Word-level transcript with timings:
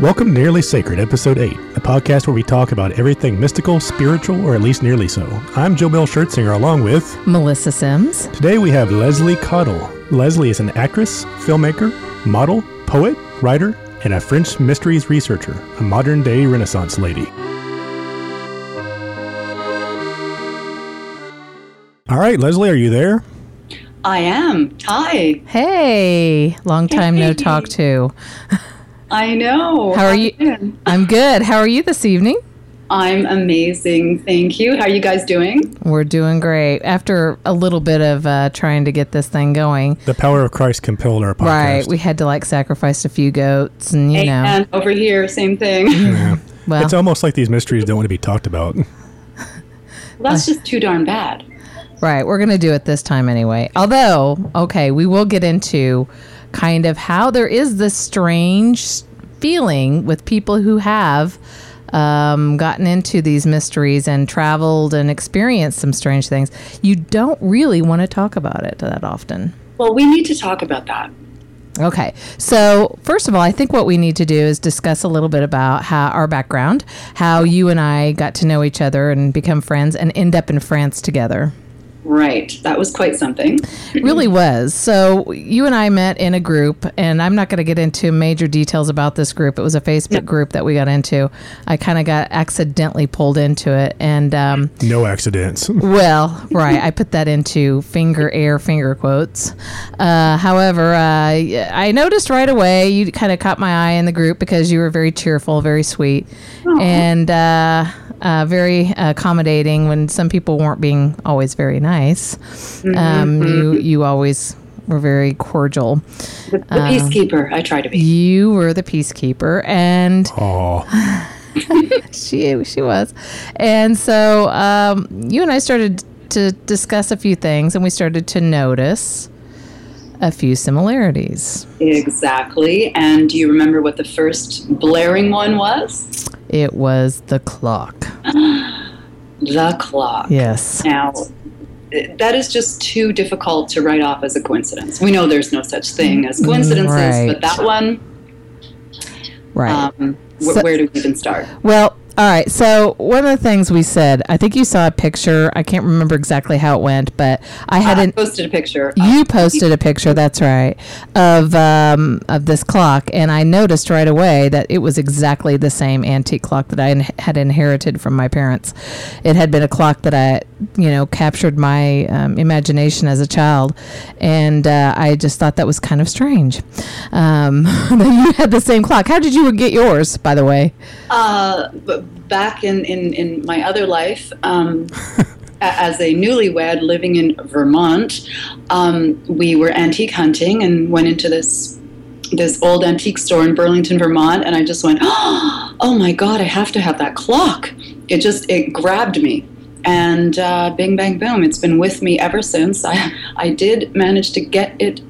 Welcome 0.00 0.34
to 0.34 0.40
Nearly 0.40 0.60
Sacred, 0.60 0.98
Episode 0.98 1.38
8, 1.38 1.52
a 1.52 1.80
podcast 1.80 2.26
where 2.26 2.34
we 2.34 2.42
talk 2.42 2.72
about 2.72 2.90
everything 2.98 3.38
mystical, 3.38 3.78
spiritual, 3.78 4.44
or 4.44 4.56
at 4.56 4.60
least 4.60 4.82
nearly 4.82 5.06
so. 5.06 5.24
I'm 5.54 5.76
Joe 5.76 5.88
Bill 5.88 6.04
Schirtzinger 6.04 6.52
along 6.56 6.82
with 6.82 7.16
Melissa 7.28 7.70
Sims. 7.70 8.26
Today 8.28 8.58
we 8.58 8.70
have 8.70 8.90
Leslie 8.90 9.36
Cottle. 9.36 9.88
Leslie 10.10 10.50
is 10.50 10.58
an 10.58 10.70
actress, 10.70 11.24
filmmaker, 11.24 11.92
model, 12.26 12.62
poet, 12.86 13.16
writer, 13.40 13.78
and 14.02 14.14
a 14.14 14.20
French 14.20 14.58
mysteries 14.58 15.08
researcher, 15.08 15.52
a 15.78 15.82
modern 15.82 16.24
day 16.24 16.44
Renaissance 16.44 16.98
lady. 16.98 17.26
All 22.08 22.18
right, 22.18 22.40
Leslie, 22.40 22.68
are 22.68 22.74
you 22.74 22.90
there? 22.90 23.22
I 24.02 24.18
am. 24.18 24.76
Hi. 24.86 25.40
Hey, 25.46 26.58
long 26.64 26.88
time 26.88 27.14
no 27.14 27.32
talk 27.32 27.68
to. 27.68 28.12
I 29.14 29.36
know. 29.36 29.94
How 29.94 30.06
are 30.06 30.14
you? 30.16 30.32
doing? 30.32 30.76
I'm 30.86 31.06
good. 31.06 31.42
How 31.42 31.58
are 31.58 31.68
you 31.68 31.84
this 31.84 32.04
evening? 32.04 32.36
I'm 32.90 33.24
amazing. 33.26 34.18
Thank 34.24 34.58
you. 34.58 34.76
How 34.76 34.82
are 34.82 34.88
you 34.90 34.98
guys 35.00 35.24
doing? 35.24 35.76
We're 35.84 36.02
doing 36.02 36.40
great. 36.40 36.80
After 36.82 37.38
a 37.44 37.52
little 37.52 37.78
bit 37.78 38.00
of 38.00 38.26
uh, 38.26 38.50
trying 38.52 38.84
to 38.86 38.92
get 38.92 39.12
this 39.12 39.28
thing 39.28 39.52
going, 39.52 39.98
The 40.04 40.14
power 40.14 40.42
of 40.42 40.50
Christ 40.50 40.82
compelled 40.82 41.22
our 41.22 41.32
podcast. 41.36 41.46
right? 41.46 41.86
We 41.86 41.96
had 41.96 42.18
to 42.18 42.26
like 42.26 42.44
sacrifice 42.44 43.04
a 43.04 43.08
few 43.08 43.30
goats, 43.30 43.92
and 43.92 44.12
you 44.12 44.24
know, 44.24 44.32
And 44.44 44.68
over 44.72 44.90
here, 44.90 45.28
same 45.28 45.56
thing. 45.56 45.92
Yeah. 45.92 46.36
well, 46.66 46.82
It's 46.82 46.92
almost 46.92 47.22
like 47.22 47.34
these 47.34 47.48
mysteries 47.48 47.84
don't 47.84 47.96
want 47.96 48.04
to 48.06 48.08
be 48.08 48.18
talked 48.18 48.48
about. 48.48 48.76
That's 50.20 50.44
just 50.44 50.64
too 50.64 50.80
darn 50.80 51.04
bad. 51.04 51.44
right. 52.00 52.26
We're 52.26 52.38
gonna 52.38 52.58
do 52.58 52.72
it 52.72 52.84
this 52.84 53.02
time 53.02 53.28
anyway. 53.28 53.70
Although, 53.76 54.50
okay, 54.56 54.90
we 54.90 55.06
will 55.06 55.24
get 55.24 55.44
into 55.44 56.08
kind 56.52 56.86
of 56.86 56.96
how 56.96 57.30
there 57.32 57.48
is 57.48 57.78
this 57.78 57.96
strange 57.96 59.02
feeling 59.44 60.06
with 60.06 60.24
people 60.24 60.56
who 60.56 60.78
have 60.78 61.36
um, 61.92 62.56
gotten 62.56 62.86
into 62.86 63.20
these 63.20 63.44
mysteries 63.44 64.08
and 64.08 64.26
traveled 64.26 64.94
and 64.94 65.10
experienced 65.10 65.78
some 65.78 65.92
strange 65.92 66.28
things. 66.28 66.50
You 66.80 66.96
don't 66.96 67.38
really 67.42 67.82
want 67.82 68.00
to 68.00 68.08
talk 68.08 68.36
about 68.36 68.64
it 68.64 68.78
that 68.78 69.04
often. 69.04 69.52
Well, 69.76 69.94
we 69.94 70.06
need 70.06 70.24
to 70.24 70.34
talk 70.34 70.62
about 70.62 70.86
that. 70.86 71.10
Okay. 71.78 72.14
So, 72.38 72.98
first 73.02 73.28
of 73.28 73.34
all, 73.34 73.42
I 73.42 73.52
think 73.52 73.70
what 73.70 73.84
we 73.84 73.98
need 73.98 74.16
to 74.16 74.24
do 74.24 74.34
is 74.34 74.58
discuss 74.58 75.02
a 75.02 75.08
little 75.08 75.28
bit 75.28 75.42
about 75.42 75.82
how 75.82 76.08
our 76.08 76.26
background, 76.26 76.86
how 77.12 77.42
you 77.42 77.68
and 77.68 77.78
I 77.78 78.12
got 78.12 78.34
to 78.36 78.46
know 78.46 78.64
each 78.64 78.80
other 78.80 79.10
and 79.10 79.30
become 79.30 79.60
friends 79.60 79.94
and 79.94 80.10
end 80.14 80.34
up 80.34 80.48
in 80.48 80.58
France 80.58 81.02
together. 81.02 81.52
Right. 82.04 82.58
That 82.62 82.78
was 82.78 82.90
quite 82.90 83.16
something. 83.16 83.58
Really 83.94 84.28
was. 84.28 84.74
So, 84.74 85.32
you 85.32 85.66
and 85.66 85.74
I 85.74 85.88
met 85.88 86.18
in 86.18 86.34
a 86.34 86.40
group, 86.40 86.86
and 86.96 87.22
I'm 87.22 87.34
not 87.34 87.48
going 87.48 87.58
to 87.58 87.64
get 87.64 87.78
into 87.78 88.12
major 88.12 88.46
details 88.46 88.88
about 88.88 89.14
this 89.14 89.32
group. 89.32 89.58
It 89.58 89.62
was 89.62 89.74
a 89.74 89.80
Facebook 89.80 90.24
group 90.24 90.50
that 90.52 90.64
we 90.64 90.74
got 90.74 90.88
into. 90.88 91.30
I 91.66 91.76
kind 91.76 91.98
of 91.98 92.04
got 92.04 92.28
accidentally 92.30 93.06
pulled 93.06 93.38
into 93.38 93.70
it. 93.72 93.96
And, 93.98 94.34
um, 94.34 94.70
No 94.82 95.06
accidents. 95.06 95.68
Well, 95.94 96.46
right. 96.50 96.82
I 96.82 96.90
put 96.90 97.12
that 97.12 97.28
into 97.28 97.82
finger 97.82 98.30
air 98.30 98.58
finger 98.58 98.94
quotes. 98.94 99.54
Uh, 99.98 100.36
however, 100.36 100.92
uh, 100.94 100.98
I 101.00 101.92
noticed 101.92 102.30
right 102.30 102.48
away 102.48 102.88
you 102.88 103.12
kind 103.12 103.30
of 103.32 103.38
caught 103.38 103.58
my 103.58 103.88
eye 103.88 103.92
in 103.92 104.04
the 104.06 104.12
group 104.12 104.38
because 104.38 104.72
you 104.72 104.78
were 104.80 104.90
very 104.90 105.12
cheerful, 105.12 105.60
very 105.60 105.82
sweet, 105.82 106.26
and 106.80 107.30
uh, 107.30 107.84
uh, 108.22 108.44
very 108.46 108.92
accommodating 108.96 109.88
when 109.88 110.08
some 110.08 110.28
people 110.28 110.58
weren't 110.58 110.80
being 110.80 111.14
always 111.24 111.54
very 111.54 111.80
nice. 111.80 112.38
Um, 112.96 113.42
you 113.42 113.72
you 113.74 114.04
always 114.04 114.56
were 114.86 114.98
very 114.98 115.34
cordial. 115.34 115.96
The, 116.50 116.58
the 116.58 116.64
peacekeeper, 116.74 117.52
I 117.52 117.62
try 117.62 117.80
to 117.82 117.88
be. 117.88 117.98
You 117.98 118.52
were 118.52 118.72
the 118.74 118.82
peacekeeper, 118.82 119.62
and 119.66 120.30
Oh, 120.36 120.84
she 122.12 122.62
she 122.64 122.82
was, 122.82 123.14
and 123.56 123.96
so 123.96 124.48
um, 124.50 125.06
you 125.28 125.42
and 125.42 125.50
I 125.50 125.58
started 125.58 126.02
to 126.30 126.52
discuss 126.52 127.10
a 127.10 127.16
few 127.16 127.36
things, 127.36 127.74
and 127.74 127.84
we 127.84 127.90
started 127.90 128.26
to 128.28 128.40
notice 128.40 129.28
a 130.20 130.30
few 130.30 130.56
similarities. 130.56 131.66
Exactly. 131.80 132.94
And 132.94 133.28
do 133.28 133.36
you 133.36 133.48
remember 133.48 133.82
what 133.82 133.96
the 133.96 134.04
first 134.04 134.68
blaring 134.78 135.30
one 135.30 135.56
was? 135.56 136.28
It 136.54 136.72
was 136.72 137.20
the 137.26 137.40
clock. 137.40 138.06
The 139.40 139.76
clock. 139.78 140.30
Yes. 140.30 140.82
Now, 140.84 141.12
that 141.90 142.34
is 142.34 142.50
just 142.50 142.80
too 142.80 143.12
difficult 143.12 143.68
to 143.70 143.82
write 143.82 144.00
off 144.00 144.22
as 144.24 144.36
a 144.36 144.40
coincidence. 144.42 145.00
We 145.02 145.10
know 145.10 145.26
there's 145.26 145.52
no 145.52 145.60
such 145.60 145.90
thing 145.90 146.24
as 146.24 146.40
coincidences, 146.40 146.94
Right. 146.94 147.26
but 147.26 147.40
that 147.42 147.62
one, 147.62 148.00
Right. 149.52 149.70
um, 149.98 150.16
So- 150.40 150.62
where 150.62 150.78
do 150.78 150.88
we 150.94 151.00
even 151.00 151.14
start? 151.16 151.46
well. 151.62 151.96
All 152.16 152.30
right. 152.30 152.48
So 152.48 152.94
one 152.98 153.26
of 153.26 153.30
the 153.36 153.42
things 153.42 153.72
we 153.72 153.82
said, 153.82 154.22
I 154.28 154.36
think 154.36 154.54
you 154.54 154.64
saw 154.64 154.86
a 154.86 154.92
picture. 154.92 155.50
I 155.56 155.64
can't 155.64 155.84
remember 155.84 156.14
exactly 156.14 156.58
how 156.58 156.78
it 156.78 156.82
went, 156.82 157.16
but 157.16 157.42
I 157.68 157.80
had 157.80 157.98
an 157.98 158.12
posted 158.12 158.46
a 158.46 158.48
picture. 158.48 158.92
You 158.94 159.24
posted 159.24 159.72
a 159.72 159.78
picture, 159.78 160.14
that's 160.14 160.40
right, 160.40 160.76
of 161.16 161.56
um, 161.56 162.20
of 162.28 162.46
this 162.46 162.62
clock, 162.62 163.10
and 163.12 163.32
I 163.32 163.42
noticed 163.42 163.90
right 163.90 164.06
away 164.06 164.48
that 164.50 164.66
it 164.68 164.78
was 164.78 164.96
exactly 164.96 165.56
the 165.56 165.70
same 165.70 166.04
antique 166.04 166.42
clock 166.42 166.68
that 166.68 166.78
I 166.78 166.90
in- 166.90 167.06
had 167.18 167.36
inherited 167.36 168.00
from 168.00 168.14
my 168.14 168.28
parents. 168.28 168.74
It 169.24 169.34
had 169.34 169.50
been 169.50 169.64
a 169.64 169.68
clock 169.68 170.02
that 170.02 170.14
I, 170.14 170.42
you 170.80 170.90
know, 170.90 171.06
captured 171.06 171.58
my 171.58 172.06
um, 172.06 172.38
imagination 172.38 173.08
as 173.08 173.20
a 173.20 173.26
child, 173.26 173.76
and 174.20 174.68
uh, 174.68 174.94
I 174.96 175.16
just 175.16 175.40
thought 175.40 175.56
that 175.56 175.66
was 175.66 175.80
kind 175.80 176.00
of 176.00 176.08
strange 176.08 176.62
um, 177.10 177.62
that 177.90 178.24
you 178.24 178.32
had 178.34 178.52
the 178.52 178.60
same 178.60 178.84
clock. 178.84 179.08
How 179.08 179.18
did 179.18 179.34
you 179.34 179.50
get 179.50 179.72
yours, 179.72 180.16
by 180.16 180.36
the 180.36 180.44
way? 180.44 180.72
Uh, 181.10 181.70
back 182.34 182.64
in, 182.64 182.84
in, 182.84 183.12
in 183.12 183.46
my 183.46 183.62
other 183.62 183.86
life, 183.86 184.32
um, 184.42 184.88
as 185.60 186.00
a 186.00 186.14
newlywed 186.14 186.82
living 186.82 187.14
in 187.14 187.36
Vermont, 187.46 188.28
um, 188.70 189.22
we 189.28 189.54
were 189.54 189.70
antique 189.70 190.10
hunting 190.10 190.64
and 190.64 190.90
went 190.90 191.06
into 191.06 191.28
this 191.28 191.78
this 192.32 192.60
old 192.62 192.82
antique 192.84 193.18
store 193.18 193.44
in 193.44 193.54
Burlington, 193.54 193.96
Vermont, 193.98 194.44
and 194.44 194.56
I 194.56 194.64
just 194.64 194.82
went, 194.82 194.98
"Oh 195.86 195.94
my 195.96 196.10
God, 196.10 196.40
I 196.40 196.48
have 196.58 196.72
to 196.72 196.80
have 196.80 196.98
that 196.98 197.14
clock!" 197.14 197.72
It 198.08 198.18
just 198.18 198.50
it 198.50 198.72
grabbed 198.72 199.22
me, 199.22 199.46
and 199.84 200.36
uh, 200.36 200.70
bing 200.76 200.96
bang 200.96 201.18
boom, 201.18 201.44
it's 201.44 201.58
been 201.58 201.78
with 201.78 202.02
me 202.02 202.18
ever 202.18 202.42
since. 202.42 202.84
I 202.84 202.96
I 203.36 203.50
did 203.50 203.94
manage 203.94 204.32
to 204.32 204.40
get 204.40 204.74
it 204.80 205.00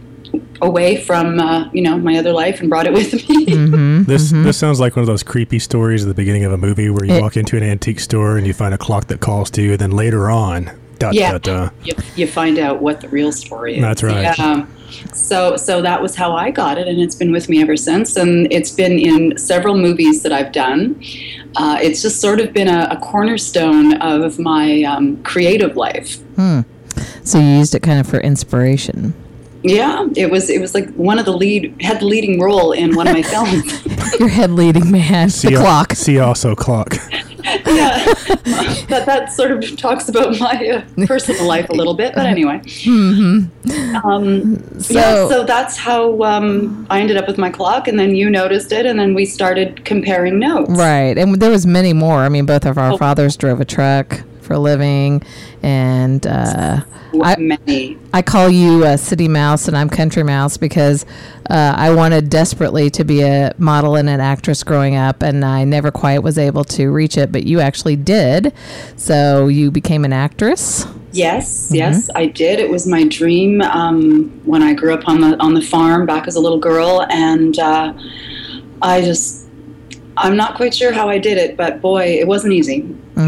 away 0.63 0.97
from 0.97 1.39
uh, 1.41 1.69
you 1.73 1.83
know 1.83 1.97
my 1.99 2.17
other 2.17 2.33
life 2.33 2.61
and 2.61 2.69
brought 2.71 2.87
it 2.87 2.93
with 2.93 3.13
me. 3.29 3.47
Mm-hmm. 3.55 4.03
this 4.11 4.31
this 4.31 4.57
sounds 4.57 4.81
like 4.81 4.97
one 4.97 5.03
of 5.03 5.07
those 5.07 5.23
creepy 5.23 5.59
stories 5.59 6.03
at 6.03 6.09
the 6.09 6.15
beginning 6.15 6.45
of 6.45 6.53
a 6.53 6.57
movie 6.59 6.91
where 6.91 7.05
you 7.05 7.15
It- 7.15 7.23
walk 7.23 7.37
into 7.37 7.57
an 7.57 7.63
antique 7.63 8.01
store 8.01 8.37
and 8.37 8.47
you 8.47 8.53
find 8.55 8.75
a 8.75 8.79
clock 8.79 9.07
that 9.09 9.21
calls 9.21 9.51
to 9.53 9.63
you, 9.63 9.73
and 9.73 9.79
then 9.81 9.91
later 9.93 10.31
on, 10.31 10.71
dot 10.99 11.15
Yeah. 11.15 11.33
dot 11.33 11.43
dot. 11.43 11.75
you, 11.85 11.93
you 12.17 12.27
find 12.27 12.59
out 12.59 12.81
what 12.83 13.01
the 13.01 13.09
real 13.09 13.33
story 13.33 13.77
is. 13.77 13.81
That's 13.83 14.03
right. 14.03 14.39
Um, 14.39 14.69
so 15.13 15.57
so 15.57 15.83
that 15.83 16.01
was 16.03 16.15
how 16.17 16.33
I 16.35 16.51
got 16.51 16.79
it, 16.79 16.87
and 16.89 17.01
it's 17.01 17.15
been 17.15 17.33
with 17.33 17.49
me 17.49 17.61
ever 17.63 17.77
since. 17.77 18.17
And 18.17 18.47
it's 18.53 18.71
been 18.71 18.99
in 18.99 19.37
several 19.39 19.77
movies 19.77 20.23
that 20.23 20.33
I've 20.33 20.53
done. 20.53 21.01
Uh, 21.57 21.79
it's 21.81 22.03
just 22.03 22.21
sort 22.21 22.41
of 22.41 22.53
been 22.53 22.69
a, 22.69 22.89
a 22.91 22.97
cornerstone 22.97 23.95
of 24.01 24.39
my 24.39 24.83
um, 24.83 25.23
creative 25.23 25.77
life. 25.77 26.19
So 27.25 27.39
you 27.39 27.59
used 27.59 27.75
it 27.75 27.83
kind 27.83 27.99
of 28.01 28.07
for 28.07 28.19
inspiration. 28.21 29.15
Yeah, 29.67 30.07
it 30.15 30.31
was 30.31 30.51
it 30.51 30.61
was 30.61 30.75
like 30.75 30.93
one 30.95 31.19
of 31.19 31.25
the 31.25 31.33
lead 31.37 31.75
had 31.81 31.99
the 32.01 32.05
leading 32.05 32.39
role 32.39 32.73
in 32.73 32.95
one 32.95 33.07
of 33.09 33.15
my 33.15 33.23
films. 33.35 33.65
Your 34.21 34.29
head 34.29 34.51
leading 34.51 34.91
man, 34.91 35.31
See 35.31 35.49
the 35.49 35.55
al- 35.55 35.63
clock. 35.63 35.95
See 35.95 36.19
also 36.19 36.55
clock. 36.55 36.95
yeah, 37.45 38.05
that 38.89 39.05
that 39.07 39.33
sort 39.33 39.51
of 39.53 39.77
talks 39.77 40.09
about 40.09 40.39
my 40.39 40.85
uh, 40.99 41.07
personal 41.07 41.47
life 41.47 41.69
a 41.71 41.73
little 41.73 41.95
bit. 41.95 42.15
But 42.15 42.27
anyway, 42.27 42.61
um, 44.05 44.81
So- 44.81 44.95
yeah, 44.95 45.29
so 45.29 45.45
that's 45.45 45.77
how 45.77 46.23
um, 46.23 46.87
I 46.91 47.01
ended 47.01 47.17
up 47.17 47.27
with 47.27 47.39
my 47.39 47.51
clock, 47.51 47.89
and 47.89 47.99
then 47.99 48.15
you 48.15 48.31
noticed 48.31 48.73
it, 48.73 48.87
and 48.87 48.99
then 48.99 49.15
we 49.15 49.25
started 49.25 49.85
comparing 49.85 50.39
notes. 50.39 50.71
Right. 50.71 51.17
And 51.17 51.37
there 51.41 51.51
was 51.51 51.67
many 51.67 51.93
more. 51.93 52.19
I 52.21 52.29
mean, 52.29 52.47
both 52.47 52.65
of 52.67 52.77
our 52.79 52.93
Oh. 52.93 52.97
fathers 52.99 53.37
drove 53.37 53.61
a 53.61 53.65
truck 53.65 54.23
for 54.45 54.55
a 54.55 54.59
living 54.59 55.23
and 55.63 56.27
uh, 56.27 56.81
I- 57.23 57.37
Many. 57.37 57.99
I 58.13 58.23
call 58.23 58.49
you 58.49 58.85
a 58.85 58.99
city 58.99 59.29
mouse 59.29 59.69
and 59.69 59.77
I'm 59.77 59.89
country 59.89 60.23
mouse 60.23 60.57
because 60.57 61.05
uh, 61.51 61.75
I 61.77 61.95
wanted 61.95 62.31
desperately 62.31 62.91
to 62.91 63.05
be 63.05 63.23
a 63.23 63.53
model 63.59 63.97
and 63.97 64.09
an 64.09 64.21
actress 64.21 64.63
growing 64.63 64.97
up, 64.97 65.23
and 65.23 65.45
I 65.45 65.65
never 65.65 65.91
quite 65.91 66.23
was 66.23 66.39
able 66.39 66.65
to 66.65 66.91
reach 66.91 67.17
it. 67.19 67.31
But 67.33 67.45
you 67.45 67.61
actually 67.61 67.97
did, 67.97 68.53
so 68.97 69.49
you 69.49 69.71
became 69.71 70.05
an 70.05 70.13
actress. 70.13 70.87
Yes, 71.13 71.71
yes, 71.73 72.11
I 72.15 72.27
did. 72.27 72.59
It 72.59 72.71
was 72.71 72.87
my 72.87 73.07
dream 73.07 73.61
um, 73.63 74.31
when 74.45 74.63
I 74.63 74.75
grew 74.75 74.93
up 74.95 75.07
on 75.07 75.21
the 75.21 75.37
on 75.41 75.55
the 75.55 75.63
farm 75.63 76.07
back 76.07 76.27
as 76.27 76.37
a 76.37 76.41
little 76.41 76.59
girl, 76.59 77.07
and 77.11 77.59
uh, 77.59 77.93
I 78.83 79.01
just 79.03 79.44
I'm 80.17 80.37
not 80.37 80.57
quite 80.57 80.75
sure 80.75 80.93
how 80.93 81.09
I 81.09 81.19
did 81.19 81.39
it, 81.39 81.57
but 81.57 81.81
boy, 81.81 82.05
it 82.05 82.27
wasn't 82.27 82.53
easy. 82.53 82.83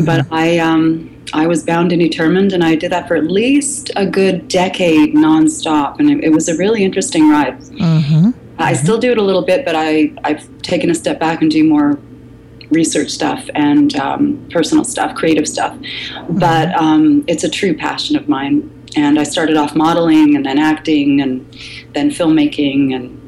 But 0.04 0.26
I 0.30 0.58
um, 0.58 1.12
I 1.32 1.46
was 1.46 1.64
bound 1.64 1.92
and 1.92 2.00
determined, 2.00 2.52
and 2.52 2.62
I 2.64 2.74
did 2.76 2.92
that 2.92 3.08
for 3.08 3.16
at 3.16 3.24
least 3.24 3.90
a 3.96 4.06
good 4.06 4.48
decade 4.48 5.14
nonstop, 5.14 5.98
and 5.98 6.10
it, 6.10 6.24
it 6.24 6.30
was 6.30 6.48
a 6.48 6.56
really 6.56 6.84
interesting 6.84 7.30
ride. 7.30 7.54
hmm 7.62 8.30
I 8.58 8.72
still 8.72 8.98
do 8.98 9.12
it 9.12 9.18
a 9.18 9.22
little 9.22 9.42
bit, 9.44 9.64
but 9.66 9.74
I, 9.76 10.12
I've 10.24 10.48
taken 10.62 10.88
a 10.90 10.94
step 10.94 11.20
back 11.20 11.42
and 11.42 11.50
do 11.50 11.62
more 11.62 11.98
research 12.70 13.10
stuff 13.10 13.48
and 13.54 13.94
um, 13.96 14.48
personal 14.50 14.82
stuff, 14.84 15.14
creative 15.14 15.46
stuff. 15.46 15.76
But 16.30 16.74
um, 16.74 17.22
it's 17.28 17.44
a 17.44 17.50
true 17.50 17.76
passion 17.76 18.16
of 18.16 18.28
mine. 18.28 18.72
And 18.96 19.18
I 19.18 19.24
started 19.24 19.56
off 19.58 19.74
modeling 19.74 20.36
and 20.36 20.46
then 20.46 20.58
acting 20.58 21.20
and 21.20 21.44
then 21.92 22.10
filmmaking 22.10 22.94
and 22.94 23.20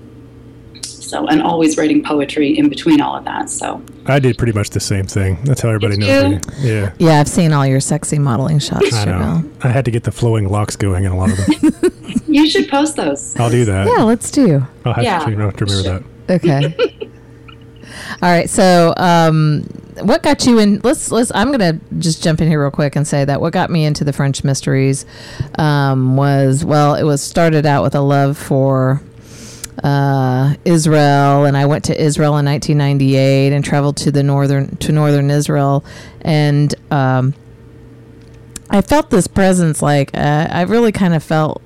so 1.08 1.26
and 1.26 1.40
always 1.42 1.76
writing 1.78 2.02
poetry 2.02 2.56
in 2.58 2.68
between 2.68 3.00
all 3.00 3.16
of 3.16 3.24
that. 3.24 3.48
So 3.50 3.82
I 4.06 4.18
did 4.18 4.36
pretty 4.36 4.52
much 4.52 4.70
the 4.70 4.80
same 4.80 5.06
thing. 5.06 5.38
That's 5.44 5.60
how 5.62 5.68
everybody 5.70 5.96
Did 5.96 6.06
knows 6.06 6.22
you? 6.22 6.62
me. 6.62 6.70
Yeah. 6.70 6.92
Yeah, 6.98 7.20
I've 7.20 7.28
seen 7.28 7.52
all 7.52 7.66
your 7.66 7.80
sexy 7.80 8.18
modeling 8.18 8.58
shots, 8.58 8.92
I 8.94 9.04
know. 9.06 9.12
Chevelle. 9.12 9.64
I 9.64 9.68
had 9.68 9.84
to 9.86 9.90
get 9.90 10.04
the 10.04 10.12
flowing 10.12 10.48
locks 10.48 10.76
going 10.76 11.04
in 11.04 11.12
a 11.12 11.16
lot 11.16 11.30
of 11.30 11.36
them. 11.38 12.22
you 12.26 12.48
should 12.48 12.68
post 12.68 12.96
those. 12.96 13.34
I'll 13.36 13.50
do 13.50 13.64
that. 13.64 13.86
Yeah, 13.86 14.04
let's 14.04 14.30
do. 14.30 14.66
I'll 14.84 14.92
have 14.94 15.04
Yeah. 15.04 15.18
to, 15.20 15.30
I'll 15.32 15.38
have 15.46 15.56
to 15.56 15.64
remember 15.64 16.04
that. 16.26 16.34
Okay. 16.36 17.08
All 18.22 18.30
right. 18.30 18.48
So, 18.50 18.92
um, 18.96 19.62
what 20.02 20.22
got 20.22 20.44
you 20.46 20.58
in? 20.58 20.80
Let's 20.84 21.10
let's. 21.10 21.32
I'm 21.34 21.50
gonna 21.50 21.80
just 21.98 22.22
jump 22.22 22.40
in 22.40 22.48
here 22.48 22.60
real 22.60 22.70
quick 22.70 22.96
and 22.96 23.06
say 23.06 23.24
that 23.24 23.40
what 23.40 23.52
got 23.52 23.70
me 23.70 23.84
into 23.84 24.04
the 24.04 24.12
French 24.12 24.44
mysteries 24.44 25.04
um, 25.58 26.16
was 26.16 26.64
well, 26.64 26.94
it 26.94 27.02
was 27.04 27.20
started 27.22 27.66
out 27.66 27.82
with 27.82 27.94
a 27.94 28.00
love 28.00 28.36
for 28.38 29.02
uh, 29.84 30.54
Israel, 30.64 31.44
and 31.44 31.56
I 31.56 31.66
went 31.66 31.84
to 31.84 32.00
Israel 32.00 32.36
in 32.38 32.46
1998 32.46 33.52
and 33.52 33.64
traveled 33.64 33.96
to 33.98 34.10
the 34.10 34.22
northern 34.22 34.76
to 34.76 34.92
northern 34.92 35.30
Israel, 35.30 35.84
and 36.22 36.74
um, 36.90 37.34
I 38.70 38.80
felt 38.80 39.10
this 39.10 39.26
presence. 39.26 39.82
Like 39.82 40.10
uh, 40.16 40.48
I 40.50 40.62
really 40.62 40.92
kind 40.92 41.14
of 41.14 41.22
felt 41.22 41.62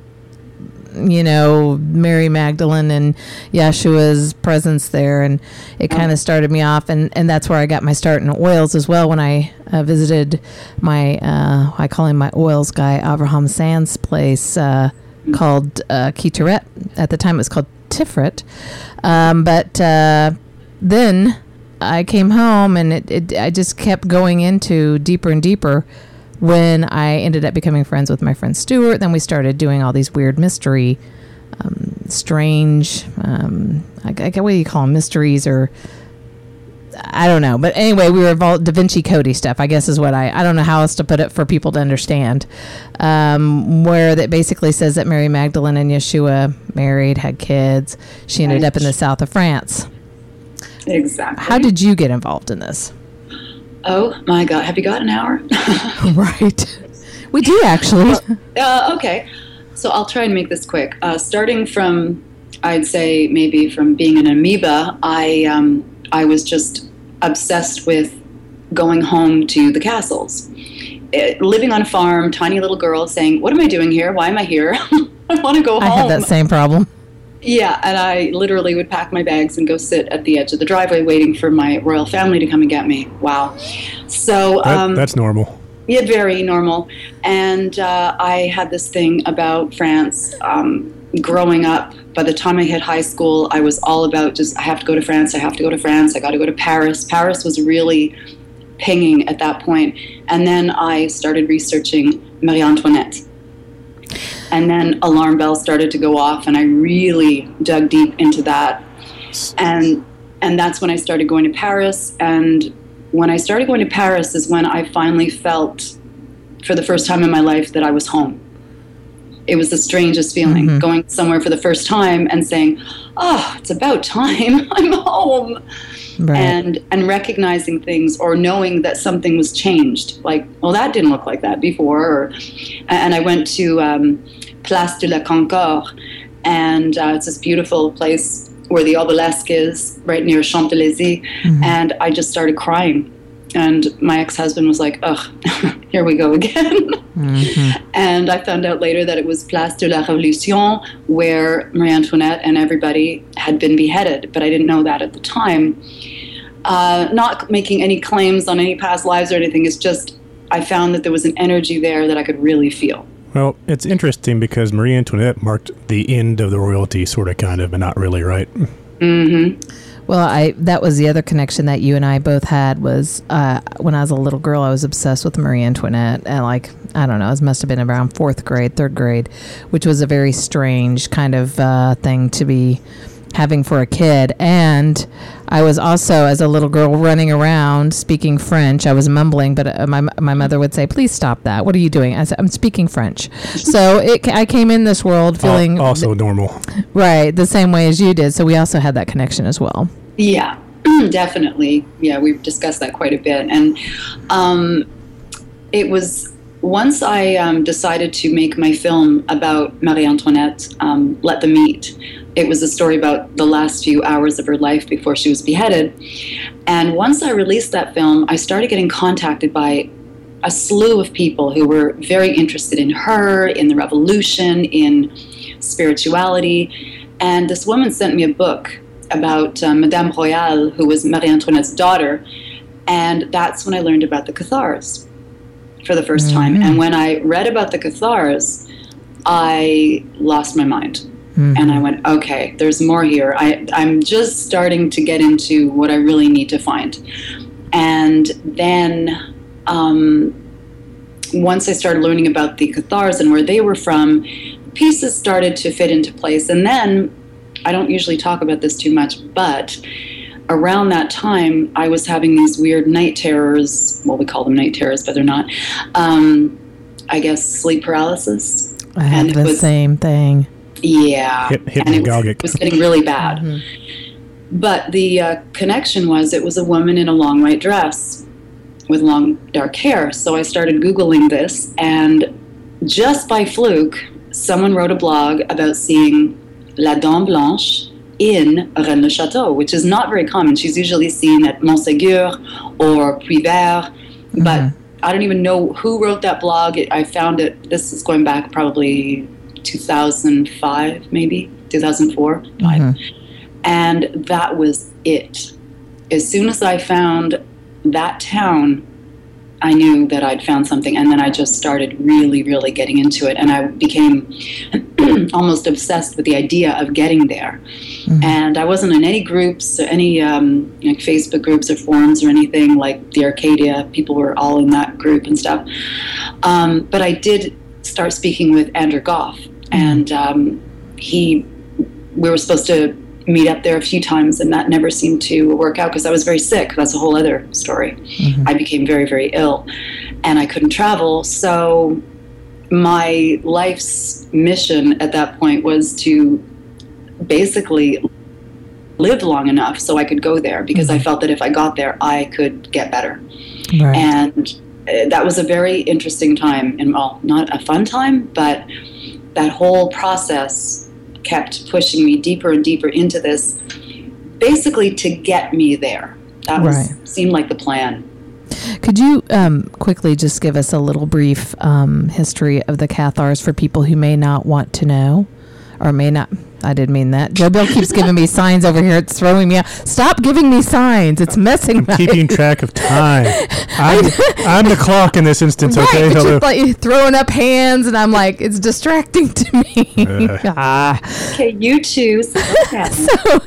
you 0.95 1.23
know, 1.23 1.79
Mary 1.79 2.29
Magdalene 2.29 2.91
and 2.91 3.17
Yeshua's 3.53 4.33
presence 4.35 4.89
there. 4.89 5.23
And 5.23 5.41
it 5.79 5.89
kind 5.89 6.13
of 6.13 6.19
started 6.19 6.51
me 6.51 6.63
off. 6.63 6.89
And, 6.89 7.11
and 7.17 7.29
that's 7.29 7.49
where 7.49 7.59
I 7.59 7.67
got 7.67 7.83
my 7.83 7.93
start 7.93 8.23
in 8.23 8.31
oils 8.31 8.75
as 8.75 8.89
well 8.89 9.09
when 9.09 9.21
I 9.21 9.53
uh, 9.73 9.83
visited 9.83 10.41
my, 10.81 11.19
uh, 11.19 11.73
I 11.79 11.89
call 11.89 12.07
him 12.07 12.17
my 12.17 12.31
oils 12.37 12.71
guy, 12.71 12.99
Abraham 12.99 13.49
Sands' 13.49 13.97
place 13.97 14.57
uh, 14.57 14.91
called 15.35 15.81
uh. 15.89 16.13
At 16.97 17.11
the 17.11 17.17
time 17.19 17.37
it 17.37 17.39
was 17.39 17.49
called 17.49 17.67
Tiferet. 17.93 18.43
Um, 19.05 19.45
but 19.45 19.81
uh, 19.81 20.33
then 20.81 21.39
I 21.81 22.05
came 22.05 22.31
home 22.31 22.77
and 22.77 22.93
it, 22.93 23.11
it, 23.11 23.39
I 23.39 23.51
just 23.51 23.77
kept 23.77 24.09
going 24.09 24.41
into 24.41 24.99
deeper 24.99 25.31
and 25.31 25.43
deeper 25.43 25.85
when 26.41 26.85
I 26.85 27.19
ended 27.19 27.45
up 27.45 27.55
becoming 27.55 27.85
friends 27.85 28.11
with 28.11 28.23
my 28.23 28.35
friend 28.35 28.57
Stuart. 28.57 28.99
Then 28.99 29.13
we 29.13 29.19
started 29.19 29.59
doing 29.59 29.83
all 29.83 29.93
these 29.93 30.13
weird 30.13 30.39
mystery, 30.39 30.99
um, 31.61 31.95
strange, 32.09 33.05
um, 33.23 33.85
I, 34.05 34.15
I, 34.19 34.41
what 34.41 34.51
do 34.51 34.57
you 34.57 34.65
call 34.65 34.83
them, 34.83 34.93
mysteries 34.93 35.47
or 35.47 35.71
I 36.97 37.27
don't 37.27 37.43
know. 37.43 37.59
But 37.59 37.77
anyway, 37.77 38.11
we 38.11 38.21
were 38.21 38.31
involved 38.31 38.65
Da 38.65 38.73
Vinci 38.73 39.03
Cody 39.03 39.33
stuff, 39.33 39.61
I 39.61 39.67
guess 39.67 39.89
is 39.89 39.99
what 40.01 40.15
I 40.15 40.31
I 40.31 40.43
don't 40.43 40.57
know 40.57 40.63
how 40.63 40.81
else 40.81 40.95
to 40.97 41.05
put 41.05 41.21
it 41.21 41.33
for 41.33 41.45
people 41.45 41.73
to 41.73 41.81
understand. 41.81 42.47
Um, 43.01 43.85
where 43.85 44.15
that 44.15 44.31
basically 44.31 44.73
says 44.73 44.95
that 44.97 45.07
Mary 45.07 45.29
Magdalene 45.29 45.77
and 45.77 45.91
Yeshua 45.91 46.55
married, 46.75 47.19
had 47.19 47.39
kids. 47.39 47.97
She 48.27 48.43
ended 48.45 48.63
Right. 48.63 48.69
up 48.69 48.77
in 48.77 48.83
the 48.85 48.93
south 48.93 49.23
of 49.23 49.29
France. 49.29 49.87
Exactly. 50.87 51.45
How 51.45 51.59
did 51.59 51.81
you 51.81 51.95
get 51.95 52.11
involved 52.11 52.51
in 52.51 52.59
this? 52.59 52.93
Oh 53.85 54.21
my 54.27 54.45
God! 54.45 54.65
Have 54.65 54.77
you 54.79 54.85
got 54.85 55.03
an 55.03 55.09
hour? 55.09 55.41
right. 56.15 56.79
We 57.33 57.41
do 57.41 57.61
actually. 57.65 58.15
Uh, 58.57 58.93
okay, 58.95 59.29
so 59.75 59.91
I'll 59.91 60.05
try 60.07 60.25
and 60.25 60.35
make 60.35 60.49
this 60.49 60.65
quick. 60.67 60.95
Uh, 61.03 61.17
starting 61.19 61.67
from, 61.67 62.23
I'd 62.63 62.87
say 62.87 63.27
maybe 63.27 63.71
from 63.71 63.95
being 63.95 64.19
an 64.19 64.27
amoeba, 64.27 64.99
I 65.03 65.45
um, 65.47 65.83
I 66.13 66.25
was 66.25 66.45
just 66.45 66.89
obsessed 67.23 67.87
with 67.87 68.19
going 68.75 69.01
home 69.01 69.47
to 69.49 69.73
the 69.73 69.81
castles. 69.81 70.49
Eh, 71.13 71.37
living 71.41 71.73
on 71.73 71.83
a 71.83 71.85
farm, 71.85 72.31
tiny 72.31 72.61
little 72.61 72.77
girl 72.77 73.07
saying, 73.07 73.41
"What 73.41 73.53
am 73.53 73.61
I 73.61 73.67
doing 73.67 73.91
here? 73.91 74.13
Why 74.13 74.29
am 74.29 74.39
I 74.39 74.45
here? 74.45 74.75
I 75.31 75.41
want 75.41 75.57
to 75.57 75.63
go 75.63 75.79
I 75.79 75.87
home." 75.87 75.99
I 75.99 76.03
had 76.03 76.11
that 76.23 76.29
same 76.29 76.49
problem. 76.49 76.87
Yeah, 77.45 77.81
and 77.83 77.99
I 77.99 78.31
literally 78.33 78.75
would 78.77 78.89
pack 78.89 79.13
my 79.13 79.23
bags 79.25 79.59
and 79.59 79.67
go 79.67 79.77
sit 79.77 80.07
at 80.09 80.23
the 80.25 80.39
edge 80.39 80.53
of 80.53 80.61
the 80.61 80.65
driveway 80.65 81.03
waiting 81.03 81.35
for 81.35 81.51
my 81.51 81.79
royal 81.79 82.07
family 82.07 82.39
to 82.39 82.47
come 82.47 82.61
and 82.61 82.71
get 82.71 82.87
me. 82.87 83.09
Wow. 83.21 83.57
So 84.07 84.63
That, 84.65 84.77
um, 84.79 84.95
that's 84.95 85.17
normal. 85.17 85.61
yeah, 85.89 86.03
very 86.07 86.43
normal. 86.45 86.89
And 87.25 87.77
uh, 87.81 88.15
I 88.21 88.43
had 88.55 88.71
this 88.71 88.89
thing 88.89 89.23
about 89.27 89.75
France. 89.75 90.35
Um, 90.41 90.95
growing 91.21 91.65
up, 91.65 91.95
by 92.15 92.23
the 92.23 92.33
time 92.33 92.59
I 92.59 92.65
hit 92.65 92.81
high 92.81 93.01
school, 93.01 93.49
I 93.51 93.61
was 93.61 93.79
all 93.81 94.05
about 94.05 94.35
just, 94.35 94.57
I 94.59 94.63
have 94.63 94.81
to 94.81 94.87
go 94.87 94.95
to 94.95 95.03
France, 95.03 95.35
I 95.35 95.39
have 95.39 95.55
to 95.57 95.63
go 95.63 95.71
to 95.71 95.79
France, 95.79 96.17
I 96.17 96.21
got 96.21 96.31
to 96.31 96.39
go 96.39 96.47
to 96.47 96.53
Paris. 96.53 97.05
Paris 97.05 97.45
was 97.45 97.61
really 97.61 98.17
pinging 98.79 99.29
at 99.29 99.39
that 99.39 99.63
point. 99.63 99.99
And 100.29 100.47
then 100.47 100.71
I 100.71 101.07
started 101.07 101.49
researching 101.49 102.23
Marie 102.43 102.63
Antoinette. 102.63 103.21
And 104.51 104.69
then 104.69 104.99
alarm 105.03 105.39
bells 105.39 105.63
started 105.63 105.91
to 105.93 105.99
go 105.99 106.19
off, 106.19 106.47
and 106.47 106.57
I 106.57 106.65
really 106.65 107.43
dug 107.63 107.89
deep 107.89 108.15
into 108.19 108.43
that. 108.43 108.85
And 109.57 110.05
and 110.43 110.59
that's 110.59 110.81
when 110.81 110.91
I 110.91 110.97
started 110.97 111.29
going 111.29 111.45
to 111.45 111.59
Paris. 111.59 112.15
And 112.21 112.75
when 113.13 113.31
I 113.31 113.37
started 113.37 113.67
going 113.67 113.81
to 113.81 113.87
Paris 113.87 114.35
is 114.35 114.49
when 114.49 114.67
I 114.67 114.85
finally 114.91 115.31
felt, 115.31 115.97
for 116.67 116.75
the 116.75 116.83
first 116.83 117.07
time 117.07 117.23
in 117.23 117.31
my 117.31 117.41
life, 117.41 117.73
that 117.73 117.83
I 117.83 117.93
was 117.93 118.09
home. 118.09 118.41
It 119.47 119.57
was 119.57 119.71
the 119.71 119.77
strangest 119.79 120.35
feeling 120.35 120.67
Mhm. 120.69 120.81
going 120.81 121.05
somewhere 121.09 121.41
for 121.41 121.51
the 121.51 121.57
first 121.57 121.87
time 121.87 122.29
and 122.31 122.47
saying, 122.47 122.79
"Oh, 123.17 123.55
it's 123.59 123.71
about 123.71 124.03
time. 124.03 124.69
I'm 124.73 124.93
home." 124.93 125.59
Right. 126.19 126.37
and 126.39 126.79
and 126.93 127.09
recognizing 127.09 127.81
things 127.81 128.19
or 128.19 128.37
knowing 128.37 128.83
that 128.83 128.99
something 128.99 129.39
was 129.39 129.51
changed 129.51 130.23
like 130.23 130.47
well 130.61 130.71
that 130.73 130.93
didn't 130.93 131.11
look 131.11 131.25
like 131.25 131.41
that 131.41 131.59
before 131.61 132.01
or, 132.05 132.33
and 132.89 133.15
i 133.15 133.21
went 133.21 133.47
to 133.57 133.81
um, 133.81 134.23
place 134.63 134.99
de 134.99 135.09
la 135.09 135.21
concorde 135.21 135.89
and 136.45 136.99
uh, 136.99 137.13
it's 137.17 137.25
this 137.27 137.39
beautiful 137.39 137.91
place 137.93 138.51
where 138.69 138.85
the 138.85 138.95
obelisk 138.95 139.51
is 139.51 139.99
right 140.05 140.25
near 140.27 140.43
champs-elysees 140.43 141.21
Mhm. 141.45 141.65
and 141.65 141.95
i 142.01 142.11
just 142.11 142.31
started 142.31 142.57
crying 142.57 143.11
and 143.55 144.01
my 144.03 144.19
ex-husband 144.21 144.67
was 144.67 144.79
like 144.81 144.99
ugh 145.03 145.19
here 145.91 146.05
we 146.05 146.15
go 146.17 146.33
again 146.33 146.79
Mhm. 147.17 147.83
and 147.95 148.31
I 148.31 148.43
found 148.43 148.65
out 148.65 148.81
later 148.81 149.05
that 149.05 149.19
it 149.19 149.27
was 149.27 149.45
Place 149.45 149.75
de 149.77 149.87
la 149.87 150.03
Révolution, 150.03 150.83
where 151.09 151.71
Marie 151.75 151.91
Antoinette 151.93 152.41
and 152.43 152.57
everybody 152.57 153.23
had 153.37 153.59
been 153.59 153.77
beheaded, 153.77 154.31
but 154.33 154.43
I 154.43 154.49
didn't 154.49 154.67
know 154.67 154.83
that 154.83 155.03
at 155.03 155.13
the 155.13 155.21
time. 155.21 155.79
Uh, 156.65 157.09
not 157.13 157.51
making 157.51 157.83
any 157.83 158.01
claims 158.01 158.49
on 158.49 158.59
any 158.59 158.77
past 158.77 159.05
lives 159.05 159.31
or 159.31 159.35
anything, 159.37 159.67
it's 159.67 159.77
just 159.77 160.17
I 160.51 160.63
found 160.65 160.95
that 160.95 161.03
there 161.03 161.13
was 161.13 161.27
an 161.27 161.37
energy 161.37 161.79
there 161.79 162.09
that 162.09 162.17
I 162.17 162.23
could 162.23 162.43
really 162.43 162.71
feel. 162.71 163.07
Well, 163.35 163.57
it's 163.67 163.85
interesting 163.85 164.41
because 164.41 164.73
Marie 164.73 164.95
Antoinette 164.95 165.43
marked 165.43 165.71
the 165.89 166.15
end 166.15 166.41
of 166.41 166.51
the 166.51 166.59
royalty, 166.61 167.05
sort 167.05 167.29
of, 167.29 167.37
kind 167.37 167.61
of, 167.61 167.73
but 167.73 167.81
not 167.81 167.97
really, 167.99 168.23
right? 168.23 168.49
hmm 169.01 169.51
Well, 170.07 170.19
I 170.19 170.51
that 170.59 170.83
was 170.83 170.99
the 170.99 171.09
other 171.09 171.23
connection 171.23 171.67
that 171.67 171.81
you 171.81 171.97
and 171.97 172.05
I 172.05 172.19
both 172.19 172.45
had 172.45 172.83
was 172.83 173.23
uh, 173.31 173.61
when 173.79 173.95
I 173.95 174.01
was 174.01 174.11
a 174.11 174.17
little 174.17 174.39
girl. 174.39 174.63
I 174.63 174.71
was 174.71 174.85
obsessed 174.85 175.25
with 175.25 175.39
Marie 175.39 175.63
Antoinette, 175.63 176.23
and 176.27 176.43
like 176.43 176.71
I 176.95 177.07
don't 177.07 177.19
know, 177.19 177.31
it 177.31 177.41
must 177.41 177.63
have 177.63 177.69
been 177.69 177.81
around 177.81 178.15
fourth 178.15 178.45
grade, 178.45 178.77
third 178.77 178.95
grade, 178.95 179.29
which 179.71 179.87
was 179.87 180.01
a 180.01 180.07
very 180.07 180.33
strange 180.33 181.11
kind 181.11 181.35
of 181.35 181.59
uh, 181.59 181.95
thing 181.97 182.31
to 182.31 182.45
be 182.45 182.81
having 183.35 183.63
for 183.63 183.81
a 183.81 183.87
kid. 183.87 184.33
And 184.39 185.07
I 185.49 185.63
was 185.63 185.79
also, 185.79 186.27
as 186.27 186.41
a 186.41 186.49
little 186.49 186.69
girl, 186.69 186.97
running 186.97 187.31
around 187.31 187.93
speaking 187.95 188.39
French. 188.39 188.87
I 188.87 188.93
was 188.93 189.09
mumbling, 189.09 189.55
but 189.55 189.81
uh, 189.81 189.87
my 189.87 190.01
my 190.19 190.35
mother 190.35 190.59
would 190.59 190.73
say, 190.73 190.87
"Please 190.87 191.13
stop 191.13 191.43
that. 191.43 191.67
What 191.67 191.75
are 191.75 191.79
you 191.79 191.91
doing?" 191.91 192.17
I 192.17 192.25
said, 192.25 192.39
"I'm 192.39 192.49
speaking 192.49 192.89
French." 192.89 193.31
so 193.57 193.99
it, 193.99 194.27
I 194.29 194.47
came 194.47 194.71
in 194.71 194.85
this 194.85 195.05
world 195.05 195.41
feeling 195.41 195.79
Al- 195.79 195.87
also 195.87 196.15
normal. 196.15 196.61
right 196.95 197.35
the 197.35 197.47
same 197.47 197.73
way 197.73 197.87
as 197.89 198.01
you 198.01 198.15
did. 198.15 198.33
So 198.33 198.45
we 198.45 198.57
also 198.57 198.81
had 198.81 198.95
that 198.95 199.09
connection 199.09 199.45
as 199.47 199.61
well. 199.61 199.89
Yeah, 200.17 200.59
definitely. 201.11 201.85
Yeah, 202.01 202.19
we've 202.19 202.43
discussed 202.43 202.81
that 202.81 202.93
quite 202.93 203.13
a 203.13 203.19
bit. 203.19 203.49
And 203.51 203.79
um, 204.31 204.85
it 205.73 205.91
was 205.91 206.33
once 206.63 207.03
I 207.03 207.35
um, 207.35 207.65
decided 207.65 208.13
to 208.15 208.33
make 208.33 208.57
my 208.57 208.73
film 208.73 209.25
about 209.29 209.83
Marie 209.83 210.07
Antoinette, 210.07 210.73
um, 210.81 211.21
Let 211.23 211.41
Them 211.41 211.57
Eat. 211.57 211.97
It 212.35 212.49
was 212.49 212.63
a 212.63 212.69
story 212.69 212.97
about 212.97 213.37
the 213.37 213.45
last 213.45 213.85
few 213.85 214.03
hours 214.03 214.39
of 214.39 214.47
her 214.47 214.57
life 214.57 214.89
before 214.89 215.15
she 215.17 215.29
was 215.29 215.43
beheaded. 215.43 215.93
And 216.67 216.95
once 216.95 217.23
I 217.23 217.31
released 217.33 217.73
that 217.73 217.93
film, 217.95 218.25
I 218.29 218.37
started 218.37 218.71
getting 218.71 218.89
contacted 218.89 219.53
by 219.53 219.91
a 220.45 220.51
slew 220.51 221.01
of 221.01 221.13
people 221.13 221.53
who 221.53 221.69
were 221.69 221.93
very 221.95 222.35
interested 222.35 222.79
in 222.79 222.91
her, 222.91 223.47
in 223.47 223.69
the 223.69 223.75
revolution, 223.75 224.65
in 224.65 225.13
spirituality. 225.61 226.71
And 227.21 227.49
this 227.49 227.67
woman 227.67 227.91
sent 227.93 228.15
me 228.15 228.25
a 228.25 228.33
book 228.33 228.81
about 229.11 229.63
uh, 229.63 229.75
Madame 229.75 230.11
Royale, 230.11 230.71
who 230.71 230.87
was 230.87 231.05
Marie 231.05 231.29
Antoinette's 231.29 231.73
daughter. 231.73 232.25
And 232.87 233.31
that's 233.31 233.65
when 233.65 233.75
I 233.75 233.81
learned 233.81 234.03
about 234.03 234.27
the 234.27 234.33
Cathars 234.33 235.07
for 235.85 235.95
the 235.95 236.03
1st 236.03 236.33
time. 236.33 236.57
Mhm. 236.57 236.65
And 236.65 236.79
when 236.79 236.95
I 236.95 237.21
read 237.21 237.47
about 237.47 237.71
the 237.71 237.79
Cathars, 237.79 238.67
I 239.27 240.05
lost 240.19 240.57
my 240.57 240.65
mind. 240.65 241.07
And 241.37 241.73
I 241.73 241.79
went, 241.79 242.07
okay, 242.07 242.55
there's 242.59 242.81
more 242.83 243.05
here. 243.05 243.35
I, 243.39 243.67
I'm 243.73 244.03
just 244.03 244.47
starting 244.47 244.91
to 244.91 245.03
get 245.03 245.21
into 245.21 245.71
what 245.71 245.91
I 245.91 245.95
really 245.97 246.29
need 246.29 246.49
to 246.51 246.59
find. 246.59 246.99
And 247.73 248.27
then 248.45 249.35
um, 249.67 250.35
once 251.33 251.69
I 251.69 251.73
started 251.73 252.03
learning 252.03 252.27
about 252.27 252.59
the 252.59 252.73
Cathars 252.73 253.19
and 253.21 253.31
where 253.33 253.43
they 253.43 253.61
were 253.63 253.75
from, 253.75 254.25
pieces 254.75 255.17
started 255.17 255.57
to 255.57 255.71
fit 255.73 255.91
into 255.91 256.13
place. 256.13 256.49
And 256.51 256.67
then 256.67 257.15
I 257.65 257.73
don't 257.73 257.91
usually 257.91 258.17
talk 258.19 258.43
about 258.43 258.61
this 258.61 258.77
too 258.77 258.93
much, 258.93 259.17
but 259.35 259.81
around 260.51 260.91
that 260.91 261.11
time, 261.11 261.73
I 261.77 261.89
was 261.89 262.07
having 262.07 262.37
these 262.37 262.59
weird 262.59 262.87
night 262.87 263.17
terrors. 263.17 264.03
Well, 264.05 264.19
we 264.19 264.27
call 264.27 264.45
them 264.45 264.55
night 264.55 264.75
terrors, 264.75 265.03
but 265.05 265.15
they're 265.15 265.25
not. 265.25 265.47
Um, 265.95 266.59
I 267.09 267.21
guess 267.21 267.43
sleep 267.47 267.85
paralysis. 267.85 268.77
I 268.97 269.07
And 269.07 269.31
the 269.31 269.45
was- 269.45 269.61
same 269.61 269.97
thing. 269.97 270.47
Yeah, 270.83 271.49
Hyp- 271.49 271.83
and 271.87 271.95
it 271.95 272.07
was, 272.07 272.25
it 272.25 272.43
was 272.43 272.55
getting 272.55 272.81
really 272.81 273.03
bad. 273.03 273.63
But 274.51 274.93
the 274.93 275.21
uh, 275.21 275.43
connection 275.53 276.09
was 276.09 276.33
it 276.33 276.45
was 276.45 276.59
a 276.59 276.65
woman 276.65 276.99
in 276.99 277.09
a 277.09 277.13
long 277.13 277.41
white 277.41 277.61
dress 277.61 278.27
with 278.89 279.01
long 279.01 279.37
dark 279.53 279.75
hair. 279.77 280.13
So 280.13 280.35
I 280.37 280.43
started 280.43 280.83
Googling 280.83 281.31
this, 281.31 281.73
and 281.79 282.39
just 282.85 283.29
by 283.29 283.45
fluke, 283.45 284.05
someone 284.33 284.75
wrote 284.75 284.91
a 284.91 284.95
blog 284.97 285.41
about 285.49 285.77
seeing 285.77 286.39
La 286.77 286.95
Dame 286.97 287.25
Blanche 287.25 287.89
in 288.19 288.73
Rennes 288.77 289.03
le 289.03 289.11
Chateau, 289.11 289.53
which 289.53 289.73
is 289.73 289.85
not 289.85 290.09
very 290.09 290.27
common. 290.27 290.57
She's 290.57 290.77
usually 290.77 291.09
seen 291.09 291.47
at 291.47 291.61
Montségur 291.61 292.39
or 292.79 293.19
Puivert, 293.21 293.93
but 294.45 294.73
I 295.03 295.13
don't 295.13 295.23
even 295.23 295.43
know 295.43 295.73
who 295.73 296.03
wrote 296.03 296.23
that 296.23 296.41
blog. 296.41 296.79
It, 296.79 296.93
I 296.93 297.05
found 297.05 297.41
it, 297.41 297.71
this 297.71 297.93
is 297.93 298.03
going 298.03 298.23
back 298.25 298.53
probably 298.53 299.29
2005, 299.65 301.13
maybe 301.13 301.51
2004, 301.69 302.45
five. 302.61 302.97
And 303.65 304.27
that 304.27 304.57
was 304.57 304.91
it. 305.05 305.53
As 306.11 306.29
soon 306.29 306.49
as 306.49 306.63
I 306.63 306.79
found 306.79 307.43
that 307.85 308.21
town, 308.21 308.87
I 309.63 309.73
knew 309.73 310.09
that 310.09 310.25
I'd 310.25 310.43
found 310.43 310.67
something. 310.67 310.97
And 310.97 311.11
then 311.11 311.21
I 311.21 311.31
just 311.31 311.55
started 311.55 311.97
really, 312.01 312.43
really 312.43 312.73
getting 312.73 312.99
into 312.99 313.29
it. 313.29 313.37
And 313.37 313.51
I 313.51 313.69
became 313.69 314.29
almost 315.33 315.67
obsessed 315.69 316.17
with 316.17 316.25
the 316.25 316.35
idea 316.35 316.77
of 316.81 316.93
getting 316.93 317.29
there. 317.29 317.61
And 318.23 318.59
I 318.59 318.65
wasn't 318.65 318.93
in 318.93 319.05
any 319.05 319.23
groups, 319.23 319.79
or 319.79 319.85
any 319.85 320.21
um, 320.21 320.77
like 320.83 320.99
Facebook 320.99 321.43
groups 321.43 321.71
or 321.71 321.77
forums 321.77 322.25
or 322.25 322.29
anything 322.29 322.75
like 322.75 323.13
the 323.13 323.25
Arcadia. 323.25 323.89
People 323.93 324.17
were 324.17 324.37
all 324.37 324.59
in 324.59 324.71
that 324.71 324.99
group 324.99 325.27
and 325.27 325.39
stuff. 325.39 325.67
Um, 326.43 326.81
but 326.91 327.01
I 327.01 327.13
did 327.13 327.57
start 327.83 328.13
speaking 328.13 328.53
with 328.53 328.71
Andrew 328.75 329.01
Gough, 329.01 329.39
and 329.73 330.13
um, 330.13 330.63
he, 330.97 331.45
we 332.15 332.31
were 332.31 332.39
supposed 332.39 332.67
to 332.69 332.95
meet 333.27 333.49
up 333.49 333.63
there 333.63 333.77
a 333.77 333.83
few 333.83 334.01
times, 334.01 334.41
and 334.41 334.53
that 334.53 334.69
never 334.69 334.91
seemed 334.91 335.23
to 335.23 335.57
work 335.57 335.79
out 335.79 335.91
because 335.91 336.07
I 336.07 336.11
was 336.11 336.25
very 336.25 336.39
sick. 336.39 336.75
That's 336.77 336.95
a 336.95 336.99
whole 336.99 337.17
other 337.17 337.49
story. 337.53 337.97
I 338.47 338.55
became 338.55 338.87
very, 338.87 339.09
very 339.09 339.29
ill, 339.29 339.67
and 340.23 340.39
I 340.39 340.47
couldn't 340.47 340.71
travel. 340.71 341.25
So 341.25 342.01
my 342.71 343.41
life's 343.43 344.27
mission 344.33 345.01
at 345.01 345.13
that 345.13 345.39
point 345.39 345.65
was 345.65 345.95
to 346.03 346.39
basically 347.27 348.05
live 348.99 349.23
long 349.23 349.49
enough 349.49 349.79
so 349.79 349.99
I 349.99 350.05
could 350.05 350.23
go 350.23 350.39
there 350.39 350.63
because 350.63 350.91
I 350.91 350.99
felt 350.99 351.21
that 351.23 351.31
if 351.31 351.43
I 351.43 351.49
got 351.49 351.77
there, 351.77 351.97
I 352.01 352.27
could 352.27 352.71
get 352.73 352.91
better. 352.91 353.21
Right. 353.81 353.97
And 353.97 354.61
uh, 354.89 355.09
that 355.09 355.25
was 355.25 355.39
a 355.39 355.43
very 355.43 355.81
interesting 355.83 356.37
time, 356.37 356.77
and 356.79 356.93
well, 356.93 357.21
not 357.23 357.55
a 357.55 357.59
fun 357.65 357.85
time, 357.85 358.25
but 358.35 358.65
that 359.35 359.51
whole 359.51 359.91
process 359.91 360.89
kept 361.23 361.71
pushing 361.71 362.05
me 362.05 362.17
deeper 362.19 362.53
and 362.53 362.65
deeper 362.65 362.89
into 362.89 363.21
this, 363.21 363.61
basically 364.39 364.95
to 364.95 365.15
get 365.15 365.53
me 365.53 365.77
there. 365.77 366.17
That 366.47 366.63
was 366.63 366.77
Right. 366.77 367.09
seemed 367.09 367.33
like 367.33 367.49
the 367.49 367.55
plan. 367.55 368.05
Could 368.83 368.99
you 368.99 369.23
um, 369.31 369.65
quickly 369.79 370.17
just 370.17 370.41
give 370.41 370.57
us 370.57 370.73
a 370.73 370.79
little 370.79 371.07
brief 371.07 371.55
um, 371.61 372.09
history 372.09 372.63
of 372.65 372.79
the 372.79 372.89
Cathars 372.89 373.41
for 373.41 373.53
people 373.53 373.85
who 373.85 373.97
may 373.97 374.17
not 374.17 374.45
want 374.45 374.73
to 374.75 374.87
know 374.87 375.27
or 375.81 375.93
may 375.93 376.11
not? 376.11 376.29
I 376.65 376.75
didn't 376.75 376.93
mean 376.93 377.11
that. 377.13 377.33
Joe 377.35 377.51
Bill 377.51 377.67
keeps 377.67 377.93
giving 377.93 378.15
me 378.15 378.27
signs 378.27 378.65
over 378.65 378.83
here. 378.83 378.97
It's 378.97 379.19
throwing 379.19 379.49
me 379.49 379.57
out. 379.57 379.67
Stop 379.69 380.23
giving 380.23 380.51
me 380.51 380.63
signs. 380.63 381.21
It's 381.21 381.37
messing 381.37 381.85
my 381.87 381.97
Keeping 381.97 382.29
track 382.37 382.63
of 382.63 382.73
time. 382.75 383.27
I'm, 383.79 384.05
I'm 384.47 384.69
the 384.69 384.77
clock 384.79 385.17
in 385.17 385.25
this 385.25 385.43
instance, 385.43 385.77
Right, 385.77 385.89
okay? 385.89 386.09
but 386.09 386.17
Hello. 386.17 386.31
you're 386.31 386.67
like 386.67 386.79
throwing 386.79 387.15
up 387.15 387.31
hands, 387.31 387.87
and 387.87 387.97
I'm 387.97 388.13
like, 388.13 388.41
it's 388.41 388.59
distracting 388.59 389.29
to 389.31 389.57
me. 389.57 389.95
Uh. 390.07 390.39
ah. 390.57 391.33
Okay, 391.35 391.57
you 391.59 391.81
choose. 391.83 392.35
So, 392.93 393.39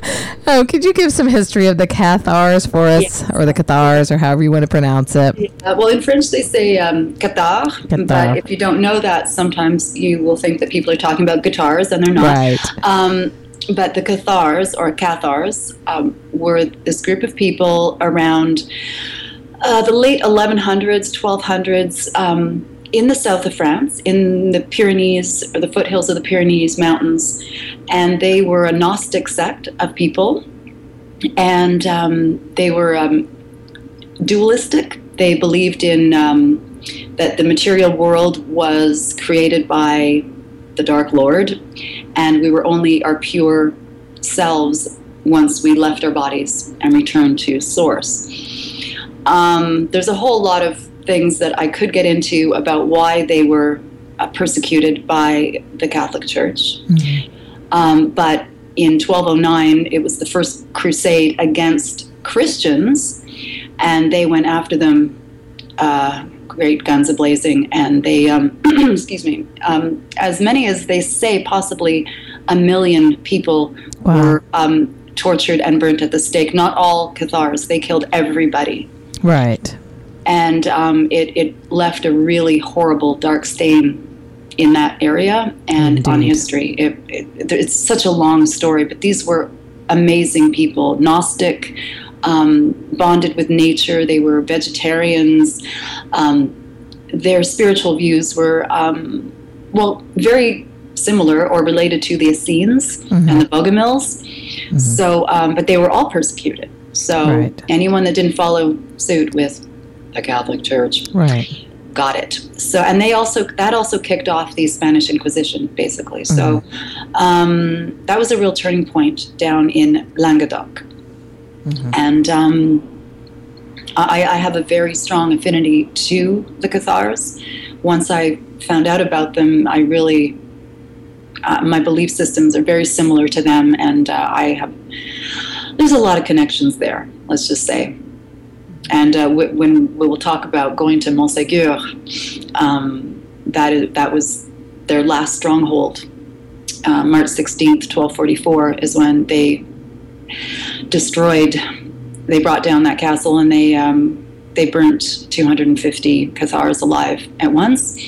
oh, 0.47 0.65
could 0.67 0.83
you 0.83 0.93
give 0.93 1.11
some 1.11 1.27
history 1.27 1.67
of 1.67 1.77
the 1.77 1.87
Cathars 1.87 2.65
for 2.65 2.87
us, 2.87 3.23
or 3.31 3.45
the 3.45 3.53
Cathars, 3.53 4.11
or 4.11 4.17
however 4.17 4.43
you 4.43 4.51
want 4.51 4.63
to 4.63 4.67
pronounce 4.67 5.15
it? 5.15 5.35
Uh, 5.63 5.75
well, 5.77 5.87
in 5.87 6.01
French 6.01 6.29
they 6.29 6.41
say 6.41 6.77
um, 6.77 7.13
Cathare, 7.15 7.65
Cathare. 7.87 8.07
but 8.07 8.37
if 8.37 8.49
you 8.49 8.57
don't 8.57 8.79
know 8.81 8.99
that, 8.99 9.27
sometimes 9.29 9.97
you 9.97 10.23
will 10.23 10.37
think 10.37 10.59
that 10.59 10.69
people 10.69 10.91
are 10.93 10.95
talking 10.97 11.23
about 11.23 11.43
guitars, 11.43 11.91
and 11.91 12.03
they're 12.05 12.13
not. 12.13 12.23
Right. 12.23 12.59
Um, 12.83 13.04
but 13.73 13.93
the 13.93 14.01
Cathars 14.01 14.75
or 14.75 14.91
Cathars 14.91 15.73
um, 15.87 16.15
were 16.31 16.65
this 16.65 17.01
group 17.03 17.23
of 17.23 17.35
people 17.35 17.97
around 18.01 18.69
uh, 19.61 19.81
the 19.81 19.91
late 19.93 20.21
1100s, 20.21 21.11
1200s 21.17 22.13
um, 22.15 22.65
in 22.93 23.07
the 23.07 23.15
south 23.15 23.45
of 23.45 23.53
France, 23.53 23.99
in 24.05 24.51
the 24.51 24.61
Pyrenees 24.61 25.43
or 25.55 25.61
the 25.61 25.67
foothills 25.67 26.09
of 26.09 26.15
the 26.15 26.21
Pyrenees 26.21 26.77
Mountains, 26.77 27.43
and 27.89 28.19
they 28.19 28.41
were 28.41 28.65
a 28.65 28.71
Gnostic 28.71 29.27
sect 29.27 29.67
of 29.79 29.95
people, 29.95 30.45
and 31.35 31.87
um, 31.87 32.53
they 32.55 32.71
were 32.71 32.95
um, 32.95 33.27
dualistic. 34.23 34.99
They 35.17 35.35
believed 35.35 35.83
in 35.83 36.13
um, 36.13 36.81
that 37.17 37.37
the 37.37 37.43
material 37.43 37.91
world 37.91 38.47
was 38.47 39.15
created 39.19 39.67
by 39.67 40.23
the 40.75 40.83
Dark 40.83 41.13
Lord, 41.13 41.59
and 42.15 42.41
we 42.41 42.51
were 42.51 42.65
only 42.65 43.03
our 43.03 43.17
pure 43.19 43.73
selves 44.21 44.99
once 45.25 45.63
we 45.63 45.73
left 45.73 46.03
our 46.03 46.11
bodies 46.11 46.73
and 46.81 46.93
returned 46.93 47.39
to 47.39 47.59
Source. 47.59 48.29
Um, 49.25 49.87
there's 49.87 50.07
a 50.07 50.13
whole 50.13 50.41
lot 50.41 50.61
of 50.61 50.77
things 51.05 51.39
that 51.39 51.57
I 51.59 51.67
could 51.67 51.93
get 51.93 52.05
into 52.05 52.53
about 52.53 52.87
why 52.87 53.25
they 53.25 53.43
were 53.43 53.81
uh, 54.19 54.27
persecuted 54.27 55.05
by 55.07 55.63
the 55.75 55.87
Catholic 55.87 56.27
Church. 56.27 56.77
Um, 57.71 58.09
but 58.09 58.47
in 58.75 58.93
1209, 58.99 59.87
it 59.91 59.99
was 59.99 60.19
the 60.19 60.25
first 60.25 60.71
crusade 60.73 61.35
against 61.39 62.11
Christians, 62.23 63.23
and 63.79 64.11
they 64.11 64.25
went 64.25 64.45
after 64.45 64.77
them, 64.77 65.19
uh, 65.77 66.25
great 66.47 66.83
guns 66.83 67.09
a 67.09 67.13
blazing, 67.13 67.67
and 67.71 68.03
they, 68.03 68.29
um, 68.29 68.57
excuse 68.65 69.25
me, 69.25 69.45
um, 69.65 70.05
as 70.17 70.39
many 70.41 70.67
as 70.67 70.87
they 70.87 71.01
say, 71.01 71.43
possibly 71.43 72.07
a 72.47 72.55
million 72.55 73.17
people 73.17 73.75
Wow. 74.03 74.17
were 74.21 74.43
um, 74.53 74.93
tortured 75.15 75.59
and 75.61 75.79
burnt 75.79 76.01
at 76.01 76.11
the 76.11 76.19
stake. 76.19 76.53
Not 76.53 76.77
all 76.77 77.11
Cathars; 77.13 77.67
they 77.67 77.79
killed 77.79 78.05
everybody 78.13 78.87
Right. 79.23 79.75
and 80.27 80.67
um, 80.67 81.07
it, 81.11 81.35
it 81.35 81.71
left 81.71 82.05
a 82.05 82.11
really 82.11 82.59
horrible 82.59 83.15
dark 83.15 83.45
stain 83.45 84.01
in 84.57 84.73
that 84.73 85.01
area 85.01 85.53
and 85.67 86.07
on 86.07 86.21
history. 86.21 86.75
It, 86.77 86.97
it, 87.09 87.51
it's 87.51 87.73
such 87.75 88.05
a 88.05 88.11
long 88.11 88.45
story, 88.45 88.85
but 88.85 89.01
these 89.01 89.25
were 89.25 89.49
amazing 89.89 90.53
people, 90.53 90.99
Gnostic, 90.99 91.75
um, 92.25 92.73
bonded 92.93 93.35
with 93.35 93.49
nature. 93.49 94.05
They 94.05 94.19
were 94.19 94.41
vegetarians. 94.41 95.61
Um, 96.13 96.53
their 97.13 97.43
spiritual 97.43 97.95
views 97.97 98.35
were, 98.35 98.65
um, 98.69 99.31
well, 99.71 100.03
very 100.15 100.67
similar 100.95 101.47
or 101.47 101.63
related 101.63 102.01
to 102.01 102.17
the 102.17 102.27
Essenes 102.27 102.99
and 103.11 103.41
the 103.41 103.45
Bogomils. 103.45 104.25
So, 104.79 105.27
um, 105.27 105.55
but 105.55 105.67
they 105.67 105.77
were 105.77 105.89
all 105.89 106.09
persecuted. 106.09 106.69
So 106.93 107.29
Right. 107.29 107.61
anyone 107.69 108.03
that 108.05 108.15
didn't 108.15 108.33
follow 108.33 108.77
suit 108.97 109.35
with 109.35 109.65
the 110.13 110.21
Catholic 110.21 110.63
Church 110.63 111.03
Right. 111.13 111.47
got 111.93 112.15
it. 112.15 112.39
So, 112.57 112.79
and 112.79 113.01
they 113.01 113.11
also 113.13 113.45
that 113.57 113.73
also 113.73 113.99
kicked 113.99 114.27
off 114.29 114.55
the 114.55 114.67
Spanish 114.67 115.09
Inquisition, 115.09 115.67
basically. 115.75 116.23
So, 116.25 116.63
um, 117.15 117.99
that 118.07 118.17
was 118.17 118.31
a 118.31 118.37
real 118.37 118.53
turning 118.53 118.85
point 118.85 119.37
down 119.37 119.69
in 119.69 120.07
Languedoc, 120.17 120.83
and 121.93 122.29
um, 122.29 122.91
I, 123.97 124.23
I 124.23 124.35
have 124.35 124.55
a 124.55 124.61
very 124.61 124.93
strong 124.95 125.33
affinity 125.33 125.85
to 125.85 126.45
the 126.59 126.69
Cathars. 126.69 127.41
Once 127.83 128.11
I 128.11 128.37
found 128.67 128.87
out 128.87 129.01
about 129.01 129.33
them, 129.33 129.67
I 129.67 129.79
really 129.79 130.37
uh, 131.43 131.61
my 131.61 131.79
belief 131.79 132.09
systems 132.09 132.55
are 132.55 132.63
very 132.63 132.85
similar 132.85 133.27
to 133.27 133.41
them, 133.41 133.75
and 133.77 134.09
uh, 134.09 134.27
I 134.31 134.53
have 134.53 134.73
there's 135.77 135.91
a 135.91 135.99
lot 135.99 136.17
of 136.17 136.25
connections 136.25 136.77
there. 136.77 137.09
Let's 137.27 137.47
just 137.47 137.65
say. 137.65 137.95
And 138.91 139.15
uh, 139.15 139.29
w- 139.29 139.55
when 139.55 139.97
we 139.97 140.07
will 140.07 140.17
talk 140.17 140.45
about 140.45 140.75
going 140.75 140.99
to 141.01 141.09
Montségur, 141.09 141.79
um, 142.55 143.21
that 143.47 143.73
is 143.73 143.93
that 143.93 144.11
was 144.11 144.47
their 144.87 145.03
last 145.03 145.35
stronghold, 145.35 146.05
uh, 146.85 147.03
March 147.03 147.25
16th, 147.25 147.95
1244, 147.95 148.73
is 148.73 148.95
when 148.95 149.25
they 149.25 149.65
destroyed, 150.89 151.55
they 152.27 152.41
brought 152.41 152.63
down 152.63 152.83
that 152.83 152.97
castle 152.97 153.39
and 153.39 153.51
they, 153.51 153.75
um, 153.75 154.25
they 154.53 154.69
burnt 154.69 155.27
250 155.31 156.27
Cathars 156.27 156.81
alive 156.81 157.27
at 157.39 157.51
once. 157.51 157.99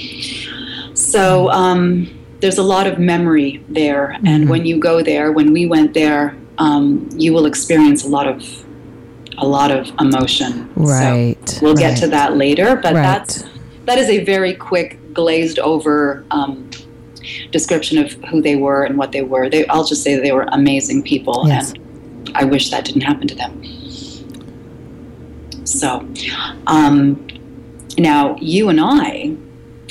So 0.93 1.49
um, 1.51 2.07
there's 2.39 2.57
a 2.57 2.63
lot 2.63 2.87
of 2.87 2.99
memory 2.99 3.63
there. 3.69 4.13
Mm-hmm. 4.15 4.27
And 4.27 4.49
when 4.49 4.65
you 4.65 4.79
go 4.79 5.01
there, 5.01 5.31
when 5.31 5.51
we 5.53 5.65
went 5.65 5.93
there, 5.93 6.35
um, 6.57 7.09
you 7.15 7.33
will 7.33 7.45
experience 7.45 8.03
a 8.03 8.07
lot 8.07 8.27
of 8.27 8.43
a 9.39 9.47
lot 9.47 9.69
of 9.69 9.91
emotion. 9.99 10.67
Right. 10.75 11.37
So 11.47 11.59
we'll 11.61 11.75
right. 11.75 11.81
get 11.81 11.97
to 11.99 12.07
that 12.07 12.37
later, 12.37 12.75
but 12.75 12.95
Right. 12.95 13.03
that's 13.03 13.43
that 13.85 13.99
is 13.99 14.09
a 14.09 14.23
very 14.23 14.53
quick, 14.53 14.99
glazed 15.13 15.59
over 15.59 16.25
um, 16.31 16.69
description 17.51 17.97
of 17.99 18.13
who 18.29 18.41
they 18.41 18.55
were 18.55 18.83
and 18.83 18.97
what 18.97 19.11
they 19.11 19.21
were. 19.21 19.47
They, 19.49 19.65
I'll 19.67 19.85
just 19.85 20.03
say 20.03 20.15
they 20.19 20.31
were 20.31 20.47
amazing 20.51 21.03
people, 21.03 21.45
Yes. 21.47 21.71
and 21.71 21.86
I 22.35 22.45
wish 22.45 22.69
that 22.71 22.85
didn't 22.85 23.01
happen 23.01 23.27
to 23.27 23.35
them. 23.35 23.63
So, 25.65 26.07
um, 26.67 27.27
now 27.97 28.37
you 28.37 28.69
and 28.69 28.79
I 28.81 29.35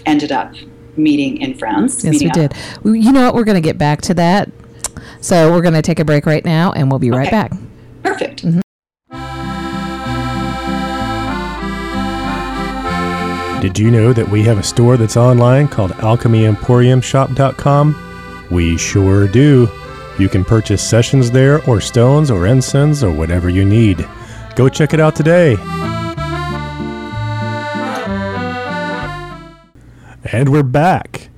ended 0.07 0.33
up 0.33 0.55
meeting 0.97 1.43
in 1.43 1.55
France. 1.55 2.02
Yes, 2.05 2.21
we 2.21 2.28
up. 2.28 2.35
did. 2.35 2.55
You 2.85 3.12
know 3.12 3.26
what? 3.26 3.35
We're 3.35 3.45
going 3.45 3.57
to 3.57 3.61
get 3.61 3.76
back 3.78 4.00
to 4.02 4.14
that. 4.14 4.50
So 5.21 5.52
we're 5.52 5.62
going 5.62 5.75
to 5.75 5.83
take 5.83 5.99
a 5.99 6.05
break 6.05 6.26
right 6.26 6.45
now, 6.45 6.71
and 6.73 6.88
we'll 6.90 6.99
be 6.99 7.11
right 7.11 7.31
back. 7.31 7.52
Perfect. 8.02 8.45
Did 13.61 13.78
you 13.78 13.90
know 13.90 14.12
that 14.12 14.28
we 14.28 14.43
have 14.45 14.59
a 14.59 14.62
store 14.62 14.97
that's 14.97 15.16
online 15.16 15.66
called 15.66 15.90
alchemyemporiumshop.com? 15.93 18.02
We 18.50 18.76
sure 18.76 19.26
do. 19.26 19.69
You 20.18 20.28
can 20.30 20.44
purchase 20.44 20.82
sessions 20.82 21.30
there, 21.30 21.62
or 21.68 21.80
stones, 21.80 22.30
or 22.30 22.46
incense, 22.46 23.02
or 23.02 23.11
whatever 23.12 23.50
you 23.50 23.64
need. 23.66 24.06
Go 24.54 24.68
check 24.70 24.94
it 24.94 25.00
out 25.00 25.14
today. 25.14 25.56
And 30.32 30.49
we're 30.49 30.62
back. 30.62 31.28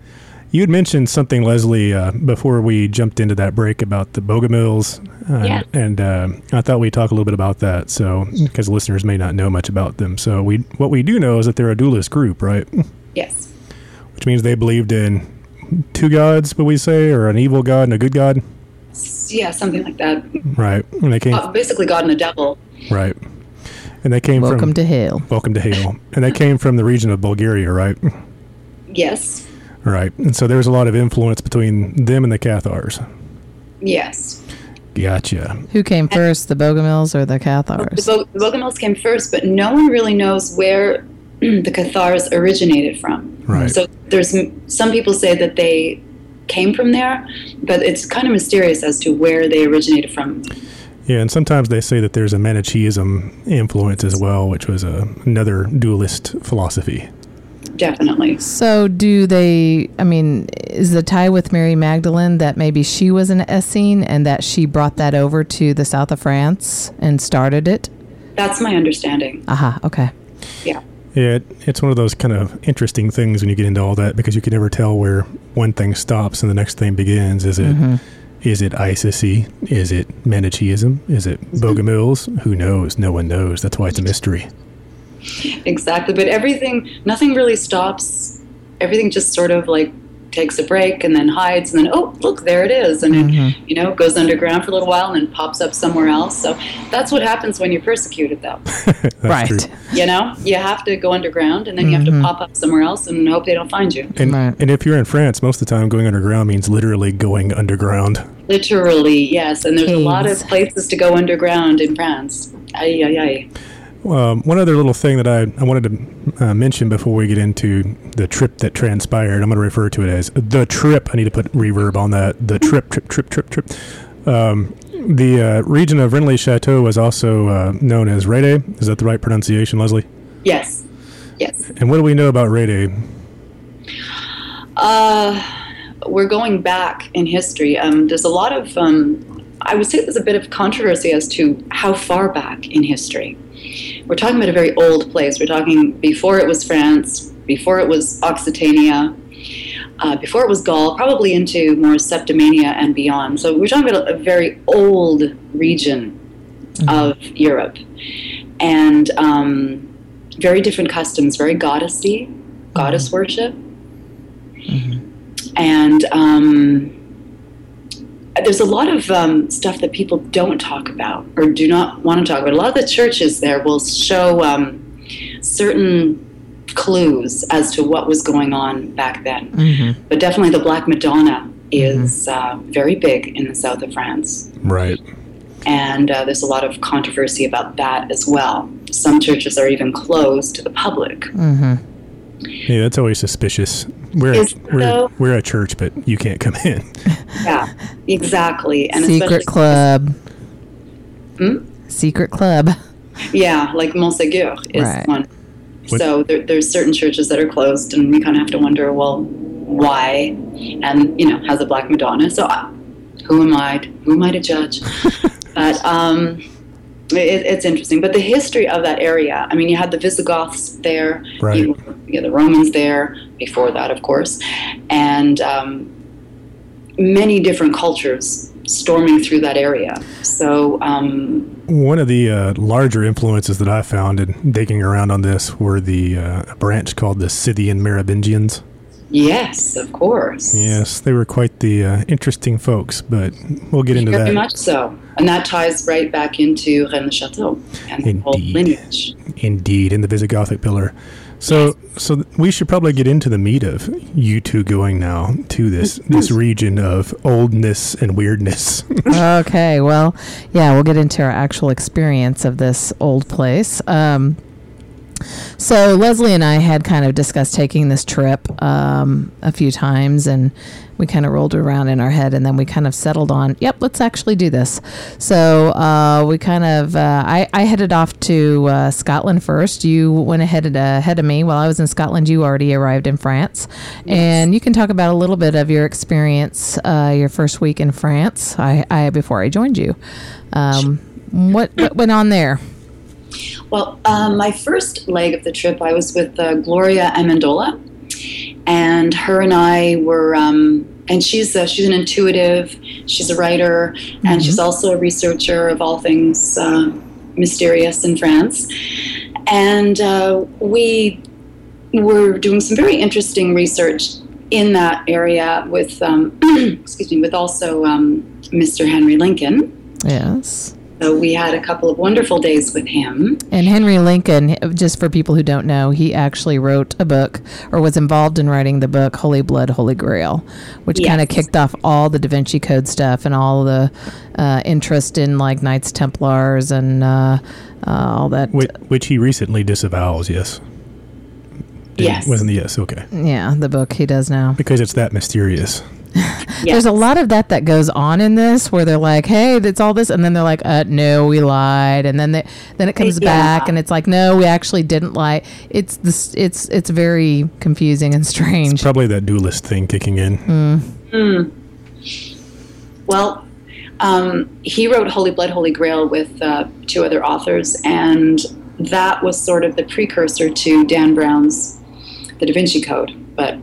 You 0.50 0.62
had 0.62 0.70
mentioned 0.70 1.08
something, 1.10 1.42
Leslie, 1.42 1.92
uh, 1.92 2.12
before 2.12 2.60
we 2.62 2.88
jumped 2.88 3.20
into 3.20 3.34
that 3.34 3.54
break 3.54 3.82
about 3.82 4.14
the 4.14 4.22
Bogomils, 4.22 4.98
uh, 5.28 5.44
Yeah. 5.44 5.62
and 5.74 6.00
uh, 6.00 6.28
I 6.52 6.62
thought 6.62 6.80
we'd 6.80 6.92
talk 6.94 7.10
a 7.10 7.14
little 7.14 7.26
bit 7.26 7.34
about 7.34 7.58
that. 7.58 7.90
So, 7.90 8.26
because 8.44 8.68
listeners 8.68 9.04
may 9.04 9.18
not 9.18 9.34
know 9.34 9.50
much 9.50 9.68
about 9.68 9.98
them, 9.98 10.16
so 10.16 10.42
we 10.42 10.58
what 10.78 10.88
we 10.90 11.02
do 11.02 11.18
know 11.18 11.38
is 11.38 11.44
that 11.46 11.56
they're 11.56 11.70
a 11.70 11.76
dualist 11.76 12.10
group, 12.10 12.40
right? 12.40 12.66
Yes. 13.14 13.52
Which 14.14 14.24
means 14.24 14.42
they 14.42 14.54
believed 14.54 14.90
in 14.90 15.26
two 15.92 16.08
gods, 16.08 16.56
would 16.56 16.64
we 16.64 16.76
say, 16.78 17.10
or 17.10 17.28
an 17.28 17.36
evil 17.36 17.62
god 17.62 17.82
and 17.84 17.92
a 17.92 17.98
good 17.98 18.12
god, 18.14 18.40
Yeah, 19.30 19.50
something 19.50 19.82
like 19.84 19.96
that. 19.98 20.24
right? 20.56 20.84
And 21.02 21.12
they 21.12 21.20
came 21.20 21.34
Uh, 21.34 21.50
basically, 21.52 21.86
God 21.86 22.02
and 22.04 22.10
the 22.10 22.16
devil. 22.16 22.58
right, 22.90 23.16
and 24.04 24.12
they 24.12 24.20
came 24.20 24.42
Welcome 24.42 24.58
from 24.60 24.72
to 24.74 24.84
hell. 24.84 25.22
welcome 25.30 25.54
to 25.54 25.60
Hale, 25.60 25.96
and 26.14 26.24
they 26.24 26.32
came 26.32 26.56
from 26.58 26.76
the 26.76 26.84
region 26.84 27.10
of 27.10 27.20
Bulgaria, 27.20 27.70
right? 27.72 27.96
Yes. 28.92 29.46
Right, 29.84 30.12
and 30.18 30.34
so 30.34 30.46
there's 30.46 30.66
a 30.66 30.70
lot 30.72 30.86
of 30.88 30.94
influence 30.94 31.40
between 31.40 32.04
them 32.04 32.24
and 32.24 32.32
the 32.32 32.38
Cathars. 32.38 33.00
Yes. 33.80 34.42
Gotcha. 34.94 35.56
Who 35.72 35.82
came 35.84 36.08
first, 36.08 36.48
the 36.48 36.56
Bogomils 36.56 37.14
or 37.14 37.24
the 37.24 37.38
Cathars? 37.38 38.04
The, 38.04 38.12
Bo- 38.12 38.24
the 38.32 38.38
Bogomils 38.44 38.78
came 38.78 38.96
first, 38.96 39.30
but 39.30 39.44
no 39.44 39.72
one 39.72 39.86
really 39.86 40.14
knows 40.14 40.56
where 40.56 41.06
the 41.40 41.70
Cathars 41.72 42.28
originated 42.32 42.98
from. 43.00 43.36
Right. 43.46 43.70
So 43.70 43.86
there's 44.08 44.34
some 44.66 44.90
people 44.90 45.14
say 45.14 45.36
that 45.36 45.54
they 45.54 46.02
came 46.48 46.74
from 46.74 46.92
there, 46.92 47.26
but 47.62 47.82
it's 47.82 48.04
kind 48.04 48.26
of 48.26 48.32
mysterious 48.32 48.82
as 48.82 48.98
to 49.00 49.10
where 49.10 49.48
they 49.48 49.64
originated 49.66 50.12
from. 50.12 50.42
Yeah, 51.06 51.20
and 51.20 51.30
sometimes 51.30 51.70
they 51.70 51.80
say 51.80 52.00
that 52.00 52.12
there's 52.12 52.34
a 52.34 52.38
Manichaeism 52.38 53.42
influence 53.46 54.04
as 54.04 54.20
well, 54.20 54.48
which 54.48 54.66
was 54.66 54.84
a, 54.84 55.08
another 55.24 55.64
dualist 55.64 56.34
philosophy. 56.42 57.08
Definitely. 57.76 58.38
So, 58.38 58.88
do 58.88 59.26
they? 59.26 59.88
I 59.98 60.04
mean, 60.04 60.48
is 60.68 60.90
the 60.90 61.02
tie 61.02 61.28
with 61.28 61.52
Mary 61.52 61.76
Magdalene 61.76 62.38
that 62.38 62.56
maybe 62.56 62.82
she 62.82 63.10
was 63.10 63.30
an 63.30 63.42
Essene 63.42 64.02
and 64.02 64.26
that 64.26 64.42
she 64.42 64.66
brought 64.66 64.96
that 64.96 65.14
over 65.14 65.44
to 65.44 65.72
the 65.72 65.84
south 65.84 66.10
of 66.10 66.20
France 66.20 66.92
and 66.98 67.22
started 67.22 67.68
it? 67.68 67.88
That's 68.34 68.60
my 68.60 68.74
understanding. 68.74 69.44
Aha, 69.48 69.78
okay. 69.84 70.10
Yeah. 70.64 70.82
Yeah, 71.18 71.34
it, 71.34 71.42
it's 71.66 71.82
one 71.82 71.90
of 71.90 71.96
those 71.96 72.14
kind 72.14 72.32
of 72.32 72.62
interesting 72.68 73.10
things 73.10 73.42
when 73.42 73.48
you 73.48 73.56
get 73.56 73.66
into 73.66 73.80
all 73.80 73.96
that 73.96 74.14
because 74.14 74.36
you 74.36 74.40
can 74.40 74.52
never 74.52 74.70
tell 74.70 74.96
where 74.96 75.22
one 75.54 75.72
thing 75.72 75.96
stops 75.96 76.44
and 76.44 76.50
the 76.50 76.54
next 76.54 76.78
thing 76.78 76.94
begins. 76.94 77.44
Is 77.44 77.58
it 77.58 77.74
mm-hmm. 77.74 77.96
is 78.48 78.62
it 78.62 78.70
Isisy? 78.70 79.50
Is 79.68 79.90
it 79.90 80.06
Manichaeism? 80.24 81.00
Is 81.08 81.26
it 81.26 81.40
Bogomils? 81.50 82.38
Who 82.42 82.54
knows? 82.54 82.98
No 82.98 83.10
one 83.10 83.26
knows. 83.26 83.62
That's 83.62 83.76
why 83.80 83.88
it's 83.88 83.98
a 83.98 84.02
mystery. 84.02 84.48
Exactly. 85.64 86.14
But 86.14 86.28
everything, 86.28 86.88
nothing 87.04 87.34
really 87.34 87.56
stops. 87.56 88.40
Everything 88.80 89.10
just 89.10 89.32
sort 89.32 89.50
of 89.50 89.66
like 89.66 89.92
takes 90.38 90.58
a 90.58 90.62
break 90.62 91.02
and 91.02 91.16
then 91.16 91.26
hides 91.26 91.74
and 91.74 91.84
then, 91.84 91.92
oh, 91.92 92.14
look, 92.20 92.42
there 92.42 92.64
it 92.64 92.70
is. 92.70 93.02
And 93.02 93.14
it, 93.14 93.26
mm-hmm. 93.26 93.68
you 93.68 93.74
know, 93.74 93.92
goes 93.92 94.16
underground 94.16 94.64
for 94.64 94.70
a 94.70 94.74
little 94.74 94.88
while 94.88 95.12
and 95.12 95.16
then 95.16 95.32
pops 95.32 95.60
up 95.60 95.74
somewhere 95.74 96.06
else. 96.06 96.40
So 96.40 96.54
that's 96.92 97.10
what 97.10 97.22
happens 97.22 97.58
when 97.58 97.72
you're 97.72 97.82
persecuted, 97.82 98.40
though. 98.42 98.60
Right. 99.22 99.48
true. 99.48 99.58
You 99.92 100.06
know, 100.06 100.34
you 100.38 100.54
have 100.54 100.84
to 100.84 100.96
go 100.96 101.12
underground 101.12 101.66
and 101.66 101.76
then 101.76 101.88
you 101.88 101.96
have 101.96 102.04
to 102.04 102.12
mm-hmm. 102.12 102.22
pop 102.22 102.40
up 102.40 102.54
somewhere 102.56 102.82
else 102.82 103.08
and 103.08 103.28
hope 103.28 103.46
they 103.46 103.54
don't 103.54 103.68
find 103.68 103.92
you. 103.92 104.10
And, 104.16 104.32
Right. 104.32 104.54
and 104.58 104.70
if 104.70 104.86
you're 104.86 104.96
in 104.96 105.04
France, 105.04 105.42
most 105.42 105.60
of 105.60 105.66
the 105.66 105.74
time 105.74 105.88
going 105.88 106.06
underground 106.06 106.48
means 106.48 106.68
literally 106.68 107.10
going 107.10 107.52
underground. 107.52 108.24
Literally, 108.48 109.18
yes. 109.18 109.64
And 109.64 109.76
there's 109.76 109.90
a 109.90 109.98
lot 109.98 110.26
of 110.26 110.38
places 110.46 110.86
to 110.88 110.96
go 110.96 111.16
underground 111.16 111.80
in 111.80 111.96
France. 111.96 112.52
Ay, 112.74 113.02
ay, 113.04 113.18
ay. 113.18 113.48
Um, 114.04 114.42
one 114.42 114.58
other 114.58 114.76
little 114.76 114.94
thing 114.94 115.16
that 115.16 115.26
I, 115.26 115.40
I 115.60 115.64
wanted 115.64 115.82
to 116.38 116.44
uh, 116.44 116.54
mention 116.54 116.88
before 116.88 117.14
we 117.14 117.26
get 117.26 117.38
into 117.38 117.96
the 118.16 118.28
trip 118.28 118.58
that 118.58 118.72
transpired, 118.72 119.42
I'm 119.42 119.48
going 119.48 119.56
to 119.56 119.60
refer 119.60 119.90
to 119.90 120.02
it 120.02 120.08
as 120.08 120.30
the 120.30 120.66
trip. 120.66 121.10
I 121.12 121.16
need 121.16 121.24
to 121.24 121.30
put 121.30 121.46
reverb 121.52 121.96
on 121.96 122.12
that. 122.12 122.46
The 122.46 122.58
trip, 122.58 122.90
trip, 122.90 123.08
trip, 123.08 123.28
trip, 123.28 123.50
trip. 123.50 123.66
Um, 124.26 124.74
the 124.92 125.42
uh, 125.42 125.62
region 125.62 125.98
of 125.98 126.12
Rennes 126.12 126.26
le 126.26 126.36
Chateau 126.36 126.82
was 126.82 126.96
also 126.96 127.48
uh, 127.48 127.72
known 127.80 128.08
as 128.08 128.26
Rhedae. 128.26 128.80
Is 128.80 128.86
that 128.86 128.98
the 128.98 129.04
right 129.04 129.20
pronunciation, 129.20 129.78
Leslie? 129.78 130.06
Yes. 130.44 130.84
Yes. 131.38 131.70
And 131.76 131.90
what 131.90 131.96
do 131.96 132.02
we 132.02 132.14
know 132.14 132.28
about 132.28 132.48
Rhedae? 132.48 132.94
Uh, 134.76 135.42
we're 136.06 136.28
going 136.28 136.62
back 136.62 137.10
in 137.14 137.26
history. 137.26 137.76
Um, 137.76 138.06
there's 138.06 138.24
a 138.24 138.28
lot 138.28 138.52
of, 138.52 138.76
um, 138.78 139.44
I 139.62 139.74
would 139.74 139.86
say 139.86 140.00
there's 140.00 140.16
a 140.16 140.22
bit 140.22 140.36
of 140.36 140.50
controversy 140.50 141.10
as 141.12 141.26
to 141.28 141.64
how 141.70 141.94
far 141.94 142.28
back 142.28 142.68
in 142.68 142.82
history. 142.84 143.36
We're 144.06 144.16
talking 144.16 144.36
about 144.36 144.48
a 144.48 144.52
very 144.52 144.74
old 144.74 145.10
place. 145.10 145.38
We're 145.38 145.46
talking 145.46 145.92
before 145.92 146.38
it 146.38 146.46
was 146.46 146.64
France, 146.64 147.26
before 147.46 147.80
it 147.80 147.88
was 147.88 148.20
Occitania, 148.22 149.14
uh, 150.00 150.16
before 150.16 150.42
it 150.42 150.48
was 150.48 150.62
Gaul, 150.62 150.96
probably 150.96 151.34
into 151.34 151.76
more 151.76 151.94
Septimania 151.94 152.74
and 152.74 152.94
beyond. 152.94 153.40
So 153.40 153.56
we're 153.56 153.66
talking 153.66 153.88
about 153.88 154.08
a, 154.08 154.14
a 154.14 154.18
very 154.18 154.60
old 154.66 155.22
region 155.52 156.18
of 156.88 157.20
Europe. 157.22 157.78
And 158.60 159.10
um, 159.16 159.96
very 160.38 160.60
different 160.60 160.90
customs, 160.90 161.36
very 161.36 161.54
goddessy, 161.54 162.34
goddess 162.74 163.10
worship 163.10 163.54
and 165.58 166.04
um, 166.12 166.97
there's 168.42 168.60
a 168.60 168.64
lot 168.64 168.88
of 168.88 169.10
um, 169.10 169.50
stuff 169.50 169.80
that 169.80 169.92
people 169.92 170.18
don't 170.18 170.60
talk 170.60 170.88
about 170.88 171.26
or 171.36 171.50
do 171.50 171.68
not 171.68 172.00
want 172.00 172.24
to 172.24 172.32
talk 172.32 172.42
about. 172.42 172.52
A 172.52 172.56
lot 172.56 172.68
of 172.68 172.74
the 172.74 172.86
churches 172.86 173.40
there 173.40 173.62
will 173.62 173.80
show 173.80 174.42
um, 174.42 174.84
certain 175.40 176.24
clues 176.74 177.44
as 177.50 177.70
to 177.72 177.82
what 177.82 178.06
was 178.06 178.22
going 178.22 178.52
on 178.52 178.94
back 178.94 179.24
then. 179.24 179.50
Mm-hmm. 179.52 180.02
But 180.08 180.20
definitely 180.20 180.50
the 180.50 180.58
Black 180.58 180.86
Madonna 180.86 181.52
is 181.70 182.28
uh, 182.28 182.58
very 182.64 182.94
big 182.94 183.36
in 183.36 183.48
the 183.48 183.54
south 183.54 183.82
of 183.82 183.92
France. 183.92 184.50
Right. 184.62 184.98
And 185.66 186.10
uh, 186.10 186.24
there's 186.24 186.42
a 186.42 186.46
lot 186.46 186.64
of 186.64 186.80
controversy 186.80 187.44
about 187.44 187.76
that 187.76 188.10
as 188.10 188.26
well. 188.26 188.70
Some 188.90 189.20
churches 189.20 189.58
are 189.58 189.68
even 189.68 189.92
closed 189.92 190.54
to 190.56 190.62
the 190.62 190.70
public. 190.70 191.20
Mm-hmm. 191.20 191.84
Yeah, 192.46 192.82
that's 192.82 192.98
always 192.98 193.18
suspicious. 193.18 193.86
We're 194.14 194.34
a, 194.34 194.40
it 194.40 194.54
we're, 194.72 194.80
though? 194.80 195.10
we're 195.18 195.36
a 195.36 195.42
church, 195.42 195.76
but 195.76 196.06
you 196.08 196.16
can't 196.16 196.40
come 196.40 196.54
in. 196.64 196.82
Yeah, 197.44 197.72
exactly. 198.08 198.90
And 198.90 199.04
Secret 199.04 199.46
club. 199.46 200.14
Hmm? 201.36 201.58
Secret 201.88 202.30
club. 202.30 202.70
Yeah, 203.32 203.70
like 203.74 203.90
Montségur 203.92 204.58
is 204.74 204.82
Right. 204.82 205.06
one. 205.06 205.28
What- 205.88 206.00
So 206.00 206.22
there, 206.24 206.42
there's 206.42 206.68
certain 206.68 206.92
churches 206.92 207.28
that 207.28 207.38
are 207.38 207.46
closed, 207.48 207.94
and 207.94 208.10
we 208.10 208.18
kind 208.20 208.34
of 208.36 208.40
have 208.40 208.50
to 208.50 208.58
wonder, 208.58 208.92
well, 208.92 209.22
why? 209.22 210.36
And 210.82 211.18
you 211.20 211.28
know, 211.28 211.38
has 211.46 211.60
a 211.60 211.66
Black 211.66 211.88
Madonna. 211.90 212.28
So 212.30 212.46
I, 212.46 212.70
who 213.26 213.42
am 213.42 213.54
I? 213.54 213.78
Who 214.04 214.12
am 214.14 214.22
I 214.22 214.32
to 214.32 214.40
judge? 214.40 214.80
but 215.54 215.84
um, 215.84 216.42
it, 217.12 217.46
it's 217.46 217.64
interesting. 217.64 218.00
But 218.00 218.12
the 218.12 218.20
history 218.20 218.68
of 218.68 218.82
that 218.82 219.00
area. 219.00 219.46
I 219.50 219.54
mean, 219.54 219.68
you 219.68 219.76
had 219.76 219.90
the 219.90 219.98
Visigoths 219.98 220.70
there. 220.82 221.24
Right. 221.40 221.58
You, 221.58 221.76
you 222.06 222.20
the 222.20 222.30
Romans 222.30 222.70
there 222.72 223.16
before 223.38 223.70
that, 223.72 223.90
of 223.90 224.02
course, 224.02 224.40
and 224.90 225.40
um, 225.40 225.90
many 226.98 227.40
different 227.40 227.74
cultures 227.74 228.52
storming 228.66 229.22
through 229.22 229.40
that 229.40 229.56
area. 229.56 229.94
So, 230.22 230.78
um, 230.82 231.40
One 231.66 231.98
of 231.98 232.08
the 232.08 232.30
uh, 232.30 232.54
larger 232.56 233.02
influences 233.04 233.58
that 233.58 233.68
I 233.68 233.82
found 233.82 234.20
in 234.20 234.52
digging 234.52 234.82
around 234.82 235.10
on 235.10 235.22
this 235.22 235.58
were 235.58 235.80
the 235.80 236.18
uh, 236.18 236.54
branch 236.56 236.94
called 236.96 237.18
the 237.20 237.30
Scythian 237.30 237.82
Merovingians. 237.82 238.62
yes, 239.10 239.76
of 239.76 239.90
course. 239.92 240.54
Yes, 240.54 241.00
they 241.00 241.12
were 241.12 241.24
quite 241.24 241.60
the 241.60 241.82
uh, 241.84 242.04
interesting 242.08 242.58
folks, 242.58 243.00
but 243.00 243.32
we'll 243.72 243.82
get 243.84 243.96
into 243.96 244.10
Very 244.12 244.24
that. 244.24 244.34
much 244.34 244.54
so. 244.56 244.98
And 245.18 245.28
that 245.28 245.44
ties 245.44 245.86
right 245.86 246.10
back 246.10 246.38
into 246.38 246.88
Rennes 246.92 247.14
Chateau 247.14 247.60
and 247.88 248.04
the 248.04 248.18
whole 248.18 248.38
lineage. 248.38 249.14
Indeed, 249.36 249.92
in 249.92 250.00
the 250.00 250.08
Visigothic 250.08 250.62
pillar. 250.62 250.94
So, 251.40 251.76
so 251.96 252.24
we 252.36 252.50
should 252.50 252.68
probably 252.68 252.92
get 252.92 253.06
into 253.06 253.28
the 253.28 253.38
meat 253.38 253.62
of 253.62 253.88
you 254.16 254.40
two 254.40 254.64
going 254.64 254.98
now 254.98 255.34
to 255.50 255.70
this 255.70 256.00
this 256.08 256.32
region 256.32 256.78
of 256.78 257.14
oldness 257.24 257.94
and 257.94 258.16
weirdness. 258.16 258.82
okay, 259.06 259.80
well, 259.80 260.16
yeah, 260.52 260.72
we'll 260.72 260.82
get 260.82 260.96
into 260.96 261.22
our 261.22 261.30
actual 261.30 261.70
experience 261.70 262.44
of 262.44 262.58
this 262.58 262.92
old 262.98 263.28
place. 263.28 263.80
Um, 263.86 264.36
so 265.58 265.94
Leslie 265.96 266.32
and 266.32 266.44
I 266.44 266.54
had 266.54 266.84
kind 266.84 267.04
of 267.04 267.14
discussed 267.14 267.54
taking 267.54 267.88
this 267.88 268.04
trip 268.04 268.46
um, 268.62 269.32
a 269.42 269.52
few 269.52 269.70
times, 269.70 270.26
and 270.26 270.50
we 270.98 271.06
kind 271.06 271.24
of 271.24 271.32
rolled 271.32 271.54
around 271.54 271.88
in 271.88 272.00
our 272.00 272.10
head, 272.10 272.34
and 272.34 272.44
then 272.44 272.56
we 272.56 272.64
kind 272.64 272.86
of 272.86 272.94
settled 272.94 273.30
on, 273.30 273.56
yep, 273.60 273.76
let's 273.80 274.00
actually 274.00 274.34
do 274.34 274.50
this. 274.50 274.80
So 275.18 275.68
uh, 275.70 276.24
we 276.26 276.38
kind 276.38 276.64
of, 276.64 276.96
uh, 276.96 277.24
I, 277.26 277.48
I 277.52 277.62
headed 277.62 277.92
off 277.92 278.18
to 278.20 278.66
uh, 278.66 278.90
Scotland 278.90 279.44
first. 279.44 279.84
You 279.84 280.12
went 280.12 280.42
ahead 280.42 280.74
ahead 280.74 281.18
of 281.18 281.24
me. 281.24 281.44
While 281.44 281.58
I 281.58 281.68
was 281.68 281.78
in 281.78 281.86
Scotland, 281.86 282.28
you 282.28 282.42
already 282.42 282.74
arrived 282.74 283.06
in 283.06 283.16
France, 283.16 283.68
and 284.06 284.54
you 284.54 284.60
can 284.60 284.72
talk 284.72 284.90
about 284.90 285.12
a 285.12 285.16
little 285.16 285.36
bit 285.36 285.54
of 285.54 285.70
your 285.70 285.84
experience, 285.84 286.78
uh, 286.84 287.14
your 287.16 287.28
first 287.28 287.60
week 287.60 287.80
in 287.80 287.92
France. 287.92 288.58
I, 288.58 288.84
I 288.90 289.10
before 289.10 289.40
I 289.40 289.48
joined 289.48 289.78
you. 289.78 289.94
Um, 290.52 290.98
what 291.30 291.70
what 291.76 291.94
went 291.94 292.10
on 292.10 292.30
there? 292.30 292.58
Well, 293.70 294.00
um, 294.04 294.36
my 294.36 294.50
first 294.50 295.08
leg 295.08 295.34
of 295.34 295.44
the 295.44 295.52
trip, 295.52 295.82
I 295.82 295.92
was 295.92 296.14
with 296.14 296.38
uh, 296.38 296.54
Gloria 296.54 297.12
Amendola, 297.14 297.80
and 298.66 299.12
her 299.14 299.40
and 299.40 299.52
I 299.52 299.96
were. 299.96 300.34
Um, 300.34 300.94
and 301.10 301.22
she's 301.24 301.56
a, 301.56 301.66
she's 301.66 301.86
an 301.86 301.94
intuitive. 301.94 302.78
She's 303.06 303.30
a 303.30 303.36
writer, 303.36 303.94
and 304.24 304.42
she's 304.42 304.58
also 304.58 304.92
a 304.92 304.96
researcher 304.96 305.68
of 305.68 305.80
all 305.80 305.98
things 305.98 306.58
uh, 306.58 306.92
mysterious 307.34 308.04
in 308.04 308.16
France. 308.16 308.70
And 309.46 310.00
uh, 310.00 310.44
we 310.60 311.22
were 311.94 312.38
doing 312.38 312.60
some 312.60 312.76
very 312.76 312.96
interesting 312.96 313.54
research 313.54 314.16
in 314.50 314.72
that 314.74 315.04
area 315.08 315.66
with, 315.68 316.00
um, 316.02 316.38
excuse 316.42 317.10
me, 317.10 317.20
with 317.20 317.34
also 317.34 317.84
um, 317.84 318.22
Mr. 318.44 318.88
Henry 318.88 319.16
Lincoln. 319.16 319.98
Yes. 320.04 320.74
So 321.00 321.16
we 321.16 321.32
had 321.32 321.54
a 321.54 321.60
couple 321.60 321.88
of 321.90 321.96
wonderful 321.98 322.40
days 322.40 322.74
with 322.74 322.86
him. 322.86 323.38
And 323.52 323.66
Henry 323.68 323.98
Lincoln, 324.00 324.56
just 324.74 324.98
for 324.98 325.08
people 325.08 325.34
who 325.36 325.42
don't 325.44 325.64
know, 325.66 325.90
he 325.90 326.12
actually 326.12 326.58
wrote 326.58 326.94
a 326.98 327.04
book 327.04 327.40
or 327.70 327.80
was 327.80 327.96
involved 327.96 328.38
in 328.38 328.48
writing 328.50 328.80
the 328.80 328.88
book 328.88 329.14
Holy 329.14 329.42
Blood, 329.42 329.70
Holy 329.70 329.94
Grail, 329.94 330.38
which 330.84 330.98
kind 331.04 331.20
of 331.20 331.28
kicked 331.28 331.54
off 331.56 331.72
all 331.84 332.10
the 332.10 332.18
Da 332.18 332.28
Vinci 332.28 332.58
Code 332.58 332.88
stuff 332.88 333.24
and 333.24 333.34
all 333.34 333.62
the 333.64 333.92
uh, 334.36 334.60
interest 334.64 335.18
in 335.18 335.38
like 335.38 335.62
Knights 335.62 335.92
Templars 335.92 336.72
and 336.72 337.04
uh, 337.04 337.38
uh, 337.86 337.90
all 338.18 338.28
that. 338.30 338.50
which, 338.52 338.70
which 338.88 339.06
he 339.06 339.18
recently 339.18 339.62
disavows. 339.62 340.28
Yes. 340.28 340.58
Did- 341.96 342.06
Yes. 342.06 342.28
Wasn't 342.28 342.46
the 342.48 342.54
yes? 342.54 342.78
Okay. 342.78 343.04
Yeah, 343.12 343.54
the 343.58 343.68
book 343.68 343.92
he 343.92 344.06
does 344.06 344.30
now. 344.30 344.52
Because 344.56 344.80
it's 344.80 344.92
that 344.92 345.12
mysterious. 345.12 345.82
There's 346.64 346.86
a 346.86 346.92
lot 346.92 347.18
of 347.18 347.28
that 347.28 347.48
that 347.50 347.64
goes 347.64 347.88
on 347.90 348.20
in 348.20 348.34
this 348.34 348.72
where 348.72 348.84
they're 348.84 348.96
like, 348.98 349.26
"Hey, 349.26 349.58
that's 349.58 349.80
all 349.80 349.94
this," 349.94 350.10
and 350.10 350.24
then 350.24 350.32
they're 350.32 350.42
like, 350.42 350.62
"Uh, 350.64 350.84
no, 350.86 351.26
we 351.26 351.40
lied," 351.40 352.04
and 352.06 352.18
then 352.18 352.32
they, 352.32 352.44
then 352.78 352.88
it 352.88 352.96
comes 352.96 353.18
Yeah. 353.20 353.58
back, 353.58 353.68
and 353.68 353.78
it's 353.78 353.90
like, 353.90 354.06
"No, 354.06 354.36
we 354.36 354.44
actually 354.44 354.82
didn't 354.82 355.12
lie." 355.14 355.42
It's 355.70 355.96
this, 355.98 356.34
it's 356.36 356.68
it's 356.70 356.90
very 356.90 357.48
confusing 357.60 358.14
and 358.14 358.26
strange. 358.26 358.74
It's 358.74 358.82
Probably 358.82 359.06
that 359.08 359.26
dualist 359.26 359.64
thing 359.66 359.86
kicking 359.86 360.18
in. 360.18 360.36
Hmm. 361.12 361.48
Well, 363.06 363.46
um, 364.00 364.48
he 364.62 364.86
wrote 364.88 365.08
Holy 365.08 365.30
Blood, 365.30 365.50
Holy 365.50 365.70
Grail 365.70 366.08
with 366.08 366.40
uh, 366.42 366.66
two 366.86 367.04
other 367.04 367.24
authors, 367.24 367.76
and 367.84 368.38
that 368.78 369.22
was 369.22 369.40
sort 369.40 369.64
of 369.64 369.76
the 369.76 369.84
precursor 369.84 370.50
to 370.50 370.84
Dan 370.86 371.14
Brown's 371.14 371.78
The 372.38 372.46
Da 372.46 372.52
Vinci 372.52 372.80
Code. 372.80 373.12
But 373.34 373.58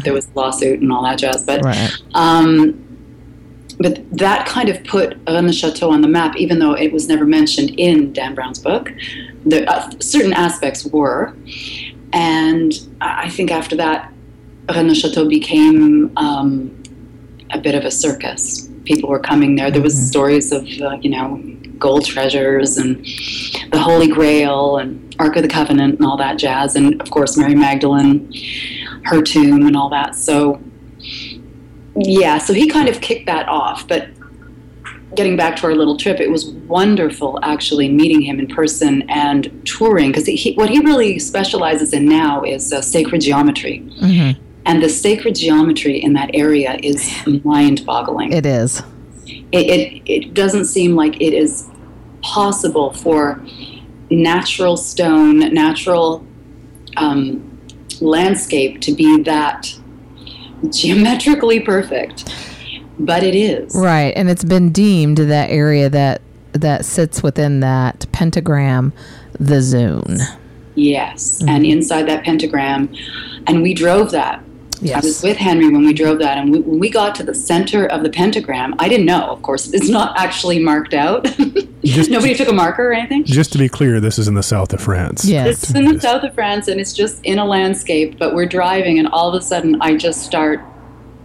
there 0.00 0.12
was 0.12 0.26
a 0.28 0.38
lawsuit 0.38 0.80
and 0.80 0.92
all 0.92 1.02
that 1.02 1.18
jazz. 1.18 1.44
But 1.44 1.64
Right. 1.64 1.90
um, 2.14 2.78
but 3.78 4.04
that 4.16 4.46
kind 4.46 4.68
of 4.68 4.82
put 4.84 5.16
Rennes 5.26 5.58
Chateau 5.58 5.90
on 5.90 6.02
the 6.02 6.08
map, 6.08 6.36
even 6.36 6.58
though 6.58 6.72
it 6.74 6.92
was 6.92 7.08
never 7.08 7.24
mentioned 7.24 7.70
in 7.78 8.12
Dan 8.12 8.34
Brown's 8.34 8.58
book. 8.58 8.92
The, 9.44 9.68
uh, 9.68 9.90
certain 9.98 10.32
aspects 10.32 10.84
were, 10.86 11.34
and 12.12 12.72
I 13.00 13.28
think 13.28 13.50
after 13.50 13.74
that, 13.76 14.12
Rennes 14.72 14.98
Chateau 15.00 15.28
became 15.28 16.12
um, 16.16 16.70
a 17.50 17.58
bit 17.58 17.74
of 17.74 17.84
a 17.84 17.90
circus. 17.90 18.68
People 18.84 19.08
were 19.08 19.18
coming 19.18 19.56
there. 19.56 19.70
There 19.70 19.82
was 19.82 20.00
stories 20.00 20.52
of 20.52 20.62
uh, 20.80 20.98
you 21.00 21.10
know 21.10 21.42
gold 21.78 22.04
treasures 22.04 22.76
and 22.76 23.04
the 23.72 23.78
Holy 23.78 24.06
Grail 24.06 24.76
and 24.76 25.16
Ark 25.18 25.34
of 25.36 25.42
the 25.42 25.48
Covenant 25.48 25.98
and 25.98 26.06
all 26.06 26.16
that 26.18 26.38
jazz, 26.38 26.76
and 26.76 27.00
of 27.00 27.10
course 27.10 27.36
Mary 27.36 27.54
Magdalene, 27.56 28.32
her 29.04 29.22
tomb 29.22 29.66
and 29.66 29.76
all 29.76 29.88
that. 29.90 30.14
So 30.14 30.60
yeah, 31.96 32.38
so 32.38 32.52
he 32.52 32.68
kind 32.68 32.88
of 32.88 33.00
kicked 33.00 33.26
that 33.26 33.48
off. 33.48 33.86
But 33.86 34.08
getting 35.14 35.36
back 35.36 35.56
to 35.56 35.66
our 35.66 35.74
little 35.74 35.96
trip, 35.96 36.20
it 36.20 36.30
was 36.30 36.46
wonderful 36.46 37.38
actually 37.42 37.88
meeting 37.88 38.22
him 38.22 38.38
in 38.38 38.46
person 38.46 39.02
and 39.10 39.62
touring 39.66 40.10
because 40.10 40.26
he, 40.26 40.54
what 40.54 40.70
he 40.70 40.80
really 40.80 41.18
specializes 41.18 41.92
in 41.92 42.06
now 42.06 42.42
is 42.42 42.72
uh, 42.72 42.80
sacred 42.80 43.20
geometry. 43.20 43.80
Mhm. 44.00 44.38
And 44.64 44.82
the 44.82 44.88
sacred 44.88 45.34
geometry 45.34 46.02
in 46.02 46.12
that 46.14 46.30
area 46.34 46.78
is 46.82 47.10
mind 47.44 47.84
boggling. 47.84 48.32
It 48.32 48.46
is. 48.46 48.82
It, 49.26 49.66
it, 49.66 50.02
it 50.06 50.34
doesn't 50.34 50.66
seem 50.66 50.94
like 50.94 51.20
it 51.20 51.34
is 51.34 51.68
possible 52.22 52.92
for 52.92 53.44
natural 54.10 54.76
stone, 54.76 55.52
natural 55.52 56.24
um, 56.96 57.51
landscape 58.02 58.80
to 58.82 58.92
be 58.92 59.22
that 59.22 59.74
geometrically 60.70 61.60
perfect. 61.60 62.32
But 62.98 63.22
it 63.22 63.34
is. 63.34 63.74
Right, 63.74 64.12
and 64.16 64.28
it's 64.30 64.44
been 64.44 64.70
deemed 64.70 65.18
that 65.18 65.50
area 65.50 65.88
that 65.88 66.20
that 66.52 66.84
sits 66.84 67.22
within 67.22 67.60
that 67.60 68.06
pentagram, 68.12 68.92
the 69.38 69.62
zone. 69.62 70.18
Yes. 70.74 71.38
Mm-hmm. 71.38 71.48
And 71.48 71.66
inside 71.66 72.08
that 72.08 72.24
pentagram, 72.24 72.94
and 73.46 73.62
we 73.62 73.74
drove 73.74 74.10
that. 74.12 74.42
I 74.84 75.00
was 75.00 75.22
with 75.22 75.36
Henry 75.36 75.68
when 75.70 75.84
we 75.84 75.92
drove 75.92 76.18
that, 76.18 76.38
and 76.38 76.50
we, 76.52 76.60
when 76.60 76.78
we 76.80 76.90
got 76.90 77.14
to 77.16 77.22
the 77.22 77.34
center 77.34 77.86
of 77.86 78.02
the 78.02 78.10
pentagram, 78.10 78.74
I 78.78 78.88
didn't 78.88 79.06
know, 79.06 79.26
of 79.30 79.42
course, 79.42 79.72
it's 79.72 79.88
not 79.88 80.18
actually 80.18 80.58
marked 80.58 80.92
out. 80.94 81.24
Just- 81.84 82.10
Nobody 82.16 82.34
took 82.34 82.48
a 82.48 82.52
marker 82.52 82.88
or 82.90 82.92
anything. 82.92 83.24
Just 83.24 83.52
to 83.52 83.58
be 83.58 83.68
clear, 83.68 84.00
this 84.00 84.18
is 84.18 84.26
in 84.28 84.34
the 84.34 84.42
south 84.42 84.72
of 84.72 84.80
France. 84.80 85.24
Yes. 85.24 85.62
It's 85.62 85.74
in 85.74 85.84
the 85.84 86.00
south 86.00 86.24
of 86.24 86.34
France, 86.34 86.68
and 86.68 86.80
it's 86.80 86.92
just 86.92 87.24
in 87.24 87.38
a 87.38 87.44
landscape, 87.44 88.18
but 88.18 88.34
we're 88.34 88.46
driving, 88.46 88.98
and 88.98 89.08
all 89.08 89.28
of 89.32 89.40
a 89.40 89.44
sudden, 89.44 89.80
I 89.80 89.96
just 89.96 90.22
start 90.22 90.60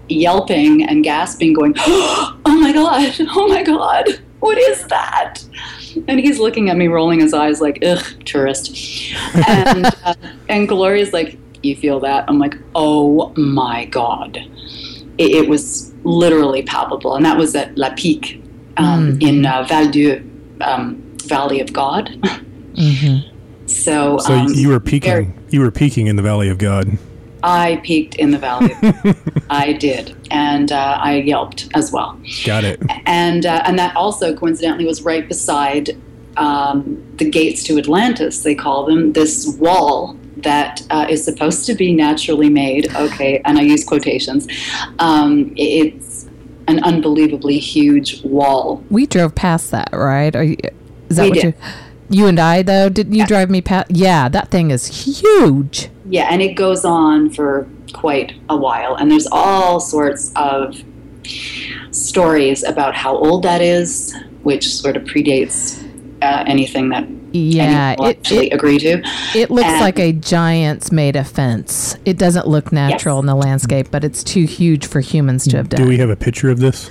yelping 0.10 0.84
and 0.88 1.04
gasping, 1.04 1.54
going, 1.54 1.74
Oh 1.86 2.38
my 2.46 2.72
God, 2.74 3.14
oh 3.36 3.48
my 3.48 3.64
God, 3.64 4.06
what 4.40 4.58
is 4.58 4.86
that? 4.88 5.44
And 6.08 6.20
he's 6.20 6.40
looking 6.40 6.70
at 6.70 6.78
me, 6.78 6.88
rolling 6.88 7.20
his 7.22 7.34
eyes, 7.34 7.60
like, 7.60 7.80
Ugh, 7.84 8.04
tourist. 8.24 8.76
And, 9.48 9.86
uh, 10.06 10.14
and 10.48 10.68
Gloria's 10.68 11.12
like, 11.12 11.38
You 11.68 11.76
feel 11.76 12.00
that? 12.02 12.26
I'm 12.28 12.40
like, 12.40 12.56
Oh 12.76 13.30
my 13.36 13.86
God. 13.86 14.38
It, 15.18 15.32
it 15.32 15.50
was 15.50 15.94
literally 16.04 16.62
palpable, 16.64 17.16
and 17.16 17.26
that 17.26 17.38
was 17.38 17.56
at 17.56 17.76
La 17.78 17.90
Pique 17.96 18.42
um, 18.78 19.18
in 19.20 19.46
uh, 19.46 19.64
Val 19.68 19.90
Dieu, 19.90 20.24
um, 20.62 21.02
Valley 21.26 21.60
of 21.60 21.74
God. 21.74 22.10
hmm 22.78 23.18
So, 23.66 24.18
So 24.20 24.34
um, 24.34 24.48
you 24.54 24.70
were 24.70 24.80
peaking. 24.80 25.10
very- 25.12 25.34
You 25.50 25.62
were 25.62 25.72
peaking 25.72 26.08
in 26.08 26.16
the 26.18 26.22
Valley 26.22 26.50
of 26.50 26.58
God. 26.60 26.98
I 27.44 27.80
peaked 27.84 28.16
in 28.16 28.32
the 28.32 28.38
valley. 28.40 28.74
I 29.50 29.74
did, 29.74 30.16
and 30.32 30.72
uh, 30.72 30.98
I 31.02 31.18
yelped 31.18 31.70
as 31.76 31.92
well. 31.92 32.20
Got 32.46 32.64
it. 32.64 32.82
And 33.06 33.46
uh, 33.46 33.62
and 33.66 33.78
that 33.80 33.96
also 33.96 34.36
coincidentally 34.36 34.86
was 34.86 35.04
right 35.04 35.26
beside 35.28 35.92
um, 36.36 37.02
the 37.18 37.30
gates 37.30 37.64
to 37.66 37.78
Atlantis. 37.78 38.44
They 38.44 38.56
call 38.56 38.86
them 38.86 39.14
this 39.14 39.48
wall 39.60 40.18
that 40.48 40.82
uh, 40.90 41.06
is 41.10 41.24
supposed 41.24 41.66
to 41.66 41.76
be 41.76 41.94
naturally 41.94 42.50
made. 42.50 42.84
Okay, 42.96 43.42
and 43.44 43.58
I 43.58 43.64
use 43.64 43.84
quotations. 43.84 44.48
Um, 44.98 45.54
it's 45.58 46.26
an 46.68 46.82
unbelievably 46.84 47.60
huge 47.60 48.24
wall. 48.24 48.82
We 48.90 49.06
drove 49.06 49.36
past 49.36 49.72
that, 49.72 49.90
right? 49.92 50.34
Are 50.36 50.44
you, 50.44 50.56
is 51.10 51.18
that 51.18 51.24
We 51.24 51.30
what 51.30 51.42
did. 51.42 51.46
you? 51.46 51.54
You 52.10 52.28
and 52.28 52.40
I 52.40 52.62
though, 52.62 52.88
didn't 52.88 53.14
you 53.14 53.26
drive 53.26 53.50
me 53.50 53.60
past? 53.62 53.92
Yeah, 53.92 54.30
that 54.30 54.50
thing 54.50 54.72
is 54.72 54.88
huge. 54.88 55.90
Yeah, 56.10 56.28
and 56.32 56.42
it 56.42 56.54
goes 56.54 56.86
on 56.86 57.30
for 57.30 57.68
quite 57.94 58.34
a 58.48 58.56
while, 58.56 58.96
and 58.96 59.12
there's 59.12 59.28
all 59.30 59.82
sorts 59.82 60.32
of 60.38 60.82
stories 61.92 62.64
about 62.64 62.96
how 62.96 63.18
old 63.18 63.44
that 63.44 63.62
is, 63.62 64.16
which 64.44 64.66
sort 64.70 64.96
of 64.96 65.04
predates 65.04 65.84
uh, 66.22 66.44
anything 66.48 66.88
that 66.90 67.06
Yeah, 67.38 67.94
it, 67.94 68.00
actually 68.18 68.48
it, 68.48 68.54
agree 68.54 68.78
to. 68.80 69.02
it 69.36 69.50
looks 69.52 69.68
and- 69.68 69.82
like 69.82 70.00
a 70.00 70.12
giant's 70.14 70.92
made 70.92 71.16
a 71.16 71.24
fence. 71.24 71.96
It 72.06 72.18
doesn't 72.18 72.48
look 72.48 72.72
natural 72.72 73.18
Yes. 73.18 73.22
in 73.24 73.26
the 73.28 73.36
landscape, 73.36 73.88
but 73.92 74.04
it's 74.04 74.24
too 74.24 74.46
huge 74.46 74.86
for 74.88 75.00
humans 75.00 75.46
to 75.48 75.58
have 75.58 75.70
done. 75.70 75.82
Do 75.82 75.88
we 75.88 75.98
have 75.98 76.10
a 76.10 76.16
picture 76.16 76.50
of 76.50 76.60
this? 76.60 76.90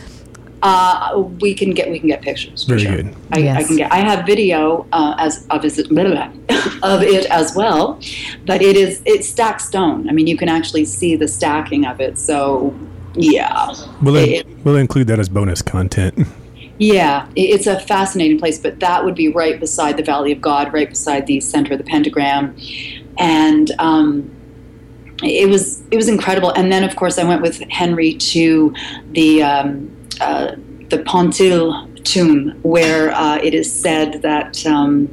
Uh, 0.62 1.22
we 1.40 1.54
can 1.54 1.70
get 1.72 1.90
we 1.90 1.98
can 1.98 2.08
get 2.08 2.22
pictures. 2.22 2.64
Very 2.64 2.80
sure. 2.80 2.96
good. 2.96 3.14
I, 3.30 3.48
I 3.50 3.62
can 3.62 3.76
get. 3.76 3.92
I 3.92 3.98
have 3.98 4.26
video 4.26 4.86
uh, 4.92 5.14
as 5.18 5.46
of 5.50 5.64
it, 5.64 5.88
blah, 5.88 6.04
blah, 6.04 6.28
blah, 6.28 6.66
of 6.96 7.02
it 7.02 7.26
as 7.26 7.54
well, 7.54 8.00
but 8.46 8.62
it 8.62 8.74
is 8.76 9.02
it's 9.04 9.28
stacked 9.28 9.60
stone. 9.60 10.08
I 10.08 10.12
mean, 10.12 10.26
you 10.26 10.36
can 10.36 10.48
actually 10.48 10.84
see 10.86 11.14
the 11.14 11.28
stacking 11.28 11.86
of 11.86 12.00
it. 12.00 12.18
So, 12.18 12.74
yeah, 13.14 13.72
We'll, 14.02 14.16
It- 14.16 14.46
we'll 14.64 14.76
include 14.76 15.06
that 15.08 15.18
as 15.20 15.28
bonus 15.28 15.62
content. 15.62 16.26
yeah, 16.78 17.28
it's 17.36 17.66
a 17.66 17.80
fascinating 17.80 18.38
place. 18.38 18.58
But 18.58 18.80
that 18.80 19.04
would 19.04 19.14
be 19.14 19.28
right 19.28 19.58
beside 19.58 19.96
the 19.96 20.02
Valley 20.02 20.32
of 20.32 20.40
God, 20.40 20.72
right 20.72 20.88
beside 20.88 21.26
the 21.26 21.40
center 21.40 21.72
of 21.72 21.78
the 21.78 21.84
pentagram, 21.84 22.56
and. 23.18 23.70
Um, 23.78 24.32
it 25.22 25.48
was 25.48 25.82
it 25.90 25.96
was 25.96 26.08
incredible, 26.08 26.50
and 26.50 26.70
then 26.70 26.84
of 26.84 26.94
course 26.94 27.16
I 27.16 27.24
went 27.24 27.40
with 27.40 27.58
Henry 27.70 28.12
to 28.12 28.74
the 29.12 29.42
um, 29.42 29.90
uh, 30.20 30.56
the 30.90 30.98
Pontil 30.98 31.88
tomb, 32.04 32.58
where 32.62 33.12
uh, 33.12 33.38
it 33.42 33.54
is 33.54 33.72
said 33.72 34.20
that 34.20 34.66
um, 34.66 35.06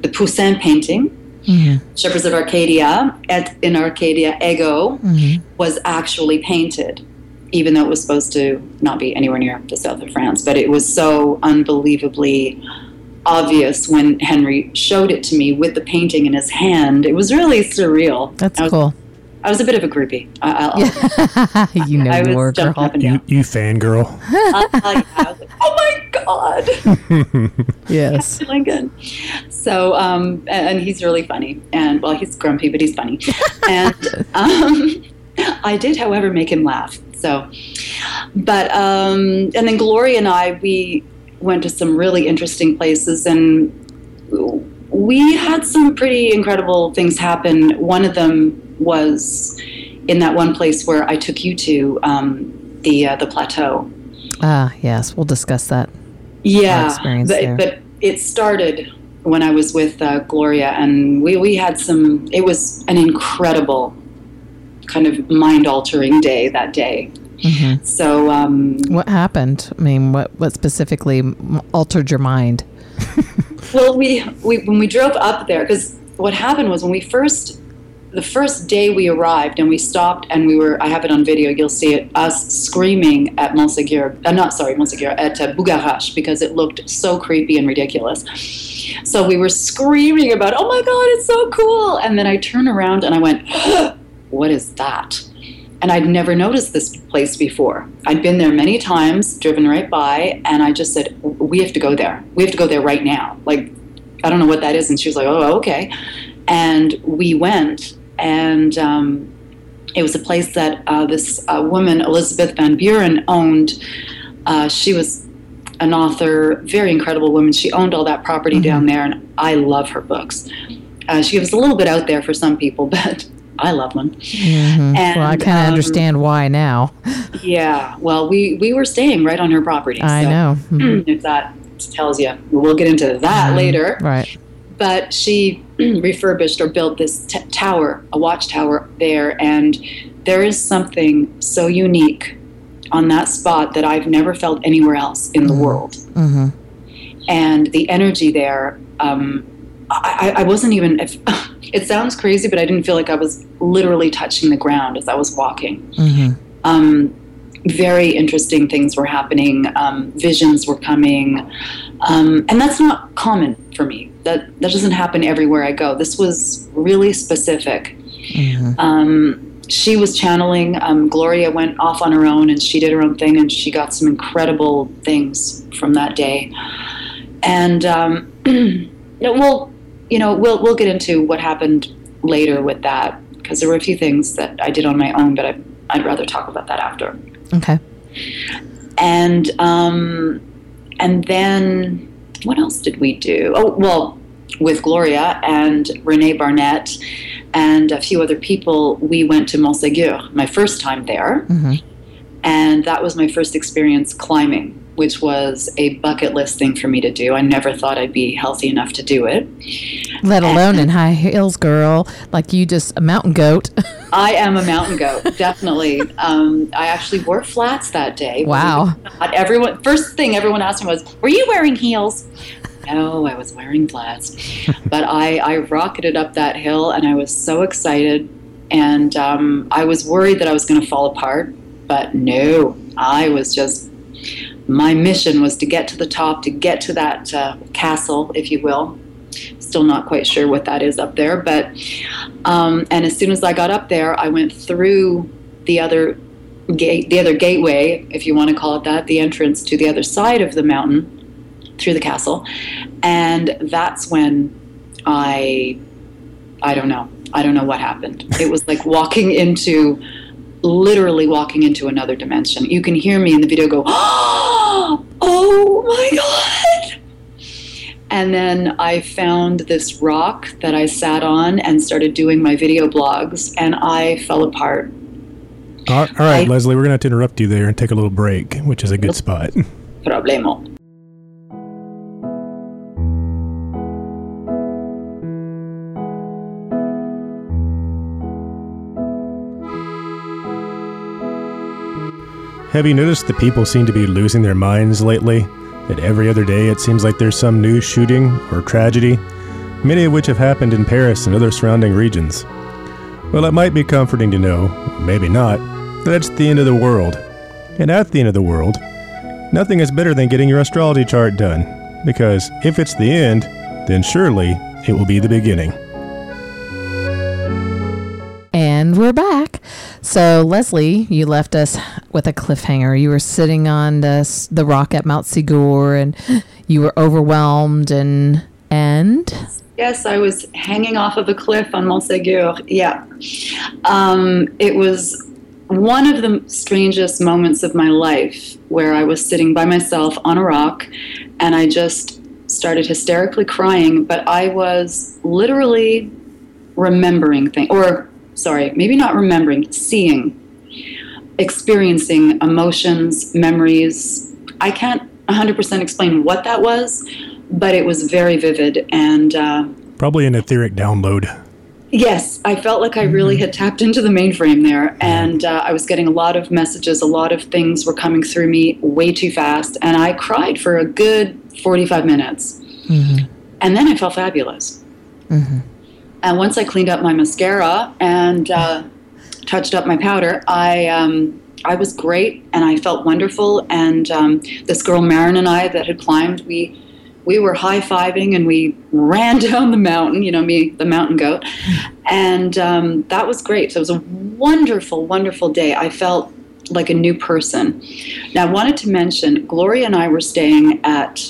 the 0.00 0.08
Poussin 0.08 0.58
painting, 0.58 1.16
Mhm, 1.46 1.80
Shepherds 1.96 2.24
of 2.24 2.34
Arcadia, 2.34 3.18
at, 3.28 3.56
in 3.62 3.76
Arcadia, 3.76 4.36
Ego, 4.42 4.98
mhm. 4.98 5.40
was 5.56 5.78
actually 5.84 6.38
painted, 6.40 7.04
even 7.52 7.74
though 7.74 7.82
it 7.84 7.88
was 7.88 8.00
supposed 8.00 8.32
to 8.34 8.60
not 8.80 8.98
be 8.98 9.14
anywhere 9.16 9.38
near 9.38 9.60
the 9.68 9.76
south 9.76 10.02
of 10.02 10.10
France. 10.12 10.42
But 10.42 10.56
it 10.56 10.68
was 10.70 10.92
so 10.92 11.38
unbelievably 11.42 12.62
obvious 13.26 13.88
when 13.88 14.18
Henry 14.20 14.70
showed 14.74 15.10
it 15.10 15.22
to 15.24 15.36
me 15.36 15.52
with 15.52 15.74
the 15.74 15.80
painting 15.82 16.26
in 16.26 16.32
his 16.32 16.50
hand. 16.50 17.04
It 17.06 17.14
was 17.14 17.32
really 17.32 17.60
surreal. 17.60 18.36
That's 18.38 18.58
I 18.58 18.62
was, 18.64 18.72
cool. 18.72 18.94
I 19.44 19.48
was 19.50 19.60
a 19.60 19.64
bit 19.64 19.74
of 19.74 19.84
a 19.84 19.88
groupie. 19.88 20.28
I, 20.42 21.68
I'll, 21.74 21.86
you 21.88 21.98
know 21.98 22.10
I 22.10 22.22
you 22.22 22.36
were, 22.36 22.46
was 22.46 22.56
jumping 22.56 22.74
girl. 22.74 22.84
up 22.84 22.94
and 22.94 23.02
You, 23.02 23.08
down. 23.10 23.22
you 23.26 23.38
fangirl. 23.40 24.18
I- 24.22 24.68
I- 24.72 25.04
I 25.16 25.30
was 25.32 25.40
like, 25.40 25.50
oh 25.60 25.76
my 25.76 26.08
god! 26.12 27.50
Yes. 27.88 28.40
Lincoln. 28.42 28.90
So, 29.50 29.94
um, 29.96 30.44
and 30.46 30.68
and 30.68 30.80
he's 30.80 31.02
really 31.02 31.26
funny. 31.26 31.60
And 31.72 32.00
well, 32.02 32.14
he's 32.14 32.36
grumpy, 32.36 32.68
but 32.68 32.80
he's 32.80 32.94
funny. 32.94 33.18
And 33.68 33.94
um, 34.34 35.02
I 35.64 35.76
did, 35.76 35.96
however, 35.96 36.30
make 36.32 36.50
him 36.52 36.62
laugh. 36.64 36.98
So, 37.20 37.50
but 38.34 38.70
um, 38.72 39.50
and 39.54 39.68
then 39.68 39.76
Gloria 39.76 40.18
and 40.18 40.28
I, 40.28 40.58
we 40.62 41.04
went 41.40 41.62
to 41.62 41.68
some 41.68 41.96
really 41.96 42.26
interesting 42.26 42.76
places, 42.76 43.26
and 43.26 43.72
we 44.90 45.36
had 45.36 45.66
some 45.66 45.94
pretty 45.94 46.32
incredible 46.32 46.92
things 46.94 47.18
happen. 47.18 47.78
One 47.78 48.04
of 48.04 48.14
them 48.14 48.76
was 48.78 49.60
in 50.08 50.18
that 50.18 50.34
one 50.34 50.54
place 50.54 50.86
where 50.86 51.08
I 51.08 51.16
took 51.16 51.44
you 51.44 51.54
to 51.56 51.98
um, 52.02 52.80
the 52.82 53.06
uh, 53.06 53.16
the 53.16 53.26
plateau. 53.26 53.90
Ah, 54.42 54.72
yes. 54.80 55.16
We'll 55.16 55.24
discuss 55.24 55.68
that. 55.68 55.90
Yeah, 56.42 56.86
experience 56.86 57.30
but, 57.30 57.40
there. 57.40 57.56
but 57.56 57.78
it 58.00 58.20
started 58.20 58.90
when 59.22 59.42
I 59.42 59.50
was 59.50 59.74
with 59.74 60.00
uh, 60.00 60.20
Gloria, 60.20 60.70
and 60.70 61.22
we, 61.22 61.36
we 61.36 61.54
had 61.54 61.78
some. 61.78 62.26
It 62.32 62.44
was 62.44 62.82
an 62.88 62.96
incredible, 62.96 63.94
kind 64.90 65.06
of 65.06 65.30
mind 65.30 65.66
altering 65.66 66.20
day 66.20 66.48
that 66.48 66.72
day. 66.72 67.10
hmm 67.42 67.74
So 67.82 68.30
um, 68.30 68.78
What 68.88 69.08
happened? 69.08 69.72
I 69.78 69.82
mean, 69.82 70.12
what 70.12 70.28
what 70.40 70.52
specifically 70.52 71.22
altered 71.72 72.10
your 72.10 72.20
mind? 72.20 72.64
Well, 73.72 73.96
we, 73.96 74.24
we 74.42 74.58
when 74.64 74.78
we 74.80 74.88
drove 74.88 75.12
up 75.16 75.46
there, 75.46 75.62
because 75.62 75.94
what 76.16 76.34
happened 76.34 76.70
was 76.70 76.82
when 76.82 76.90
we 76.90 77.00
first, 77.00 77.60
the 78.10 78.22
first 78.22 78.66
day 78.68 78.90
we 78.90 79.08
arrived 79.08 79.60
and 79.60 79.68
we 79.68 79.78
stopped 79.78 80.26
and 80.30 80.46
we 80.46 80.56
were, 80.56 80.82
I 80.82 80.88
have 80.88 81.04
it 81.04 81.12
on 81.12 81.24
video, 81.24 81.50
you'll 81.50 81.68
see 81.68 81.94
it, 81.94 82.10
us 82.16 82.48
screaming 82.52 83.38
at 83.38 83.52
Montségur, 83.52 84.16
uh, 84.26 84.32
not 84.32 84.52
sorry, 84.54 84.74
Montségur, 84.74 85.14
at 85.18 85.40
uh, 85.40 85.54
because 86.16 86.42
it 86.42 86.56
looked 86.56 86.88
so 86.90 87.18
creepy 87.18 87.58
and 87.58 87.68
ridiculous. 87.68 88.24
So 89.04 89.26
we 89.26 89.36
were 89.36 89.48
screaming 89.48 90.32
about, 90.32 90.54
oh 90.56 90.66
my 90.66 90.82
God, 90.82 91.06
it's 91.14 91.26
so 91.26 91.50
cool. 91.50 91.98
And 91.98 92.18
then 92.18 92.26
I 92.26 92.38
turned 92.38 92.68
around 92.68 93.04
and 93.04 93.14
I 93.14 93.18
went, 93.18 93.46
what 94.30 94.50
is 94.50 94.74
that? 94.74 95.22
And 95.82 95.90
I'd 95.90 96.06
never 96.06 96.34
noticed 96.34 96.72
this 96.72 96.96
place 96.96 97.36
before. 97.36 97.88
I'd 98.06 98.22
been 98.22 98.38
there 98.38 98.52
many 98.52 98.78
times, 98.78 99.38
driven 99.38 99.66
right 99.66 99.88
by, 99.88 100.42
and 100.44 100.62
I 100.62 100.72
just 100.72 100.92
said, 100.92 101.18
We 101.22 101.60
have 101.60 101.72
to 101.72 101.80
go 101.80 101.94
there. 101.94 102.22
We 102.34 102.44
have 102.44 102.52
to 102.52 102.58
go 102.58 102.66
there 102.66 102.82
right 102.82 103.02
now. 103.02 103.38
Like, 103.46 103.72
I 104.22 104.28
don't 104.28 104.38
know 104.38 104.46
what 104.46 104.60
that 104.60 104.74
is. 104.74 104.90
And 104.90 105.00
she 105.00 105.08
was 105.08 105.16
like, 105.16 105.26
Oh, 105.26 105.56
okay. 105.58 105.90
And 106.48 107.00
we 107.04 107.34
went, 107.34 107.96
and 108.18 108.76
um, 108.76 109.32
it 109.94 110.02
was 110.02 110.14
a 110.14 110.18
place 110.18 110.54
that 110.54 110.82
uh, 110.86 111.06
this 111.06 111.44
uh, 111.48 111.62
woman, 111.62 112.00
Elizabeth 112.00 112.56
Van 112.56 112.76
Buren, 112.76 113.24
owned. 113.26 113.82
Uh, 114.46 114.68
she 114.68 114.92
was 114.92 115.26
an 115.80 115.94
author, 115.94 116.56
very 116.64 116.90
incredible 116.90 117.32
woman. 117.32 117.52
She 117.52 117.72
owned 117.72 117.94
all 117.94 118.04
that 118.04 118.22
property 118.22 118.60
down 118.60 118.86
there, 118.86 119.04
and 119.04 119.32
I 119.38 119.54
love 119.54 119.90
her 119.90 120.00
books. 120.00 120.48
Uh, 121.08 121.22
she 121.22 121.38
was 121.38 121.52
a 121.52 121.56
little 121.56 121.76
bit 121.76 121.88
out 121.88 122.06
there 122.06 122.22
for 122.22 122.34
some 122.34 122.56
people, 122.56 122.86
but 123.04 123.28
I 123.62 123.72
love 123.72 123.92
them. 123.94 124.10
Mhm. 124.10 124.94
well, 125.16 125.26
I 125.26 125.36
kind 125.36 125.58
of 125.58 125.64
um, 125.64 125.68
understand 125.72 126.20
why 126.20 126.48
now. 126.48 126.92
Yeah, 127.42 127.94
well, 127.98 128.28
we 128.28 128.56
we 128.60 128.72
were 128.72 128.84
staying 128.84 129.24
right 129.24 129.38
on 129.38 129.50
her 129.50 129.60
property. 129.62 130.00
I 130.02 130.24
so 130.24 130.30
know. 130.30 130.56
Mhm. 130.70 131.04
If 131.06 131.22
that 131.22 131.54
tells 131.92 132.18
you, 132.18 132.32
we'll 132.50 132.74
get 132.74 132.88
into 132.88 133.18
that 133.18 133.52
Mhm. 133.52 133.56
later. 133.56 133.98
Right. 134.00 134.36
But 134.78 135.12
she 135.12 135.62
refurbished 135.78 136.60
or 136.60 136.68
built 136.68 136.96
this 136.98 137.24
t- 137.26 137.38
tower, 137.50 138.02
a 138.12 138.18
watchtower 138.18 138.88
there, 138.98 139.40
and 139.42 139.78
there 140.24 140.42
is 140.42 140.58
something 140.60 141.28
so 141.40 141.66
unique 141.66 142.36
on 142.92 143.08
that 143.08 143.28
spot 143.28 143.74
that 143.74 143.84
I've 143.84 144.06
never 144.06 144.34
felt 144.34 144.60
anywhere 144.64 144.96
else 144.96 145.30
in 145.32 145.46
the 145.46 145.54
Mhm. 145.54 145.58
world. 145.64 145.96
hmm 146.14 146.48
And 147.28 147.66
the 147.72 147.88
energy 147.90 148.32
there, 148.32 148.78
um, 149.00 149.44
I, 149.90 150.32
I 150.36 150.40
I 150.40 150.42
wasn't 150.44 150.72
even. 150.72 150.98
If, 151.00 151.16
it 151.72 151.86
sounds 151.86 152.16
crazy, 152.16 152.48
but 152.48 152.58
I 152.58 152.64
didn't 152.64 152.84
feel 152.84 152.94
like 152.94 153.10
I 153.10 153.14
was 153.14 153.44
literally 153.60 154.10
touching 154.10 154.50
the 154.50 154.56
ground 154.56 154.96
as 154.96 155.08
I 155.08 155.14
was 155.14 155.34
walking. 155.36 155.76
hmm 155.96 156.30
um, 156.64 157.14
very 157.66 158.08
interesting 158.10 158.68
things 158.68 158.96
were 158.96 159.04
happening. 159.04 159.66
Um, 159.76 160.12
visions 160.12 160.66
were 160.66 160.76
coming, 160.78 161.38
um, 162.08 162.44
and 162.48 162.60
that's 162.60 162.80
not 162.80 163.14
common 163.14 163.54
for 163.74 163.84
me. 163.84 164.10
That 164.24 164.46
that 164.60 164.70
doesn't 164.72 164.92
happen 164.92 165.24
everywhere 165.24 165.64
I 165.64 165.72
go. 165.72 165.94
This 165.94 166.18
was 166.18 166.68
really 166.74 167.12
specific. 167.12 167.96
hmm 168.34 168.72
Um, 168.78 169.46
she 169.68 169.96
was 169.96 170.18
channeling. 170.18 170.80
Um, 170.82 171.08
Gloria 171.08 171.50
went 171.50 171.78
off 171.80 172.02
on 172.02 172.12
her 172.12 172.26
own, 172.26 172.50
and 172.50 172.62
she 172.62 172.80
did 172.80 172.92
her 172.92 173.02
own 173.02 173.16
thing, 173.16 173.36
and 173.36 173.50
she 173.52 173.70
got 173.70 173.94
some 173.94 174.08
incredible 174.08 174.90
things 175.04 175.64
from 175.78 175.94
that 175.94 176.16
day. 176.16 176.52
And 177.42 177.84
um, 177.84 178.32
no, 179.20 179.32
well, 179.42 179.72
you 180.10 180.18
know, 180.18 180.34
we'll 180.34 180.62
we'll 180.62 180.74
get 180.74 180.88
into 180.88 181.22
what 181.22 181.40
happened 181.40 181.88
later 182.22 182.60
with 182.62 182.82
that 182.82 183.18
because 183.36 183.60
there 183.60 183.68
were 183.68 183.76
a 183.76 183.80
few 183.80 183.96
things 183.96 184.34
that 184.36 184.58
I 184.62 184.70
did 184.70 184.84
on 184.84 184.98
my 184.98 185.12
own, 185.12 185.34
but 185.34 185.46
I, 185.46 185.58
I'd 185.90 186.04
rather 186.04 186.26
talk 186.26 186.48
about 186.48 186.66
that 186.66 186.78
after 186.80 187.16
Okay. 187.54 187.78
and 188.98 189.50
um, 189.60 190.40
and 190.98 191.24
then 191.24 192.06
what 192.44 192.58
else 192.58 192.80
did 192.80 192.98
we 193.00 193.16
do? 193.16 193.52
Oh 193.56 193.70
well, 193.76 194.18
with 194.60 194.82
Gloria 194.82 195.40
and 195.44 195.88
Renee 196.04 196.34
Barnett 196.34 196.90
and 197.54 197.90
a 197.92 198.00
few 198.00 198.22
other 198.22 198.36
people, 198.36 198.96
we 198.96 199.24
went 199.24 199.48
to 199.50 199.58
Montségur. 199.58 200.32
My 200.32 200.46
first 200.46 200.80
time 200.80 201.06
there, 201.06 201.40
hmm 201.46 201.74
and 202.42 202.84
that 202.86 203.02
was 203.02 203.16
my 203.16 203.28
first 203.28 203.54
experience 203.54 204.14
climbing, 204.14 204.79
which 205.00 205.22
was 205.22 205.70
a 205.78 205.94
bucket 206.00 206.34
list 206.34 206.58
thing 206.58 206.76
for 206.76 206.86
me 206.86 207.00
to 207.00 207.10
do. 207.10 207.32
I 207.32 207.40
never 207.40 207.72
thought 207.72 207.96
I'd 207.96 208.12
be 208.12 208.34
healthy 208.34 208.68
enough 208.68 208.92
to 208.92 209.02
do 209.02 209.24
it. 209.24 209.48
Let 210.22 210.42
alone 210.42 210.78
in 210.78 210.90
high 210.90 211.14
heels, 211.14 211.56
girl. 211.56 212.06
Like 212.32 212.52
you 212.52 212.66
just 212.66 212.92
a 212.98 213.00
mountain 213.00 213.32
goat. 213.32 213.70
I 214.12 214.32
am 214.34 214.58
a 214.58 214.62
mountain 214.62 214.98
goat, 214.98 215.38
definitely. 215.38 216.02
Um, 216.18 216.68
I 216.74 216.88
actually 216.88 217.20
wore 217.20 217.42
flats 217.42 217.92
that 217.92 218.18
day. 218.18 218.44
Wow. 218.44 218.94
Not 219.18 219.32
everyone. 219.32 219.82
First 219.82 220.18
thing 220.18 220.36
everyone 220.36 220.60
asked 220.60 220.84
me 220.84 220.90
was, 220.90 221.16
"Were 221.22 221.30
you 221.30 221.46
wearing 221.48 221.76
heels?" 221.76 222.26
No, 222.86 223.24
I 223.26 223.34
was 223.36 223.54
wearing 223.54 223.88
flats. 223.88 224.36
but 224.84 225.04
I, 225.04 225.38
I 225.38 225.56
rocketed 225.60 226.14
up 226.14 226.34
that 226.34 226.56
hill, 226.56 226.90
and 226.90 227.08
I 227.08 227.14
was 227.14 227.34
so 227.34 227.62
excited. 227.62 228.28
And 228.70 229.16
um, 229.16 229.66
I 229.70 229.84
was 229.84 230.04
worried 230.04 230.40
that 230.40 230.48
I 230.48 230.52
was 230.52 230.66
going 230.66 230.78
to 230.78 230.86
fall 230.86 231.06
apart, 231.06 231.54
but 231.86 232.14
no, 232.14 232.76
I 232.98 233.30
was 233.30 233.54
just. 233.54 233.89
My 234.70 234.94
mission 234.94 235.42
was 235.42 235.56
to 235.56 235.66
get 235.66 235.88
to 235.88 235.96
the 235.96 236.06
top, 236.06 236.42
to 236.42 236.50
get 236.50 236.80
to 236.82 236.92
that 236.92 237.34
uh, 237.34 237.56
castle, 237.72 238.30
if 238.36 238.52
you 238.52 238.60
will. 238.60 238.96
Still 239.58 239.82
not 239.82 240.06
quite 240.06 240.26
sure 240.26 240.46
what 240.46 240.64
that 240.64 240.80
is 240.80 240.98
up 240.98 241.16
there, 241.16 241.38
but 241.38 241.70
um, 242.44 242.86
and 242.90 243.04
as 243.04 243.16
soon 243.16 243.32
as 243.32 243.42
I 243.42 243.52
got 243.52 243.70
up 243.70 243.88
there, 243.88 244.18
I 244.18 244.28
went 244.28 244.52
through 244.52 245.28
the 245.64 245.80
other 245.80 246.18
gate, 246.76 247.10
the 247.10 247.18
other 247.18 247.34
gateway, 247.34 248.06
if 248.10 248.26
you 248.26 248.34
want 248.34 248.50
to 248.50 248.56
call 248.56 248.76
it 248.76 248.84
that, 248.84 249.06
the 249.06 249.18
entrance 249.18 249.62
to 249.64 249.76
the 249.76 249.88
other 249.88 250.02
side 250.02 250.40
of 250.40 250.54
the 250.54 250.62
mountain 250.62 251.74
through 251.78 251.94
the 251.94 252.00
castle, 252.00 252.46
and 253.02 253.56
that's 253.62 254.08
when 254.08 254.54
I, 255.04 255.78
I 256.62 256.74
don't 256.74 256.88
know, 256.88 257.08
I 257.32 257.42
don't 257.42 257.54
know 257.54 257.64
what 257.64 257.80
happened. 257.80 258.24
It 258.40 258.50
was 258.50 258.66
like 258.68 258.84
walking 258.84 259.32
into, 259.44 260.00
literally 260.62 261.26
walking 261.26 261.62
into 261.62 261.88
another 261.88 262.14
dimension. 262.16 262.64
You 262.64 262.82
can 262.82 262.94
hear 262.94 263.18
me 263.18 263.32
in 263.32 263.40
the 263.40 263.46
video 263.46 263.68
go, 263.68 263.82
oh 263.86 265.84
my 265.86 266.16
god. 266.16 267.00
And 268.10 268.34
then 268.34 268.74
I 268.80 269.00
found 269.00 269.60
this 269.60 270.02
rock 270.02 270.48
that 270.62 270.74
I 270.74 270.86
sat 270.86 271.22
on 271.22 271.60
and 271.60 271.80
started 271.82 272.12
doing 272.14 272.42
my 272.42 272.56
video 272.56 272.88
blogs, 272.88 273.54
and 273.56 273.76
I 273.76 274.18
fell 274.24 274.42
apart. 274.42 274.90
All 275.88 276.06
right, 276.18 276.18
I- 276.18 276.44
Leslie, 276.44 276.74
we're 276.74 276.82
going 276.82 276.88
to 276.90 276.94
have 276.94 277.00
to 277.00 277.08
interrupt 277.08 277.40
you 277.40 277.46
there 277.46 277.68
and 277.68 277.78
take 277.78 277.90
a 277.90 277.94
little 277.94 278.10
break, 278.10 278.58
which 278.58 278.82
is 278.82 278.90
a 278.90 278.98
good 278.98 279.14
spot. 279.14 279.50
Problemo. 280.04 280.69
Have 292.72 292.86
you 292.86 292.94
noticed 292.94 293.26
that 293.26 293.36
people 293.38 293.66
seem 293.66 293.84
to 293.86 293.92
be 293.92 294.06
losing 294.06 294.42
their 294.42 294.54
minds 294.54 295.02
lately? 295.02 295.40
That 295.88 295.98
every 295.98 296.28
other 296.28 296.44
day 296.44 296.68
it 296.68 296.78
seems 296.78 297.02
like 297.02 297.18
there's 297.18 297.36
some 297.36 297.60
new 297.60 297.80
shooting 297.80 298.30
or 298.52 298.62
tragedy, 298.62 299.16
many 299.82 300.04
of 300.04 300.12
which 300.12 300.26
have 300.26 300.38
happened 300.38 300.72
in 300.72 300.84
Paris 300.84 301.26
and 301.26 301.34
other 301.34 301.50
surrounding 301.50 301.92
regions. 301.92 302.44
Well, 303.32 303.44
it 303.44 303.54
might 303.54 303.74
be 303.74 303.82
comforting 303.82 304.30
to 304.30 304.38
know, 304.38 304.68
maybe 305.00 305.28
not, 305.28 305.58
that 306.04 306.14
it's 306.14 306.28
the 306.28 306.48
end 306.48 306.60
of 306.60 306.64
the 306.64 306.72
world. 306.72 307.16
And 307.80 307.90
at 307.90 308.12
the 308.12 308.20
end 308.20 308.28
of 308.28 308.34
the 308.34 308.40
world, 308.40 308.76
nothing 309.52 309.80
is 309.80 309.90
better 309.90 310.14
than 310.14 310.28
getting 310.28 310.48
your 310.48 310.60
astrology 310.60 311.04
chart 311.04 311.34
done, 311.36 311.66
because 312.06 312.50
if 312.64 312.78
it's 312.78 312.94
the 312.94 313.10
end, 313.10 313.42
then 313.88 314.04
surely 314.04 314.56
it 314.86 314.92
will 314.92 315.06
be 315.06 315.18
the 315.18 315.28
beginning. 315.28 315.72
And 318.52 318.96
we're 318.96 319.12
back. 319.12 319.49
So, 320.02 320.42
Leslie, 320.46 321.06
you 321.10 321.26
left 321.26 321.54
us 321.54 321.78
with 322.10 322.26
a 322.26 322.32
cliffhanger. 322.32 322.98
You 322.98 323.10
were 323.10 323.18
sitting 323.18 323.68
on 323.68 324.00
the, 324.00 324.48
the 324.50 324.64
rock 324.64 324.94
at 324.94 325.04
Montsegur 325.04 326.00
and 326.00 326.44
you 326.66 326.80
were 326.80 326.98
overwhelmed 326.98 327.90
and 327.90 328.44
and 328.70 329.32
Yes, 329.76 330.04
I 330.04 330.18
was 330.18 330.46
hanging 330.54 330.96
off 330.96 331.16
of 331.16 331.28
a 331.28 331.34
cliff 331.34 331.74
on 331.74 331.86
Montsegur. 331.86 332.64
Yeah. 332.68 333.04
Um, 333.84 334.48
it 334.58 334.74
was 334.74 335.26
one 335.68 336.06
of 336.06 336.20
the 336.20 336.42
strangest 336.48 337.20
moments 337.20 337.62
of 337.62 337.74
my 337.74 337.88
life 337.88 338.56
where 338.68 338.94
I 338.94 339.04
was 339.04 339.24
sitting 339.24 339.54
by 339.54 339.64
myself 339.64 340.18
on 340.24 340.36
a 340.36 340.44
rock 340.44 340.86
and 341.40 341.54
I 341.54 341.66
just 341.66 342.20
started 342.50 342.86
hysterically 342.86 343.44
crying, 343.44 344.04
but 344.04 344.26
I 344.28 344.48
was 344.48 345.18
literally 345.22 346.10
remembering 346.76 347.50
things, 347.50 347.68
or 347.70 348.09
sorry, 348.42 348.72
maybe 348.74 348.96
not 348.96 349.14
remembering, 349.14 349.70
seeing, 349.72 350.36
experiencing 351.38 352.38
emotions, 352.40 353.34
memories. 353.34 354.34
I 354.60 354.70
can't 354.70 355.02
100% 355.26 355.80
explain 355.80 356.24
what 356.24 356.44
that 356.44 356.62
was, 356.62 357.08
but 357.50 357.74
it 357.74 357.84
was 357.84 358.10
very 358.10 358.36
vivid 358.36 358.86
and. 358.92 359.34
Uh, 359.34 359.68
Probably 359.98 360.26
an 360.26 360.34
etheric 360.34 360.74
download. 360.74 361.46
Yes, 361.92 362.40
I 362.44 362.54
felt 362.54 362.80
like 362.80 362.96
I 362.96 363.02
really 363.02 363.36
had 363.36 363.52
tapped 363.52 363.82
into 363.82 364.00
the 364.00 364.08
mainframe 364.08 364.62
there, 364.62 364.96
and 365.00 365.44
uh, 365.44 365.62
I 365.64 365.72
was 365.72 365.86
getting 365.86 366.06
a 366.06 366.10
lot 366.10 366.36
of 366.36 366.50
messages. 366.50 367.02
A 367.02 367.06
lot 367.06 367.32
of 367.32 367.42
things 367.42 367.84
were 367.84 367.92
coming 367.92 368.22
through 368.22 368.46
me 368.46 368.78
way 368.80 369.12
too 369.12 369.32
fast, 369.32 369.76
and 369.82 369.96
I 369.96 370.12
cried 370.12 370.60
for 370.60 370.78
a 370.78 370.84
good 370.84 371.36
45 371.64 372.06
minutes. 372.06 372.60
And 373.60 373.76
then 373.76 373.88
I 373.88 373.96
felt 373.96 374.14
fabulous. 374.14 374.84
And 376.22 376.38
once 376.38 376.58
I 376.58 376.64
cleaned 376.64 376.88
up 376.88 377.02
my 377.02 377.12
mascara 377.12 377.94
and 378.00 378.50
uh, 378.50 378.82
touched 379.46 379.74
up 379.74 379.86
my 379.86 379.96
powder, 379.96 380.42
I. 380.46 380.86
Um, 380.86 381.42
I 381.62 381.74
was 381.74 381.92
great 381.92 382.42
and 382.54 382.64
I 382.64 382.76
felt 382.76 383.04
wonderful. 383.04 383.66
And 383.68 384.10
um, 384.10 384.40
this 384.64 384.82
girl, 384.82 385.02
Marin, 385.02 385.36
and 385.36 385.46
I 385.46 385.68
that 385.68 385.86
had 385.86 386.00
climbed, 386.00 386.40
we 386.46 386.82
we 387.24 387.38
were 387.38 387.54
high 387.54 387.80
fiving 387.80 388.34
and 388.34 388.46
we 388.46 388.76
ran 388.92 389.38
down 389.50 389.70
the 389.70 389.76
mountain, 389.76 390.22
you 390.22 390.32
know, 390.32 390.42
me, 390.42 390.70
the 390.70 390.84
mountain 390.84 391.16
goat. 391.16 391.44
And 392.06 392.56
um, 392.58 393.02
that 393.08 393.26
was 393.26 393.42
great. 393.42 393.72
So 393.72 393.78
it 393.78 393.80
was 393.80 393.90
a 393.90 394.00
wonderful, 394.00 395.06
wonderful 395.06 395.50
day. 395.50 395.74
I 395.74 395.90
felt 395.90 396.32
like 396.70 396.88
a 396.88 396.94
new 396.94 397.14
person. 397.14 397.82
Now, 398.34 398.46
I 398.46 398.50
wanted 398.50 398.76
to 398.78 398.88
mention 398.88 399.46
Gloria 399.46 399.86
and 399.86 399.94
I 399.94 400.08
were 400.08 400.20
staying 400.20 400.80
at 400.84 401.20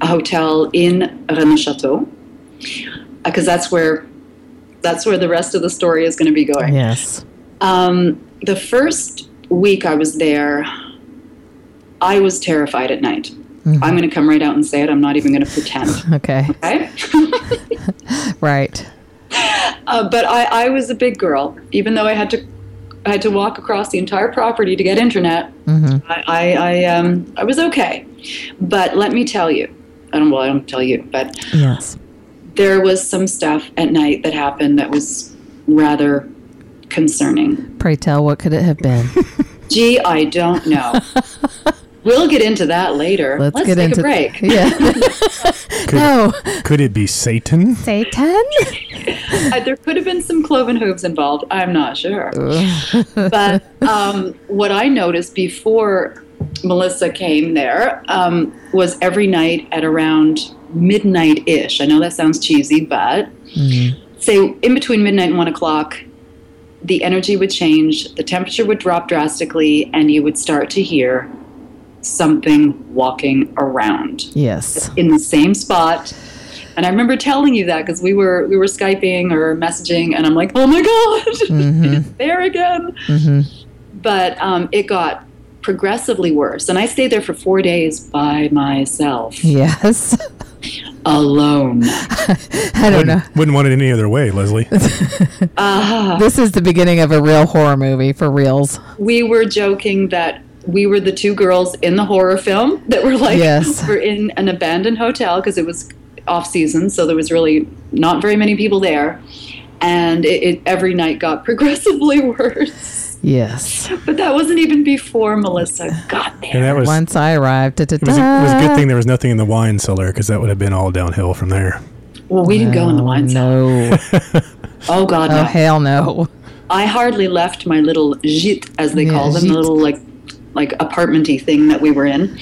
a 0.00 0.06
hotel 0.06 0.70
in 0.72 1.26
Rennes 1.28 1.62
Chateau 1.62 2.08
because 3.24 3.46
that's 3.46 3.70
where. 3.70 4.06
That's 4.82 5.06
where 5.06 5.16
the 5.16 5.28
rest 5.28 5.54
of 5.54 5.62
the 5.62 5.70
story 5.70 6.04
is 6.04 6.16
going 6.16 6.26
to 6.26 6.34
be 6.34 6.44
going. 6.44 6.74
yes. 6.74 7.24
Um, 7.60 8.20
the 8.42 8.56
first 8.56 9.28
week 9.48 9.86
I 9.86 9.94
was 9.94 10.18
there, 10.18 10.64
I 12.00 12.18
was 12.18 12.40
terrified 12.40 12.90
at 12.90 13.00
night. 13.00 13.30
I'm 13.64 13.78
going 13.96 14.02
to 14.02 14.08
come 14.08 14.28
right 14.28 14.42
out 14.42 14.56
and 14.56 14.66
say 14.66 14.82
it. 14.82 14.90
I'm 14.90 15.00
not 15.00 15.14
even 15.14 15.30
going 15.30 15.44
to 15.44 15.50
pretend. 15.52 15.90
Okay. 16.14 16.48
Okay? 16.50 16.90
Right. 18.40 18.84
uh, 19.86 20.08
but 20.10 20.24
I, 20.24 20.64
I 20.64 20.68
was 20.70 20.90
a 20.90 20.96
big 20.96 21.16
girl, 21.16 21.56
even 21.70 21.94
though 21.94 22.06
I 22.06 22.14
had 22.14 22.28
to. 22.30 22.44
I 23.06 23.10
had 23.12 23.22
to 23.22 23.30
walk 23.30 23.58
across 23.58 23.90
the 23.90 23.98
entire 23.98 24.32
property 24.32 24.74
to 24.76 24.82
get 24.82 24.98
internet. 24.98 25.52
I, 25.68 26.24
I, 26.26 26.52
I, 26.54 26.84
um, 26.84 27.32
I 27.36 27.44
was 27.44 27.58
okay, 27.58 28.04
but 28.60 28.96
let 28.96 29.12
me 29.12 29.24
tell 29.24 29.48
you, 29.50 29.72
I 30.12 30.18
don't. 30.18 30.30
Well, 30.30 30.42
I 30.42 30.46
don't 30.48 30.68
tell 30.68 30.82
you, 30.82 31.08
but 31.12 31.36
Yes. 31.54 31.96
There 32.54 32.80
was 32.80 33.06
some 33.06 33.26
stuff 33.26 33.70
at 33.76 33.92
night 33.92 34.22
that 34.22 34.34
happened 34.34 34.78
that 34.78 34.90
was 34.90 35.34
rather 35.66 36.28
concerning. 36.88 37.76
Pray 37.78 37.96
tell, 37.96 38.24
what 38.24 38.38
could 38.38 38.52
it 38.52 38.62
have 38.62 38.78
been? 38.78 39.08
Gee, 39.68 39.98
I 40.00 40.24
don't 40.24 40.66
know. 40.66 41.00
we'll 42.04 42.28
get 42.28 42.42
into 42.42 42.66
that 42.66 42.96
later. 42.96 43.38
Let's, 43.38 43.62
get 43.64 43.76
take 43.76 43.90
into 43.90 44.00
a 44.00 44.02
break. 44.02 44.40
Yeah. 44.42 44.70
Could, 45.86 45.94
no. 45.94 46.32
could 46.64 46.80
it 46.80 46.92
be 46.92 47.06
Satan? 47.06 47.74
Satan? 47.74 48.42
Uh, 49.52 49.60
there 49.60 49.76
could 49.76 49.96
have 49.96 50.04
been 50.04 50.22
some 50.22 50.42
cloven 50.42 50.76
hooves 50.76 51.04
involved. 51.04 51.44
I'm 51.50 51.72
not 51.72 51.96
sure. 51.96 52.30
but 53.14 53.64
um, 53.82 54.34
what 54.46 54.70
I 54.70 54.88
noticed 54.88 55.34
before 55.34 56.21
Melissa 56.64 57.10
came 57.10 57.54
there 57.54 58.02
um, 58.08 58.52
was 58.72 58.96
every 59.00 59.26
night 59.26 59.68
at 59.72 59.84
around 59.84 60.54
midnight 60.74 61.46
ish. 61.46 61.80
I 61.80 61.86
know 61.86 62.00
that 62.00 62.12
sounds 62.12 62.38
cheesy, 62.38 62.84
but 62.84 63.28
say 64.18 64.54
in 64.62 64.74
between 64.74 65.02
midnight 65.02 65.28
and 65.30 65.38
one 65.38 65.48
o'clock, 65.48 65.98
the 66.84 67.02
energy 67.04 67.36
would 67.36 67.50
change, 67.50 68.12
the 68.14 68.22
temperature 68.24 68.64
would 68.66 68.78
drop 68.78 69.06
drastically, 69.08 69.90
and 69.92 70.10
you 70.10 70.22
would 70.22 70.36
start 70.38 70.68
to 70.70 70.82
hear 70.82 71.30
something 72.00 72.92
walking 72.94 73.52
around 73.58 74.24
Yes. 74.34 74.90
in 74.96 75.08
the 75.08 75.18
same 75.18 75.54
spot. 75.54 76.12
And 76.76 76.86
I 76.86 76.88
remember 76.88 77.16
telling 77.16 77.54
you 77.54 77.66
that 77.66 77.84
because 77.86 78.02
we 78.02 78.14
were 78.14 78.46
we 78.48 78.56
were 78.56 78.64
skyping 78.64 79.30
or 79.30 79.54
messaging, 79.56 80.14
and 80.16 80.26
I'm 80.26 80.34
like, 80.34 80.52
oh 80.54 80.66
my 80.66 80.80
god, 80.82 81.22
it's 81.98 82.08
there 82.12 82.40
again. 82.40 82.96
But 84.02 84.40
um, 84.40 84.68
it 84.72 84.84
got 84.88 85.24
progressively 85.62 86.32
worse, 86.32 86.68
and 86.68 86.78
I 86.78 86.86
stayed 86.86 87.10
there 87.12 87.22
for 87.22 87.34
four 87.34 87.62
days 87.62 88.00
by 88.00 88.48
myself, 88.52 89.42
Yes. 89.44 90.16
alone. 91.06 91.82
I 92.74 92.88
don't 92.90 93.06
know. 93.06 93.14
Wouldn't, 93.14 93.36
wouldn't 93.36 93.54
want 93.54 93.68
it 93.68 93.72
any 93.72 93.90
other 93.92 94.08
way, 94.08 94.30
Leslie. 94.30 94.68
Ah, 95.56 96.16
This 96.20 96.38
is 96.38 96.52
the 96.52 96.62
beginning 96.62 97.00
of 97.00 97.10
a 97.12 97.20
real 97.20 97.46
horror 97.46 97.76
movie 97.76 98.12
for 98.12 98.30
reals. 98.30 98.78
we 98.98 99.22
were 99.22 99.44
joking 99.44 100.08
that 100.10 100.42
we 100.66 100.86
were 100.86 101.00
the 101.00 101.10
two 101.12 101.34
girls 101.34 101.74
in 101.82 101.96
the 101.96 102.04
horror 102.04 102.36
film 102.38 102.84
that 102.88 103.02
were 103.02 103.16
like, 103.16 103.38
Yes. 103.38 103.84
we're 103.88 103.96
in 103.96 104.30
an 104.32 104.48
abandoned 104.48 104.98
hotel 104.98 105.40
because 105.40 105.58
it 105.58 105.66
was 105.66 105.88
off 106.28 106.46
season, 106.46 106.88
so 106.88 107.04
there 107.06 107.16
was 107.16 107.32
really 107.32 107.66
not 107.90 108.22
very 108.22 108.36
many 108.36 108.56
people 108.56 108.78
there. 108.78 109.20
And 109.80 110.24
it, 110.24 110.42
it 110.44 110.62
every 110.66 110.94
night 110.94 111.18
got 111.18 111.44
progressively 111.44 112.20
worse. 112.20 113.01
Yes. 113.22 113.88
But 114.04 114.16
that 114.16 114.34
wasn't 114.34 114.58
even 114.58 114.82
before 114.84 115.36
Melissa 115.36 115.90
got 116.08 116.40
there. 116.40 116.50
And 116.54 116.64
that 116.64 116.76
was 116.76 116.86
Once 116.88 117.14
I 117.14 117.34
arrived, 117.34 117.76
da, 117.76 117.84
da, 117.84 117.94
it 117.96 118.02
was, 118.04 118.18
a, 118.18 118.20
it 118.20 118.42
was 118.42 118.52
a 118.52 118.58
good 118.66 118.76
thing 118.76 118.88
there 118.88 118.96
was 118.96 119.06
nothing 119.06 119.30
in 119.30 119.36
the 119.36 119.44
wine 119.44 119.78
cellar 119.78 120.08
because 120.08 120.26
that 120.26 120.40
would 120.40 120.48
have 120.48 120.58
been 120.58 120.72
all 120.72 120.90
downhill 120.90 121.32
from 121.32 121.48
there. 121.48 121.80
well, 122.28 122.44
we 122.44 122.58
didn't 122.58 122.74
go 122.74 122.88
in 122.88 122.96
the 122.96 123.02
wine 123.04 123.28
cellar. 123.28 123.96
No. 124.32 124.40
Oh 124.88 125.06
God, 125.06 125.30
Oh 125.30 125.36
no! 125.36 125.44
hell 125.44 125.78
no. 125.78 126.28
I 126.68 126.86
hardly 126.86 127.28
left 127.28 127.66
my 127.66 127.78
little 127.78 128.16
gîte, 128.16 128.68
as 128.78 128.94
they 128.94 129.04
Yeah, 129.04 129.12
call 129.12 129.30
them, 129.30 129.46
the 129.46 129.54
little 129.54 129.78
like 129.80 129.96
like 130.54 130.70
apartmenty 130.80 131.40
thing 131.40 131.68
that 131.68 131.80
we 131.80 131.92
were 131.92 132.04
in. 132.04 132.36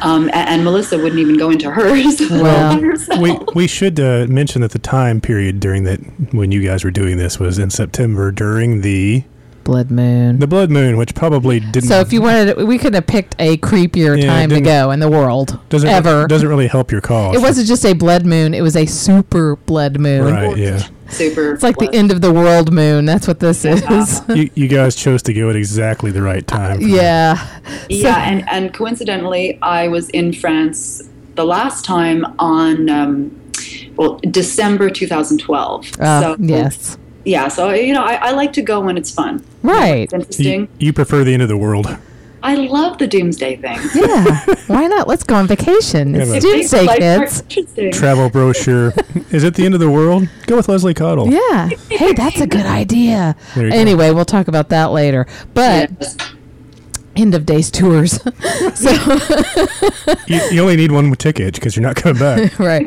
Um, 0.00 0.28
a- 0.28 0.36
and, 0.36 0.62
Melissa 0.64 0.96
wouldn't 0.96 1.18
even 1.20 1.36
go 1.36 1.50
into 1.50 1.70
hers. 1.72 2.20
Well. 2.30 2.80
We 3.20 3.36
we 3.56 3.66
should 3.66 3.98
uh, 3.98 4.26
mention 4.28 4.62
that 4.62 4.70
the 4.70 4.78
time 4.78 5.20
period 5.20 5.58
during 5.58 5.82
that 5.82 5.98
when 6.32 6.52
you 6.52 6.62
guys 6.62 6.84
were 6.84 6.92
doing 6.92 7.16
this 7.16 7.40
was 7.40 7.58
in 7.58 7.70
September 7.70 8.30
during 8.30 8.82
the 8.82 9.24
Blood 9.64 9.90
Moon. 9.90 10.38
The 10.38 10.46
Blood 10.46 10.70
Moon, 10.70 10.96
which 10.96 11.14
probably 11.14 11.60
didn't. 11.60 11.88
So 11.88 12.00
if 12.00 12.12
you 12.12 12.22
wanted, 12.22 12.56
we 12.64 12.78
could 12.78 12.94
have 12.94 13.06
picked 13.06 13.34
a 13.38 13.56
creepier 13.58 14.20
Yeah, 14.20 14.26
time 14.28 14.50
to 14.50 14.60
go 14.60 14.90
in 14.90 15.00
the 15.00 15.10
world 15.10 15.58
doesn't 15.70 15.88
ever. 15.88 16.26
doesn't 16.26 16.48
really 16.48 16.66
help 16.68 16.92
your 16.92 17.00
cause. 17.00 17.34
it 17.36 17.40
wasn't 17.40 17.66
just 17.66 17.84
a 17.84 17.92
blood 17.94 18.24
moon; 18.26 18.54
it 18.54 18.60
was 18.62 18.76
a 18.76 18.86
super 18.86 19.56
blood 19.56 19.98
moon. 19.98 20.24
right. 20.32 20.56
Yeah, 20.56 20.82
Super. 21.08 21.52
It's 21.54 21.62
like 21.62 21.76
the 21.76 21.90
end 21.92 22.10
of 22.10 22.20
the 22.20 22.32
world 22.32 22.72
moon. 22.72 23.04
That's 23.04 23.26
what 23.28 23.38
this 23.40 23.64
is. 23.64 24.22
you, 24.28 24.50
you 24.54 24.68
guys 24.68 24.96
chose 24.96 25.22
to 25.24 25.32
go 25.34 25.50
at 25.50 25.56
exactly 25.56 26.10
the 26.10 26.22
right 26.22 26.46
time. 26.46 26.80
for 26.80 26.86
that. 26.86 26.90
yeah. 26.90 27.60
Yeah, 27.88 28.28
and, 28.30 28.48
and 28.48 28.72
coincidentally, 28.74 29.58
I 29.62 29.88
was 29.88 30.08
in 30.10 30.32
France 30.32 31.02
the 31.34 31.44
last 31.44 31.84
time 31.84 32.24
on, 32.38 32.88
um, 32.88 33.40
well, 33.96 34.18
December 34.30 34.88
2012. 34.90 36.00
Uh, 36.00 36.20
so, 36.20 36.36
yes. 36.40 36.96
Yeah, 37.24 37.48
so, 37.48 37.70
you 37.70 37.92
know, 37.94 38.02
I, 38.04 38.14
I 38.16 38.30
like 38.32 38.52
to 38.54 38.62
go 38.62 38.80
when 38.80 38.96
it's 38.98 39.10
fun. 39.10 39.42
Right. 39.62 40.02
It's 40.04 40.12
interesting. 40.12 40.60
You, 40.62 40.68
you 40.78 40.92
prefer 40.92 41.24
the 41.24 41.32
end 41.32 41.42
of 41.42 41.48
the 41.48 41.56
world. 41.56 41.86
I 42.42 42.56
love 42.56 42.98
the 42.98 43.06
doomsday 43.06 43.56
thing. 43.56 43.78
Yeah. 43.94 44.44
Why 44.66 44.86
not? 44.86 45.08
Let's 45.08 45.24
go 45.24 45.34
on 45.36 45.46
vacation. 45.46 46.14
It's 46.14 46.34
Yeah, 46.34 46.40
doomsday, 46.40 46.86
kids. 46.98 47.96
Travel 47.98 48.28
brochure. 48.28 48.92
Is 49.30 49.44
it 49.44 49.54
the 49.54 49.64
end 49.64 49.72
of 49.72 49.80
the 49.80 49.88
world? 49.90 50.28
Go 50.46 50.56
with 50.56 50.68
Leslie 50.68 50.92
Cottle. 50.92 51.28
Yeah. 51.32 51.70
Hey, 51.88 52.12
that's 52.12 52.40
a 52.42 52.46
good 52.46 52.66
idea. 52.66 53.34
There 53.54 53.64
you 53.64 53.70
go. 53.72 53.76
Anyway, 53.78 54.10
we'll 54.10 54.26
talk 54.26 54.48
about 54.48 54.68
that 54.68 54.92
later. 54.92 55.26
But 55.54 55.90
Yes. 55.98 56.16
end 57.16 57.34
of 57.34 57.46
days 57.46 57.70
tours. 57.70 58.20
so 58.74 58.90
You, 60.26 60.40
you 60.50 60.60
only 60.60 60.76
need 60.76 60.92
one 60.92 61.10
ticket 61.14 61.54
because 61.54 61.76
you're 61.76 61.82
not 61.82 61.96
coming 61.96 62.18
back. 62.20 62.58
right. 62.58 62.86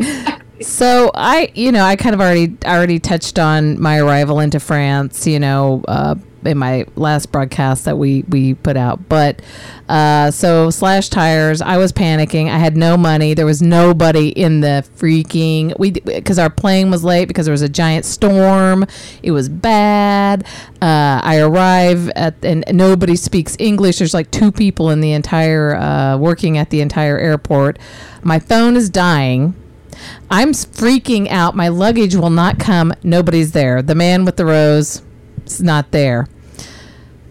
So 0.62 1.12
I, 1.14 1.52
you 1.54 1.72
know, 1.72 1.84
I 1.84 1.96
kind 1.96 2.16
of 2.16 2.22
already 2.22 2.56
already 2.66 3.00
touched 3.00 3.38
on 3.38 3.80
my 3.80 4.00
arrival 4.00 4.40
into 4.40 4.60
France, 4.60 5.28
you 5.28 5.40
know, 5.40 5.84
uh, 5.88 6.16
in 6.46 6.58
my 6.58 6.86
last 6.96 7.32
broadcast 7.32 7.86
that 7.86 7.98
we 7.98 8.24
we 8.30 8.56
put 8.56 8.78
out. 8.78 9.08
But 9.10 9.42
uh, 9.88 10.32
so 10.32 10.70
slash 10.70 11.10
tires, 11.10 11.62
I 11.62 11.78
was 11.78 11.92
panicking. 11.92 12.50
I 12.50 12.58
had 12.58 12.76
no 12.76 12.98
money. 12.98 13.34
There 13.34 13.46
was 13.46 13.62
nobody 13.62 14.30
in 14.30 14.62
the 14.62 14.88
freaking 14.98 15.78
we 15.78 15.92
because 15.92 16.40
our 16.40 16.50
plane 16.50 16.90
was 16.90 17.04
late 17.04 17.28
because 17.28 17.46
there 17.46 17.54
was 17.54 17.62
a 17.62 17.70
giant 17.70 18.06
storm. 18.06 18.86
It 19.22 19.32
was 19.32 19.50
bad. 19.50 20.46
Uh, 20.82 21.22
I 21.24 21.40
arrive 21.40 22.10
at 22.16 22.44
and 22.44 22.64
nobody 22.72 23.16
speaks 23.16 23.56
English. 23.60 24.00
There's 24.00 24.14
like 24.14 24.32
two 24.32 24.52
people 24.52 24.90
in 24.90 25.02
the 25.02 25.12
entire 25.12 25.76
uh, 25.76 26.18
working 26.18 26.58
at 26.58 26.70
the 26.70 26.82
entire 26.82 27.18
airport. 27.20 27.78
My 28.24 28.40
phone 28.40 28.76
is 28.76 28.90
dying. 28.90 29.56
I'm 30.30 30.52
freaking 30.52 31.28
out. 31.30 31.56
My 31.56 31.68
luggage 31.70 32.16
will 32.16 32.30
not 32.30 32.60
come. 32.60 32.94
Nobody's 33.04 33.52
there. 33.52 33.82
The 33.82 33.96
man 33.96 34.26
with 34.26 34.38
the 34.38 34.46
rose 34.46 35.02
is 35.46 35.62
not 35.62 35.92
there. 35.92 36.28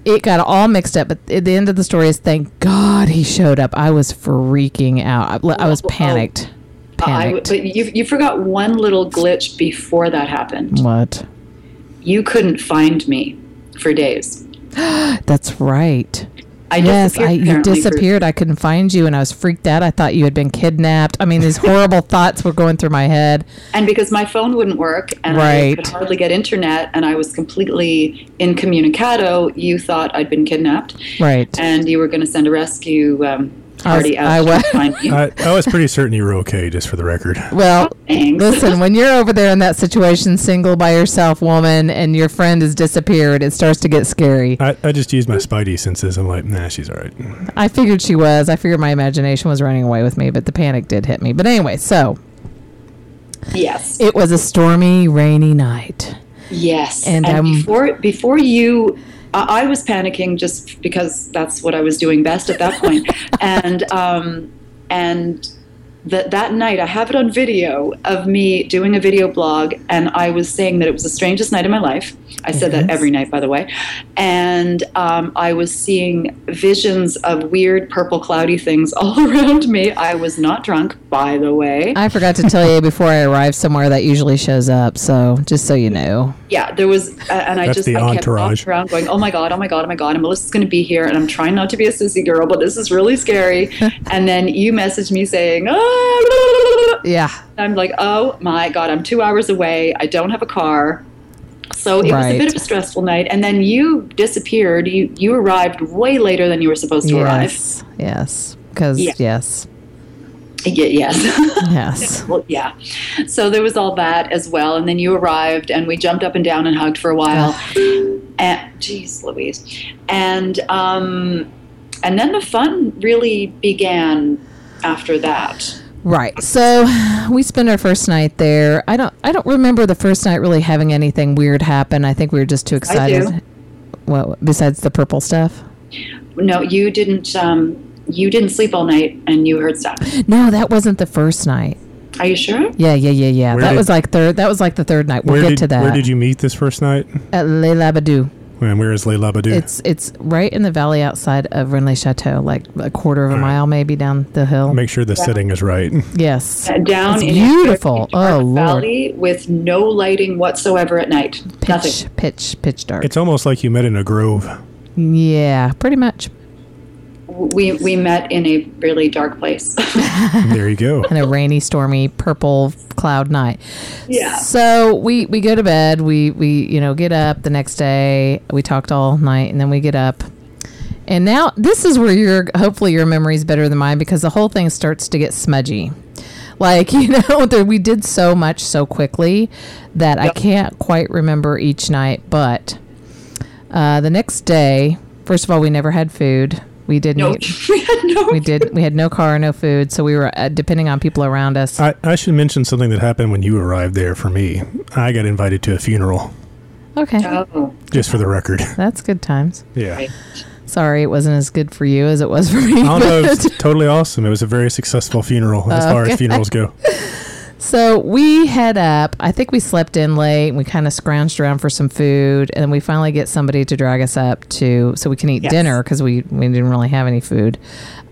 It 0.05 0.23
got 0.23 0.39
all 0.41 0.69
mixed 0.69 0.97
up, 0.97 1.09
but 1.09 1.19
at 1.31 1.45
the 1.45 1.55
end 1.57 1.69
of 1.69 1.75
the 1.77 1.83
story 1.83 2.09
is 2.09 2.19
thank 2.19 2.61
God 2.61 3.09
he 3.09 3.25
showed 3.25 3.59
up. 3.59 3.75
I 3.75 3.91
was 3.91 4.13
freaking 4.13 5.03
out. 5.05 5.45
I, 5.45 5.65
I 5.65 5.69
was 5.69 5.83
Oh, 5.83 5.87
oh. 5.87 5.91
panicked. 5.91 6.51
I, 7.01 7.05
Panicked. 7.27 7.49
but 7.49 7.63
you, 7.77 7.91
you 7.95 8.05
forgot 8.07 8.41
one 8.41 8.75
little 8.75 9.11
glitch 9.11 9.59
before 9.59 10.09
that 10.09 10.29
happened. 10.29 10.83
what? 10.83 11.27
You 12.03 12.23
couldn't 12.23 12.59
find 12.61 13.07
me 13.09 13.37
for 13.81 13.93
days. 13.93 14.47
That's 14.71 15.61
right. 15.61 16.27
I 16.71 16.79
yes, 16.79 17.13
disappeared 17.13 17.29
I, 17.29 17.33
you 17.33 17.43
apparently 17.43 17.71
for- 17.83 17.91
disappeared. 17.91 18.23
I 18.23 18.33
couldn't 18.33 18.57
find 18.57 18.93
you, 18.93 19.07
and 19.07 19.15
I 19.15 19.21
was 19.21 19.31
freaked 19.33 19.67
out. 19.67 19.83
I 19.83 19.91
thought 19.91 20.15
you 20.15 20.25
had 20.25 20.35
been 20.35 20.51
kidnapped. 20.51 21.17
I 21.21 21.25
mean, 21.25 21.41
these 21.41 21.57
horrible 21.57 22.01
thoughts 22.15 22.45
were 22.45 22.53
going 22.53 22.77
through 22.77 22.91
my 22.91 23.05
head. 23.05 23.45
and 23.73 23.87
because 23.87 24.11
my 24.11 24.25
phone 24.25 24.57
wouldn't 24.57 24.79
work 24.79 25.11
and 25.25 25.41
I 25.41 25.75
could 25.77 25.87
hardly 25.87 26.17
get 26.17 26.31
internet 26.33 26.91
and 26.95 27.05
I 27.07 27.15
was 27.15 27.33
completely 27.33 28.29
incommunicado, 28.41 29.49
you 29.57 29.79
thought 29.79 30.15
I'd 30.15 30.29
been 30.31 30.45
kidnapped 30.45 30.97
Right. 31.21 31.49
and 31.59 31.89
you 31.89 31.99
were 31.99 32.09
going 32.09 32.21
to 32.21 32.27
send 32.27 32.47
a 32.47 32.51
rescue 32.51 33.25
um, 33.25 33.53
I 33.87 33.97
was- 33.97 34.03
party 34.03 34.19
I 34.19 34.41
was- 34.41 34.63
to 34.63 34.71
find 34.71 34.95
me. 35.03 35.11
I, 35.13 35.31
I 35.39 35.53
was 35.55 35.67
pretty 35.67 35.87
certain 35.87 36.13
you 36.13 36.25
were 36.25 36.35
okay, 36.35 36.69
just 36.71 36.89
for 36.89 36.97
the 36.97 37.05
record. 37.05 37.39
Well, 37.53 37.89
Thanks. 38.07 38.41
Listen, 38.43 38.79
when 38.81 38.95
you're 38.95 39.13
over 39.13 39.33
there 39.33 39.51
in 39.53 39.59
that 39.61 39.77
situation, 39.77 40.37
single 40.39 40.77
by 40.77 40.93
yourself, 40.95 41.41
woman, 41.43 41.91
and 41.91 42.15
your 42.15 42.29
friend 42.29 42.63
has 42.63 42.75
disappeared, 42.75 43.43
it 43.43 43.53
starts 43.53 43.81
to 43.81 43.89
get 43.89 44.07
scary. 44.07 44.57
I, 44.61 44.77
I 44.83 44.93
just 44.93 45.13
used 45.13 45.29
my 45.29 45.37
spidey 45.37 45.79
senses. 45.79 46.19
I'm 46.19 46.29
like, 46.29 46.45
nah, 46.45 46.69
she's 46.69 46.89
all 46.91 46.97
right. 46.97 47.13
I 47.57 47.69
figured 47.69 48.03
she 48.03 48.15
was. 48.17 48.49
I 48.49 48.57
figured 48.57 48.79
my 48.81 48.91
imagination 48.91 49.49
was 49.51 49.61
running 49.63 49.85
away 49.85 50.03
with 50.03 50.17
me, 50.17 50.31
but 50.31 50.45
the 50.47 50.53
panic 50.53 50.89
did 50.89 51.07
hit 51.07 51.23
me. 51.23 51.33
But 51.33 51.47
anyway, 51.47 51.77
so 51.79 52.17
yes. 53.55 54.01
it 54.01 54.15
was 54.15 54.31
a 54.31 54.39
stormy, 54.39 55.09
rainy 55.09 55.55
night. 55.55 56.17
Yes. 56.51 57.07
And, 57.07 57.27
And, 57.27 57.39
um, 57.39 57.53
before 57.55 57.93
before 57.95 58.39
you 58.39 58.99
I 59.37 59.63
I 59.63 59.67
was 59.67 59.85
panicking 59.85 60.39
just 60.39 60.81
because 60.83 61.29
that's 61.37 61.63
what 61.63 61.75
I 61.75 61.81
was 61.81 61.97
doing 61.99 62.23
best 62.23 62.51
at 62.51 62.59
that 62.59 62.81
point. 62.81 63.05
and 63.41 63.91
um 63.93 64.53
and 64.91 65.49
that 66.07 66.31
that 66.31 66.53
night 66.55 66.79
I 66.79 66.87
have 66.87 67.11
it 67.11 67.17
on 67.17 67.33
video 67.33 67.93
of 68.05 68.29
me 68.29 68.63
doing 68.63 68.95
a 68.95 69.01
video 69.01 69.27
blog 69.27 69.75
and 69.89 70.09
I 70.11 70.31
was 70.31 70.49
saying 70.49 70.79
that 70.79 70.87
it 70.89 70.93
was 70.93 71.03
the 71.03 71.09
strangest 71.09 71.51
night 71.51 71.65
of 71.65 71.73
my 71.73 71.81
life. 71.81 72.17
I 72.45 72.53
said 72.53 72.71
Yes. 72.73 72.83
that 72.87 72.91
every 72.91 73.11
night 73.11 73.29
by 73.29 73.41
the 73.41 73.49
way. 73.49 73.63
And 74.17 74.85
um, 74.95 75.33
I 75.35 75.53
was 75.53 75.77
seeing 75.77 76.33
visions 76.47 77.17
of 77.31 77.51
weird 77.51 77.91
purple 77.91 78.21
cloudy 78.21 78.57
things 78.57 78.93
all 79.01 79.19
around 79.19 79.67
me. 79.69 79.91
I 79.93 80.15
was 80.15 80.39
not 80.39 80.63
drunk 80.63 80.97
by 81.11 81.39
the 81.39 81.53
way. 81.53 81.93
I 81.97 82.09
forgot 82.09 82.37
to 82.37 82.45
tell 82.45 82.73
you 82.73 82.81
before 82.81 83.09
I 83.09 83.23
arrived 83.23 83.57
somewhere 83.57 83.89
that 83.89 84.05
usually 84.05 84.37
shows 84.37 84.69
up. 84.69 84.97
So 84.99 85.39
just 85.45 85.67
so 85.67 85.75
you 85.75 85.91
know. 85.91 86.35
Yeah, 86.49 86.73
there 86.73 86.87
was, 86.89 87.11
uh, 87.31 87.33
and 87.33 87.61
I 87.61 87.67
That's 87.67 87.79
just 87.79 87.89
I 87.89 87.93
kept 87.93 88.03
entourage. 88.19 88.61
walking 88.61 88.69
around 88.71 88.91
going, 88.91 89.09
"Oh 89.09 89.19
my 89.19 89.31
god, 89.31 89.53
oh 89.53 89.57
my 89.57 89.67
god, 89.67 89.85
oh 89.85 89.89
my 89.89 89.95
god!" 89.95 90.15
And 90.15 90.23
Melissa's 90.23 90.51
going 90.51 90.65
to 90.65 90.71
be 90.71 90.83
here, 90.83 91.05
and 91.05 91.17
I'm 91.17 91.27
trying 91.27 91.55
not 91.55 91.71
to 91.71 91.77
be 91.77 91.87
a 91.87 91.91
sissy 91.93 92.25
girl, 92.25 92.47
but 92.47 92.61
this 92.61 92.77
is 92.77 92.91
really 92.91 93.17
scary. 93.17 93.71
and 94.11 94.29
then 94.29 94.49
you 94.49 94.73
messaged 94.73 95.11
me 95.11 95.25
saying, 95.25 95.67
"Ah," 95.69 97.01
Yeah. 97.05 97.31
I'm 97.59 97.75
like, 97.75 97.93
"Oh 97.99 98.37
my 98.41 98.69
god, 98.69 98.91
I'm 98.91 99.03
two 99.03 99.23
hours 99.23 99.49
away. 99.49 99.95
I 99.99 100.07
don't 100.07 100.31
have 100.31 100.43
a 100.43 100.47
car." 100.47 101.05
So 101.75 102.01
it 102.01 102.13
was 102.13 102.27
a 102.27 102.39
bit 102.39 102.49
of 102.49 102.55
a 102.55 102.61
stressful 102.61 103.03
night, 103.03 103.27
and 103.31 103.43
then 103.43 103.63
you 103.63 104.03
disappeared. 104.15 104.87
You 104.89 105.13
you 105.17 105.35
arrived 105.35 105.81
way 105.81 106.19
later 106.19 106.49
than 106.49 106.63
you 106.63 106.69
were 106.69 106.77
supposed 106.77 107.09
to 107.09 107.19
arrive. 107.19 107.43
Yes. 107.51 107.85
Yes. 107.99 108.57
Because, 108.71 109.01
Yeah. 109.01 109.13
yes. 109.17 109.67
Yeah, 110.65 110.87
yes. 110.87 111.17
Yes. 111.71 112.27
well, 112.27 112.45
yeah. 112.49 112.73
So 113.27 113.51
there 113.51 113.63
was 113.63 113.77
all 113.77 113.95
that 113.97 114.33
as 114.33 114.49
well, 114.49 114.77
and 114.77 114.89
then 114.89 114.99
you 114.99 115.15
arrived, 115.15 115.71
and 115.71 115.87
we 115.87 115.97
jumped 115.97 116.25
up 116.25 116.35
and 116.35 116.45
down 116.45 116.67
and 116.67 116.77
hugged 116.77 116.99
for 116.99 117.11
a 117.11 117.15
while. 117.15 117.55
and 118.39 118.81
geez, 118.81 119.23
Louise, 119.23 119.85
and 120.09 120.59
um, 120.69 121.53
and 122.03 122.19
then 122.19 122.33
the 122.33 122.41
fun 122.41 122.99
really 123.01 123.49
began 123.49 124.45
after 124.85 125.19
that. 125.19 125.83
Right. 126.05 126.41
So 126.41 126.87
we 127.33 127.43
spent 127.43 127.69
our 127.69 127.79
first 127.79 128.07
night 128.07 128.39
there. 128.39 128.85
I 128.87 128.97
don't 128.97 129.13
I 129.25 129.33
don't 129.33 129.47
remember 129.47 129.87
the 129.87 129.97
first 129.97 130.25
night 130.25 130.37
really 130.37 130.61
having 130.61 130.93
anything 130.93 131.35
weird 131.35 131.63
happen. 131.63 132.05
I 132.05 132.15
think 132.15 132.31
we 132.31 132.39
were 132.39 132.47
just 132.47 132.67
too 132.67 132.77
excited. 132.77 133.43
Well, 134.07 134.37
besides 134.43 134.83
the 134.83 134.91
purple 134.91 135.21
stuff? 135.21 135.65
No, 136.37 136.61
you 136.61 136.93
didn't. 136.93 137.35
Um, 137.35 137.93
you 138.09 138.31
didn't 138.31 138.51
sleep 138.51 138.75
all 138.75 138.85
night, 138.85 139.21
and 139.27 139.47
you 139.47 139.59
heard 139.59 139.79
stuff. 139.79 139.99
No, 140.29 140.51
that 140.51 140.71
wasn't 140.71 140.99
the 140.99 141.07
first 141.07 141.47
night. 141.47 141.77
Are 142.19 142.27
you 142.27 142.37
sure? 142.37 142.71
Yeah, 142.77 142.95
yeah, 142.95 143.11
yeah, 143.11 143.29
yeah. 143.29 143.55
Where 143.55 143.63
that 143.65 143.71
did- 143.73 143.77
was 143.77 143.89
like 143.89 144.11
third 144.11 144.37
that 144.37 144.49
was 144.49 144.61
like 144.61 144.77
the 144.77 144.85
third 144.85 145.07
night. 145.09 145.25
We'll 145.25 145.43
get 145.43 145.51
did 145.51 145.59
to 145.59 145.67
that. 145.69 145.83
where 145.83 145.93
did 145.93 146.07
you 146.07 146.17
meet 146.17 146.39
this 146.39 146.55
first 146.55 146.81
night? 146.81 147.07
At 147.33 147.47
Le 147.47 147.75
Labadou. 147.75 148.31
And 148.59 148.79
where 148.79 148.91
is 148.93 149.05
Le 149.05 149.17
Labadou? 149.17 149.53
It's 149.53 149.83
it's 149.85 150.15
right 150.19 150.51
in 150.51 150.63
the 150.63 150.71
valley 150.71 151.03
outside 151.03 151.47
of 151.53 151.73
Rennes 151.73 152.01
Chateau, 152.01 152.41
like 152.41 152.65
a 152.79 152.89
quarter 152.89 153.27
of 153.27 153.33
a 153.33 153.35
All 153.35 153.41
right. 153.41 153.47
mile 153.49 153.67
maybe 153.67 153.97
down 153.97 154.25
the 154.33 154.47
hill. 154.47 154.73
Make 154.73 154.89
sure 154.89 155.05
the 155.05 155.15
setting 155.15 155.51
is 155.51 155.61
right. 155.61 155.93
yes. 156.15 156.71
Uh, 156.71 156.79
Down 156.79 157.17
It's 157.17 157.23
in 157.25 157.35
beautiful. 157.35 158.05
a 158.05 158.09
dark 158.09 158.33
Oh, 158.33 158.39
Lord. 158.39 158.55
valley 158.55 159.13
with 159.15 159.51
no 159.51 159.81
lighting 159.85 160.39
whatsoever 160.39 160.99
at 160.99 161.11
night. 161.11 161.43
Nothing. 161.69 161.93
Pitch 161.93 162.07
pitch 162.17 162.57
pitch 162.63 162.87
dark. 162.87 163.05
It's 163.05 163.19
almost 163.19 163.45
like 163.45 163.63
you 163.63 163.71
met 163.71 163.85
in 163.85 163.95
a 163.95 164.03
grove. 164.03 164.49
yeah, 164.97 165.73
pretty 165.79 165.97
much. 165.97 166.31
We 167.37 167.73
we 167.73 167.97
met 167.97 168.33
in 168.33 168.47
a 168.47 168.63
really 168.79 169.09
dark 169.09 169.39
place. 169.39 169.77
There 170.49 170.69
you 170.69 170.77
go. 170.77 171.03
in 171.11 171.17
a 171.17 171.27
rainy, 171.27 171.61
stormy, 171.61 172.09
purple 172.09 172.73
cloud 172.97 173.31
night. 173.31 173.61
Yeah. 174.09 174.37
So 174.39 174.95
we 174.95 175.27
we 175.27 175.41
go 175.41 175.55
to 175.55 175.63
bed. 175.63 176.01
We 176.01 176.31
we 176.31 176.67
you 176.67 176.81
know 176.81 176.95
get 176.95 177.13
up 177.13 177.43
the 177.43 177.51
next 177.51 177.77
day. 177.77 178.41
We 178.51 178.63
talked 178.63 178.91
all 178.91 179.19
night, 179.19 179.51
and 179.51 179.61
then 179.61 179.71
we 179.71 179.81
get 179.81 179.95
up. 179.95 180.23
And 181.07 181.25
now 181.25 181.53
this 181.57 181.85
is 181.85 181.99
where 181.99 182.13
your 182.13 182.47
hopefully 182.57 182.93
your 182.93 183.07
memory 183.07 183.35
is 183.35 183.45
better 183.45 183.69
than 183.69 183.79
mine 183.79 183.99
because 183.99 184.23
the 184.23 184.31
whole 184.31 184.49
thing 184.49 184.71
starts 184.71 185.09
to 185.09 185.19
get 185.19 185.35
smudgy. 185.35 185.93
Like 186.59 186.93
you 186.95 187.09
know, 187.09 187.47
there, 187.47 187.65
we 187.65 187.79
did 187.79 188.05
so 188.05 188.35
much 188.35 188.63
so 188.63 188.87
quickly 188.87 189.51
that 189.95 190.19
I 190.19 190.31
can't 190.31 190.79
quite 190.79 191.11
remember 191.11 191.59
each 191.59 191.91
night. 191.91 192.23
But 192.31 192.79
uh, 193.71 194.01
the 194.01 194.11
next 194.11 194.43
day, 194.43 194.99
first 195.25 195.45
of 195.45 195.51
all, 195.51 195.61
we 195.61 195.71
never 195.71 195.91
had 195.91 196.11
food. 196.11 196.63
We 196.87 197.01
didn't. 197.01 197.19
no, 197.19 197.35
eat- 197.35 197.67
we 197.69 197.81
had 197.81 197.99
no. 198.05 198.29
we 198.33 198.41
did. 198.41 198.73
We 198.75 198.83
had 198.83 198.95
no 198.95 199.09
car, 199.11 199.39
no 199.39 199.53
food, 199.53 199.93
so 199.93 200.05
we 200.05 200.15
were 200.17 200.31
uh, 200.39 200.49
depending 200.49 200.89
on 200.89 201.01
people 201.01 201.25
around 201.25 201.57
us. 201.57 201.81
I, 201.81 201.95
I 202.03 202.15
should 202.15 202.35
mention 202.35 202.65
something 202.65 202.91
that 202.91 203.01
happened 203.01 203.33
when 203.33 203.43
you 203.43 203.59
arrived 203.59 203.95
there 203.95 204.15
for 204.15 204.31
me. 204.31 204.63
I 204.95 205.13
got 205.13 205.27
invited 205.27 205.63
to 205.65 205.75
a 205.75 205.79
funeral. 205.79 206.33
Okay. 206.97 207.21
Oh, 207.27 207.75
just 207.91 208.11
for 208.11 208.19
the 208.19 208.27
record. 208.27 208.61
That's 208.77 209.01
good 209.03 209.21
times. 209.21 209.65
Yeah. 209.75 209.95
right. 209.97 210.11
Sorry, 210.67 211.03
it 211.03 211.07
wasn't 211.07 211.37
as 211.37 211.51
good 211.51 211.73
for 211.75 211.85
you 211.85 212.07
as 212.07 212.21
it 212.21 212.29
was 212.29 212.51
for 212.51 212.61
me. 212.61 212.81
I 212.83 212.99
don't 212.99 213.01
know. 213.01 213.23
It's 213.23 213.49
but- 213.49 213.59
totally 213.59 213.87
awesome. 213.87 214.25
It 214.27 214.31
was 214.31 214.43
a 214.43 214.47
very 214.47 214.71
successful 214.71 215.23
funeral 215.23 215.71
as 215.73 215.85
far 215.85 216.05
as 216.05 216.19
funerals 216.19 216.51
go. 216.51 216.73
So 217.59 217.99
we 217.99 218.47
head 218.47 218.77
up. 218.77 219.17
I 219.19 219.33
think 219.33 219.51
we 219.51 219.61
slept 219.61 219.97
in 219.97 220.15
late. 220.15 220.53
We 220.53 220.63
kind 220.63 220.87
of 220.87 220.93
scrounged 220.93 221.41
around 221.41 221.59
for 221.59 221.71
some 221.71 221.89
food, 221.89 222.51
and 222.55 222.63
then 222.63 222.71
we 222.71 222.81
finally 222.81 223.13
get 223.13 223.29
somebody 223.29 223.65
to 223.65 223.77
drag 223.77 224.03
us 224.03 224.17
up 224.17 224.47
to 224.51 224.93
so 224.97 225.09
we 225.09 225.17
can 225.17 225.31
eat 225.31 225.43
Yes. 225.43 225.53
dinner 225.53 225.83
because 225.83 226.03
we 226.03 226.23
we 226.31 226.47
didn't 226.49 226.69
really 226.69 226.89
have 226.91 227.07
any 227.07 227.21
food. 227.21 227.57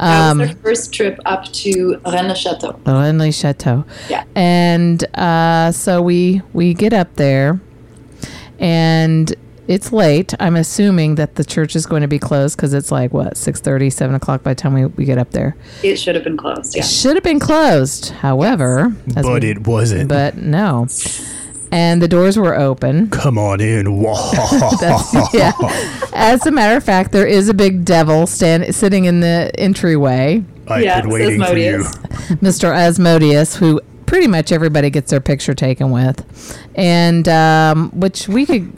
That 0.00 0.30
Um, 0.30 0.38
was 0.38 0.48
our 0.50 0.56
first 0.56 0.92
trip 0.94 1.20
up 1.26 1.44
to 1.52 2.00
Rennes 2.06 2.38
Chateau. 2.38 2.78
Rennes 2.86 3.36
Chateau. 3.38 3.84
Yeah. 4.08 4.24
And 4.34 5.04
uh, 5.16 5.72
so 5.72 6.00
we 6.00 6.40
we 6.54 6.72
get 6.72 6.94
up 6.94 7.14
there, 7.16 7.60
and 8.58 9.32
it's 9.68 9.92
late. 9.92 10.34
I'm 10.40 10.56
assuming 10.56 11.14
that 11.16 11.36
the 11.36 11.44
church 11.44 11.74
is 11.76 11.86
going 11.86 12.02
to 12.02 12.08
be 12.08 12.18
closed 12.18 12.56
because 12.56 12.74
it's 12.74 12.90
like 12.92 13.12
what 13.12 13.34
6:30, 13.34 13.92
7 13.92 14.14
o'clock 14.14 14.42
by 14.42 14.52
the 14.52 14.60
time 14.60 14.74
we, 14.74 14.84
we 14.86 15.04
get 15.04 15.18
up 15.18 15.30
there. 15.30 15.56
It 15.82 15.96
should 15.96 16.14
have 16.14 16.24
been 16.24 16.36
closed. 16.36 16.76
It 16.76 16.84
should 16.84 17.14
have 17.16 17.24
been 17.24 17.40
closed. 17.40 18.10
However, 18.10 18.94
as 19.16 19.24
But 19.24 19.42
we- 19.42 19.50
it 19.50 19.66
wasn't. 19.66 20.08
but 20.08 20.36
no. 20.36 20.86
And 21.72 22.00
the 22.00 22.06
doors 22.06 22.36
were 22.38 22.54
open. 22.56 23.10
Come 23.10 23.36
on 23.36 23.60
in. 23.60 23.86
That's, 24.80 25.34
yeah. 25.34 25.52
As 26.12 26.46
a 26.46 26.52
matter 26.52 26.76
of 26.76 26.84
fact, 26.84 27.10
there 27.10 27.26
is 27.26 27.48
a 27.48 27.54
big 27.54 27.84
devil 27.84 28.26
stand 28.28 28.72
sitting 28.74 29.06
in 29.06 29.18
the 29.20 29.50
entryway. 29.58 30.44
I've 30.68 30.84
Yeah, 30.84 31.00
been 31.00 31.10
waiting 31.10 31.40
says 31.40 31.50
for 31.50 31.56
you. 31.58 31.78
Mr. 32.36 32.72
Asmodeus, 32.72 33.56
who 33.56 33.80
pretty 34.14 34.28
much 34.28 34.52
everybody 34.52 34.90
gets 34.90 35.10
their 35.10 35.20
picture 35.20 35.54
taken 35.54 35.90
with, 35.90 36.24
and 36.76 37.26
um, 37.26 37.90
which 37.98 38.28
we 38.28 38.46
could. 38.46 38.72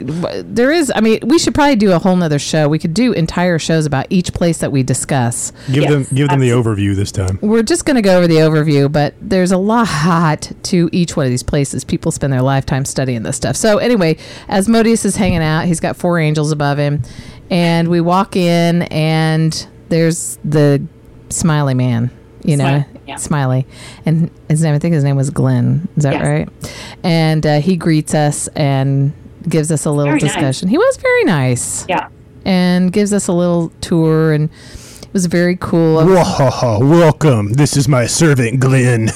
There 0.57 0.73
is, 0.73 0.91
I 0.97 1.03
mean, 1.03 1.19
we 1.27 1.39
should 1.39 1.55
probably 1.55 1.77
do 1.77 1.93
a 1.93 1.99
whole 1.99 2.17
nother 2.17 2.39
show. 2.39 2.71
We 2.71 2.79
could 2.79 2.95
do 2.95 3.13
entire 3.13 3.59
shows 3.59 3.85
about 3.85 4.07
each 4.09 4.33
place 4.33 4.57
that 4.59 4.73
we 4.73 4.83
discuss. 4.83 5.53
Give 5.71 5.83
Yes, 5.83 5.91
them 6.09 6.17
give 6.17 6.31
them 6.31 6.41
the 6.41 6.49
overview 6.49 6.97
this 6.97 7.13
time. 7.13 7.39
We're 7.43 7.63
just 7.63 7.85
going 7.85 7.97
to 7.97 8.01
go 8.03 8.17
over 8.17 8.27
the 8.27 8.37
overview, 8.37 8.91
but 8.91 9.13
there's 9.21 9.53
a 9.53 9.59
lot 9.59 10.51
to 10.63 10.89
each 10.91 11.19
one 11.19 11.27
of 11.27 11.31
these 11.31 11.43
places. 11.43 11.85
People 11.85 12.13
spend 12.13 12.33
their 12.33 12.41
lifetime 12.41 12.87
studying 12.87 13.23
this 13.23 13.37
stuff. 13.37 13.57
So 13.57 13.77
anyway, 13.77 14.17
Asmodeus 14.49 15.05
is 15.05 15.17
hanging 15.17 15.43
out. 15.43 15.67
He's 15.67 15.81
got 15.81 15.97
four 15.97 16.19
angels 16.19 16.51
above 16.51 16.79
him, 16.79 17.03
and 17.51 17.89
we 17.89 18.01
walk 18.01 18.37
in, 18.37 18.85
and 18.85 19.69
there's 19.91 20.39
the 20.47 20.83
smiley 21.29 21.75
man. 21.75 22.11
You 22.43 22.57
know, 22.57 22.65
Smiley, 22.85 22.96
yeah. 23.07 23.17
smiley, 23.17 23.67
and 24.05 24.31
his 24.49 24.63
name. 24.63 24.75
I 24.75 24.79
think 24.79 24.95
his 24.95 25.05
name 25.05 25.17
was 25.17 25.31
Glenn. 25.31 25.89
Is 25.97 26.03
that 26.05 26.15
Yes. 26.15 26.23
right? 26.27 26.49
And 27.03 27.47
uh, 27.47 27.61
he 27.61 27.77
greets 27.77 28.15
us 28.15 28.49
and 28.49 29.13
gives 29.49 29.71
us 29.71 29.85
a 29.85 29.91
little 29.91 30.11
Very 30.13 30.21
nice. 30.21 30.33
discussion. 30.33 30.69
He 30.69 30.79
was 30.79 30.97
very 30.97 31.25
nice 31.25 31.87
Yeah. 31.89 32.09
and 32.45 32.93
gives 32.93 33.13
us 33.13 33.29
a 33.29 33.33
little 33.33 33.71
tour, 33.81 34.33
and 34.33 34.51
it 35.03 35.13
was 35.13 35.27
very 35.27 35.57
cool. 35.57 36.05
Whoa, 36.05 36.79
welcome. 36.81 37.53
This 37.53 37.77
is 37.77 37.87
my 37.89 38.07
servant, 38.07 38.59
Glenn. 38.61 39.11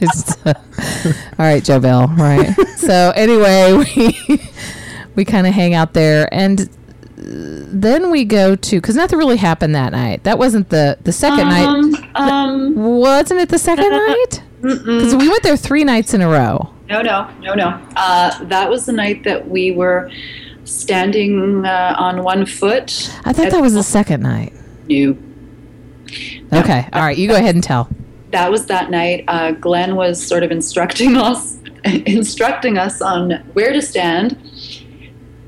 It's, 0.00 0.36
uh, 0.46 0.52
all 1.38 1.46
right, 1.46 1.64
Joe 1.64 1.80
Bill. 1.80 2.06
Right. 2.08 2.54
so 2.76 3.12
anyway, 3.16 3.72
we 3.72 4.40
we 5.14 5.24
kind 5.24 5.46
of 5.46 5.54
hang 5.54 5.72
out 5.74 5.92
there, 5.94 6.28
and 6.32 6.68
then 7.18 8.10
we 8.10 8.24
go 8.24 8.54
to 8.56 8.76
because 8.80 8.94
nothing 8.96 9.18
really 9.18 9.36
happened 9.38 9.74
that 9.74 9.92
night. 9.92 10.24
That 10.24 10.38
wasn't 10.38 10.68
the 10.68 10.98
the 11.02 11.12
second 11.12 11.48
night. 11.48 11.66
Um, 11.66 11.94
um, 12.14 12.74
Wasn't 12.74 13.40
it 13.40 13.48
the 13.48 13.58
second 13.58 13.90
night? 13.90 14.42
Because 14.60 15.14
we 15.14 15.28
went 15.28 15.42
there 15.42 15.56
three 15.56 15.84
nights 15.84 16.12
in 16.14 16.20
a 16.20 16.28
row. 16.28 16.70
no, 16.88 17.02
no, 17.02 17.30
no, 17.40 17.54
no. 17.54 17.80
Uh, 17.96 18.44
that 18.44 18.68
was 18.68 18.86
the 18.86 18.92
night 18.92 19.22
that 19.24 19.48
we 19.48 19.70
were 19.72 20.10
standing 20.64 21.64
uh, 21.64 21.94
on 21.98 22.22
one 22.22 22.44
foot. 22.46 23.10
I 23.24 23.32
thought 23.32 23.50
that 23.50 23.62
was 23.62 23.74
the 23.74 23.82
second 23.82 24.22
night. 24.22 24.52
No, 24.88 25.16
Okay. 26.52 26.88
All 26.92 27.02
right. 27.02 27.16
You 27.16 27.28
go 27.28 27.36
ahead 27.36 27.54
and 27.54 27.64
tell. 27.64 27.88
that 28.30 28.50
was 28.50 28.66
that 28.66 28.90
night. 28.90 29.24
Uh, 29.28 29.52
Glenn 29.52 29.96
was 29.96 30.24
sort 30.24 30.42
of 30.42 30.50
instructing 30.50 31.16
us, 31.30 31.58
instructing 31.84 32.78
us 32.78 33.00
on 33.00 33.32
where 33.52 33.72
to 33.72 33.80
stand, 33.82 34.36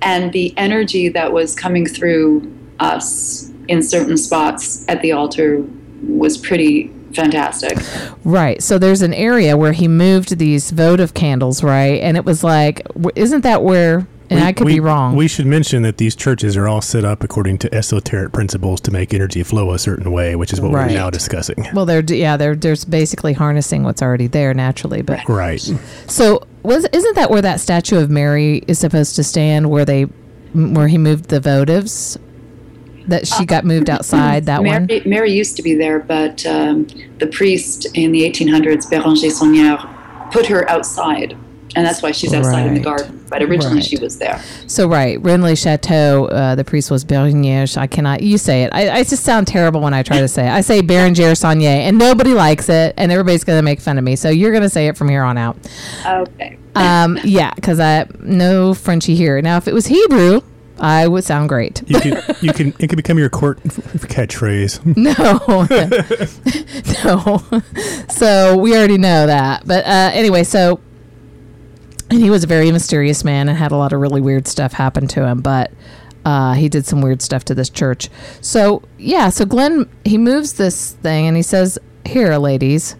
and 0.02 0.32
the 0.32 0.54
energy 0.56 1.08
that 1.08 1.32
was 1.32 1.54
coming 1.54 1.86
through 1.86 2.52
us 2.80 3.50
in 3.68 3.82
certain 3.82 4.16
spots 4.16 4.84
at 4.88 5.02
the 5.02 5.12
altar 5.12 5.64
was 6.06 6.38
pretty 6.38 6.88
fantastic. 7.14 7.76
Right. 8.24 8.62
So 8.62 8.78
there's 8.78 9.02
an 9.02 9.14
area 9.14 9.56
where 9.56 9.72
he 9.72 9.88
moved 9.88 10.38
these 10.38 10.70
votive 10.70 11.14
candles, 11.14 11.62
right? 11.62 12.00
And 12.02 12.16
it 12.16 12.24
was 12.24 12.44
like, 12.44 12.86
isn't 13.16 13.40
that 13.42 13.62
where? 13.62 14.06
And 14.30 14.40
We- 14.40 14.46
I 14.46 14.52
could 14.52 14.66
we- 14.66 14.74
be 14.74 14.80
wrong. 14.80 15.16
We 15.16 15.26
should 15.26 15.46
mention 15.46 15.82
that 15.82 15.96
these 15.96 16.14
churches 16.14 16.54
are 16.56 16.68
all 16.68 16.82
set 16.82 17.02
up 17.04 17.24
according 17.24 17.58
to 17.58 17.74
esoteric 17.74 18.32
principles 18.32 18.78
to 18.82 18.90
make 18.90 19.14
energy 19.14 19.42
flow 19.42 19.72
a 19.72 19.78
certain 19.78 20.12
way, 20.12 20.36
which 20.36 20.52
is 20.52 20.60
what 20.60 20.70
Right. 20.70 20.90
we're 20.90 20.96
now 20.98 21.08
discussing. 21.08 21.66
Well, 21.72 21.86
they're 21.86 22.04
yeah, 22.06 22.36
they're 22.36 22.54
there's 22.54 22.84
basically 22.84 23.32
harnessing 23.32 23.84
what's 23.84 24.02
already 24.02 24.26
there 24.26 24.52
naturally. 24.52 25.00
But 25.00 25.26
Right. 25.28 25.62
so 26.08 26.42
was 26.68 26.86
isn't 26.92 27.16
that 27.16 27.30
where 27.30 27.42
that 27.42 27.60
statue 27.60 27.96
of 27.96 28.10
Mary 28.10 28.62
is 28.68 28.78
supposed 28.78 29.16
to 29.16 29.24
stand? 29.24 29.70
Where 29.70 29.84
they 29.84 30.02
where 30.02 30.86
he 30.86 30.98
moved 30.98 31.30
the 31.30 31.40
votives? 31.40 32.18
That 33.08 33.26
she 33.26 33.46
got 33.46 33.64
moved 33.64 33.88
outside. 33.88 34.44
That 34.44 34.62
one. 34.62 34.86
Mary, 34.86 35.02
Mary 35.06 35.32
used 35.32 35.56
to 35.56 35.62
be 35.62 35.74
there, 35.74 35.98
but 35.98 36.44
um, 36.44 36.86
the 37.18 37.26
priest 37.26 37.86
in 37.94 38.12
the 38.12 38.20
1800s, 38.30 38.84
Bérenger 38.90 39.30
Saunière, 39.32 40.30
put 40.30 40.46
her 40.46 40.68
outside. 40.68 41.34
And 41.78 41.86
that's 41.86 42.02
why 42.02 42.10
she's 42.10 42.34
outside 42.34 42.66
in 42.66 42.74
the 42.74 42.80
garden. 42.80 43.24
But 43.30 43.42
originally 43.42 43.76
Right. 43.76 43.84
she 43.84 43.96
was 43.98 44.18
there. 44.18 44.42
So 44.66 44.88
right, 44.88 45.20
Rennes 45.22 45.42
le 45.42 45.54
Chateau. 45.54 46.26
Uh, 46.26 46.54
the 46.56 46.64
priest 46.64 46.90
was 46.90 47.04
Bernier. 47.04 47.66
I 47.76 47.86
cannot. 47.86 48.22
You 48.22 48.36
say 48.36 48.64
it. 48.64 48.70
I, 48.74 48.90
I 48.90 49.04
just 49.04 49.22
sound 49.22 49.46
terrible 49.46 49.80
when 49.80 49.94
I 49.94 50.02
try 50.02 50.18
to 50.20 50.28
say 50.28 50.46
it. 50.46 50.50
I 50.50 50.60
say 50.60 50.80
Berenger 50.80 51.32
Saunier, 51.32 51.66
and 51.68 51.96
nobody 51.98 52.34
likes 52.34 52.68
it, 52.68 52.94
and 52.96 53.12
everybody's 53.12 53.44
going 53.44 53.58
to 53.58 53.62
make 53.62 53.80
fun 53.80 53.96
of 53.96 54.04
me. 54.04 54.16
So 54.16 54.28
you're 54.28 54.50
going 54.50 54.62
to 54.64 54.68
say 54.70 54.88
it 54.88 54.96
from 54.96 55.08
here 55.08 55.22
on 55.22 55.38
out. 55.38 55.56
Okay. 56.04 56.58
Um, 56.74 57.18
yeah, 57.24 57.52
because 57.54 57.80
I 57.80 58.06
no 58.20 58.72
Frenchy 58.72 59.16
here. 59.16 59.42
Now, 59.42 59.56
if 59.56 59.66
it 59.66 59.74
was 59.74 59.86
Hebrew, 59.86 60.42
I 60.78 61.08
would 61.08 61.24
sound 61.24 61.48
great. 61.48 61.82
You 61.88 61.98
can 61.98 62.22
you 62.40 62.52
can 62.52 62.68
it 62.78 62.86
could 62.88 62.94
become 62.96 63.18
your 63.18 63.30
court 63.30 63.58
f- 63.64 63.74
catchphrase. 64.06 64.78
No, 64.96 65.66
no. 67.04 68.06
So 68.08 68.56
we 68.58 68.76
already 68.76 68.98
know 68.98 69.26
that. 69.26 69.66
But 69.66 69.84
uh, 69.86 70.10
anyway, 70.12 70.44
so 70.44 70.78
and 72.10 72.20
he 72.20 72.30
was 72.30 72.44
a 72.44 72.46
very 72.46 72.70
mysterious 72.72 73.24
man 73.24 73.48
and 73.48 73.58
had 73.58 73.72
a 73.72 73.76
lot 73.76 73.92
of 73.92 74.00
really 74.00 74.20
weird 74.20 74.46
stuff 74.46 74.72
happen 74.72 75.06
to 75.08 75.26
him. 75.26 75.40
But 75.40 75.70
uh, 76.24 76.54
he 76.54 76.68
did 76.68 76.84
some 76.86 77.00
weird 77.00 77.22
stuff 77.22 77.44
to 77.46 77.54
this 77.54 77.70
church. 77.70 78.08
So 78.40 78.82
yeah, 78.98 79.28
so 79.30 79.44
Glenn 79.44 79.88
he 80.04 80.18
moves 80.18 80.54
this 80.54 80.92
thing 80.92 81.26
and 81.26 81.36
he 81.36 81.42
says, 81.42 81.78
"Here, 82.04 82.36
ladies." 82.36 82.96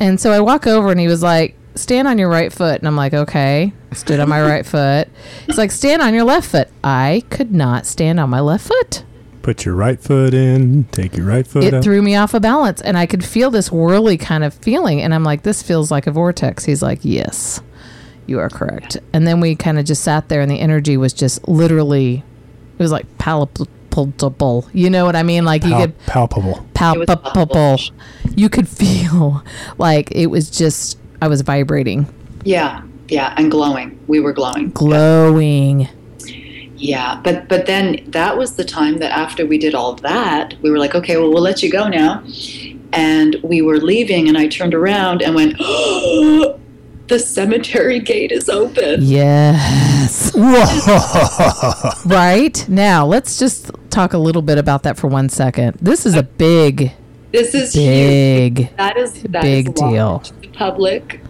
And 0.00 0.20
so 0.20 0.30
I 0.32 0.40
walk 0.40 0.66
over 0.66 0.90
and 0.90 1.00
he 1.00 1.06
was 1.08 1.22
like, 1.22 1.56
"Stand 1.74 2.06
on 2.08 2.18
your 2.18 2.28
right 2.28 2.52
foot." 2.52 2.78
And 2.78 2.88
I'm 2.88 2.96
like, 2.96 3.14
"Okay." 3.14 3.72
Stood 3.92 4.20
on 4.20 4.28
my 4.28 4.42
right 4.42 4.66
foot. 4.74 5.08
He's 5.46 5.58
like, 5.58 5.70
"Stand 5.70 6.02
on 6.02 6.12
your 6.14 6.24
left 6.24 6.50
foot." 6.50 6.68
I 6.84 7.22
could 7.30 7.52
not 7.52 7.86
stand 7.86 8.20
on 8.20 8.30
my 8.30 8.40
left 8.40 8.68
foot. 8.68 9.04
Put 9.42 9.64
your 9.64 9.74
right 9.76 10.00
foot 10.00 10.34
in. 10.34 10.84
Take 10.90 11.16
your 11.16 11.26
right 11.26 11.46
foot 11.46 11.62
it 11.64 11.72
out. 11.72 11.84
threw 11.84 12.02
me 12.02 12.16
off 12.16 12.34
a 12.34 12.40
balance 12.40 12.80
and 12.80 12.98
i 12.98 13.06
could 13.06 13.24
feel 13.24 13.48
this 13.48 13.70
whirly 13.70 14.16
kind 14.18 14.42
of 14.42 14.52
feeling 14.54 15.00
and 15.00 15.14
i'm 15.14 15.22
like 15.22 15.42
this 15.44 15.62
feels 15.62 15.88
like 15.88 16.08
a 16.08 16.10
vortex 16.10 16.64
he's 16.64 16.82
like 16.82 16.98
yes 17.02 17.60
you 18.28 18.38
are 18.38 18.48
correct 18.48 18.96
and 19.12 19.26
then 19.26 19.40
we 19.40 19.54
kind 19.54 19.78
of 19.78 19.84
just 19.84 20.02
sat 20.02 20.28
there 20.28 20.40
and 20.40 20.50
the 20.50 20.58
energy 20.60 20.96
was 20.96 21.12
just 21.12 21.46
literally 21.48 22.22
it 22.78 22.82
was 22.82 22.92
like 22.92 23.06
palpable 23.18 24.68
you 24.72 24.90
know 24.90 25.04
what 25.04 25.16
i 25.16 25.22
mean 25.22 25.44
like 25.44 25.64
you 25.64 25.74
could 25.74 25.98
palpable. 26.06 26.66
palpable 26.74 27.16
palpable. 27.16 27.78
you 28.34 28.48
could 28.48 28.68
feel 28.82 29.42
like 29.78 30.10
it 30.12 30.26
was 30.26 30.50
just 30.50 30.98
i 31.22 31.28
was 31.28 31.40
vibrating 31.42 32.06
Yeah. 32.44 32.82
Yeah. 33.08 33.34
And 33.36 33.50
glowing. 33.50 33.98
We 34.08 34.18
were 34.20 34.32
glowing. 34.32 34.70
glowing 34.70 35.88
Yeah, 36.76 37.20
but 37.24 37.48
but 37.48 37.66
then 37.66 38.04
that 38.08 38.36
was 38.36 38.56
the 38.56 38.64
time 38.64 38.98
that 38.98 39.10
after 39.12 39.46
we 39.46 39.58
did 39.58 39.74
all 39.74 39.94
that, 39.96 40.54
we 40.62 40.70
were 40.70 40.78
like, 40.78 40.94
okay, 40.94 41.16
well, 41.16 41.30
we'll 41.32 41.42
let 41.42 41.62
you 41.62 41.70
go 41.70 41.88
now. 41.88 42.22
And 42.92 43.36
we 43.42 43.62
were 43.62 43.78
leaving, 43.78 44.28
and 44.28 44.36
I 44.36 44.46
turned 44.48 44.74
around 44.74 45.22
and 45.22 45.34
went, 45.34 45.54
oh, 45.60 46.60
the 47.08 47.18
cemetery 47.18 48.00
gate 48.00 48.32
is 48.32 48.48
open. 48.48 49.00
yes 49.02 50.32
right 52.06 52.68
now 52.68 53.06
let's 53.06 53.38
just 53.38 53.70
talk 53.90 54.12
a 54.12 54.18
little 54.18 54.42
bit 54.42 54.58
about 54.58 54.82
that 54.82 54.96
for 54.96 55.06
one 55.06 55.28
second 55.28 55.74
this 55.80 56.04
is 56.06 56.14
a 56.14 56.22
big 56.22 56.92
This 57.32 57.54
is 57.54 57.72
huge. 57.74 57.84
big 58.56 58.76
That 58.76 58.96
is 58.96 59.22
that 59.24 59.42
big 59.42 59.68
is 59.68 59.74
deal. 59.74 60.18
the 60.40 60.48
public. 60.48 61.20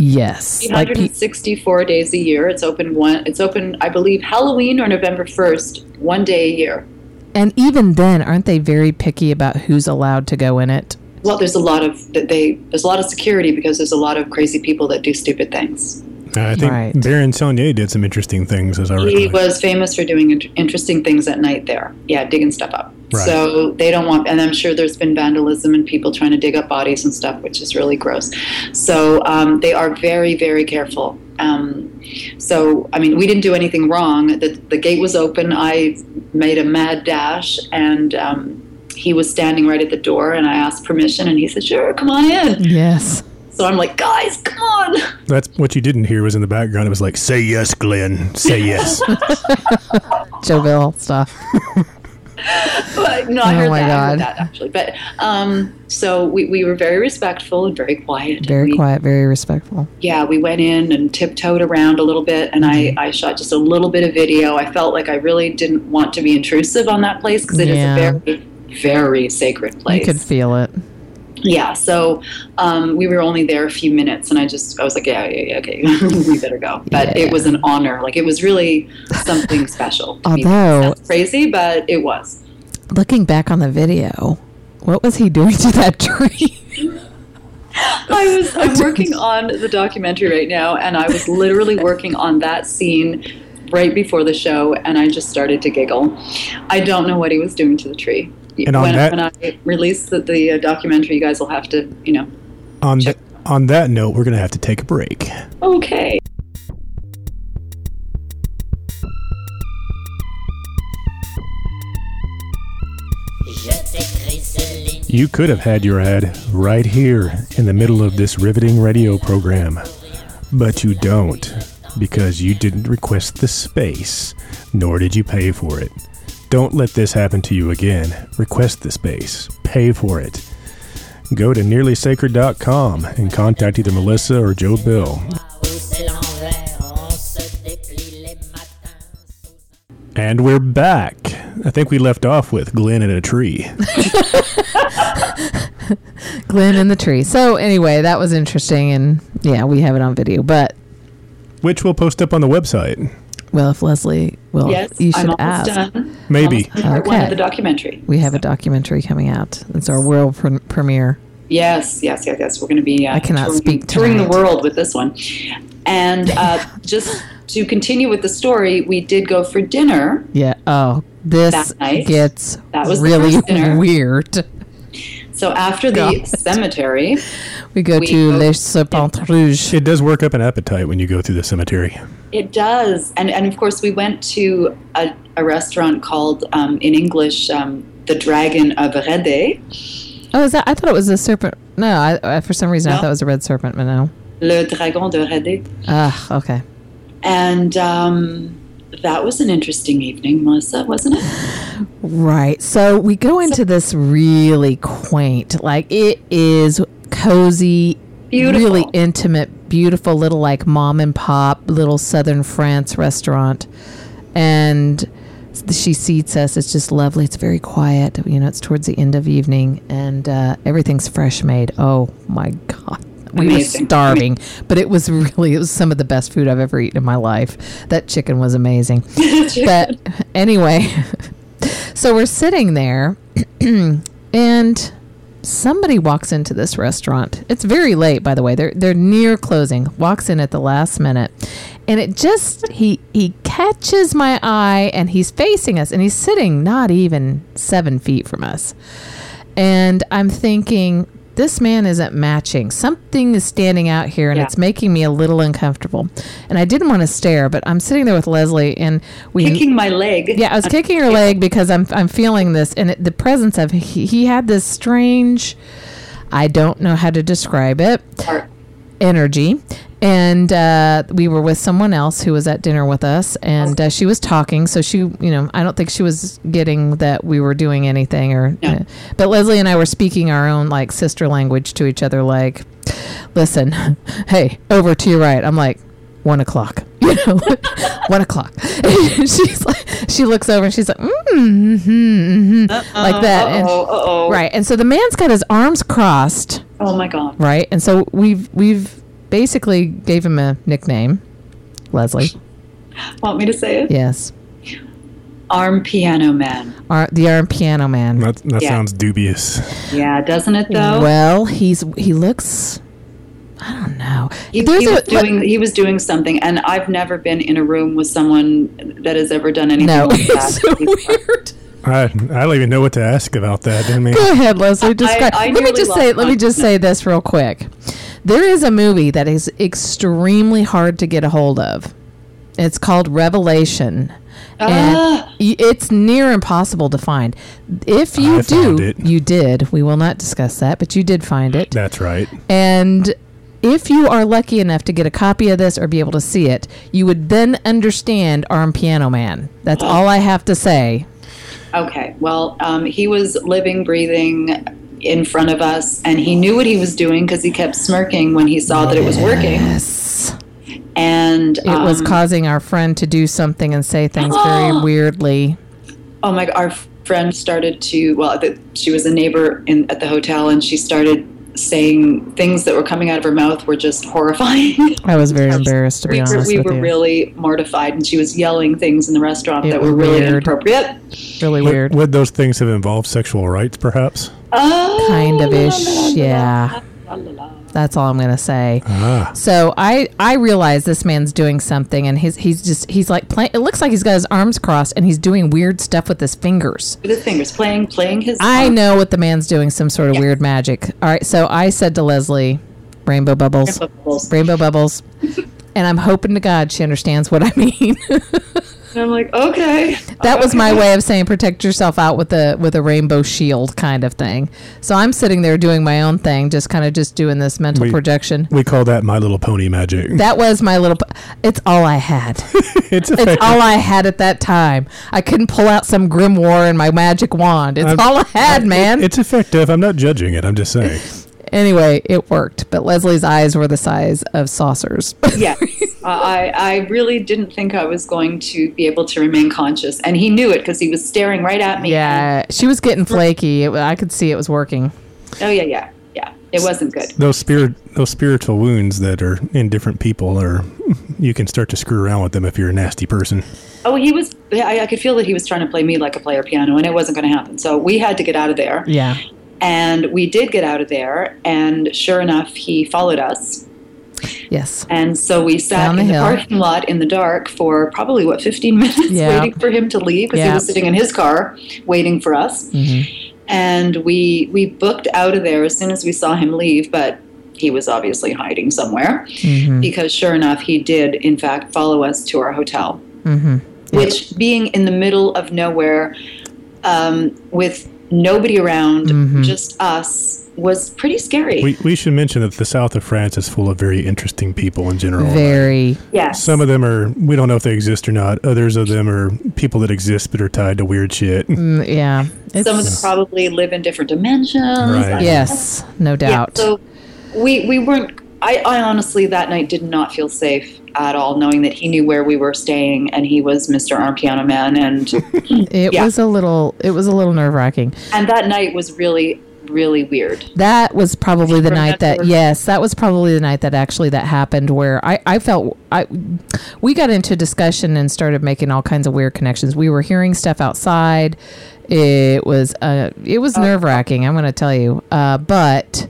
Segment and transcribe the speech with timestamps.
[0.00, 2.48] Yes, like pe- 364 days a year.
[2.48, 3.24] It's open one.
[3.26, 6.86] It's open, I believe, Halloween or November 1st, one day a year.
[7.34, 10.96] and even then, aren't they very picky about who's allowed to go in it?
[11.22, 12.54] Well, there's a lot of that they.
[12.70, 15.50] There's a lot of security because there's a lot of crazy people that do stupid
[15.50, 16.02] things.
[16.36, 17.00] I think Right.
[17.00, 19.08] Baron Saunier did some interesting things, as I recall.
[19.08, 21.94] He was famous for doing int- interesting things at night there.
[22.06, 22.92] Yeah, digging stuff up.
[23.12, 23.24] Right.
[23.24, 26.54] So they don't want, and I'm sure there's been vandalism and people trying to dig
[26.54, 28.30] up bodies and stuff, which is really gross.
[28.72, 31.18] So um, they are very, very careful.
[31.38, 32.02] Um,
[32.38, 34.38] so, I mean, we didn't do anything wrong.
[34.38, 35.52] The, the gate was open.
[35.52, 35.96] I
[36.34, 38.62] made a mad dash, and um,
[38.98, 41.94] he was standing right at the door, and I asked permission, and he said, Sure,
[41.94, 42.62] come on in.
[42.64, 43.22] Yes.
[43.50, 44.96] So I'm like, Guys, come on.
[45.26, 46.86] That's what you didn't hear was in the background.
[46.86, 48.34] It was like, "Say yes, Glenn.
[48.34, 49.02] Say yes."
[50.44, 51.34] Joe Bill stuff.
[52.94, 54.20] But, no, I Oh heard my that, I heard God.
[54.20, 54.68] that actually.
[54.68, 58.46] But um, so we, we were very respectful and very quiet.
[58.46, 59.88] Very we, quiet, very respectful.
[60.00, 62.98] Yeah, we went in and tiptoed around a little bit, and Mm-hmm.
[62.98, 64.56] I, I shot just a little bit of video.
[64.56, 67.68] I felt like I really didn't want to be intrusive on that place because it
[67.68, 67.96] is Yeah.
[67.96, 68.36] a very,
[68.68, 70.00] very sacred place.
[70.00, 70.70] You could feel it.
[71.36, 72.22] yeah, so
[72.58, 75.24] um, we were only there a few minutes, and I just I was like, yeah,
[75.28, 75.82] yeah, yeah okay,
[76.28, 76.82] we better go.
[76.90, 77.24] But Yeah.
[77.26, 78.02] it was an honor.
[78.02, 78.88] Like it was really
[79.24, 80.20] something special.
[80.24, 82.42] Although- crazy, but it was.
[82.92, 84.38] Looking back on the video,
[84.80, 86.58] what was he doing to that tree?
[88.10, 92.38] I was I'm working on the documentary right now, and I was literally working on
[92.40, 93.24] that scene
[93.70, 96.16] right before the show, and I just started to giggle.
[96.70, 98.32] I don't know what he was doing to the tree.
[98.66, 101.68] And on when, that- when I release the, the uh, documentary, you guys will have
[101.70, 102.26] to, you know,
[102.82, 105.30] on th- on that note, we're gonna have to take a break.
[105.62, 106.18] okay.
[115.10, 119.16] You could have had your ad right here in the middle of this riveting radio
[119.16, 119.78] program,
[120.52, 121.52] but you don't
[121.98, 124.34] because you didn't request the space,
[124.74, 125.90] nor did you pay for it.
[126.50, 128.28] Don't let this happen to you again.
[128.38, 130.44] Request the space, pay for it.
[131.34, 135.22] Go to nearlysacred.com and contact either Melissa or Joe Bill.
[140.16, 141.16] And we're back.
[141.66, 143.58] I think we left off with Glenn in a tree.
[146.48, 147.22] Glenn in the tree.
[147.24, 150.42] So anyway, that was interesting, and yeah, we have it on video.
[150.42, 150.74] But
[151.60, 153.14] which we'll post up on the website.
[153.52, 155.66] Well, if Leslie will, yes, you should I'm ask.
[155.72, 156.16] done.
[156.28, 156.64] Maybe.
[156.66, 157.24] Almost done one Okay.
[157.24, 158.02] of the documentary.
[158.06, 159.62] We have a documentary coming out.
[159.74, 161.18] It's our world pre- premiere.
[161.48, 162.60] Yes, yes, yes, yes.
[162.60, 165.16] We're going to be uh, I cannot touring, speak touring the world with this one.
[165.86, 170.24] And uh, just to continue with the story, we did go for dinner.
[170.34, 170.54] Yeah.
[170.66, 172.06] Oh, this That night.
[172.06, 173.40] gets That was really
[173.78, 174.44] weird.
[175.32, 176.26] So after the God.
[176.26, 177.16] cemetery,
[177.72, 179.72] We go We to go- Les Serpents Rouges.
[179.72, 181.96] It does work up an appetite when you go through the cemetery.
[182.32, 186.94] It does, and and of course we went to a, a restaurant called um, in
[186.94, 189.60] English um, the Dragon of Rhedae,
[190.34, 190.64] Oh, is that?
[190.66, 191.54] I thought it was a serpent.
[191.78, 194.10] No, I, I for some reason I thought it was a red serpent, but no.
[194.40, 196.62] Le Dragon de Rhedae, Ah, okay.
[197.22, 198.54] and um,
[199.02, 201.86] that was an interesting evening, Melissa, wasn't it?
[202.02, 202.60] Right.
[202.62, 207.98] So we go into this really quaint, like it is cozy,
[208.30, 208.68] Beautiful.
[208.70, 213.66] really intimate, beautiful little like mom and pop little southern France restaurant.
[214.34, 215.08] And
[215.72, 216.56] she seats us.
[216.56, 217.24] It's just lovely.
[217.24, 218.18] It's very quiet.
[218.26, 221.72] You know, it's towards the end of evening and uh, everything's fresh made.
[221.78, 223.04] Oh my God.
[223.32, 223.82] We Amazing.
[223.82, 224.38] were starving,
[224.68, 227.04] but it was really, it was some of the best food I've ever eaten in
[227.04, 227.86] my life.
[227.88, 229.04] That chicken was amazing.
[229.64, 229.96] but
[230.34, 230.88] anyway,
[231.94, 233.18] so we're sitting there
[233.60, 234.92] and
[235.48, 237.44] somebody walks into this restaurant.
[237.48, 238.54] It's very late, by the way.
[238.54, 239.88] They're they're near closing.
[239.96, 241.32] Walks in at the last minute,
[241.88, 246.62] and it just he he catches my eye, and he's facing us, and he's sitting
[246.62, 248.74] not even seven feet from us,
[249.56, 251.06] and I'm thinking.
[251.38, 252.72] This man isn't matching.
[252.72, 254.44] Something is standing out here and Yeah.
[254.44, 256.08] it's making me a little uncomfortable.
[256.50, 259.00] And I didn't want to stare, but I'm sitting there with Leslie and
[259.32, 260.34] we Kicking my leg.
[260.36, 263.56] yeah, I was kicking her leg because I'm I'm feeling this, and it, the presence
[263.56, 265.56] of he, he had this strange,
[266.32, 268.48] I don't know how to describe it, Or-
[269.00, 269.60] energy,
[270.00, 273.88] and uh, we were with someone else who was at dinner with us, and uh,
[273.88, 277.40] she was talking, so she, you know, I don't think she was getting that we
[277.40, 278.68] were doing anything, or, No.
[278.70, 278.78] uh,
[279.16, 282.62] but Leslie and I were speaking our own like sister language to each other, like,
[283.34, 283.72] listen,
[284.28, 285.44] hey, over to your right.
[285.44, 285.78] I'm like,
[286.28, 286.84] one o'clock.
[287.08, 287.38] You know,
[288.08, 288.52] one o'clock.
[289.20, 293.48] she's like, she looks over and she's like, mm-hmm, mm-hmm, like that.
[293.48, 294.30] And, Uh-oh, uh-oh.
[294.30, 294.50] right.
[294.52, 297.40] And so the man's got his arms crossed, Oh my God.
[297.40, 297.66] right?
[297.70, 299.00] And so we've we've
[299.30, 301.22] basically gave him a nickname,
[301.92, 302.28] Leslie.
[303.22, 303.90] Want me to say it?
[303.90, 304.32] Yes,
[305.50, 306.74] Arm piano man.
[306.90, 308.18] Our, the arm piano man.
[308.20, 308.68] That, that Yeah.
[308.68, 309.60] sounds dubious.
[309.94, 311.00] Yeah, doesn't it though?
[311.00, 312.82] Well, he's he looks.
[313.60, 314.28] I don't know.
[314.52, 317.64] He, he was a- doing he was doing something, and I've never been in a
[317.64, 318.68] room with someone
[319.02, 320.36] that has ever done anything no, like that.
[320.36, 321.52] it's so weird.
[321.84, 322.08] I, I
[322.44, 323.88] don't even know what to ask about that.
[323.90, 324.94] I mean, Go ahead, Leslie.
[324.94, 325.32] Describe.
[325.34, 326.12] I let me just say.
[326.12, 326.62] Let me just consciousness.
[326.62, 327.66] say this real quick.
[328.24, 331.94] There is a movie that is extremely hard to get a hold of.
[332.58, 334.12] It's called Revelation,
[334.58, 335.34] and Ah.
[335.38, 337.34] it's near impossible to find.
[337.86, 338.98] If you I found do, it.
[338.98, 339.70] you did.
[339.70, 341.70] We will not discuss that, but you did find it.
[341.70, 342.28] that's right.
[342.48, 343.14] And
[343.62, 346.20] if you are lucky enough to get a copy of this or be able to
[346.20, 349.48] see it, you would then understand Arm Piano Man.
[349.64, 351.06] That's all I have to say.
[351.74, 354.64] Okay, well, um, he was living, breathing
[355.00, 358.34] in front of us, and he knew what he was doing because he kept smirking
[358.34, 359.60] when he saw that it was working.
[359.60, 360.36] Yes.
[360.96, 365.56] And It was um, causing our friend to do something and say things very weirdly.
[366.22, 366.48] oh my!
[366.48, 366.70] Our
[367.04, 370.76] friend started to well, the, she was a neighbor in at the hotel, and she
[370.76, 371.26] started
[371.58, 374.76] saying things that were coming out of her mouth were just horrifying.
[375.04, 376.80] I was very embarrassed to be we were, honest we with were you.
[376.80, 380.22] really mortified, and she was yelling things in the restaurant It that were really weird.
[380.28, 380.96] inappropriate.
[381.42, 381.94] really Would, weird.
[381.94, 384.30] would those things have involved sexual rights, perhaps?
[384.52, 386.42] Oh, Kind of la, la, ish, la, la, yeah.
[386.42, 386.82] la, la, la.
[387.72, 388.82] That's all I'm gonna say.
[388.86, 393.28] Ah, So I I realize this man's doing something, and he's he's just he's like
[393.28, 393.50] playing.
[393.54, 396.34] It looks like he's got his arms crossed, and he's doing weird stuff with his
[396.34, 396.98] fingers.
[397.02, 398.38] With his fingers playing, playing his.
[398.40, 400.20] I know what the man's doing, some sort of Yeah.
[400.20, 400.90] weird magic.
[401.02, 402.58] All right, so I said to Leslie,
[403.06, 404.30] rainbow bubbles, Bubbles.
[404.32, 405.02] rainbow bubbles,
[405.74, 407.96] and I'm hoping to God she understands what I mean.
[408.98, 409.96] And I'm like, okay.
[410.24, 413.76] that was my way of saying protect yourself out with a with a rainbow shield
[413.76, 414.48] kind of thing.
[414.80, 417.84] So I'm sitting there doing my own thing, just kind of just doing this mental
[417.84, 418.48] We- projection.
[418.50, 420.16] we call that My Little Pony magic.
[420.18, 420.96] That was my little.
[420.96, 422.42] p- It's all I had.
[422.90, 424.88] it's It's all I had at that time.
[425.12, 427.78] I couldn't pull out some grimoire and my magic wand.
[427.78, 429.00] It's I'm- all I had, man.
[429.00, 429.70] It's effective.
[429.70, 430.44] I'm not judging it.
[430.44, 431.00] I'm just saying.
[431.52, 432.70] Anyway, it worked.
[432.70, 435.14] But Leslie's eyes were the size of saucers.
[435.36, 435.62] Yes.
[436.02, 440.00] I, I really didn't think I was going to be able to remain conscious.
[440.00, 441.90] And he knew it because he was staring right at me.
[441.92, 443.64] yeah, she was getting flaky.
[443.64, 444.90] It, I could see it was working.
[445.40, 445.90] Oh, yeah, yeah.
[446.14, 446.32] Yeah.
[446.50, 447.10] It wasn't good.
[447.18, 450.64] Those spirit, those spiritual wounds that are in different people, are
[451.18, 453.44] you can start to screw around with them if you're a nasty person.
[453.84, 456.16] Oh, he was, I, I could feel that he was trying to play me like
[456.16, 457.58] a player piano, and it wasn't going to happen.
[457.58, 458.82] So we had to get out of there.
[458.86, 459.16] Yeah.
[459.60, 461.38] And we did get out of there.
[461.44, 463.66] And sure enough, he followed us.
[464.50, 464.86] Yes.
[464.90, 468.40] And so we sat Down in the parking lot in the dark for probably, what,
[468.40, 469.28] 15 minutes Yeah.
[469.40, 470.48] waiting for him to leave because Yeah.
[470.48, 471.56] he was sitting in his car
[471.86, 472.70] waiting for us.
[472.70, 473.06] Mhm.
[473.46, 477.18] And we, we booked out of there as soon as we saw him leave, but
[477.54, 479.80] he was obviously hiding somewhere Mhm.
[479.80, 483.60] because sure enough, he did, in fact, follow us to our hotel, Mhm.
[483.92, 486.14] which being in the middle of nowhere
[486.84, 489.44] um, with nobody around, Mhm.
[489.44, 491.62] just us, was pretty scary.
[491.62, 494.90] We, we should mention that the south of France is full of very interesting people
[494.90, 495.30] in general.
[495.32, 495.96] Very.
[496.10, 496.42] yes.
[496.42, 498.44] Some of them are, we don't know if they exist or not.
[498.44, 501.46] Others of them are people that exist but are tied to weird shit.
[501.48, 502.24] Mm, yeah.
[502.54, 504.64] It's, Some of them probably live in different dimensions.
[504.90, 505.22] Right.
[505.22, 505.84] Yes.
[506.00, 506.56] No Yeah, doubt.
[506.58, 506.80] so
[507.36, 508.12] we we weren't.
[508.40, 512.04] I, I honestly that night did not feel safe at all, knowing that he knew
[512.06, 513.98] where we were staying and he was Mr.
[513.98, 515.12] Arm Piano Man, and
[515.72, 516.04] it yeah.
[516.04, 516.74] was a little.
[516.80, 517.92] It was a little nerve wracking.
[518.12, 520.50] and that night was really really weird.
[520.56, 522.32] That was probably the night that Remember?
[522.32, 526.06] yes, that was probably the night that actually that happened where I I felt I
[526.80, 529.76] we got into discussion and started making all kinds of weird connections.
[529.76, 531.36] We were hearing stuff outside.
[531.88, 534.26] It was uh it was nerve wracking.
[534.26, 535.02] I'm going to tell you.
[535.10, 536.08] Uh, but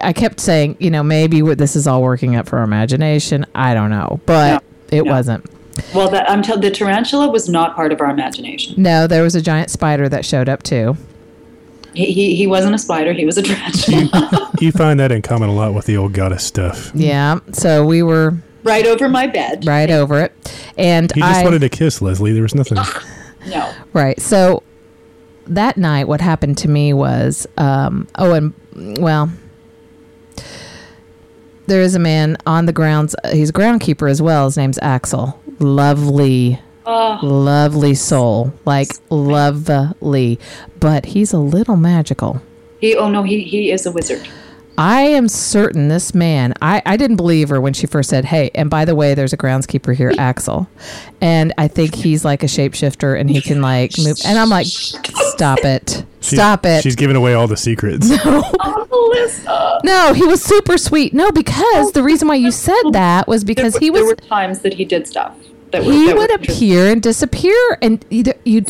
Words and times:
I 0.00 0.12
kept 0.12 0.40
saying, 0.40 0.76
you 0.78 0.90
know, 0.90 1.02
maybe 1.02 1.42
what- 1.42 1.58
this 1.58 1.76
is 1.76 1.86
all 1.86 2.02
working 2.02 2.36
up 2.36 2.48
for 2.48 2.58
our 2.58 2.64
imagination. 2.64 3.46
I 3.54 3.74
don't 3.74 3.90
know, 3.90 4.20
but 4.26 4.62
it 4.90 5.04
no. 5.04 5.12
wasn't. 5.12 5.44
Well, 5.94 6.10
that 6.10 6.28
I'm 6.28 6.42
telling 6.42 6.62
the 6.62 6.70
tarantula 6.70 7.28
was 7.30 7.48
not 7.48 7.74
part 7.74 7.92
of 7.92 8.00
our 8.00 8.10
imagination. 8.10 8.74
No, 8.76 9.06
there 9.06 9.22
was 9.22 9.34
a 9.34 9.40
giant 9.40 9.70
spider 9.70 10.08
that 10.08 10.24
showed 10.24 10.48
up 10.48 10.62
too. 10.62 10.96
He 11.94 12.06
he, 12.12 12.36
he 12.36 12.46
wasn't 12.46 12.74
a 12.74 12.78
spider. 12.78 13.12
He 13.12 13.24
was 13.24 13.38
a 13.38 13.42
tarantula. 13.42 14.50
You 14.60 14.72
find 14.72 15.00
that 15.00 15.10
in 15.10 15.22
common 15.22 15.48
a 15.48 15.54
lot 15.54 15.72
with 15.74 15.86
the 15.86 15.96
old 15.96 16.12
goddess 16.12 16.44
stuff. 16.44 16.90
Yeah, 16.94 17.38
so 17.52 17.84
we 17.86 18.02
were 18.02 18.34
right 18.62 18.86
over 18.86 19.08
my 19.08 19.26
bed. 19.26 19.66
right 19.66 19.90
over 19.90 20.20
it, 20.20 20.32
and 20.76 21.10
He 21.12 21.20
just 21.20 21.40
I 21.40 21.44
wanted 21.44 21.60
to 21.60 21.68
kiss 21.68 22.02
Leslie. 22.02 22.32
There 22.32 22.42
was 22.42 22.54
nothing. 22.54 22.78
No. 23.46 23.72
Right. 23.94 24.20
So 24.20 24.62
that 25.46 25.76
night, 25.78 26.06
what 26.08 26.20
happened 26.20 26.58
to 26.58 26.68
me 26.68 26.92
was, 26.92 27.46
um, 27.56 28.06
oh, 28.16 28.34
and 28.34 28.52
well, 29.00 29.30
there 31.70 31.80
is 31.80 31.94
a 31.94 31.98
man 31.98 32.36
on 32.46 32.66
the 32.66 32.72
grounds. 32.72 33.14
uh, 33.24 33.30
He's 33.30 33.48
a 33.50 33.52
groundkeeper 33.52 34.10
as 34.10 34.20
well. 34.20 34.44
His 34.46 34.56
name's 34.58 34.78
Axel. 34.82 35.40
Lovely, 35.60 36.60
Oh, 36.86 37.18
lovely 37.22 37.94
soul. 37.94 38.52
Like 38.66 38.88
lovely. 39.10 40.38
But 40.80 41.06
he's 41.06 41.32
a 41.32 41.38
little 41.38 41.76
magical. 41.76 42.42
he. 42.80 42.96
Oh 42.96 43.08
no, 43.08 43.22
he 43.22 43.42
he 43.44 43.70
is 43.70 43.86
a 43.86 43.92
wizard. 43.92 44.28
I 44.80 45.02
am 45.02 45.28
certain 45.28 45.88
this 45.88 46.14
man, 46.14 46.54
I, 46.62 46.80
I 46.86 46.96
didn't 46.96 47.16
believe 47.16 47.50
her 47.50 47.60
when 47.60 47.74
she 47.74 47.86
first 47.86 48.08
said, 48.08 48.24
Hey, 48.24 48.50
and 48.54 48.70
by 48.70 48.86
the 48.86 48.94
way, 48.94 49.12
there's 49.14 49.34
a 49.34 49.36
groundskeeper 49.36 49.94
here, 49.94 50.14
Axel. 50.18 50.68
And 51.20 51.52
I 51.58 51.68
think 51.68 51.94
he's 51.94 52.24
like 52.24 52.42
a 52.42 52.46
shapeshifter 52.46 53.18
and 53.20 53.28
he 53.28 53.42
can 53.42 53.60
like 53.60 53.92
move. 53.98 54.16
And 54.24 54.38
I'm 54.38 54.48
like, 54.48 54.66
Stop 54.66 55.58
it. 55.64 56.04
She's- 56.20 56.40
Stop 56.40 56.64
it. 56.64 56.82
She's 56.82 56.96
giving 56.96 57.16
away 57.16 57.34
all 57.34 57.46
the 57.46 57.58
secrets. 57.58 58.08
Melissa. 58.24 59.80
No, 59.84 60.14
he 60.14 60.24
was 60.26 60.42
super 60.42 60.78
sweet. 60.78 61.12
No, 61.12 61.30
because 61.30 61.92
the 61.92 62.02
reason 62.02 62.26
why 62.28 62.36
you 62.36 62.50
said 62.50 62.82
that 62.92 63.28
was 63.28 63.44
because 63.44 63.74
there, 63.74 63.80
he 63.80 63.90
were- 63.90 63.98
there 63.98 64.04
was 64.06 64.10
were 64.16 64.28
times 64.28 64.60
that 64.60 64.72
he 64.74 64.84
did 64.86 65.06
stuff. 65.06 65.36
That 65.72 65.84
were, 65.84 65.92
he 65.92 66.06
that 66.06 66.16
would 66.16 66.30
interesting. 66.30 66.56
appear 66.56 66.90
and 66.90 67.02
disappear 67.02 67.78
and 67.82 68.04
either 68.10 68.34
you 68.44 68.64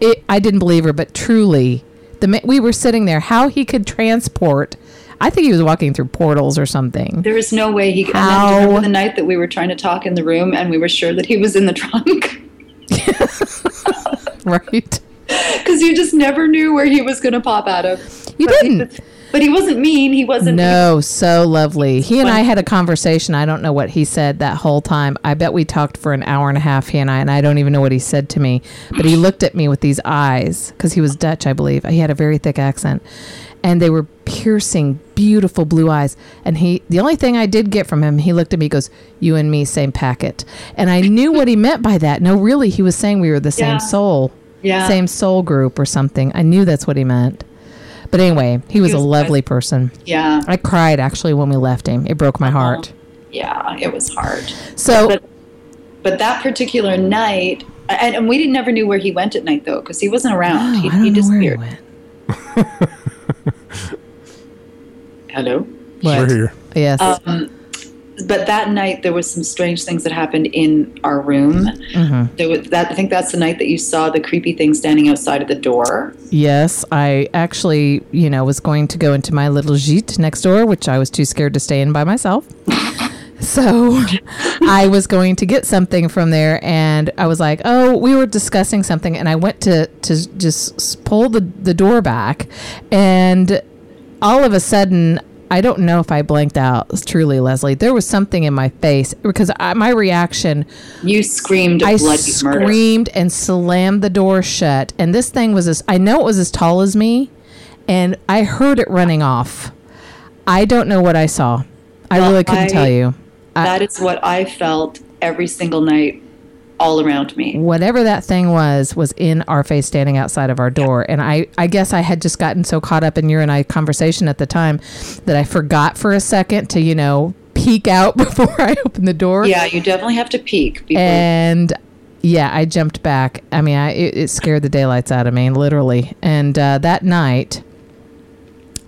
it, 0.00 0.24
I 0.28 0.40
didn't 0.40 0.58
believe 0.58 0.84
her, 0.84 0.92
but 0.92 1.14
truly 1.14 1.84
the 2.20 2.40
we 2.44 2.58
were 2.60 2.72
sitting 2.72 3.04
there 3.04 3.20
how 3.20 3.48
he 3.48 3.64
could 3.64 3.86
transport 3.86 4.76
I 5.24 5.30
think 5.30 5.46
he 5.46 5.52
was 5.52 5.62
walking 5.62 5.94
through 5.94 6.08
portals 6.08 6.58
or 6.58 6.66
something. 6.66 7.22
There 7.22 7.32
was 7.32 7.50
no 7.50 7.72
way 7.72 7.92
he. 7.92 8.02
How? 8.02 8.56
remember 8.58 8.82
the 8.82 8.88
night 8.88 9.16
that 9.16 9.24
we 9.24 9.38
were 9.38 9.46
trying 9.46 9.70
to 9.70 9.74
talk 9.74 10.04
in 10.04 10.14
the 10.14 10.22
room, 10.22 10.52
and 10.52 10.68
we 10.68 10.76
were 10.76 10.88
sure 10.88 11.14
that 11.14 11.24
he 11.24 11.38
was 11.38 11.56
in 11.56 11.64
the 11.64 11.72
trunk 11.72 12.42
Right? 14.44 15.00
because 15.26 15.80
you 15.80 15.96
just 15.96 16.12
never 16.12 16.46
knew 16.46 16.74
where 16.74 16.84
he 16.84 17.00
was 17.00 17.20
going 17.20 17.32
to 17.32 17.40
pop 17.40 17.66
out 17.66 17.86
of. 17.86 17.98
You 18.36 18.46
But 18.48 18.60
didn't. 18.60 19.00
but 19.32 19.40
he 19.40 19.48
wasn't 19.48 19.78
mean. 19.78 20.12
He 20.12 20.26
wasn't. 20.26 20.56
No, 20.58 21.00
so 21.00 21.48
lovely. 21.48 22.02
He 22.02 22.20
and 22.20 22.28
I 22.28 22.40
had 22.40 22.58
a 22.58 22.62
conversation. 22.62 23.34
I 23.34 23.46
don't 23.46 23.62
know 23.62 23.72
what 23.72 23.88
he 23.88 24.04
said 24.04 24.40
that 24.40 24.58
whole 24.58 24.82
time. 24.82 25.16
I 25.24 25.32
bet 25.32 25.54
we 25.54 25.64
talked 25.64 25.96
for 25.96 26.12
an 26.12 26.22
hour 26.24 26.50
and 26.50 26.58
a 26.58 26.60
half, 26.60 26.88
he 26.88 26.98
and 26.98 27.10
I, 27.10 27.20
and 27.20 27.30
I 27.30 27.40
don't 27.40 27.56
even 27.56 27.72
know 27.72 27.80
what 27.80 27.92
he 27.92 27.98
said 27.98 28.28
to 28.30 28.40
me. 28.40 28.60
But 28.90 29.06
he 29.06 29.16
looked 29.16 29.42
at 29.42 29.54
me 29.54 29.68
with 29.68 29.80
these 29.80 30.00
eyes 30.04 30.72
because 30.72 30.92
he 30.92 31.00
was 31.00 31.16
Dutch, 31.16 31.46
I 31.46 31.54
believe. 31.54 31.84
He 31.86 31.98
had 32.00 32.10
a 32.10 32.14
very 32.14 32.36
thick 32.36 32.58
accent. 32.58 33.02
And 33.64 33.82
they 33.82 33.90
were 33.90 34.04
piercing, 34.26 35.00
beautiful 35.14 35.64
blue 35.64 35.90
eyes. 35.90 36.16
And 36.44 36.58
he, 36.58 36.82
the 36.88 37.00
only 37.00 37.16
thing 37.16 37.36
I 37.36 37.46
did 37.46 37.70
get 37.70 37.86
from 37.86 38.04
him, 38.04 38.18
he 38.18 38.32
looked 38.32 38.52
at 38.52 38.58
me, 38.60 38.68
goes, 38.68 38.90
You 39.20 39.36
and 39.36 39.50
me, 39.50 39.64
same 39.64 39.90
packet. 39.90 40.44
And 40.76 40.90
I 40.90 41.00
knew 41.00 41.32
what 41.32 41.48
he 41.48 41.56
meant 41.56 41.82
by 41.82 41.98
that. 41.98 42.20
No, 42.20 42.36
really, 42.36 42.68
he 42.68 42.82
was 42.82 42.94
saying 42.94 43.20
we 43.20 43.30
were 43.30 43.40
the 43.40 43.50
same 43.50 43.74
Yeah. 43.74 43.78
soul, 43.78 44.32
Yeah. 44.62 44.86
same 44.86 45.06
soul 45.06 45.42
group 45.42 45.78
or 45.78 45.86
something. 45.86 46.30
I 46.34 46.42
knew 46.42 46.64
that's 46.64 46.86
what 46.86 46.96
he 46.96 47.04
meant. 47.04 47.42
But 48.10 48.20
anyway, 48.20 48.60
he 48.68 48.80
was, 48.80 48.92
was 48.92 49.02
a 49.02 49.06
lovely 49.06 49.42
person. 49.42 49.90
Yeah. 50.04 50.42
I 50.46 50.56
cried 50.58 51.00
actually 51.00 51.34
when 51.34 51.48
we 51.48 51.56
left 51.56 51.88
him. 51.88 52.06
It 52.06 52.18
broke 52.18 52.38
my 52.38 52.48
uh-huh. 52.48 52.58
heart. 52.58 52.92
Yeah. 53.32 53.76
It 53.80 53.92
was 53.92 54.14
hard. 54.14 54.44
So 54.76 55.08
But 55.08 55.24
but 56.04 56.18
that 56.18 56.42
particular 56.42 56.98
night, 56.98 57.64
and, 57.88 58.14
and 58.14 58.28
we 58.28 58.36
didn't 58.36 58.52
never 58.52 58.70
knew 58.70 58.86
where 58.86 58.98
he 58.98 59.10
went 59.10 59.34
at 59.34 59.42
night 59.42 59.64
though, 59.64 59.80
because 59.80 59.98
he 60.00 60.08
wasn't 60.08 60.34
around. 60.34 60.76
Oh, 60.76 60.80
he, 60.80 60.88
I 60.88 60.92
don't 60.92 61.04
he 61.04 61.10
know 61.10 61.28
where 61.28 61.40
he 61.40 61.48
disappeared. 61.48 61.58
went. 61.58 62.90
Hello. 65.30 65.60
What? 66.00 66.18
We're 66.18 66.26
here. 66.34 66.52
Yes. 66.76 67.00
Um, 67.00 67.50
but 68.28 68.46
that 68.46 68.70
night 68.70 69.02
there 69.02 69.12
was 69.12 69.28
some 69.28 69.42
strange 69.42 69.82
things 69.82 70.04
that 70.04 70.12
happened 70.12 70.46
in 70.46 70.96
our 71.02 71.20
room. 71.20 71.66
Mhm. 71.94 72.28
There 72.36 72.48
was 72.48 72.68
that 72.68 72.90
I 72.90 72.94
think 72.94 73.10
that's 73.10 73.32
the 73.32 73.38
night 73.38 73.58
that 73.58 73.66
you 73.66 73.76
saw 73.78 74.08
the 74.10 74.20
creepy 74.20 74.52
thing 74.52 74.72
standing 74.74 75.08
outside 75.08 75.42
of 75.42 75.48
the 75.48 75.56
door. 75.56 76.14
Yes, 76.30 76.84
I 76.92 77.28
actually, 77.34 78.02
you 78.12 78.30
know, 78.30 78.44
was 78.44 78.60
going 78.60 78.86
to 78.88 78.98
go 78.98 79.14
into 79.14 79.34
my 79.34 79.48
little 79.48 79.74
gîte 79.74 80.18
next 80.18 80.42
door, 80.42 80.64
which 80.64 80.88
I 80.88 80.98
was 80.98 81.10
too 81.10 81.24
scared 81.24 81.54
to 81.54 81.60
stay 81.60 81.80
in 81.80 81.92
by 81.92 82.04
myself. 82.04 82.46
So 83.44 84.02
I 84.68 84.88
was 84.88 85.06
going 85.06 85.36
to 85.36 85.46
get 85.46 85.66
something 85.66 86.08
from 86.08 86.30
there, 86.30 86.58
and 86.64 87.10
I 87.18 87.26
was 87.26 87.40
like, 87.40 87.60
"Oh, 87.64 87.96
we 87.96 88.14
were 88.14 88.26
discussing 88.26 88.82
something," 88.82 89.16
and 89.16 89.28
I 89.28 89.36
went 89.36 89.60
to 89.62 89.86
to 89.86 90.28
just 90.38 91.04
pull 91.04 91.28
the 91.28 91.40
the 91.40 91.74
door 91.74 92.00
back, 92.02 92.46
and 92.90 93.60
all 94.22 94.42
of 94.42 94.52
a 94.54 94.60
sudden, 94.60 95.20
I 95.50 95.60
don't 95.60 95.80
know 95.80 96.00
if 96.00 96.10
I 96.10 96.22
blanked 96.22 96.56
out. 96.56 96.88
Truly, 97.06 97.38
Leslie, 97.40 97.74
there 97.74 97.92
was 97.92 98.06
something 98.06 98.44
in 98.44 98.54
my 98.54 98.70
face 98.70 99.12
because 99.14 99.50
I, 99.60 99.74
my 99.74 99.90
reaction 99.90 100.64
You 101.02 101.22
screamed 101.22 101.82
I 101.82 101.96
bloody 101.98 102.22
murder. 102.42 102.60
screamed 102.62 103.08
and 103.14 103.30
slammed 103.30 104.00
the 104.02 104.10
door 104.10 104.42
shut. 104.42 104.92
And 104.98 105.14
this 105.14 105.28
thing 105.28 105.52
was 105.52 105.68
as 105.68 105.84
I 105.86 105.98
know 105.98 106.20
it 106.20 106.24
was 106.24 106.38
as 106.38 106.50
tall 106.50 106.80
as 106.80 106.96
me, 106.96 107.30
and 107.86 108.16
I 108.28 108.44
heard 108.44 108.78
it 108.78 108.88
running 108.88 109.22
off. 109.22 109.70
I 110.46 110.64
don't 110.64 110.88
know 110.88 111.02
what 111.02 111.16
I 111.16 111.26
saw. 111.26 111.64
I 112.10 112.20
Well, 112.20 112.30
really 112.32 112.44
couldn't 112.44 112.64
I- 112.64 112.68
tell 112.68 112.88
you. 112.88 113.14
I- 113.56 113.64
that 113.64 113.82
is 113.82 113.98
what 114.00 114.24
I 114.24 114.44
felt 114.44 115.00
every 115.22 115.46
single 115.46 115.80
night, 115.80 116.22
all 116.80 117.00
around 117.00 117.36
me. 117.36 117.56
Whatever 117.56 118.02
that 118.02 118.24
thing 118.24 118.50
was 118.50 118.96
was 118.96 119.12
in 119.16 119.42
our 119.42 119.62
face 119.64 119.86
standing 119.86 120.16
outside 120.16 120.50
of 120.50 120.58
our 120.60 120.70
door. 120.70 121.06
And 121.08 121.22
I, 121.22 121.46
I 121.56 121.66
guess 121.66 121.92
I 121.92 122.00
had 122.00 122.20
just 122.20 122.38
gotten 122.38 122.64
so 122.64 122.80
caught 122.80 123.04
up 123.04 123.16
in 123.16 123.28
your 123.28 123.40
and 123.40 123.50
I 123.50 123.62
conversation 123.62 124.28
at 124.28 124.38
the 124.38 124.46
time 124.46 124.80
that 125.24 125.36
I 125.36 125.44
forgot 125.44 125.96
for 125.96 126.12
a 126.12 126.20
second 126.20 126.68
to, 126.70 126.80
you 126.80 126.94
know, 126.94 127.32
peek 127.54 127.86
out 127.88 128.16
before 128.18 128.60
I 128.60 128.74
opened 128.84 129.06
the 129.08 129.14
door. 129.14 129.46
Yeah, 129.46 129.64
you 129.64 129.80
definitely 129.80 130.16
have 130.16 130.28
to 130.30 130.38
peek. 130.38 130.84
Before, 130.86 131.00
and 131.02 131.72
yeah 132.22 132.48
i 132.54 132.64
jumped 132.64 133.02
back 133.02 133.44
i 133.52 133.60
mean 133.60 133.76
I, 133.76 133.90
it, 133.90 134.16
it 134.16 134.28
scared 134.28 134.62
the 134.62 134.70
daylights 134.70 135.12
out 135.12 135.26
of 135.26 135.34
me 135.34 135.50
literally 135.50 136.16
and 136.22 136.58
uh, 136.58 136.78
that 136.78 137.02
night 137.02 137.62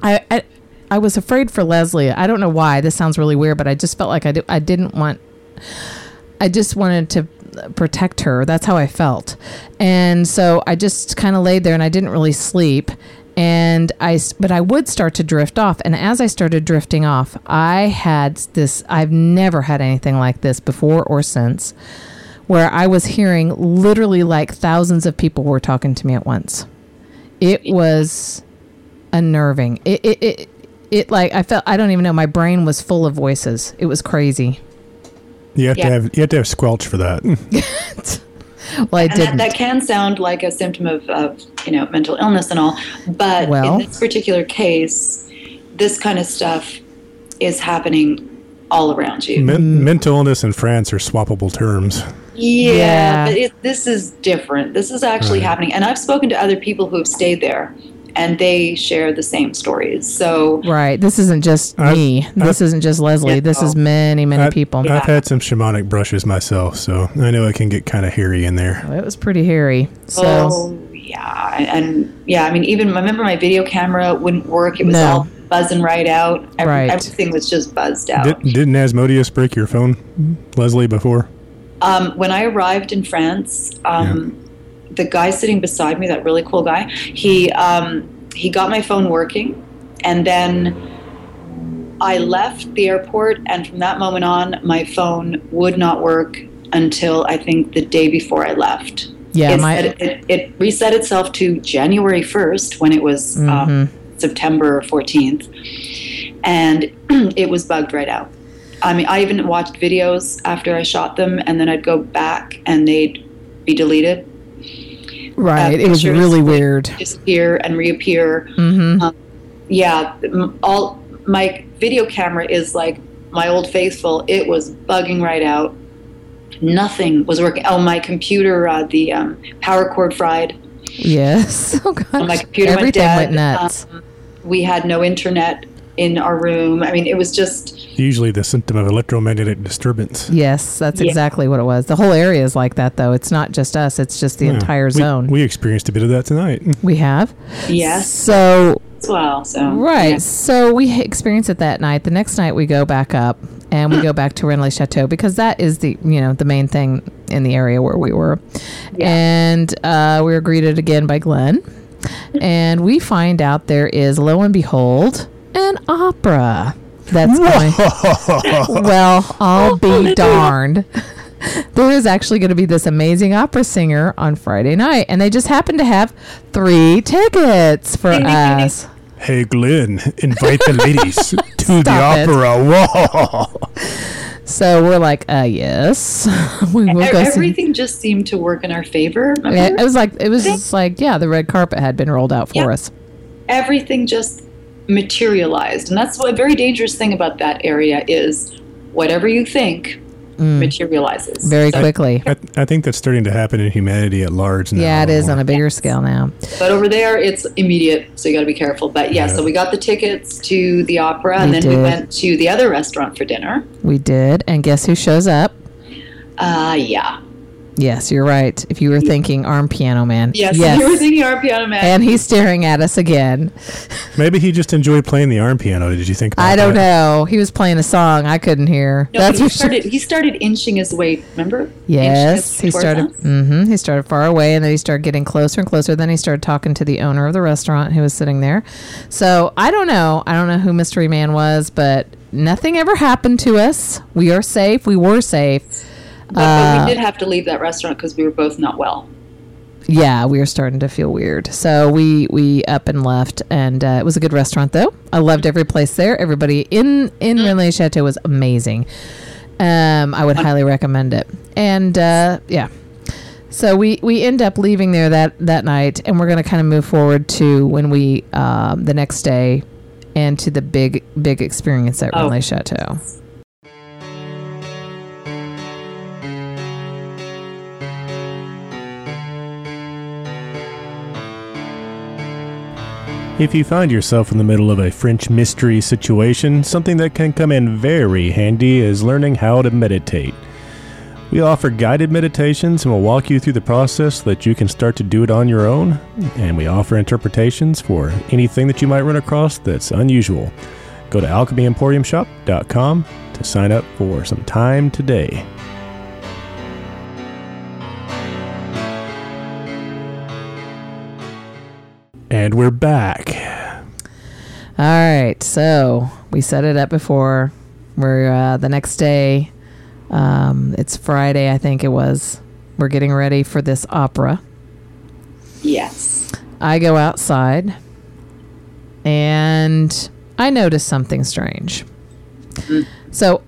I, 0.02 0.24
I 0.30 0.42
i 0.90 0.98
was 0.98 1.16
afraid 1.16 1.50
for 1.50 1.64
leslie 1.64 2.10
i 2.10 2.26
don't 2.26 2.40
know 2.40 2.48
why 2.48 2.80
this 2.80 2.94
sounds 2.94 3.18
really 3.18 3.36
weird 3.36 3.58
but 3.58 3.66
i 3.66 3.74
just 3.74 3.96
felt 3.96 4.08
like 4.08 4.26
i, 4.26 4.32
di- 4.32 4.42
I 4.48 4.58
didn't 4.58 4.94
want 4.94 5.20
i 6.40 6.48
just 6.48 6.76
wanted 6.76 7.10
to 7.10 7.22
protect 7.74 8.20
her 8.22 8.44
that's 8.44 8.66
how 8.66 8.76
i 8.76 8.86
felt 8.86 9.36
and 9.80 10.28
so 10.28 10.62
i 10.66 10.74
just 10.76 11.16
kind 11.16 11.36
of 11.36 11.42
laid 11.42 11.64
there 11.64 11.74
and 11.74 11.82
i 11.82 11.88
didn't 11.88 12.10
really 12.10 12.32
sleep 12.32 12.90
and 13.36 13.92
I, 14.00 14.18
but 14.40 14.50
I 14.50 14.62
would 14.62 14.88
start 14.88 15.14
to 15.16 15.22
drift 15.22 15.58
off. 15.58 15.80
And 15.84 15.94
as 15.94 16.22
I 16.22 16.26
started 16.26 16.64
drifting 16.64 17.04
off, 17.04 17.36
I 17.46 17.82
had 17.82 18.36
this, 18.54 18.82
I've 18.88 19.12
never 19.12 19.62
had 19.62 19.82
anything 19.82 20.18
like 20.18 20.40
this 20.40 20.58
before 20.58 21.02
or 21.04 21.22
since 21.22 21.74
where 22.46 22.70
I 22.70 22.86
was 22.86 23.04
hearing 23.04 23.50
literally 23.56 24.22
like 24.22 24.54
thousands 24.54 25.04
of 25.04 25.16
people 25.16 25.44
were 25.44 25.60
talking 25.60 25.94
to 25.96 26.06
me 26.06 26.14
at 26.14 26.24
once. 26.24 26.66
It 27.40 27.62
was 27.64 28.42
unnerving. 29.12 29.80
It, 29.84 30.00
it, 30.04 30.22
it, 30.22 30.48
it 30.90 31.10
like 31.10 31.32
I 31.34 31.42
felt 31.42 31.64
I 31.66 31.76
don't 31.76 31.90
even 31.90 32.02
know 32.02 32.12
my 32.12 32.26
brain 32.26 32.64
was 32.64 32.80
full 32.82 33.06
of 33.06 33.14
voices. 33.14 33.74
It 33.78 33.86
was 33.86 34.02
crazy. 34.02 34.60
You 35.54 35.68
have 35.68 35.78
Yeah. 35.78 35.84
to 35.86 35.90
have 35.92 36.04
you 36.16 36.20
have 36.22 36.30
to 36.30 36.36
have 36.36 36.48
squelch 36.48 36.86
for 36.86 36.96
that. 36.98 37.22
Well, 38.90 39.00
I 39.00 39.02
and 39.02 39.10
that, 39.12 39.16
didn't. 39.16 39.36
that 39.36 39.54
can 39.54 39.80
sound 39.80 40.18
like 40.18 40.42
a 40.42 40.50
symptom 40.50 40.86
of, 40.88 41.08
of 41.08 41.40
you 41.66 41.72
know 41.72 41.86
mental 41.90 42.16
illness 42.16 42.50
and 42.50 42.58
all, 42.58 42.76
but 43.06 43.48
Well- 43.48 43.74
in 43.80 43.86
this 43.86 43.98
particular 44.00 44.44
case, 44.44 45.30
this 45.76 45.98
kind 46.00 46.18
of 46.18 46.26
stuff 46.26 46.78
is 47.38 47.60
happening 47.60 48.28
all 48.72 48.90
around 48.92 49.28
you. 49.28 49.44
Men- 49.44 49.60
mm. 49.78 49.80
mental 49.82 50.16
illness 50.16 50.42
and 50.42 50.54
France 50.54 50.92
are 50.92 50.98
swappable 50.98 51.52
terms. 51.52 52.02
Yeah, 52.34 52.72
Yeah. 52.72 53.24
but 53.26 53.36
it, 53.36 53.62
this 53.62 53.86
is 53.86 54.10
different. 54.10 54.74
This 54.74 54.90
is 54.90 55.04
actually 55.04 55.38
Right. 55.38 55.46
happening, 55.46 55.72
and 55.72 55.84
I've 55.84 55.98
spoken 55.98 56.28
to 56.30 56.42
other 56.42 56.56
people 56.56 56.88
who 56.88 56.96
have 56.96 57.06
stayed 57.06 57.40
there, 57.40 57.72
and 58.16 58.38
they 58.38 58.74
share 58.74 59.12
the 59.12 59.22
same 59.22 59.54
stories. 59.54 60.12
So 60.12 60.62
right. 60.62 61.00
This 61.00 61.18
isn't 61.18 61.44
just 61.44 61.78
I've- 61.78 61.96
me. 61.96 62.28
This 62.34 62.60
isn't 62.60 62.80
just 62.80 62.98
Leslie. 63.00 63.34
Yeah. 63.34 63.40
This 63.40 63.62
is 63.62 63.76
many, 63.76 64.26
many 64.26 64.42
I- 64.44 64.50
people. 64.50 64.80
I've 64.90 65.02
had 65.04 65.24
some 65.26 65.38
shamanic 65.38 65.88
brushes 65.88 66.24
myself, 66.26 66.76
so 66.76 67.08
I 67.20 67.30
know 67.30 67.46
it 67.46 67.54
can 67.54 67.68
get 67.68 67.86
kind 67.86 68.04
of 68.06 68.12
hairy 68.12 68.44
in 68.44 68.56
there. 68.56 68.84
It 68.96 69.04
was 69.04 69.16
pretty 69.16 69.44
hairy. 69.44 69.88
So 70.06 70.22
Oh 70.26 70.78
yeah, 70.92 71.56
and 71.72 72.12
yeah, 72.26 72.44
I 72.46 72.52
mean, 72.52 72.64
even 72.64 72.88
I 72.88 73.00
remember 73.00 73.22
my 73.22 73.36
video 73.36 73.64
camera 73.64 74.14
wouldn't 74.14 74.46
work. 74.46 74.80
It 74.80 74.86
was 74.86 74.94
No. 74.94 75.06
all 75.06 75.28
buzzing 75.48 75.80
right 75.82 76.08
out. 76.08 76.44
Every, 76.58 76.72
Right. 76.72 76.90
Everything 76.90 77.30
was 77.30 77.48
just 77.48 77.74
buzzed 77.74 78.10
out. 78.10 78.24
Did, 78.24 78.52
didn't 78.54 78.74
Asmodeus 78.74 79.30
break 79.30 79.54
your 79.54 79.66
phone, 79.68 79.96
Leslie, 80.56 80.88
before? 80.88 81.28
Um, 81.82 82.12
when 82.16 82.32
I 82.32 82.44
arrived 82.44 82.90
in 82.92 83.04
France, 83.04 83.70
um, 83.84 84.36
the 84.96 85.04
guy 85.04 85.30
sitting 85.30 85.60
beside 85.60 85.98
me, 86.00 86.06
that 86.08 86.24
really 86.24 86.42
cool 86.42 86.62
guy, 86.62 86.88
he 86.90 87.50
um, 87.52 88.08
he 88.34 88.50
got 88.50 88.70
my 88.70 88.82
phone 88.82 89.08
working, 89.08 89.62
and 90.04 90.26
then 90.26 90.92
I 92.00 92.18
left 92.18 92.72
the 92.74 92.88
airport, 92.88 93.40
and 93.46 93.66
from 93.66 93.78
that 93.78 93.98
moment 93.98 94.24
on, 94.24 94.60
my 94.62 94.84
phone 94.84 95.40
would 95.50 95.78
not 95.78 96.02
work 96.02 96.38
until 96.72 97.24
I 97.26 97.36
think 97.38 97.72
the 97.72 97.84
day 97.84 98.08
before 98.08 98.46
I 98.46 98.52
left. 98.52 99.08
yeah, 99.32 99.52
it, 99.52 99.60
my 99.60 99.76
said- 99.76 100.00
it, 100.02 100.24
it 100.28 100.52
reset 100.58 100.92
itself 100.94 101.32
to 101.32 101.60
January 101.60 102.22
1st 102.22 102.80
when 102.80 102.92
it 102.92 103.02
was 103.02 103.36
Mm-hmm. 103.36 103.48
um, 103.48 103.90
September 104.18 104.80
14th, 104.82 105.44
and 106.44 106.84
it 107.36 107.48
was 107.50 107.64
bugged 107.66 107.92
right 107.92 108.08
out. 108.08 108.30
I 108.82 108.92
mean, 108.94 109.06
I 109.06 109.20
even 109.22 109.46
watched 109.46 109.74
videos 109.74 110.40
after 110.44 110.74
I 110.74 110.82
shot 110.82 111.16
them, 111.16 111.38
and 111.46 111.60
then 111.60 111.68
I'd 111.68 111.82
go 111.84 111.98
back 111.98 112.60
and 112.66 112.86
they'd 112.88 113.22
be 113.64 113.74
deleted, 113.74 114.26
right. 115.36 115.74
uh, 115.78 115.82
it 115.84 115.88
was 115.88 116.04
really 116.04 116.42
weird. 116.42 116.84
disappear, 116.98 117.56
and 117.62 117.76
reappear. 117.76 118.48
hmm 118.56 118.98
Yeah, 119.68 120.16
all 120.62 121.02
my 121.26 121.64
video 121.78 122.06
camera 122.06 122.46
is 122.48 122.74
like 122.74 122.98
my 123.30 123.48
old 123.48 123.68
faithful. 123.70 124.24
It 124.28 124.46
was 124.46 124.70
bugging 124.72 125.22
right 125.22 125.42
out. 125.42 125.74
Nothing 126.60 127.26
was 127.26 127.40
working. 127.40 127.64
Oh, 127.66 127.78
my 127.78 127.98
computer, 127.98 128.66
uh, 128.68 128.84
the 128.84 129.12
um, 129.12 129.42
power 129.60 129.92
cord 129.92 130.14
fried. 130.14 130.56
Yes. 130.92 131.78
Oh 131.84 131.92
my 132.12 132.26
gosh. 132.28 132.40
computer 132.42 132.70
went 132.70 132.80
Everything 132.80 133.02
dead. 133.02 133.16
went 133.18 133.32
nuts. 133.32 133.86
Um, 133.92 134.02
we 134.44 134.62
had 134.62 134.84
no 134.86 135.02
internet 135.04 135.66
in 135.96 136.18
our 136.18 136.38
room. 136.38 136.82
I 136.82 136.92
mean, 136.92 137.06
it 137.06 137.16
was 137.16 137.32
just 137.34 137.98
Usually 137.98 138.30
the 138.30 138.44
symptom 138.44 138.76
of 138.76 138.86
electromagnetic 138.86 139.62
disturbance. 139.62 140.28
yes, 140.30 140.78
that's 140.78 141.00
Yeah. 141.00 141.08
exactly 141.08 141.48
what 141.48 141.60
it 141.60 141.64
was. 141.64 141.86
The 141.86 141.96
whole 141.96 142.12
area 142.12 142.44
is 142.44 142.54
like 142.54 142.74
that, 142.74 142.96
though. 142.96 143.12
It's 143.12 143.30
not 143.30 143.52
just 143.52 143.76
us. 143.76 143.98
It's 143.98 144.20
just 144.20 144.38
the 144.38 144.46
Yeah. 144.46 144.54
entire 144.54 144.90
zone. 144.90 145.26
We, 145.28 145.42
experienced 145.42 145.88
a 145.88 145.92
bit 145.92 146.02
of 146.02 146.08
that 146.10 146.26
tonight. 146.26 146.62
we 146.82 146.96
have. 146.96 147.32
yes 147.68 148.08
So 148.08 148.80
as 149.02 149.08
well. 149.08 149.44
So 149.44 149.70
Right. 149.70 150.10
yeah. 150.10 150.18
So 150.18 150.74
we 150.74 151.00
experienced 151.00 151.48
it 151.50 151.58
that 151.58 151.80
night. 151.80 152.04
The 152.04 152.10
next 152.10 152.36
night 152.38 152.54
we 152.54 152.66
go 152.66 152.84
back 152.84 153.14
up 153.14 153.38
and 153.70 153.92
we 153.92 154.00
go 154.02 154.12
back 154.12 154.34
to 154.34 154.46
Rennes 154.46 154.60
le 154.60 154.70
Chateau 154.70 155.06
because 155.06 155.36
that 155.36 155.58
is 155.60 155.78
the 155.78 155.96
you 156.04 156.20
know 156.20 156.32
the 156.34 156.44
main 156.44 156.68
thing 156.68 157.02
in 157.30 157.42
the 157.42 157.54
area 157.54 157.80
where 157.82 157.96
we 157.96 158.12
were. 158.12 158.38
Yeah. 158.96 159.08
And 159.08 159.74
uh, 159.84 160.22
we 160.24 160.32
were 160.32 160.40
greeted 160.40 160.78
again 160.78 161.06
by 161.06 161.18
Glenn, 161.18 161.62
and 162.40 162.80
we 162.82 162.98
find 162.98 163.40
out 163.42 163.66
there 163.66 163.86
is 163.88 164.18
lo 164.18 164.42
and 164.42 164.52
behold 164.52 165.26
an 165.56 165.78
opera. 165.88 166.74
That's 167.06 167.38
going. 167.38 168.82
well, 168.84 169.36
I'll 169.40 169.76
be 169.76 170.14
darned. 170.14 170.84
There 171.74 171.90
is 171.90 172.06
actually 172.06 172.38
going 172.40 172.48
to 172.48 172.54
be 172.56 172.64
this 172.66 172.86
amazing 172.86 173.32
opera 173.34 173.62
singer 173.62 174.12
on 174.18 174.34
Friday 174.36 174.74
night, 174.74 175.06
and 175.08 175.20
they 175.20 175.30
just 175.30 175.46
happen 175.46 175.78
to 175.78 175.84
have 175.84 176.12
three 176.52 177.00
tickets 177.02 177.94
for 177.94 178.10
Ding, 178.10 178.22
ding, 178.24 178.26
ding, 178.34 178.56
ding. 178.56 178.64
us. 178.66 178.88
Hey, 179.18 179.44
Glenn, 179.44 180.00
invite 180.18 180.60
the 180.66 180.72
ladies 180.72 181.16
to 181.58 181.82
the 181.82 181.90
opera. 181.90 182.64
Whoa. 182.64 183.70
So 184.44 184.82
we're 184.84 184.98
like, 184.98 185.24
uh, 185.28 185.42
yes, 185.48 186.26
we 186.74 186.86
will 186.86 186.94
go 186.94 187.24
see. 187.24 187.30
Everything 187.30 187.72
just 187.72 188.00
seemed 188.00 188.26
to 188.28 188.38
work 188.38 188.62
in 188.64 188.70
our 188.72 188.84
favor. 188.84 189.32
It, 189.32 189.38
remember? 189.44 189.80
it 189.80 189.84
was 189.84 189.94
like 189.94 190.12
it 190.20 190.28
was 190.28 190.44
just 190.44 190.72
like 190.72 191.00
yeah, 191.00 191.18
the 191.18 191.28
red 191.28 191.48
carpet 191.48 191.78
had 191.80 191.96
been 191.96 192.10
rolled 192.10 192.32
out 192.32 192.48
for 192.48 192.54
Yeah. 192.56 192.68
us. 192.72 192.90
Everything 193.48 194.06
just 194.06 194.42
materialized, 194.88 195.88
and 195.88 195.96
that's 195.98 196.18
what 196.18 196.32
a 196.32 196.36
very 196.36 196.54
dangerous 196.54 196.94
thing 196.94 197.12
about 197.12 197.38
that 197.38 197.60
area 197.64 198.04
is. 198.08 198.60
Whatever 198.92 199.28
you 199.28 199.44
think 199.44 200.00
materializes. 200.38 201.46
Mm. 201.46 201.50
very 201.50 201.70
So- 201.70 201.80
quickly. 201.80 202.22
I, 202.26 202.36
I 202.56 202.64
think 202.66 202.84
that's 202.84 202.98
starting 202.98 203.24
to 203.24 203.30
happen 203.30 203.58
in 203.60 203.70
humanity 203.70 204.22
at 204.22 204.32
large 204.32 204.72
now. 204.72 204.80
Yeah, 204.82 205.02
it 205.02 205.08
is 205.10 205.28
on 205.30 205.38
a 205.38 205.44
bigger 205.44 205.70
scale 205.70 206.00
now. 206.02 206.30
But 206.58 206.70
over 206.72 206.88
there, 206.88 207.18
it's 207.18 207.46
immediate, 207.56 208.08
so 208.18 208.28
you 208.28 208.34
got 208.34 208.40
to 208.40 208.46
be 208.46 208.52
careful. 208.54 208.88
But 208.90 209.12
yeah, 209.12 209.26
Yeah. 209.26 209.34
so 209.34 209.42
we 209.42 209.52
got 209.52 209.70
the 209.70 209.78
tickets 209.78 210.38
to 210.48 210.82
the 210.84 210.98
opera, 210.98 211.38
and 211.40 211.52
We 211.52 211.60
then 211.60 211.68
we 211.76 211.82
went 211.82 212.12
to 212.12 212.36
the 212.36 212.48
other 212.50 212.68
restaurant 212.68 213.16
for 213.16 213.24
dinner. 213.24 213.64
We 213.82 213.96
did, 213.98 214.44
and 214.46 214.62
guess 214.62 214.84
who 214.86 214.94
shows 214.94 215.26
up? 215.26 215.52
Uh, 216.38 216.76
yeah. 216.78 217.20
Yes, 217.78 218.10
you're 218.10 218.24
right. 218.24 218.64
If 218.70 218.80
you 218.80 218.88
were 218.90 219.00
thinking 219.00 219.44
arm 219.44 219.68
piano 219.68 220.06
man, 220.06 220.32
Yes, 220.34 220.56
you 220.56 220.88
were 220.88 220.96
thinking 220.96 221.22
our 221.22 221.40
piano 221.40 221.66
man. 221.66 221.84
and 221.84 222.02
he's 222.02 222.22
staring 222.22 222.64
at 222.64 222.80
us 222.80 222.96
again. 222.96 223.52
Maybe 224.16 224.38
he 224.38 224.50
just 224.50 224.72
enjoyed 224.72 225.04
playing 225.04 225.28
the 225.28 225.38
arm 225.40 225.58
piano. 225.58 225.94
Did 225.94 226.08
you 226.08 226.14
think 226.14 226.32
about 226.34 226.44
I 226.46 226.56
don't 226.56 226.74
that? 226.74 226.80
know. 227.18 227.24
He 227.26 227.36
was 227.36 227.50
playing 227.50 227.76
a 227.78 227.82
song 227.82 228.24
I 228.24 228.38
couldn't 228.38 228.68
hear. 228.68 229.10
no, 229.12 229.20
That's 229.20 229.38
but 229.38 229.42
he 229.44 229.48
for 229.48 229.50
sure. 229.50 229.58
started. 229.68 229.84
He 229.84 229.98
started 229.98 230.36
inching 230.40 230.76
his 230.76 230.94
way. 230.94 231.22
Remember? 231.32 231.70
Yes, 231.86 232.58
he 232.60 232.70
started. 232.70 233.10
us? 233.10 233.20
hmm 233.22 233.64
he 233.66 233.76
started 233.76 234.04
far 234.04 234.24
away, 234.24 234.54
and 234.54 234.64
then 234.64 234.70
he 234.70 234.76
started 234.78 235.02
getting 235.02 235.24
closer 235.24 235.60
and 235.60 235.68
closer. 235.68 235.94
Then 235.94 236.08
he 236.08 236.16
started 236.16 236.42
talking 236.42 236.72
to 236.74 236.84
the 236.84 237.00
owner 237.00 237.26
of 237.26 237.32
the 237.34 237.42
restaurant 237.42 237.92
who 237.92 238.00
was 238.00 238.14
sitting 238.14 238.40
there. 238.40 238.64
So 239.10 239.52
I 239.56 239.70
don't 239.70 239.86
know. 239.86 240.22
I 240.26 240.32
don't 240.32 240.48
know 240.48 240.58
who 240.58 240.72
Mystery 240.72 241.08
Man 241.08 241.32
was, 241.34 241.68
but 241.68 242.06
nothing 242.32 242.76
ever 242.78 242.96
happened 242.96 243.38
to 243.40 243.58
us. 243.58 244.00
We 244.14 244.32
are 244.32 244.40
safe. 244.42 244.86
We 244.86 244.96
were 244.96 245.20
safe. 245.20 245.62
But, 246.28 246.34
but 246.34 246.42
Uh, 246.42 246.84
we 246.86 246.94
did 246.94 246.98
have 247.00 247.18
to 247.18 247.26
leave 247.26 247.44
that 247.46 247.60
restaurant 247.60 247.96
because 247.98 248.16
we 248.16 248.24
were 248.24 248.30
both 248.30 248.58
not 248.58 248.76
well. 248.78 249.08
Yeah, 249.88 250.26
we 250.26 250.38
were 250.38 250.46
starting 250.46 250.80
to 250.80 250.88
feel 250.88 251.12
weird. 251.12 251.46
So 251.54 251.88
we 251.90 252.26
we 252.30 252.64
up 252.64 252.88
and 252.88 253.04
left, 253.04 253.42
and 253.50 253.84
uh, 253.84 253.98
it 254.00 254.04
was 254.04 254.16
a 254.16 254.20
good 254.20 254.32
restaurant 254.32 254.72
though. 254.72 254.92
I 255.12 255.18
loved 255.18 255.46
every 255.46 255.64
place 255.64 255.94
there. 255.94 256.20
Everybody 256.20 256.62
in 256.72 257.12
in 257.20 257.36
Relais 257.38 257.76
Chateau 257.76 258.02
was 258.02 258.18
amazing. 258.24 258.86
Um, 259.60 260.12
I 260.14 260.24
would 260.24 260.36
highly 260.36 260.64
recommend 260.64 261.14
it. 261.14 261.28
And 261.56 261.96
uh, 261.96 262.40
yeah, 262.48 262.68
so 263.48 263.76
we 263.76 264.00
we 264.02 264.22
end 264.24 264.42
up 264.42 264.58
leaving 264.58 264.90
there 264.90 265.08
that 265.08 265.34
that 265.38 265.64
night, 265.64 266.00
and 266.04 266.18
we're 266.18 266.26
going 266.26 266.42
to 266.42 266.48
kind 266.48 266.60
of 266.60 266.66
move 266.66 266.84
forward 266.84 267.28
to 267.28 267.64
when 267.68 267.88
we 267.88 268.24
um, 268.32 268.84
the 268.86 268.92
next 268.94 269.22
day, 269.22 269.62
and 270.16 270.36
to 270.40 270.50
the 270.50 270.62
big 270.62 271.04
big 271.22 271.40
experience 271.40 272.02
at 272.02 272.10
Oh. 272.12 272.40
Chateau. 272.40 272.98
If 283.38 283.54
you 283.54 283.64
find 283.64 283.92
yourself 283.92 284.32
in 284.32 284.38
the 284.38 284.44
middle 284.44 284.70
of 284.70 284.78
a 284.78 284.90
French 284.90 285.28
mystery 285.28 285.82
situation, 285.82 286.64
something 286.64 286.96
that 286.96 287.14
can 287.14 287.34
come 287.34 287.52
in 287.52 287.76
very 287.76 288.30
handy 288.30 288.78
is 288.78 289.02
learning 289.02 289.34
how 289.34 289.60
to 289.60 289.70
meditate. 289.70 290.34
We 291.30 291.42
offer 291.42 291.68
guided 291.68 292.10
meditations 292.10 292.86
and 292.86 292.94
will 292.94 293.02
walk 293.02 293.28
you 293.28 293.38
through 293.38 293.52
the 293.52 293.60
process 293.60 294.22
so 294.22 294.30
that 294.30 294.46
you 294.46 294.54
can 294.54 294.68
start 294.68 294.96
to 294.96 295.02
do 295.02 295.22
it 295.22 295.30
on 295.30 295.50
your 295.50 295.66
own. 295.66 296.00
And 296.36 296.56
we 296.56 296.66
offer 296.66 296.96
interpretations 296.96 297.78
for 297.78 298.10
anything 298.30 298.68
that 298.68 298.80
you 298.80 298.88
might 298.88 299.02
run 299.02 299.16
across 299.16 299.58
that's 299.58 299.90
unusual. 299.90 300.50
Go 301.10 301.20
to 301.20 301.26
alchemyemporiumshop.com 301.26 303.04
to 303.34 303.44
sign 303.44 303.70
up 303.70 303.84
for 303.98 304.24
some 304.24 304.44
time 304.44 304.90
today. 304.90 305.44
And 312.30 312.54
we're 312.54 312.72
back. 312.72 313.28
All 314.78 314.84
right, 314.84 315.36
so 315.42 316.10
we 316.32 316.40
set 316.40 316.64
it 316.64 316.76
up 316.76 316.90
before. 316.90 317.52
We're 317.96 318.32
uh, 318.32 318.56
the 318.56 318.68
next 318.68 318.96
day. 318.96 319.52
Um, 320.10 320.74
it's 320.76 320.96
Friday, 320.96 321.50
I 321.50 321.58
think 321.58 321.84
it 321.84 321.88
was. 321.88 322.40
We're 322.78 322.88
getting 322.88 323.12
ready 323.12 323.42
for 323.42 323.62
this 323.62 323.86
opera. 323.90 324.42
Yes. 325.62 326.32
I 326.60 326.78
go 326.78 326.96
outside, 326.96 327.74
and 329.04 330.10
I 330.36 330.50
notice 330.50 330.84
something 330.84 331.22
strange. 331.22 331.84
So 333.12 333.42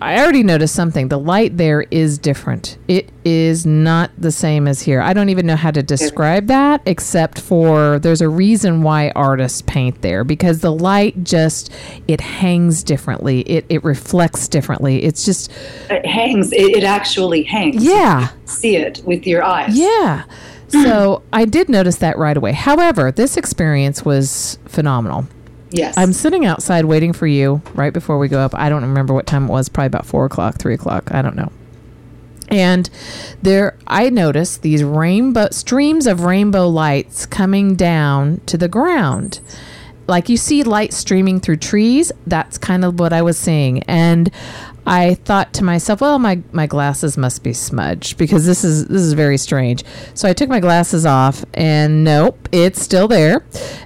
I 0.00 0.18
already 0.18 0.42
noticed 0.42 0.74
something. 0.74 1.08
The 1.08 1.18
light 1.18 1.56
there 1.56 1.82
is 1.90 2.18
different. 2.18 2.76
It 2.88 3.10
is 3.24 3.64
not 3.64 4.10
the 4.18 4.30
same 4.32 4.68
as 4.68 4.82
here. 4.82 5.00
I 5.00 5.12
don't 5.12 5.28
even 5.30 5.46
know 5.46 5.56
how 5.56 5.70
to 5.70 5.82
describe 5.82 6.48
that, 6.48 6.82
except 6.84 7.40
for 7.40 7.98
there's 7.98 8.20
a 8.20 8.28
reason 8.28 8.82
why 8.82 9.10
artists 9.16 9.62
paint 9.62 10.02
there 10.02 10.22
because 10.24 10.60
the 10.60 10.72
light 10.72 11.24
just 11.24 11.72
it 12.08 12.20
hangs 12.20 12.82
differently. 12.82 13.40
It 13.42 13.64
it 13.68 13.82
reflects 13.84 14.46
differently. 14.48 15.02
It's 15.04 15.24
just 15.24 15.50
It 15.88 16.04
hangs. 16.04 16.52
It, 16.52 16.76
it 16.76 16.84
actually 16.84 17.44
hangs. 17.44 17.82
yeah. 17.82 18.30
See 18.44 18.76
it 18.76 19.02
with 19.04 19.26
your 19.26 19.42
eyes. 19.42 19.76
Yeah. 19.76 20.24
So 20.68 21.22
I 21.32 21.44
did 21.44 21.68
notice 21.68 21.96
that 21.98 22.18
right 22.18 22.36
away. 22.36 22.52
However, 22.52 23.12
this 23.12 23.36
experience 23.36 24.04
was 24.04 24.58
phenomenal. 24.66 25.28
Yes. 25.74 25.98
I'm 25.98 26.12
sitting 26.12 26.46
outside 26.46 26.84
waiting 26.84 27.12
for 27.12 27.26
you 27.26 27.60
right 27.74 27.92
before 27.92 28.16
we 28.18 28.28
go 28.28 28.38
up. 28.38 28.54
I 28.54 28.68
don't 28.68 28.82
remember 28.82 29.12
what 29.12 29.26
time 29.26 29.46
it 29.46 29.50
was, 29.50 29.68
probably 29.68 29.88
about 29.88 30.06
four 30.06 30.24
o'clock, 30.24 30.56
three 30.56 30.74
o'clock. 30.74 31.12
I 31.12 31.20
don't 31.20 31.34
know. 31.34 31.50
And 32.48 32.88
there, 33.42 33.76
I 33.88 34.08
noticed 34.10 34.62
these 34.62 34.84
rainbow 34.84 35.48
streams 35.50 36.06
of 36.06 36.22
rainbow 36.22 36.68
lights 36.68 37.26
coming 37.26 37.74
down 37.74 38.40
to 38.46 38.56
the 38.56 38.68
ground. 38.68 39.40
Like 40.06 40.28
you 40.28 40.36
see 40.36 40.62
light 40.62 40.92
streaming 40.92 41.40
through 41.40 41.56
trees. 41.56 42.12
That's 42.24 42.56
kind 42.56 42.84
of 42.84 43.00
what 43.00 43.12
I 43.12 43.22
was 43.22 43.36
seeing. 43.36 43.82
And 43.84 44.30
I 44.86 45.14
thought 45.14 45.52
to 45.54 45.64
myself, 45.64 46.00
well, 46.00 46.18
my, 46.18 46.42
my 46.52 46.66
glasses 46.66 47.16
must 47.16 47.42
be 47.42 47.52
smudged 47.52 48.18
because 48.18 48.44
this 48.44 48.64
is 48.64 48.86
this 48.86 49.00
is 49.00 49.14
very 49.14 49.38
strange. 49.38 49.82
So 50.12 50.28
I 50.28 50.34
took 50.34 50.48
my 50.48 50.60
glasses 50.60 51.06
off 51.06 51.44
and 51.54 52.04
nope, 52.04 52.48
it's 52.52 52.82
still 52.82 53.08
there. 53.08 53.44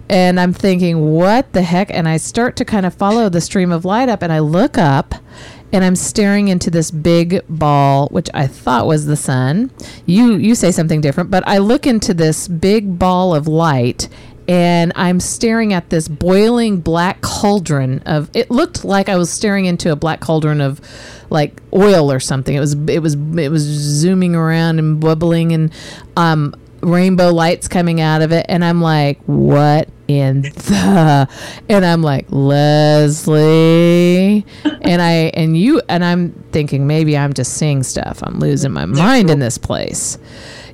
And 0.08 0.40
I'm 0.40 0.52
thinking, 0.52 1.12
what 1.12 1.52
the 1.52 1.62
heck? 1.62 1.90
And 1.90 2.08
I 2.08 2.16
start 2.16 2.56
to 2.56 2.64
kind 2.64 2.84
of 2.84 2.94
follow 2.94 3.28
the 3.28 3.40
stream 3.40 3.70
of 3.70 3.84
light 3.84 4.08
up 4.08 4.22
and 4.22 4.32
I 4.32 4.40
look 4.40 4.76
up 4.76 5.14
and 5.72 5.84
I'm 5.84 5.96
staring 5.96 6.48
into 6.48 6.70
this 6.70 6.90
big 6.90 7.42
ball, 7.48 8.08
which 8.08 8.30
I 8.32 8.46
thought 8.46 8.86
was 8.86 9.06
the 9.06 9.16
sun. 9.16 9.70
You 10.06 10.36
you 10.36 10.54
say 10.54 10.72
something 10.72 11.00
different, 11.00 11.30
but 11.30 11.46
I 11.46 11.58
look 11.58 11.86
into 11.86 12.14
this 12.14 12.48
big 12.48 12.98
ball 12.98 13.34
of 13.34 13.46
light 13.46 14.08
and 14.48 14.92
I'm 14.96 15.20
staring 15.20 15.74
at 15.74 15.90
this 15.90 16.08
boiling 16.08 16.80
black 16.80 17.20
cauldron 17.20 18.02
of 18.06 18.30
it 18.34 18.50
looked 18.50 18.82
like 18.82 19.10
I 19.10 19.16
was 19.16 19.30
staring 19.30 19.66
into 19.66 19.92
a 19.92 19.96
black 19.96 20.20
cauldron 20.20 20.62
of 20.62 20.80
like 21.28 21.60
oil 21.74 22.10
or 22.10 22.18
something. 22.18 22.56
It 22.56 22.60
was 22.60 22.72
it 22.88 23.00
was 23.00 23.14
it 23.14 23.50
was 23.50 23.62
zooming 23.62 24.34
around 24.34 24.78
and 24.78 24.98
bubbling 24.98 25.52
and 25.52 25.70
um 26.16 26.54
rainbow 26.80 27.30
lights 27.30 27.68
coming 27.68 28.00
out 28.00 28.22
of 28.22 28.32
it 28.32 28.46
and 28.48 28.64
I'm 28.64 28.80
like 28.80 29.20
what 29.26 29.88
in 30.06 30.42
the 30.42 31.28
and 31.68 31.84
I'm 31.84 32.02
like 32.02 32.24
Leslie 32.30 34.46
and 34.64 35.02
I 35.02 35.12
and 35.34 35.58
you 35.58 35.82
and 35.90 36.02
I'm 36.02 36.32
thinking 36.52 36.86
maybe 36.86 37.18
I'm 37.18 37.34
just 37.34 37.54
seeing 37.54 37.82
stuff. 37.82 38.20
I'm 38.22 38.38
losing 38.38 38.72
my 38.72 38.86
mind 38.86 39.28
in 39.28 39.40
this 39.40 39.58
place. 39.58 40.16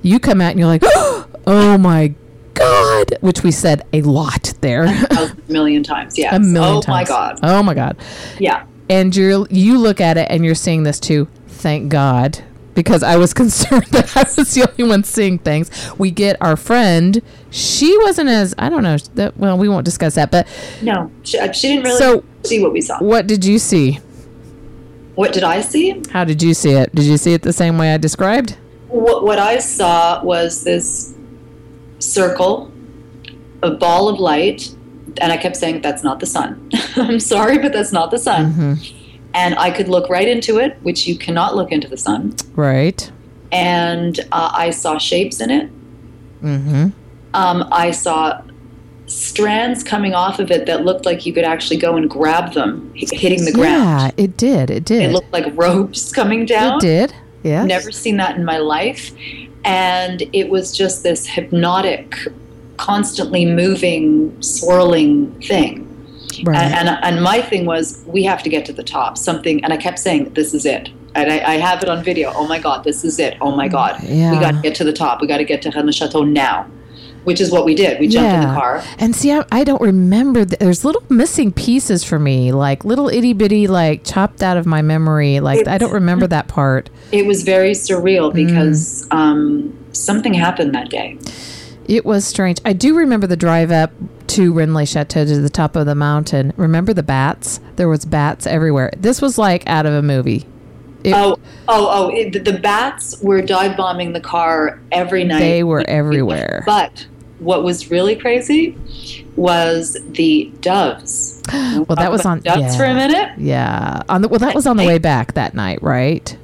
You 0.03 0.21
come 0.21 0.41
out 0.41 0.51
and 0.51 0.61
you're 0.61 0.69
like, 0.69 0.83
"Oh 1.47 1.79
my 1.79 2.15
god," 2.55 3.19
which 3.21 3.43
we 3.43 3.51
said 3.51 3.83
a 3.93 4.03
lot 4.03 4.55
there. 4.61 4.85
a 4.85 5.37
million 5.49 5.83
times. 5.83 6.17
yeah. 6.19 6.35
a 6.37 6.39
million 6.41 6.77
oh 6.77 6.81
times. 6.81 6.89
my 6.89 7.05
god. 7.05 7.39
Oh 7.43 7.63
my 7.63 7.75
god. 7.75 7.97
Yeah. 8.39 8.65
And 8.89 9.15
you 9.15 9.47
you 9.51 9.79
look 9.79 10.01
at 10.01 10.17
it 10.17 10.27
and 10.31 10.45
you're 10.45 10.55
seeing 10.55 10.83
this 10.83 10.99
too. 11.01 11.29
Thank 11.49 11.91
God. 11.91 12.43
Because 12.75 13.03
I 13.05 13.17
was 13.17 13.33
concerned 13.43 13.87
that 13.93 14.17
I 14.17 14.23
was 14.37 14.53
the 14.55 14.69
only 14.69 14.91
one 14.91 15.05
seeing 15.05 15.39
things. 15.39 15.71
We 15.97 16.11
get 16.11 16.37
our 16.41 16.57
friend. 16.57 17.23
She 17.51 17.97
wasn't 17.99 18.29
as 18.31 18.53
I 18.59 18.69
don't 18.69 18.83
know. 18.83 18.97
That, 19.15 19.37
well, 19.37 19.57
we 19.57 19.69
won't 19.69 19.85
discuss 19.85 20.17
that. 20.17 20.31
But 20.33 20.49
No, 20.83 21.11
she, 21.23 21.39
uh, 21.39 21.53
she 21.53 21.69
didn't 21.69 21.85
really 21.85 21.99
So- 21.99 22.25
see 22.45 22.61
what 22.63 22.73
we 22.73 22.81
saw. 22.81 22.99
what 22.99 23.27
did 23.27 23.45
you 23.45 23.59
see? 23.59 24.01
What 25.15 25.33
did 25.33 25.45
I 25.45 25.61
see? 25.61 26.03
How 26.13 26.25
did 26.25 26.43
you 26.43 26.53
see 26.55 26.73
it? 26.73 26.93
Did 26.95 27.05
you 27.05 27.17
see 27.17 27.33
it 27.35 27.43
the 27.43 27.53
same 27.53 27.79
way 27.79 27.95
I 27.95 27.99
described? 27.99 28.57
What, 28.89 29.23
what 29.25 29.39
I 29.39 29.59
saw 29.61 30.23
was 30.25 30.65
this 30.65 31.15
circle, 32.05 32.71
a 33.63 33.71
ball 33.71 34.09
of 34.09 34.19
light 34.21 34.75
and 35.21 35.33
I 35.33 35.37
kept 35.37 35.57
saying, 35.57 35.83
"That's 35.83 36.03
not 36.03 36.21
the 36.21 36.27
sun." 36.27 36.71
I'm 36.97 37.21
sorry, 37.21 37.59
but 37.59 37.73
that's 37.73 37.93
not 37.93 38.11
the 38.11 38.19
sun. 38.19 38.53
Mm-hmm. 38.53 38.97
And 39.35 39.55
I 39.57 39.71
could 39.71 39.89
look 39.89 40.09
right 40.09 40.29
into 40.29 40.59
it, 40.59 40.77
which 40.83 41.07
you 41.07 41.19
cannot 41.19 41.57
look 41.57 41.73
into 41.73 41.89
the 41.89 41.97
sun. 41.97 42.37
Right. 42.55 43.11
And 43.51 44.19
uh, 44.33 44.51
I 44.55 44.71
saw 44.71 44.99
shapes 44.99 45.41
in 45.41 45.51
it. 45.51 45.71
Mm-hmm. 46.43 46.89
Um, 47.35 47.69
I 47.73 47.91
saw 47.91 48.43
strands 49.07 49.83
coming 49.83 50.15
off 50.15 50.39
of 50.39 50.51
it 50.51 50.67
that 50.67 50.85
looked 50.85 51.05
like 51.05 51.27
you 51.27 51.33
could 51.33 51.45
actually 51.45 51.77
go 51.77 51.97
and 51.97 52.09
grab 52.09 52.53
them, 52.55 52.93
h- 52.97 53.11
hitting 53.11 53.45
the 53.45 53.51
Yeah, 53.51 53.57
ground. 53.57 54.13
Yeah, 54.17 54.25
it 54.25 54.37
did. 54.37 54.71
It 54.71 54.85
did. 54.85 55.03
It 55.03 55.13
looked 55.13 55.33
like 55.33 55.47
ropes 55.57 56.13
coming 56.13 56.47
down. 56.47 56.77
It 56.77 56.81
did. 56.81 57.15
Yeah. 57.43 57.65
Never 57.65 57.91
seen 57.91 58.17
that 58.19 58.37
in 58.37 58.45
my 58.45 58.59
life. 58.59 59.13
And 59.65 60.23
it 60.33 60.51
was 60.51 60.77
just 60.77 61.03
this 61.03 61.27
hypnotic, 61.27 62.17
constantly 62.77 63.47
moving, 63.47 64.41
swirling 64.43 65.33
thing. 65.41 65.81
Right. 66.43 66.61
And, 66.61 66.89
and, 66.89 66.99
and 67.03 67.23
my 67.23 67.41
thing 67.41 67.65
was, 67.65 68.03
we 68.07 68.25
have 68.25 68.43
to 68.43 68.49
get 68.49 68.67
to 68.67 68.73
the 68.73 68.83
top. 68.83 69.17
Something, 69.17 69.65
and 69.65 69.73
I 69.73 69.77
kept 69.77 69.99
saying, 69.99 70.35
this 70.35 70.53
is 70.53 70.67
it. 70.67 70.91
And 71.15 71.33
I, 71.33 71.53
I 71.53 71.57
have 71.59 71.83
it 71.83 71.89
on 71.89 72.03
video. 72.03 72.33
Oh 72.35 72.47
my 72.47 72.59
God, 72.59 72.83
this 72.83 73.05
is 73.05 73.19
it. 73.19 73.39
Oh 73.41 73.55
my 73.55 73.69
mm, 73.69 73.73
God. 73.73 74.03
Yeah. 74.03 74.33
We 74.33 74.39
got 74.41 74.51
to 74.53 74.61
get 74.61 74.75
to 74.77 74.85
the 74.85 74.93
top. 74.93 75.21
We 75.21 75.29
got 75.29 75.39
to 75.39 75.45
get 75.45 75.63
to 75.63 75.71
Rennes 75.71 75.95
Chateau 75.95 76.25
now, 76.25 76.69
which 77.25 77.41
is 77.41 77.51
what 77.51 77.65
we 77.65 77.75
did. 77.75 77.99
We 78.01 78.09
jumped 78.09 78.33
in 78.35 78.41
the 78.41 78.55
car. 78.55 78.83
And 78.99 79.15
see, 79.17 79.33
I, 79.33 79.45
I 79.51 79.65
don't 79.65 79.81
remember. 79.83 80.45
Th- 80.45 80.59
there's 80.59 80.85
little 80.85 81.03
missing 81.09 81.53
pieces 81.53 82.05
for 82.05 82.19
me, 82.19 82.53
like 82.53 82.85
little 82.85 83.09
itty 83.09 83.33
bitty, 83.33 83.67
like 83.67 84.05
chopped 84.05 84.43
out 84.43 84.57
of 84.57 84.67
my 84.67 84.83
memory. 84.83 85.41
Like 85.41 85.67
I 85.67 85.79
don't 85.79 85.93
remember 85.93 86.27
that 86.29 86.49
part. 86.49 86.91
It 87.13 87.27
was 87.27 87.43
very 87.43 87.73
surreal 87.73 88.33
Mm. 88.33 88.35
because 88.47 89.07
um, 89.11 89.77
something 89.93 90.35
happened 90.35 90.75
that 90.75 90.89
day. 90.91 91.19
It 91.87 92.07
was 92.07 92.25
strange. 92.25 92.61
I 92.65 92.73
do 92.73 92.97
remember 92.97 93.27
the 93.27 93.37
drive 93.37 93.71
up 93.71 93.91
to 94.29 94.53
Rennes 94.55 94.89
Chateau 94.89 95.27
to 95.27 95.41
the 95.41 95.51
top 95.51 95.77
of 95.77 95.85
the 95.85 95.95
mountain. 95.95 96.55
Remember 96.57 96.95
the 96.95 97.03
bats? 97.03 97.61
There 97.77 97.89
was 97.91 98.07
bats 98.07 98.47
everywhere. 98.47 98.91
This 98.97 99.21
was 99.21 99.37
like 99.37 99.63
out 99.67 99.85
of 99.85 99.93
a 99.93 100.01
movie. 100.03 100.47
It- 101.05 101.13
Oh, 101.15 101.37
oh, 101.69 101.89
oh! 101.91 102.09
It, 102.09 102.45
the 102.47 102.59
bats 102.59 103.21
were 103.23 103.43
dive 103.43 103.77
bombing 103.77 104.15
the 104.15 104.21
car 104.23 104.81
every 104.91 105.23
night. 105.25 105.41
They 105.41 105.63
were 105.63 105.85
everywhere. 105.87 106.63
But 106.65 107.07
what 107.45 107.63
was 107.63 107.91
really 107.91 108.17
crazy 108.17 108.77
was 109.37 109.97
the 110.07 110.53
doves. 110.61 111.43
Well, 111.55 111.97
that 111.97 112.11
was 112.11 112.25
on 112.25 112.41
doves 112.41 112.61
yeah. 112.61 112.77
for 112.77 112.85
a 112.85 112.95
minute. 112.95 113.39
Yeah. 113.39 114.03
On 114.09 114.23
the 114.23 114.29
well, 114.29 114.39
that 114.39 114.55
was 114.55 114.67
on 114.67 114.77
the 114.77 114.87
way 114.87 114.99
back 114.99 115.35
that 115.35 115.55
night, 115.55 115.83
right? 115.83 116.37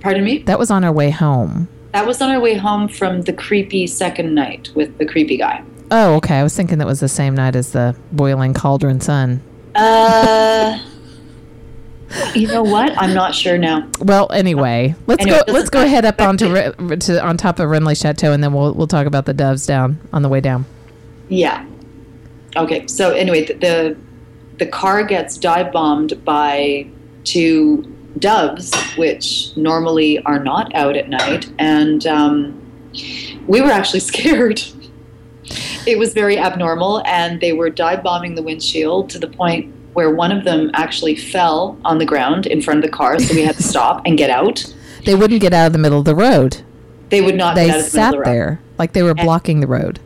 Pardon 0.00 0.24
me. 0.24 0.38
That 0.38 0.58
was 0.58 0.70
on 0.70 0.82
our 0.84 0.92
way 0.92 1.10
home. 1.10 1.68
That 1.92 2.06
was 2.06 2.22
on 2.22 2.30
our 2.30 2.40
way 2.40 2.54
home 2.54 2.88
from 2.88 3.22
the 3.22 3.32
creepy 3.32 3.86
second 3.86 4.34
night 4.34 4.70
with 4.74 4.96
the 4.98 5.04
creepy 5.04 5.36
guy. 5.36 5.62
Oh, 5.90 6.14
okay. 6.16 6.38
I 6.38 6.42
was 6.42 6.56
thinking 6.56 6.78
that 6.78 6.86
was 6.86 7.00
the 7.00 7.08
same 7.08 7.34
night 7.34 7.54
as 7.54 7.72
the 7.72 7.94
boiling 8.12 8.54
cauldron 8.54 9.00
sun. 9.00 9.42
Uh, 9.74 10.78
you 12.34 12.46
know 12.46 12.62
what? 12.62 12.96
I'm 12.98 13.14
not 13.14 13.34
sure 13.34 13.58
now. 13.58 13.88
Well, 14.00 14.30
anyway, 14.32 14.94
let's 15.06 15.22
Anyway, 15.22 15.40
go. 15.46 15.52
Let's 15.52 15.70
go 15.70 15.82
ahead 15.82 16.04
up 16.04 16.20
onto 16.20 16.52
Re- 16.52 16.96
to 16.96 17.24
on 17.24 17.36
top 17.36 17.58
of 17.58 17.68
Rennes 17.68 17.84
le 17.84 17.94
Chateau, 17.94 18.32
and 18.32 18.42
then 18.42 18.52
we'll 18.52 18.74
we'll 18.74 18.86
talk 18.86 19.06
about 19.06 19.26
the 19.26 19.34
doves 19.34 19.66
down 19.66 19.98
on 20.12 20.22
the 20.22 20.28
way 20.28 20.40
down. 20.40 20.64
Yeah. 21.28 21.66
Okay. 22.56 22.86
So 22.86 23.10
anyway, 23.12 23.44
the 23.44 23.54
the, 23.54 23.96
the 24.58 24.66
car 24.66 25.04
gets 25.04 25.36
dive 25.36 25.72
bombed 25.72 26.24
by 26.24 26.86
two 27.24 27.82
doves, 28.18 28.74
which 28.96 29.56
normally 29.56 30.22
are 30.24 30.42
not 30.42 30.74
out 30.74 30.96
at 30.96 31.08
night, 31.08 31.50
and 31.58 32.06
um, 32.06 32.60
we 33.46 33.60
were 33.60 33.70
actually 33.70 34.00
scared. 34.12 34.62
It 35.86 35.98
was 35.98 36.14
very 36.14 36.38
abnormal, 36.38 37.02
and 37.06 37.40
they 37.40 37.52
were 37.52 37.68
dive 37.68 38.02
bombing 38.02 38.34
the 38.34 38.42
windshield 38.42 39.10
to 39.10 39.18
the 39.18 39.26
point 39.26 39.74
where 39.94 40.10
one 40.14 40.32
of 40.32 40.44
them 40.44 40.70
actually 40.74 41.16
fell 41.16 41.78
on 41.84 41.98
the 41.98 42.06
ground 42.06 42.46
in 42.46 42.60
front 42.62 42.78
of 42.78 42.90
the 42.90 42.96
car, 42.96 43.18
so 43.18 43.34
we 43.34 43.42
had 43.42 43.56
to 43.56 43.62
stop 43.62 44.02
and 44.06 44.16
get 44.18 44.30
out. 44.30 44.64
They 45.04 45.16
wouldn't 45.16 45.40
get 45.40 45.52
out 45.52 45.66
of 45.66 45.72
the 45.72 45.80
middle 45.80 45.98
of 45.98 46.04
the 46.04 46.14
road. 46.14 46.58
They 47.08 47.20
would 47.22 47.34
not 47.34 47.56
They 47.56 47.66
get 47.66 47.74
out 47.74 47.86
of 47.86 47.92
the 47.92 47.98
middle 47.98 48.04
sat 48.04 48.06
of 48.06 48.12
the 48.12 48.18
road. 48.20 48.26
there 48.26 48.60
like 48.78 48.92
they 48.92 49.02
were 49.02 49.14
blocking 49.14 49.58
the 49.60 49.66
road. 49.66 49.98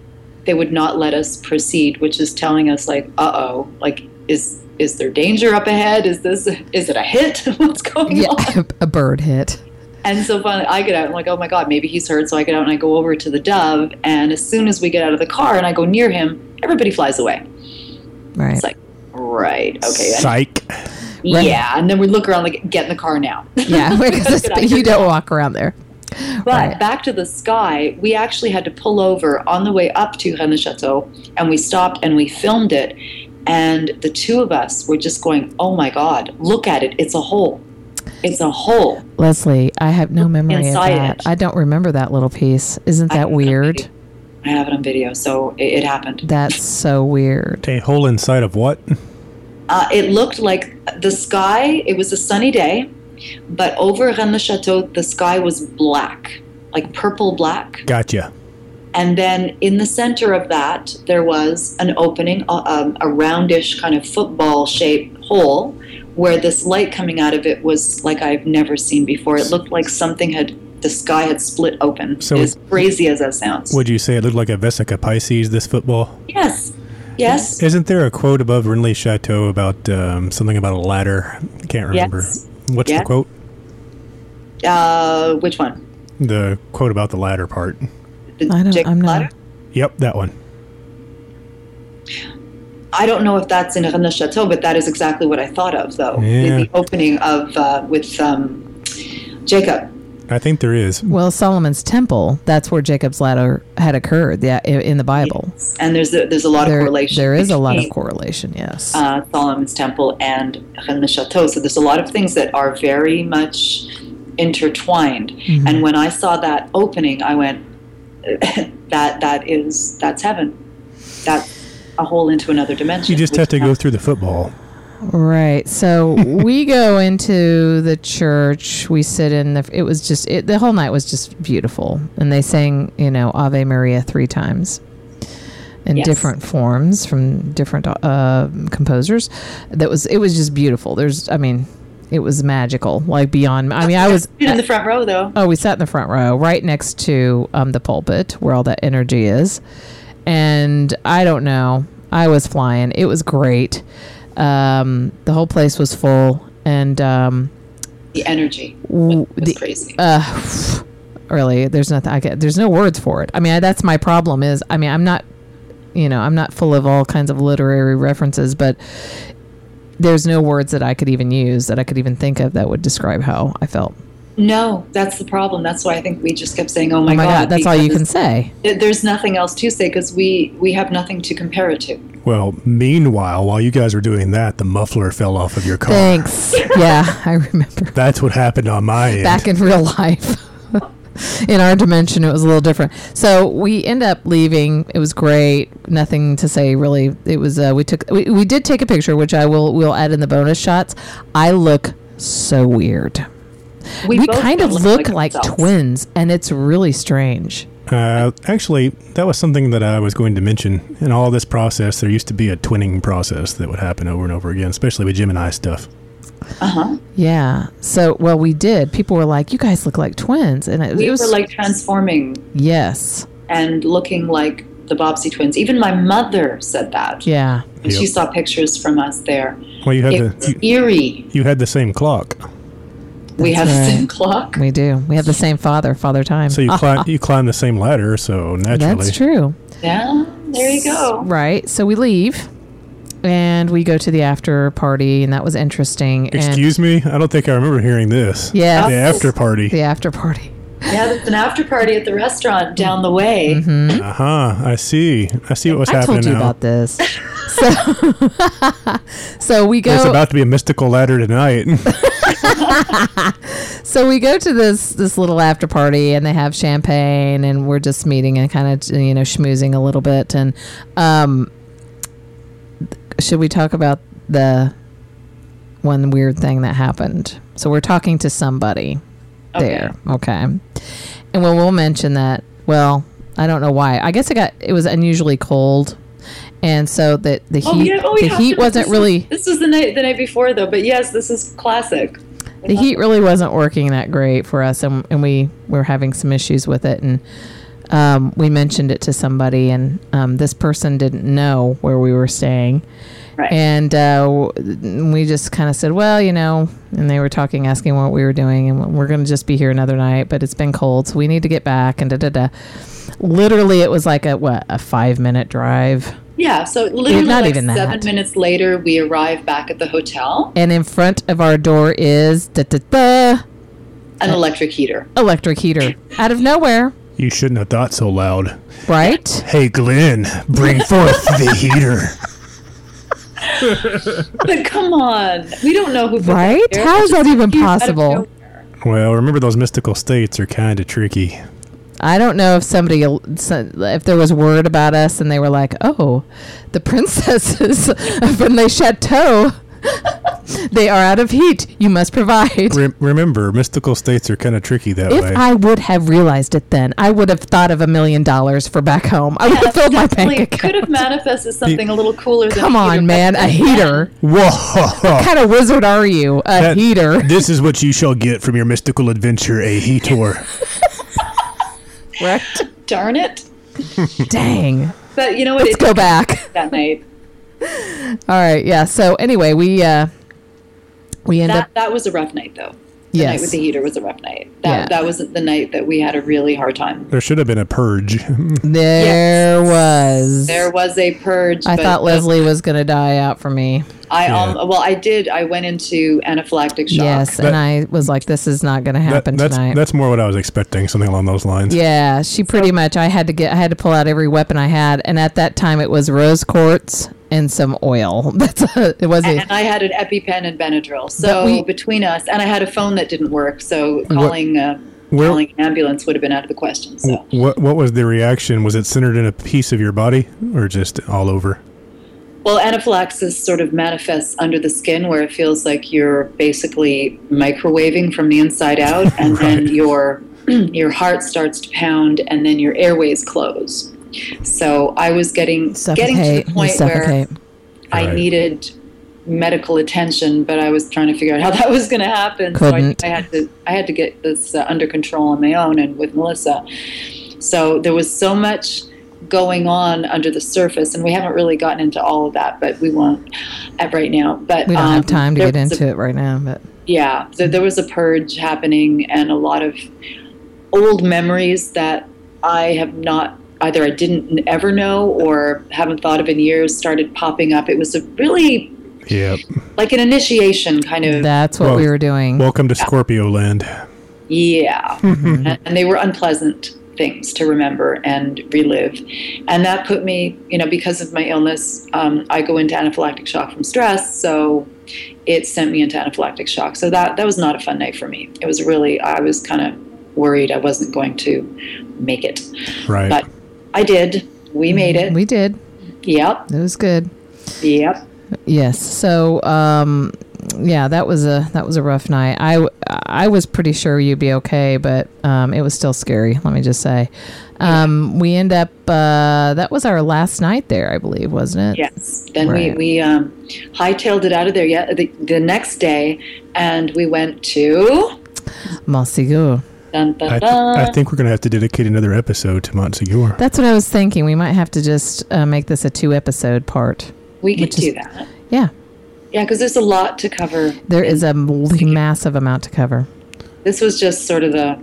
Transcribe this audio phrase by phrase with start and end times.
[0.46, 4.62] they would not let us proceed, which is telling us like, uh oh, like is
[4.78, 6.06] is there danger up ahead?
[6.06, 7.40] Is this is it a hit?
[7.58, 8.16] What's going on?
[8.16, 8.66] Yeah, on?
[8.80, 9.62] a bird hit.
[10.04, 11.08] And so finally, I get out.
[11.08, 12.30] I'm like, oh my god, maybe he's hurt.
[12.30, 13.92] So I get out and I go over to the dove.
[14.02, 16.56] And as soon as we get out of the car and I go near him,
[16.62, 17.44] everybody flies away.
[18.34, 18.54] Right.
[18.54, 18.78] It's like,
[19.16, 20.62] right, okay, and- Psych.
[21.22, 21.72] yeah.
[21.76, 23.46] And then we look around like, get in the car now.
[23.56, 25.74] yeah, because Good you don't walk around there.
[26.44, 26.78] But Right.
[26.80, 30.36] back to the sky, we actually had to pull over on the way up to
[30.36, 32.96] Rennes Chateau and we stopped and we filmed it.
[33.46, 36.94] And the two of us were just going, oh my God, look at it.
[36.98, 37.60] It's a hole.
[38.22, 39.02] It's a hole.
[39.18, 41.20] Leslie, I have no memory of that.
[41.20, 41.26] it.
[41.26, 42.78] I don't remember that little piece.
[42.86, 43.88] Isn't that have it on weird?
[44.44, 46.22] I have it on video, so it, it happened.
[46.24, 47.68] That's so weird.
[47.68, 48.78] A hole inside of what?
[49.68, 52.90] Uh, it looked like the sky, it was a sunny day,
[53.48, 56.40] but over Rennes Chateau, the sky was black,
[56.72, 57.82] like purple black.
[57.86, 58.32] Gotcha.
[58.94, 63.80] And then in the center of that, there was an opening, a, um, a roundish
[63.80, 65.72] kind of football shaped hole
[66.14, 69.36] where this light coming out of it was like I've never seen before.
[69.36, 72.22] It looked like something had, the sky had split open.
[72.22, 73.74] So as crazy as that sounds.
[73.74, 76.18] Would you say it looked like a Vesica Piscis, this football?
[76.28, 76.72] yes.
[77.18, 77.62] Yes.
[77.62, 81.38] Isn't there a quote above Rennes le Chateau about um, something about a ladder?
[81.62, 82.18] I can't remember.
[82.18, 82.46] Yes.
[82.68, 83.00] What's Yes.
[83.00, 83.28] the quote?
[84.64, 85.82] Uh, which one?
[86.20, 87.76] The quote about the ladder part.
[88.38, 89.28] The I don't- Jacob I'm not- Ladder?
[89.72, 90.32] Yep, that one.
[92.92, 95.74] I don't know if that's in Rennes Chateau, but that is exactly what I thought
[95.74, 96.16] of, though.
[96.18, 96.56] The- Yeah.
[96.58, 98.82] The, opening of uh, with um,
[99.44, 99.90] Jacob.
[100.28, 101.02] I think there is.
[101.02, 105.52] Well, Solomon's temple, that's where Jacob's ladder had occurred yeah, in the Bible.
[105.78, 107.16] And there's a, there's a lot There, of correlation.
[107.16, 108.94] there is a lot of correlation, yes.
[108.94, 111.46] uh, Solomon's Temple and Rennes Chateau.
[111.46, 113.86] So there's a lot of things that are very much
[114.38, 115.30] intertwined.
[115.30, 115.68] Mhm.
[115.68, 117.64] And when I saw that opening, I went,
[118.90, 120.56] that that is that's heaven.
[121.24, 121.48] That's
[121.98, 123.12] a hole into another dimension.
[123.12, 124.52] You just have to is go through the football.
[125.00, 125.68] Right.
[125.68, 128.88] So we go into the church.
[128.90, 129.68] We sit in the.
[129.72, 133.30] It was just it, the whole night was just beautiful, and they sang you know
[133.34, 134.80] Ave Maria three times
[135.84, 136.06] in Yes.
[136.06, 139.30] different forms from different uh, composers.
[139.70, 140.94] That was it was just beautiful.
[140.94, 141.66] There's I mean
[142.10, 143.72] it was magical like beyond.
[143.72, 145.32] I mean I was in the front row though.
[145.36, 148.62] Oh, we sat in the front row, right next to um, the pulpit where all
[148.64, 149.60] that energy is.
[150.24, 151.84] And I don't know.
[152.10, 152.92] I was flying.
[152.92, 153.82] It was great.
[154.36, 157.50] Um, the whole place was full, and um,
[158.12, 159.94] The energy was the, crazy.
[159.98, 160.82] uh,
[161.28, 162.12] really, there's nothing.
[162.12, 163.30] I get, there's no words for it.
[163.34, 164.42] I mean, I, that's my problem.
[164.42, 165.24] Is I mean, I'm not.
[165.94, 168.76] you know, I'm not full of all kinds of literary references, but
[169.98, 172.68] there's no words that I could even use that I could even think of that
[172.68, 173.94] would describe how I felt.
[174.36, 175.62] No, that's the problem.
[175.62, 177.66] That's why I think we just kept saying, "Oh my, oh my god!" God, that's
[177.66, 178.52] all you can say.
[178.62, 181.98] There's nothing else to say because we we have nothing to compare it to.
[182.24, 185.94] Well, meanwhile, while you guys were doing that, the muffler fell off of your car.
[185.94, 186.54] Thanks.
[186.76, 187.90] yeah, I remember.
[187.92, 189.24] That's what happened on my end.
[189.24, 190.42] back in real life.
[191.48, 192.92] in our dimension, it was a little different.
[193.14, 194.84] So we end up leaving.
[194.94, 195.88] It was great.
[195.88, 197.16] Nothing to say really.
[197.24, 197.58] It was.
[197.58, 198.04] Uh, we took.
[198.10, 199.72] We, we did take a picture, which I will.
[199.72, 200.94] We'll add in the bonus shots.
[201.34, 203.26] I look so weird.
[204.08, 205.56] We, both kind of don't look like, ourselves.
[205.56, 207.66] twins, and it's really strange.
[207.88, 210.96] Uh, actually, that was something that I was going to mention.
[211.00, 214.24] In all this process, there used to be a twinning process that would happen over
[214.24, 215.88] and over again, especially with Gemini stuff.
[216.60, 216.96] Uh huh.
[217.16, 217.68] Yeah.
[217.80, 218.92] So well, we did.
[218.92, 221.48] People were like, "You guys look like twins," and it, We it was were like
[221.48, 225.56] transforming yes, and looking like the Bobbsey twins.
[225.58, 227.26] Even my mother said that.
[227.26, 227.62] yeah.
[227.82, 229.56] And She saw pictures from us there.
[229.84, 231.26] Well, you had It the you, eerie.
[231.32, 232.36] you had the same clock,
[233.38, 234.56] we That's have the same clock.
[234.56, 234.96] We do.
[235.08, 236.50] We have the same father, Father Time.
[236.50, 238.16] so you climb you climb the same ladder.
[238.16, 239.54] So naturally, That's true.
[239.82, 241.22] Yeah, there you go.
[241.22, 241.68] Right.
[241.68, 242.48] So we leave
[243.22, 246.26] and we go to the after party, and that was interesting.
[246.32, 248.52] Excuse me, I don't think I remember hearing this.
[248.54, 249.68] Yeah, the after party.
[249.68, 250.52] the after party.
[250.82, 253.54] Yeah, there's an after party at the restaurant down the way.
[253.56, 254.02] Mm-hmm.
[254.02, 254.54] Uh huh.
[254.64, 255.28] I see.
[255.48, 256.38] I see what was I happening told you now.
[256.38, 256.98] about this.
[257.56, 257.70] So,
[259.38, 260.10] so we There's go.
[260.10, 261.66] about to be a mystical ladder tonight.
[263.84, 267.78] so we go to this this little after party, and they have champagne, and we're
[267.78, 270.34] just meeting and kind of you know schmoozing a little bit.
[270.34, 270.54] And
[270.96, 271.50] um,
[273.18, 274.74] should we talk about the
[275.82, 277.40] one weird thing that happened?
[277.56, 278.98] So we're talking to somebody.
[279.58, 279.94] there.
[280.06, 280.32] Okay.
[280.32, 280.60] And
[281.34, 282.44] well, we'll mention that.
[282.66, 283.04] Well,
[283.38, 283.98] I don't know why.
[284.00, 285.96] I guess it got it was unusually cold,
[286.62, 289.46] and so the the Oh, heat yeah, oh, the heat wasn't This really Was, this
[289.46, 292.18] was the night the night before though, but yes, this is classic.
[292.66, 296.32] The heat really wasn't working that great for us, and and we were having some
[296.32, 297.20] issues with it, and
[297.90, 302.28] um, we mentioned it to somebody, and um, this person didn't know where we were
[302.28, 302.82] staying.
[303.36, 303.52] Right.
[303.52, 307.94] And uh, we just kind of said, well, you know, and they were talking, asking
[307.94, 310.54] what we were doing, and we're going to just be here another night, but it's
[310.54, 312.48] been cold, so we need to get back, and da da da.
[313.18, 317.50] Literally, it was like a what a five minute drive, Yeah, so literally not like
[317.50, 318.04] even seven that.
[318.04, 320.52] minutes later, we arrive back at the hotel.
[320.54, 323.42] and in front of our door is da da da
[324.20, 325.08] An electric heater.
[325.16, 328.58] electric heater out of nowhere, you shouldn't have thought so loud.
[328.86, 329.26] right?
[329.46, 332.08] Hey, Glenn, bring forth the heater.
[334.44, 336.18] But come on, we don't know who.
[336.18, 336.76] put Right?
[336.76, 338.28] How is that even cute out of possible?
[338.84, 341.40] Well, remember those mystical states are kind of tricky.
[342.00, 345.74] I don't know if somebody, if there was word about us and they were like,
[345.80, 346.24] oh,
[346.72, 347.86] the princesses
[348.36, 349.52] from the chateau,
[350.72, 351.66] they are out of heat.
[351.78, 352.74] You must provide.
[352.74, 355.34] Re- remember, mystical states are kind of tricky that If way.
[355.34, 358.82] I would have realized it then, I would have thought of a million dollars for
[358.82, 359.36] back home.
[359.38, 360.60] I would have filled my bank Definitely account.
[360.60, 362.50] could have manifested something a little cooler.
[362.50, 363.36] Come a heater, on, but man.
[363.36, 364.10] A then heater.
[364.22, 364.86] Whoa!
[365.08, 366.40] What kind of wizard are you?
[366.40, 367.22] A That- heater.
[367.22, 370.44] This is what you shall get from your mystical adventure, a heater.
[372.18, 372.62] Correct?
[372.86, 373.44] Darn it!
[374.28, 374.92] Dang.
[375.14, 375.64] But you know what?
[375.64, 376.48] Let's It go back.
[376.52, 377.04] that night.
[377.60, 378.64] All right.
[378.64, 378.84] Yeah.
[378.84, 380.06] So anyway, we, uh,
[381.24, 382.74] we end That up, that was a rough night, though.
[383.12, 384.50] The night with the heater was a rough night.
[384.62, 384.86] That Yeah.
[384.88, 387.08] that was the night that we had a really hard time.
[387.08, 388.22] There should have been a purge.
[388.62, 390.46] There was.
[390.46, 391.66] There was a purge.
[391.66, 393.84] I but thought Leslie was going to die out for me.
[394.10, 394.42] I Yeah.
[394.42, 395.28] um well I did.
[395.28, 397.04] I went into anaphylactic shock.
[397.04, 399.74] Yes, That- and I was like, "This is not going to That- happen that's tonight."
[399.74, 401.74] that's more what I was expecting, something along those lines.
[401.74, 402.96] yeah, she pretty much.
[402.96, 403.52] I had to get.
[403.52, 406.10] I had to pull out every weapon I had, and at that time it was
[406.10, 408.30] rose quartz and some oil.
[408.36, 409.40] That's it wasn't.
[409.42, 411.10] And I had an EpiPen and Benadryl.
[411.10, 413.60] So we- between us, and I had a phone that didn't work.
[413.60, 414.78] So calling uh,
[415.10, 416.98] Where- calling an ambulance would have been out of the question.
[416.98, 418.62] So What what was the reaction?
[418.62, 421.58] Was it centered in a piece of your body, or just all over?
[422.46, 428.14] Well, anaphylaxis sort of manifests under the skin, where it feels like you're basically microwaving
[428.14, 432.72] from the inside out, and then your your heart starts to pound, and then your
[432.76, 433.92] airways close.
[434.44, 437.28] So I was getting getting to the point where suffocate.
[437.90, 438.14] I Right.
[438.14, 438.70] needed
[439.26, 442.54] medical attention, but I was trying to figure out how that was going to happen.
[442.54, 443.00] Couldn't.
[443.00, 445.54] So I, I had to I had to get this uh, under control on my
[445.54, 446.64] own and with Melissa.
[447.40, 448.82] So there was so much
[449.28, 452.78] going on under the surface, and we haven't really gotten into all of that, but
[452.80, 453.34] we won't
[453.78, 454.36] at right now.
[454.36, 456.60] But We don't um, have time to get was a- into it right now, but
[456.86, 459.74] yeah, so there was a purge happening and a lot of
[460.72, 462.08] old memories that
[462.42, 467.14] I have not either I didn't ever know or haven't thought of in years started
[467.14, 467.68] popping up.
[467.68, 468.72] It was a really
[469.08, 469.38] Yep.
[469.76, 472.38] like an initiation kind of That's what Well, we were doing.
[472.38, 473.64] Welcome to Scorpio land.
[474.28, 474.98] Yeah.
[475.02, 478.98] and, and they were unpleasant things to remember and relive.
[479.48, 483.26] And that put me, you know, because of my illness, um, I go into anaphylactic
[483.26, 484.18] shock from stress.
[484.20, 484.66] So
[485.26, 486.76] it sent me into anaphylactic shock.
[486.76, 488.30] So that, that was not a fun night for me.
[488.40, 491.42] It was really, I was kind of worried I wasn't going to
[491.98, 492.42] make it.
[492.88, 493.08] Right.
[493.08, 493.28] But
[493.74, 494.28] I did.
[494.54, 495.12] We made it.
[495.12, 495.58] we did.
[496.02, 496.52] Yep.
[496.52, 497.10] It was good.
[497.62, 498.08] Yep.
[498.46, 498.78] Yes.
[498.78, 500.12] So, um,
[500.58, 502.36] yeah, that was a that was a rough night.
[502.40, 506.38] I I was pretty sure you'd be okay, but um, it was still scary.
[506.44, 507.08] Let me just say.
[507.58, 508.70] Um, we end up.
[508.88, 511.78] Uh, that was our last night there, I believe, wasn't it?
[511.78, 512.26] Yes.
[512.34, 512.72] Then Right.
[512.76, 513.30] we, we um,
[513.72, 516.20] hightailed it out of there yet the, the next day
[516.54, 518.18] and we went to
[518.86, 519.62] Montsegur.
[519.92, 520.52] dun, dun, I, th-
[520.88, 523.36] I think we're going to have to dedicate another episode to Montsegur.
[523.38, 524.24] That's what I was thinking.
[524.24, 527.10] We might have to just uh, make this a two episode part.
[527.42, 528.28] we could which is- do that.
[528.50, 528.68] Yeah,
[529.32, 530.70] Yeah, because there's a lot to cover.
[530.88, 533.06] There is a massive amount to cover.
[533.64, 534.78] This was just sort of the,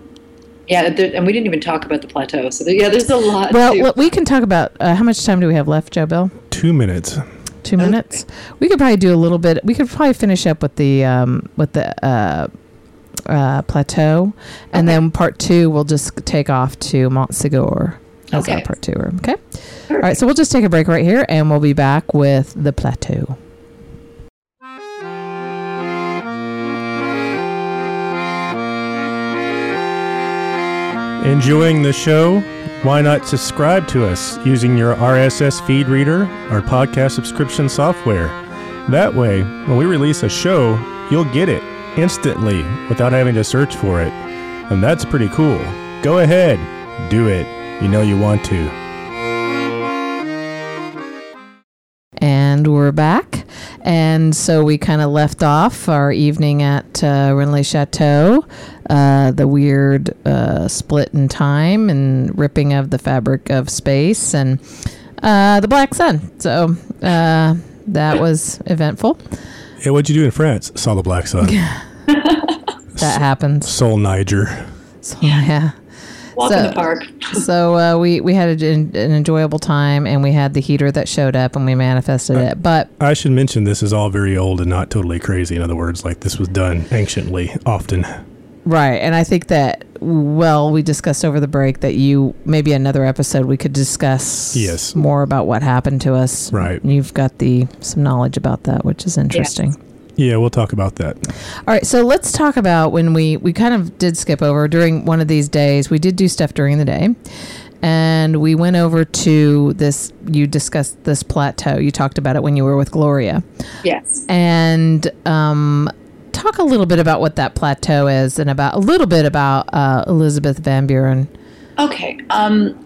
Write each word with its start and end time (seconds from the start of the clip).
yeah, 0.68 0.90
there, 0.90 1.16
and 1.16 1.26
we 1.26 1.32
didn't 1.34 1.48
even 1.48 1.62
talk 1.62 1.86
about 1.86 2.02
the 2.02 2.08
plateau. 2.08 2.50
So 2.50 2.64
there, 2.64 2.74
yeah, 2.74 2.90
there's 2.90 3.10
a 3.10 3.16
lot. 3.16 3.54
Well, 3.54 3.74
to, 3.74 3.82
look, 3.84 3.96
we 3.96 4.10
can 4.10 4.26
talk 4.26 4.44
about 4.44 4.74
uh, 4.80 4.96
how 4.96 5.04
much 5.04 5.26
time 5.26 5.40
do 5.40 5.48
we 5.48 5.54
have 5.56 5.68
left, 5.68 5.94
Joe 5.94 6.06
Bill? 6.06 6.30
Two 6.50 6.74
minutes. 6.74 7.18
Two 7.64 7.78
minutes. 7.78 8.26
We 8.60 8.68
could 8.68 8.78
probably 8.78 8.98
do 8.98 9.14
a 9.14 9.16
little 9.16 9.38
bit. 9.38 9.64
We 9.64 9.74
could 9.74 9.88
probably 9.88 10.14
finish 10.14 10.46
up 10.46 10.62
with 10.62 10.76
the 10.76 11.06
um, 11.06 11.48
with 11.56 11.72
the 11.72 12.06
uh, 12.06 12.48
uh, 13.26 13.62
plateau, 13.62 14.34
and 14.74 14.86
Okay. 14.88 14.96
then 14.96 15.12
part 15.12 15.40
two 15.40 15.70
we'll 15.70 15.86
just 15.86 16.14
take 16.26 16.50
off 16.50 16.78
to 16.80 17.10
Montsegur 17.10 17.96
as 18.34 18.50
our 18.50 18.62
part 18.62 18.82
two. 18.82 18.92
Okay. 19.20 19.36
All 19.90 19.98
right. 20.00 20.18
So 20.18 20.26
we'll 20.26 20.36
just 20.36 20.52
take 20.52 20.66
a 20.66 20.70
break 20.70 20.90
right 20.90 21.06
here, 21.06 21.26
and 21.30 21.50
we'll 21.50 21.62
be 21.62 21.72
back 21.72 22.14
with 22.14 22.54
the 22.62 22.74
plateau. 22.74 23.38
Enjoying 31.24 31.82
the 31.82 31.94
show? 31.94 32.42
Why 32.84 33.02
not 33.02 33.26
subscribe 33.26 33.88
to 33.88 34.06
us 34.06 34.38
using 34.46 34.78
your 34.78 34.94
RSS 34.96 35.66
feed 35.66 35.88
reader 35.88 36.24
or 36.52 36.62
podcast 36.62 37.12
subscription 37.12 37.70
software? 37.70 38.28
That 38.90 39.14
way, 39.16 39.42
when 39.42 39.78
we 39.78 39.86
release 39.86 40.24
a 40.24 40.30
show, 40.30 40.78
you'll 41.10 41.32
get 41.32 41.48
it 41.48 41.64
instantly 41.98 42.62
without 42.90 43.14
having 43.14 43.36
to 43.36 43.44
search 43.46 43.74
for 43.78 44.02
it. 44.02 44.12
And 44.70 44.84
that's 44.84 45.06
pretty 45.06 45.30
cool. 45.30 45.60
Go 46.02 46.20
ahead, 46.20 46.60
do 47.10 47.30
it. 47.30 47.48
You 47.82 47.88
know 47.88 48.02
you 48.02 48.18
want 48.18 48.44
to. 48.48 48.70
And 52.18 52.68
we're 52.68 52.92
back. 52.92 53.43
And 53.86 54.34
so 54.34 54.64
we 54.64 54.78
kind 54.78 55.02
of 55.02 55.12
left 55.12 55.44
off 55.44 55.90
our 55.90 56.12
evening 56.12 56.64
at 56.64 57.04
uh, 57.04 57.34
Rennes 57.36 57.52
le 57.52 57.64
Chateau, 57.64 58.46
uh, 58.90 59.32
the 59.32 59.46
weird 59.48 60.16
uh, 60.26 60.70
split 60.70 61.14
in 61.14 61.28
time 61.28 61.90
and 61.90 62.36
ripping 62.38 62.74
of 62.74 62.92
the 62.92 62.98
fabric 62.98 63.50
of 63.50 63.70
space, 63.70 64.34
and 64.34 64.60
uh, 65.22 65.60
the 65.60 65.68
Black 65.68 65.94
Sun. 65.94 66.40
So 66.40 66.76
uh, 67.02 67.56
that 67.88 68.22
was 68.22 68.62
eventful. 68.68 69.20
Hey, 69.80 69.90
what'd 69.90 70.08
you 70.10 70.16
do 70.16 70.24
in 70.24 70.32
France? 70.32 70.72
Saw 70.76 70.96
the 70.96 71.04
Black 71.04 71.28
Sun. 71.28 71.50
Yeah. 71.50 71.84
That 72.96 73.20
happens. 73.20 73.68
Sol 73.68 73.98
Niger. 73.98 74.66
So, 75.02 75.18
yeah. 75.20 75.72
Walk 76.36 76.52
so- 76.52 76.58
in 76.60 76.66
the 76.68 76.74
park. 76.74 77.04
So 77.34 77.76
uh, 77.76 77.98
we 77.98 78.22
we 78.22 78.34
had 78.36 78.62
a, 78.62 78.72
an 78.74 78.96
enjoyable 78.96 79.58
time, 79.60 80.06
and 80.06 80.22
we 80.22 80.32
had 80.32 80.54
the 80.54 80.62
heater 80.62 80.92
that 80.92 81.10
showed 81.10 81.36
up, 81.36 81.56
and 81.56 81.66
we 81.66 81.74
manifested 81.74 82.38
it. 82.38 82.62
But 82.62 82.90
I 83.02 83.14
should 83.14 83.32
mention 83.32 83.64
this 83.64 83.82
is 83.82 83.92
all 83.92 84.10
very 84.10 84.38
old 84.38 84.62
and 84.62 84.70
not 84.70 84.90
totally 84.92 85.20
crazy. 85.20 85.56
In 85.56 85.62
other 85.64 85.76
words, 85.76 86.06
like 86.06 86.20
this 86.20 86.38
was 86.38 86.48
done 86.48 86.86
anciently, 86.92 87.52
often. 87.66 88.06
Right. 88.66 88.96
And 88.98 89.14
I 89.16 89.24
think 89.26 89.48
that, 89.48 89.84
well, 90.00 90.72
we 90.72 90.84
discussed 90.84 91.26
over 91.26 91.40
the 91.42 91.48
break 91.50 91.82
that 91.82 91.96
you, 91.96 92.34
maybe 92.46 92.72
another 92.72 93.04
episode, 93.04 93.46
we 93.46 93.58
could 93.58 93.74
discuss 93.74 94.56
Yes. 94.56 94.96
more 94.96 95.22
about 95.24 95.48
what 95.48 95.62
happened 95.64 96.00
to 96.02 96.14
us. 96.14 96.54
Right. 96.54 96.80
You've 96.86 97.14
got 97.14 97.40
the 97.40 97.68
some 97.82 98.04
knowledge 98.04 98.38
about 98.38 98.64
that, 98.64 98.86
which 98.86 99.06
is 99.06 99.18
interesting. 99.18 99.72
Yeah, 99.74 99.93
we'll 100.38 100.50
talk 100.50 100.74
about 100.74 100.96
that. 100.96 101.18
All 101.58 101.74
right. 101.74 101.86
So 101.86 102.04
let's 102.04 102.32
talk 102.32 102.58
about 102.58 102.92
when 102.92 103.14
we, 103.14 103.38
we 103.38 103.54
kind 103.54 103.74
of 103.74 103.98
did 103.98 104.18
skip 104.18 104.42
over 104.42 104.68
during 104.68 105.06
one 105.06 105.22
of 105.22 105.28
these 105.28 105.50
days. 105.50 105.90
We 105.90 106.00
did 106.00 106.16
do 106.16 106.28
stuff 106.28 106.54
during 106.54 106.78
the 106.78 106.86
day. 106.86 107.16
And 107.82 108.40
we 108.40 108.56
went 108.56 108.78
over 108.78 109.04
to 109.04 109.74
this, 109.74 110.14
you 110.28 110.48
discussed 110.48 111.04
this 111.04 111.22
plateau. 111.22 111.78
You 111.78 111.92
talked 111.92 112.18
about 112.18 112.36
it 112.38 112.44
when 112.44 112.56
you 112.56 112.64
were 112.64 112.78
with 112.78 112.92
Gloria. 112.92 113.44
Yes. 113.84 114.26
and 114.30 115.06
um, 115.28 115.90
talk 116.32 116.58
a 116.58 116.64
little 116.64 116.86
bit 116.86 117.00
about 117.00 117.20
what 117.20 117.36
that 117.36 117.56
plateau 117.56 118.08
is 118.08 118.40
and 118.40 118.50
about 118.50 118.76
a 118.76 118.80
little 118.80 119.08
bit 119.08 119.26
about 119.26 119.68
uh, 119.74 120.04
Elizabeth 120.08 120.60
Van 120.60 120.88
Buren. 120.88 121.28
Okay. 121.80 122.20
Um, 122.30 122.80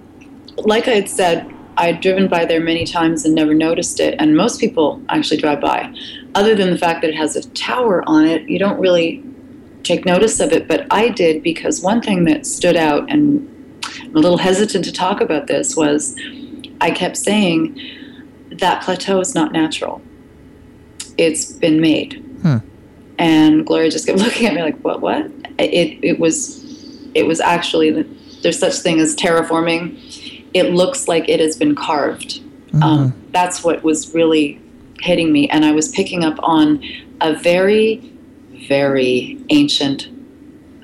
like 0.57 0.87
I 0.87 0.91
had 0.91 1.09
said, 1.09 1.53
I 1.77 1.87
had 1.87 2.01
driven 2.01 2.27
by 2.27 2.45
there 2.45 2.59
many 2.59 2.85
times 2.85 3.23
and 3.23 3.35
never 3.35 3.53
noticed 3.53 3.99
it, 3.99 4.15
and 4.19 4.35
most 4.35 4.59
people 4.59 5.01
actually 5.09 5.37
drive 5.37 5.61
by. 5.61 5.93
Other 6.33 6.55
than 6.55 6.71
the 6.71 6.77
fact 6.77 7.01
that 7.01 7.09
it 7.09 7.15
has 7.15 7.35
a 7.35 7.47
tower 7.49 8.03
on 8.07 8.25
it, 8.25 8.49
you 8.49 8.57
don't 8.57 8.79
really 8.79 9.23
take 9.83 10.05
notice 10.05 10.39
of 10.39 10.51
it. 10.51 10.67
But 10.67 10.87
I 10.91 11.09
did 11.09 11.43
because 11.43 11.81
one 11.81 12.01
thing 12.01 12.25
that 12.25 12.45
stood 12.45 12.75
out, 12.75 13.09
and 13.11 13.47
I'm 14.01 14.15
a 14.15 14.19
little 14.19 14.39
hesitant 14.39 14.85
to 14.85 14.91
talk 14.91 15.21
about 15.21 15.47
this, 15.47 15.75
was 15.75 16.15
I 16.81 16.91
kept 16.91 17.15
saying 17.15 17.79
that 18.51 18.83
plateau 18.83 19.19
is 19.19 19.35
not 19.35 19.51
natural. 19.51 20.01
It's 21.17 21.51
been 21.53 21.79
made. 21.79 22.23
Hmm. 22.41 22.57
And 23.19 23.65
Gloria 23.65 23.89
just 23.91 24.07
kept 24.07 24.19
looking 24.25 24.47
at 24.47 24.53
me 24.53 24.61
like, 24.61 24.79
"What? 24.79 25.01
What?" 25.01 25.25
It 25.59 25.99
it 26.03 26.19
was 26.19 26.63
it 27.13 27.25
was 27.25 27.39
actually 27.39 27.91
the, 27.91 28.07
there's 28.43 28.59
such 28.59 28.75
thing 28.75 28.99
as 28.99 29.15
terraforming. 29.15 30.06
It 30.57 30.73
looks 30.73 31.07
like 31.07 31.29
it 31.29 31.39
has 31.39 31.57
been 31.57 31.75
carved. 31.75 32.41
Um, 32.81 33.13
that's 33.31 33.63
what 33.63 33.83
was 33.83 34.13
really 34.13 34.61
hitting 34.99 35.31
me, 35.31 35.49
and 35.49 35.65
I 35.65 35.71
was 35.71 35.89
picking 35.89 36.23
up 36.23 36.37
on 36.43 36.83
a 37.21 37.33
very, 37.35 38.13
very 38.67 39.39
ancient 39.49 40.09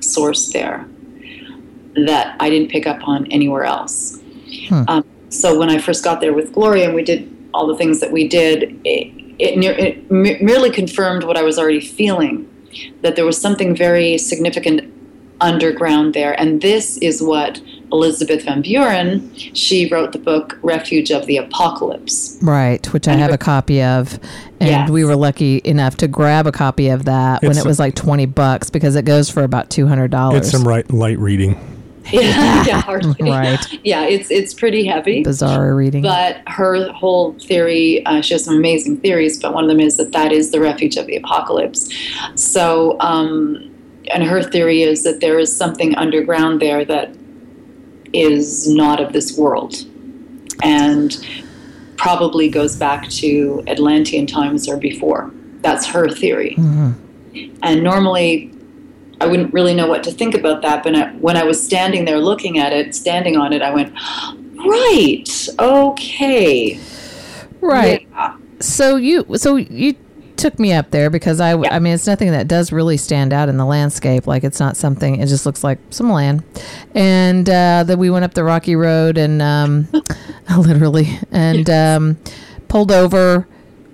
source 0.00 0.52
there 0.52 0.86
that 1.96 2.36
I 2.40 2.50
didn't 2.50 2.70
pick 2.70 2.86
up 2.86 3.06
on 3.06 3.26
anywhere 3.30 3.64
else. 3.64 4.20
Hmm. 4.68 4.82
Um, 4.88 5.04
so 5.28 5.58
when 5.58 5.70
I 5.70 5.78
first 5.78 6.02
got 6.02 6.20
there 6.20 6.32
with 6.32 6.52
Gloria 6.52 6.86
and 6.86 6.94
we 6.94 7.02
did 7.02 7.30
all 7.54 7.66
the 7.66 7.76
things 7.76 8.00
that 8.00 8.10
we 8.10 8.26
did, 8.28 8.80
it, 8.84 9.12
it, 9.38 9.78
it 9.78 10.10
merely 10.10 10.70
confirmed 10.70 11.24
what 11.24 11.36
I 11.36 11.42
was 11.42 11.58
already 11.58 11.80
feeling 11.80 12.50
that 13.02 13.14
there 13.14 13.24
was 13.24 13.40
something 13.40 13.76
very 13.76 14.18
significant 14.18 14.92
underground 15.40 16.14
there. 16.14 16.38
And 16.40 16.60
this 16.60 16.96
is 16.98 17.22
what 17.22 17.60
Elizabeth 17.92 18.44
Van 18.44 18.62
Buren, 18.62 19.34
she 19.34 19.88
wrote 19.88 20.12
the 20.12 20.18
book 20.18 20.58
Refuge 20.62 21.10
of 21.10 21.26
the 21.26 21.36
Apocalypse. 21.36 22.38
Right, 22.42 22.84
which 22.92 23.06
I 23.08 23.14
have 23.14 23.32
a 23.32 23.38
copy 23.38 23.82
of. 23.82 24.18
And 24.60 24.70
Yes. 24.70 24.90
we 24.90 25.04
were 25.04 25.16
lucky 25.16 25.60
enough 25.64 25.96
to 25.98 26.08
grab 26.08 26.46
a 26.46 26.52
copy 26.52 26.88
of 26.88 27.04
that 27.04 27.42
when 27.42 27.56
it 27.58 27.64
was 27.64 27.78
like 27.78 27.94
20 27.94 28.26
bucks 28.26 28.70
because 28.70 28.96
it 28.96 29.04
goes 29.04 29.28
for 29.30 29.42
about 29.42 29.68
$200. 29.70 30.36
It's 30.36 30.50
some 30.50 30.66
right, 30.66 30.90
light 30.92 31.18
reading. 31.18 31.58
Yeah, 32.12 32.20
yeah, 32.66 32.80
hardly. 32.82 33.30
Right. 33.30 33.64
Yeah, 33.82 34.04
it's 34.04 34.30
it's 34.30 34.52
pretty 34.52 34.84
heavy. 34.86 35.22
Bizarre 35.22 35.74
reading. 35.74 36.02
But 36.02 36.42
her 36.46 36.92
whole 36.92 37.32
theory, 37.40 38.04
uh, 38.04 38.20
she 38.20 38.34
has 38.34 38.44
some 38.44 38.56
amazing 38.56 38.98
theories, 38.98 39.40
but 39.40 39.54
one 39.54 39.64
of 39.64 39.68
them 39.70 39.80
is 39.80 39.96
that 39.96 40.12
that 40.12 40.30
is 40.32 40.50
the 40.50 40.60
refuge 40.60 40.96
of 40.96 41.06
the 41.06 41.16
apocalypse. 41.16 41.88
So, 42.34 42.98
um, 43.00 43.70
and 44.12 44.22
her 44.22 44.42
theory 44.42 44.82
is 44.82 45.02
that 45.04 45.20
there 45.20 45.38
is 45.38 45.54
something 45.54 45.94
underground 45.94 46.60
there 46.60 46.84
that 46.84 47.14
is 48.14 48.68
not 48.68 49.00
of 49.00 49.12
this 49.12 49.36
world 49.36 49.74
and 50.62 51.26
probably 51.96 52.48
goes 52.48 52.76
back 52.76 53.08
to 53.08 53.62
Atlantean 53.66 54.26
times 54.26 54.68
or 54.68 54.76
before. 54.76 55.30
That's 55.62 55.86
her 55.86 56.08
theory. 56.08 56.54
Mhm. 56.58 56.94
And 57.62 57.82
normally, 57.82 58.52
I 59.20 59.26
wouldn't 59.26 59.52
really 59.52 59.74
know 59.74 59.86
what 59.86 60.02
to 60.04 60.10
think 60.10 60.34
about 60.34 60.62
that. 60.62 60.82
But 60.82 60.94
I, 60.94 61.06
when 61.20 61.36
I 61.36 61.44
was 61.44 61.64
standing 61.64 62.04
there 62.04 62.18
looking 62.18 62.58
at 62.58 62.72
it, 62.72 62.94
standing 62.94 63.36
on 63.36 63.52
it, 63.52 63.62
I 63.62 63.72
went, 63.72 63.92
Right. 64.64 65.48
Okay. 65.58 66.78
Right. 67.60 68.06
Yeah. 68.10 68.36
So 68.60 68.96
you 68.96 69.26
so 69.36 69.56
you 69.56 69.94
took 70.44 70.58
me 70.58 70.74
up 70.74 70.90
there 70.90 71.08
because 71.08 71.40
I 71.40 71.54
Yeah. 71.56 71.74
I 71.74 71.78
mean 71.78 71.94
it's 71.94 72.06
nothing 72.06 72.30
that 72.32 72.46
does 72.48 72.70
really 72.70 72.98
stand 72.98 73.32
out 73.32 73.48
in 73.48 73.56
the 73.56 73.64
landscape. 73.64 74.26
Like 74.26 74.44
it's 74.44 74.60
not 74.60 74.76
something 74.76 75.16
it 75.16 75.26
just 75.28 75.46
looks 75.46 75.64
like 75.64 75.78
some 75.88 76.10
land. 76.12 76.42
And 76.94 77.48
uh, 77.48 77.84
then 77.86 77.98
we 77.98 78.10
went 78.10 78.26
up 78.26 78.34
the 78.34 78.44
rocky 78.44 78.76
road 78.76 79.16
and 79.16 79.40
um, 79.40 79.88
literally 80.58 81.18
and 81.32 81.68
um, 81.70 82.18
pulled 82.68 82.92
over 82.92 83.48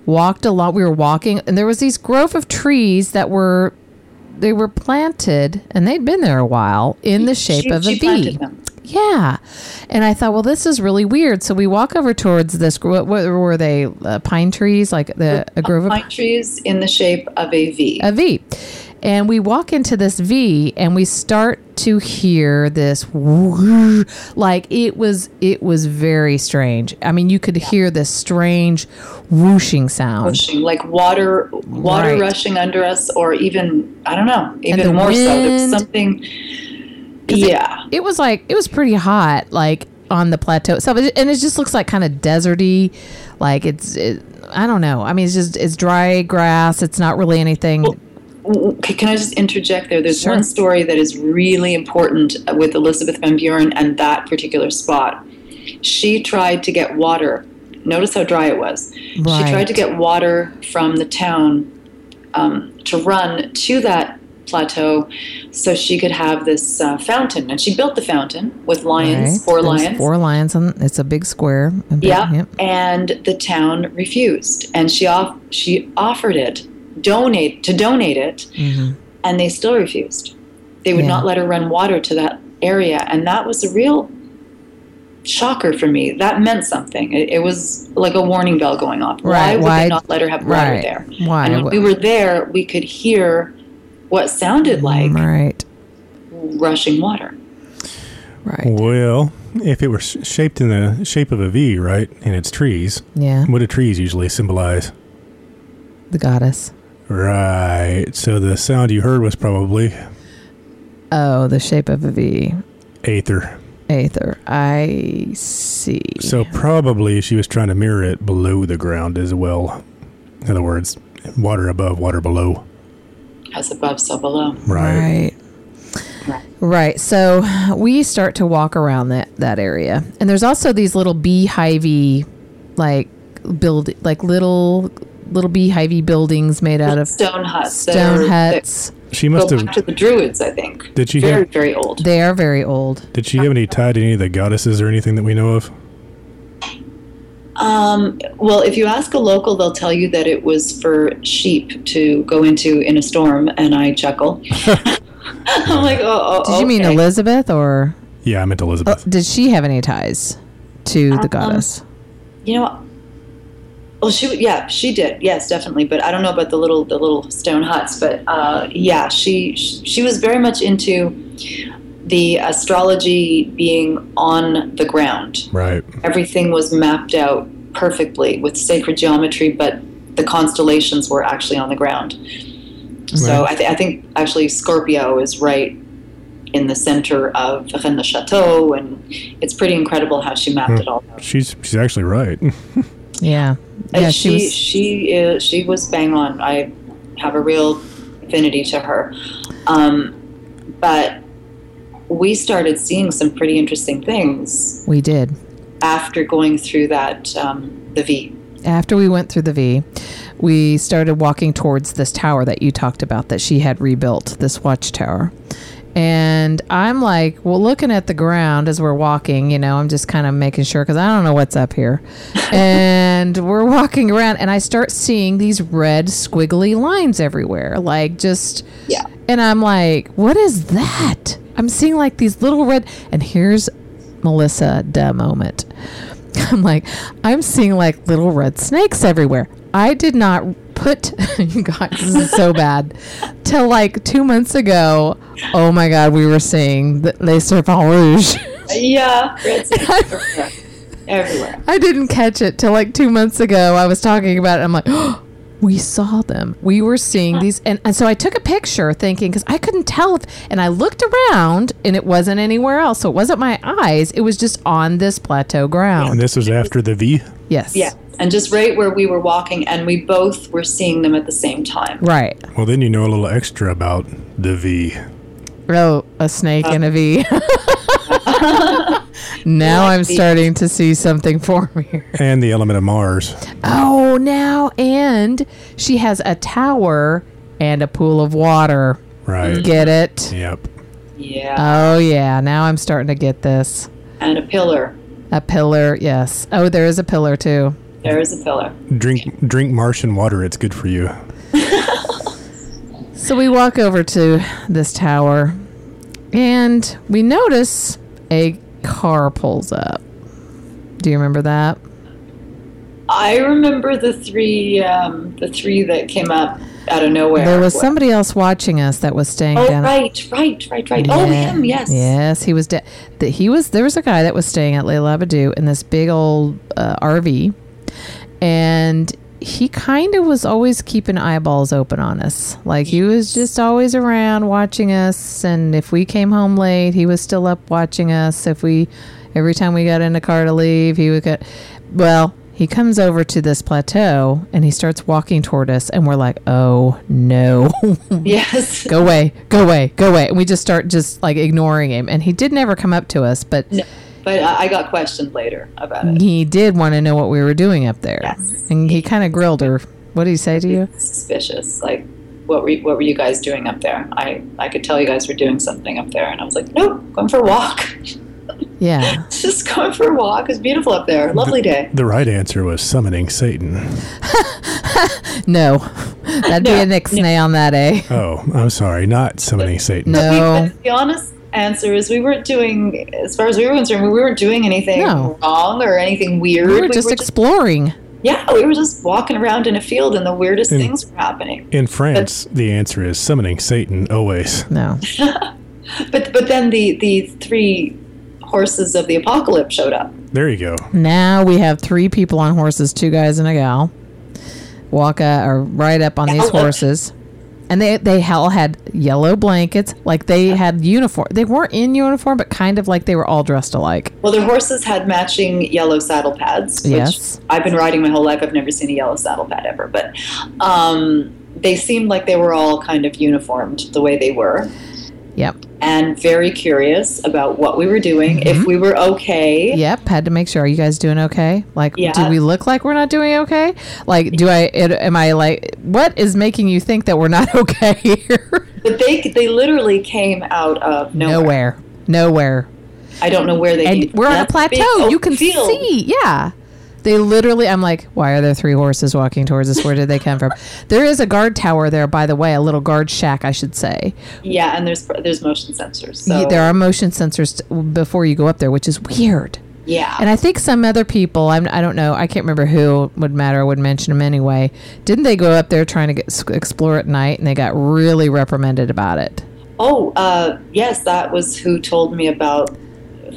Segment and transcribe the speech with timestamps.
[0.06, 0.74] walked a lot.
[0.74, 3.72] We were walking and there was these grove of trees that were
[4.36, 7.96] they were planted and they'd been there a while in the shape She- of a
[8.38, 8.60] them.
[8.92, 9.38] Yeah.
[9.88, 11.42] And I thought, well, this is really weird.
[11.42, 12.80] So we walk over towards this.
[12.80, 13.84] What, what were they?
[13.84, 17.70] Uh, pine trees, like the a grove of Pine trees in the shape of a
[17.72, 18.00] V.
[18.02, 18.42] a V.
[19.02, 23.06] And we walk into this V, and we start to hear this,
[24.36, 25.30] like it was.
[25.40, 26.94] It was very strange.
[27.00, 28.84] I mean, you could hear this strange
[29.30, 30.26] whooshing sound.
[30.26, 32.20] rushing, like water, water Right.
[32.20, 35.18] rushing under us, or even I don't know, even more so.
[35.18, 35.70] There was wind.
[35.72, 36.24] something.
[37.38, 41.36] Yeah, It was like it was pretty hot, like on the plateau itself, and it
[41.36, 42.92] just looks like kind of deserty.
[43.38, 45.02] Like it's, it, I don't know.
[45.02, 46.82] I mean, it's just it's dry grass.
[46.82, 47.82] It's not really anything.
[48.42, 50.02] W- c- Can I just interject there?
[50.02, 50.32] There's Sure.
[50.32, 55.24] one story that is really important with Elizabeth Van Buren and that particular spot.
[55.82, 57.46] She tried to get water.
[57.84, 58.92] Notice how dry it was.
[58.94, 61.70] She tried to get water from the town
[62.34, 64.19] um, to run to that
[64.50, 65.08] plateau
[65.52, 67.50] so she could have this uh, fountain.
[67.50, 69.40] And she built the fountain with lions, Right.
[69.40, 69.98] four There's lions.
[69.98, 70.54] Four lions.
[70.54, 71.70] On, it's a big square.
[71.70, 72.48] Big- Yeah, yep.
[72.58, 76.66] and the town refused, and she off she offered it,
[77.02, 78.94] donate to donate it, Mhm.
[79.24, 80.34] and they still refused.
[80.84, 81.08] They would Yeah.
[81.16, 84.10] not let her run water to that area, and that was a real
[85.22, 86.12] shocker for me.
[86.12, 87.12] That meant something.
[87.12, 89.20] It, it was like a warning bell going off.
[89.22, 90.82] Why would why- they not let her have water right.
[90.82, 91.06] there?
[91.26, 91.46] Why?
[91.46, 93.52] And when we were there, we could hear
[94.10, 95.64] what sounded like right.
[96.30, 97.34] rushing water.
[98.44, 98.66] Right.
[98.66, 102.50] Well, if it were sh- shaped in the shape of a V, right, and it's
[102.50, 103.44] trees, Yeah.
[103.46, 104.92] what do trees usually symbolize?
[106.10, 106.72] The goddess.
[107.08, 108.06] Right.
[108.14, 109.92] So the sound you heard was probably
[111.12, 112.54] Oh, the shape of a V.
[113.04, 113.58] aether.
[113.88, 114.38] Aether.
[114.46, 116.00] I see.
[116.20, 119.82] So probably she was trying to mirror it below the ground as well.
[120.42, 120.96] In other words,
[121.36, 122.64] water above, water below.
[123.54, 124.52] As above, so below.
[124.66, 125.30] Right.
[126.28, 126.44] Right.
[126.60, 127.00] Right.
[127.00, 127.42] So
[127.76, 130.04] we start to walk around that, that area.
[130.20, 132.26] And there's also these little beehivey
[132.76, 133.08] like
[133.58, 134.90] build like little
[135.30, 137.84] little beehivey buildings made out of stone huts.
[137.86, 138.92] that stone are- that huts.
[139.12, 139.64] She must have.
[139.66, 140.94] back to the Druids, I think.
[140.94, 141.48] Did she very, have?
[141.50, 142.04] very old.
[142.04, 143.12] They are very old.
[143.12, 145.54] Did she have any tie to any of the goddesses or anything that we know
[145.54, 145.68] of?
[147.60, 151.84] Um, well, if you ask a local, they'll tell you that it was for sheep
[151.86, 154.42] to go into in a storm, and I chuckle.
[155.46, 156.82] I'm like, oh, oh Did you mean.
[156.82, 159.04] Elizabeth or Yeah, I meant oh, Elizabeth.
[159.08, 160.38] did she have any ties
[160.86, 161.82] to the Um, goddess?
[162.44, 162.80] You know, what?
[164.00, 165.20] well, she yeah, she did.
[165.22, 165.84] Yes, definitely.
[165.84, 168.00] But I don't know about the little the little stone huts.
[168.00, 171.10] But uh, yeah, she she was very much into
[172.10, 175.48] the astrology being on the ground.
[175.52, 175.82] right.
[176.04, 179.78] everything was mapped out perfectly with sacred geometry, but
[180.16, 182.14] the constellations were actually on the ground.
[183.14, 183.52] So Right.
[183.52, 185.76] I, th- I think actually Scorpio is right
[186.52, 189.02] in the center of Rennes le Chateau, and
[189.40, 190.78] it's pretty incredible how she mapped Hmm.
[190.78, 191.22] it all out.
[191.22, 192.38] She's she's actually right.
[193.22, 193.56] Yeah.
[193.94, 196.40] Yeah, she she she was is, she was bang on.
[196.40, 196.72] I
[197.18, 197.78] have a real
[198.22, 199.12] affinity to her,
[199.66, 200.14] um,
[200.80, 201.19] but
[202.10, 205.32] we started seeing some pretty interesting things we did.
[205.82, 208.36] after going through that um, the V.
[208.64, 209.82] after we went through the V,
[210.38, 214.62] we started walking towards this tower that you talked about that she had rebuilt, this
[214.62, 215.32] watchtower.
[215.94, 220.06] And I'm like, well, looking at the ground as we're walking, you know, I'm just
[220.06, 222.00] kind of making sure because I don't know what's up here.
[222.52, 228.64] and we're walking around, and I start seeing these red squiggly lines everywhere, like just.
[228.86, 229.04] Yeah.
[229.28, 231.38] And I'm like, what is that?
[231.60, 232.88] I'm seeing like these little red.
[233.12, 233.68] And here's
[234.22, 235.66] Melissa duh moment.
[236.50, 236.86] I'm like,
[237.22, 239.46] I'm seeing like little red snakes everywhere.
[239.74, 242.96] I did not put, you guys, this is so bad.
[243.44, 245.18] Till like two months ago,
[245.52, 248.38] oh my God, we were seeing the Les Serpents Rouges.
[248.70, 250.50] Yeah, red snakes everywhere.
[251.08, 251.62] everywhere.
[251.68, 253.74] I didn't catch it till like two months ago.
[253.74, 254.62] I was talking about it.
[254.62, 255.22] I'm like, oh,
[255.60, 256.56] we saw them.
[256.62, 257.60] We were seeing these.
[257.64, 260.68] And, and so I took a picture thinking, because I couldn't tell if, and I
[260.68, 263.00] looked around and it wasn't anywhere else.
[263.00, 264.10] So it wasn't my eyes.
[264.12, 266.10] It was just on this plateau ground.
[266.12, 267.20] and this was after the V.
[267.48, 267.76] yes.
[267.76, 271.26] Yeah, and just right where we were walking, and we both were seeing them at
[271.26, 271.98] the same time.
[272.00, 272.36] Right.
[272.56, 274.06] Well, then you know a little extra about
[274.36, 274.94] the V.
[275.68, 277.24] Oh, a snake and a V.
[279.44, 282.02] Now Like I'm the- starting to see something for me.
[282.18, 283.34] And the element of Mars.
[283.64, 285.44] Oh, now and
[285.76, 287.24] she has a tower
[287.60, 288.98] and a pool of water.
[289.26, 289.62] Right.
[289.62, 290.32] Get it?
[290.32, 290.60] Yep.
[291.18, 293.90] Yeah, Oh yeah, now I'm starting to get this.
[294.20, 294.96] and a pillar.
[295.32, 296.46] A pillar, yes.
[296.50, 297.74] Oh, there is a pillar too.
[298.02, 298.72] There is a pillar.
[298.96, 300.42] Drink drink Martian water.
[300.42, 301.10] It's good for you.
[303.14, 305.54] So we walk over to this tower
[306.32, 307.98] and we notice
[308.30, 310.00] a car pulls up.
[310.98, 311.78] Do you remember that?
[313.08, 317.44] I remember the three, um, the three that came up out of nowhere.
[317.44, 319.82] There was somebody else watching us that was staying Oh, down.
[319.82, 321.06] right, right, right, right.
[321.10, 321.90] Oh, him, yes.
[321.92, 322.68] Yes, he was.
[322.68, 322.82] De-
[323.18, 323.70] that he was.
[323.70, 326.96] There was a guy that was staying at Leila Abadou in this big old uh,
[327.02, 327.52] RV,
[328.40, 332.56] and he kind of was always keeping eyeballs open on us.
[332.64, 337.06] Like he was just always around watching us, and if we came home late, he
[337.06, 338.46] was still up watching us.
[338.46, 338.88] If we,
[339.34, 341.42] every time we got in the car to leave, he would get.
[341.92, 346.14] Well, he comes over to this plateau and he starts walking toward us, and we're
[346.16, 347.70] like, "Oh no!"
[348.22, 348.86] Yes.
[348.86, 350.28] go away, go away, go away.
[350.28, 352.08] And we just start just like ignoring him.
[352.08, 353.82] And he did never come up to us, but No,
[354.24, 356.20] but I I got questioned later about it.
[356.20, 358.20] he did want to know what we were doing up there.
[358.22, 358.70] Yes.
[358.70, 359.80] And he kind of grilled her.
[360.14, 360.88] What did he say to you?
[360.98, 361.82] Suspicious.
[361.82, 362.04] Like,
[362.46, 364.08] what were what were you guys doing up there?
[364.12, 366.72] I I could tell you guys were doing something up there, and I was like,
[366.72, 367.80] nope, going for a walk.
[368.78, 369.26] Yeah.
[369.30, 370.48] Just going for a walk.
[370.48, 371.32] It's beautiful up there.
[371.34, 371.90] Lovely day.
[371.92, 373.74] The right answer was summoning Satan.
[375.46, 375.78] No.
[376.22, 378.02] That'd be No, an ixnay on that, eh?
[378.10, 380.12] Oh, I'm sorry, not summoning Satan.
[380.12, 380.62] No.
[380.62, 384.02] We- but the honest answer is we weren't doing, as far as we were concerned,
[384.02, 385.38] we weren't doing anything No.
[385.42, 386.68] wrong or anything weird.
[386.70, 387.92] We were just exploring.
[388.22, 391.16] yeah, we were just walking around in a field, and the weirdest And- things were
[391.16, 391.66] happening.
[391.72, 394.68] In France, the answer is summoning Satan always.
[394.70, 394.98] No.
[396.12, 397.96] But but then the the three
[398.42, 400.12] horses of the apocalypse showed up.
[400.32, 400.76] There you go.
[400.92, 403.90] Now we have three people on horses, two guys and a gal.
[404.92, 406.52] Walk uh, or ride up on these Gallop.
[406.52, 407.12] horses.
[407.70, 411.28] And they they all had yellow blankets, like they had uniform.
[411.30, 414.12] They weren't in uniform, but kind of like they were all dressed alike.
[414.20, 416.82] Well, their horses had matching yellow saddle pads.
[416.82, 417.40] Which Yes.
[417.48, 418.40] I've been riding my whole life.
[418.42, 420.14] I've never seen a yellow saddle pad ever, but
[420.60, 424.68] um, they seemed like they were all kind of uniformed the way they were.
[425.36, 425.56] Yep.
[425.82, 428.48] And very curious about what we were doing, Mm-hmm.
[428.60, 429.74] if we were okay.
[429.74, 430.62] Yep, had to make sure.
[430.62, 431.64] Are you guys doing okay?
[431.74, 432.12] Like, Yeah.
[432.12, 433.74] do we look like we're not doing okay?
[434.06, 434.70] Like, do I?
[434.72, 435.76] It, am I like?
[435.82, 438.68] What is making you think that we're not okay here?
[438.82, 441.40] But they they literally came out of nowhere.
[441.40, 441.78] Nowhere,
[442.08, 442.68] nowhere.
[443.22, 443.86] I don't know where they.
[444.04, 445.08] And we're on a plateau.
[445.08, 445.68] You can field.
[445.68, 446.04] see.
[446.22, 446.52] Yeah.
[447.02, 449.84] They literally, I'm like, why are there three horses walking towards us?
[449.84, 450.52] Where did they come from?
[450.88, 453.74] There is a guard tower there, by the way, a little guard shack, I should
[453.74, 454.14] say.
[454.42, 456.16] Yeah, and there's there's motion sensors.
[456.18, 459.58] So There are motion sensors t- before you go up there, which is weird.
[459.86, 463.10] yeah, And I think some other people, I'm, I don't know, I can't remember who
[463.16, 464.70] would matter, I would mention them anyway.
[465.04, 468.28] Didn't they go up there trying to get, explore at night and they got really
[468.28, 469.42] reprimanded about it?
[469.78, 472.76] Oh, uh, yes, that was who told me about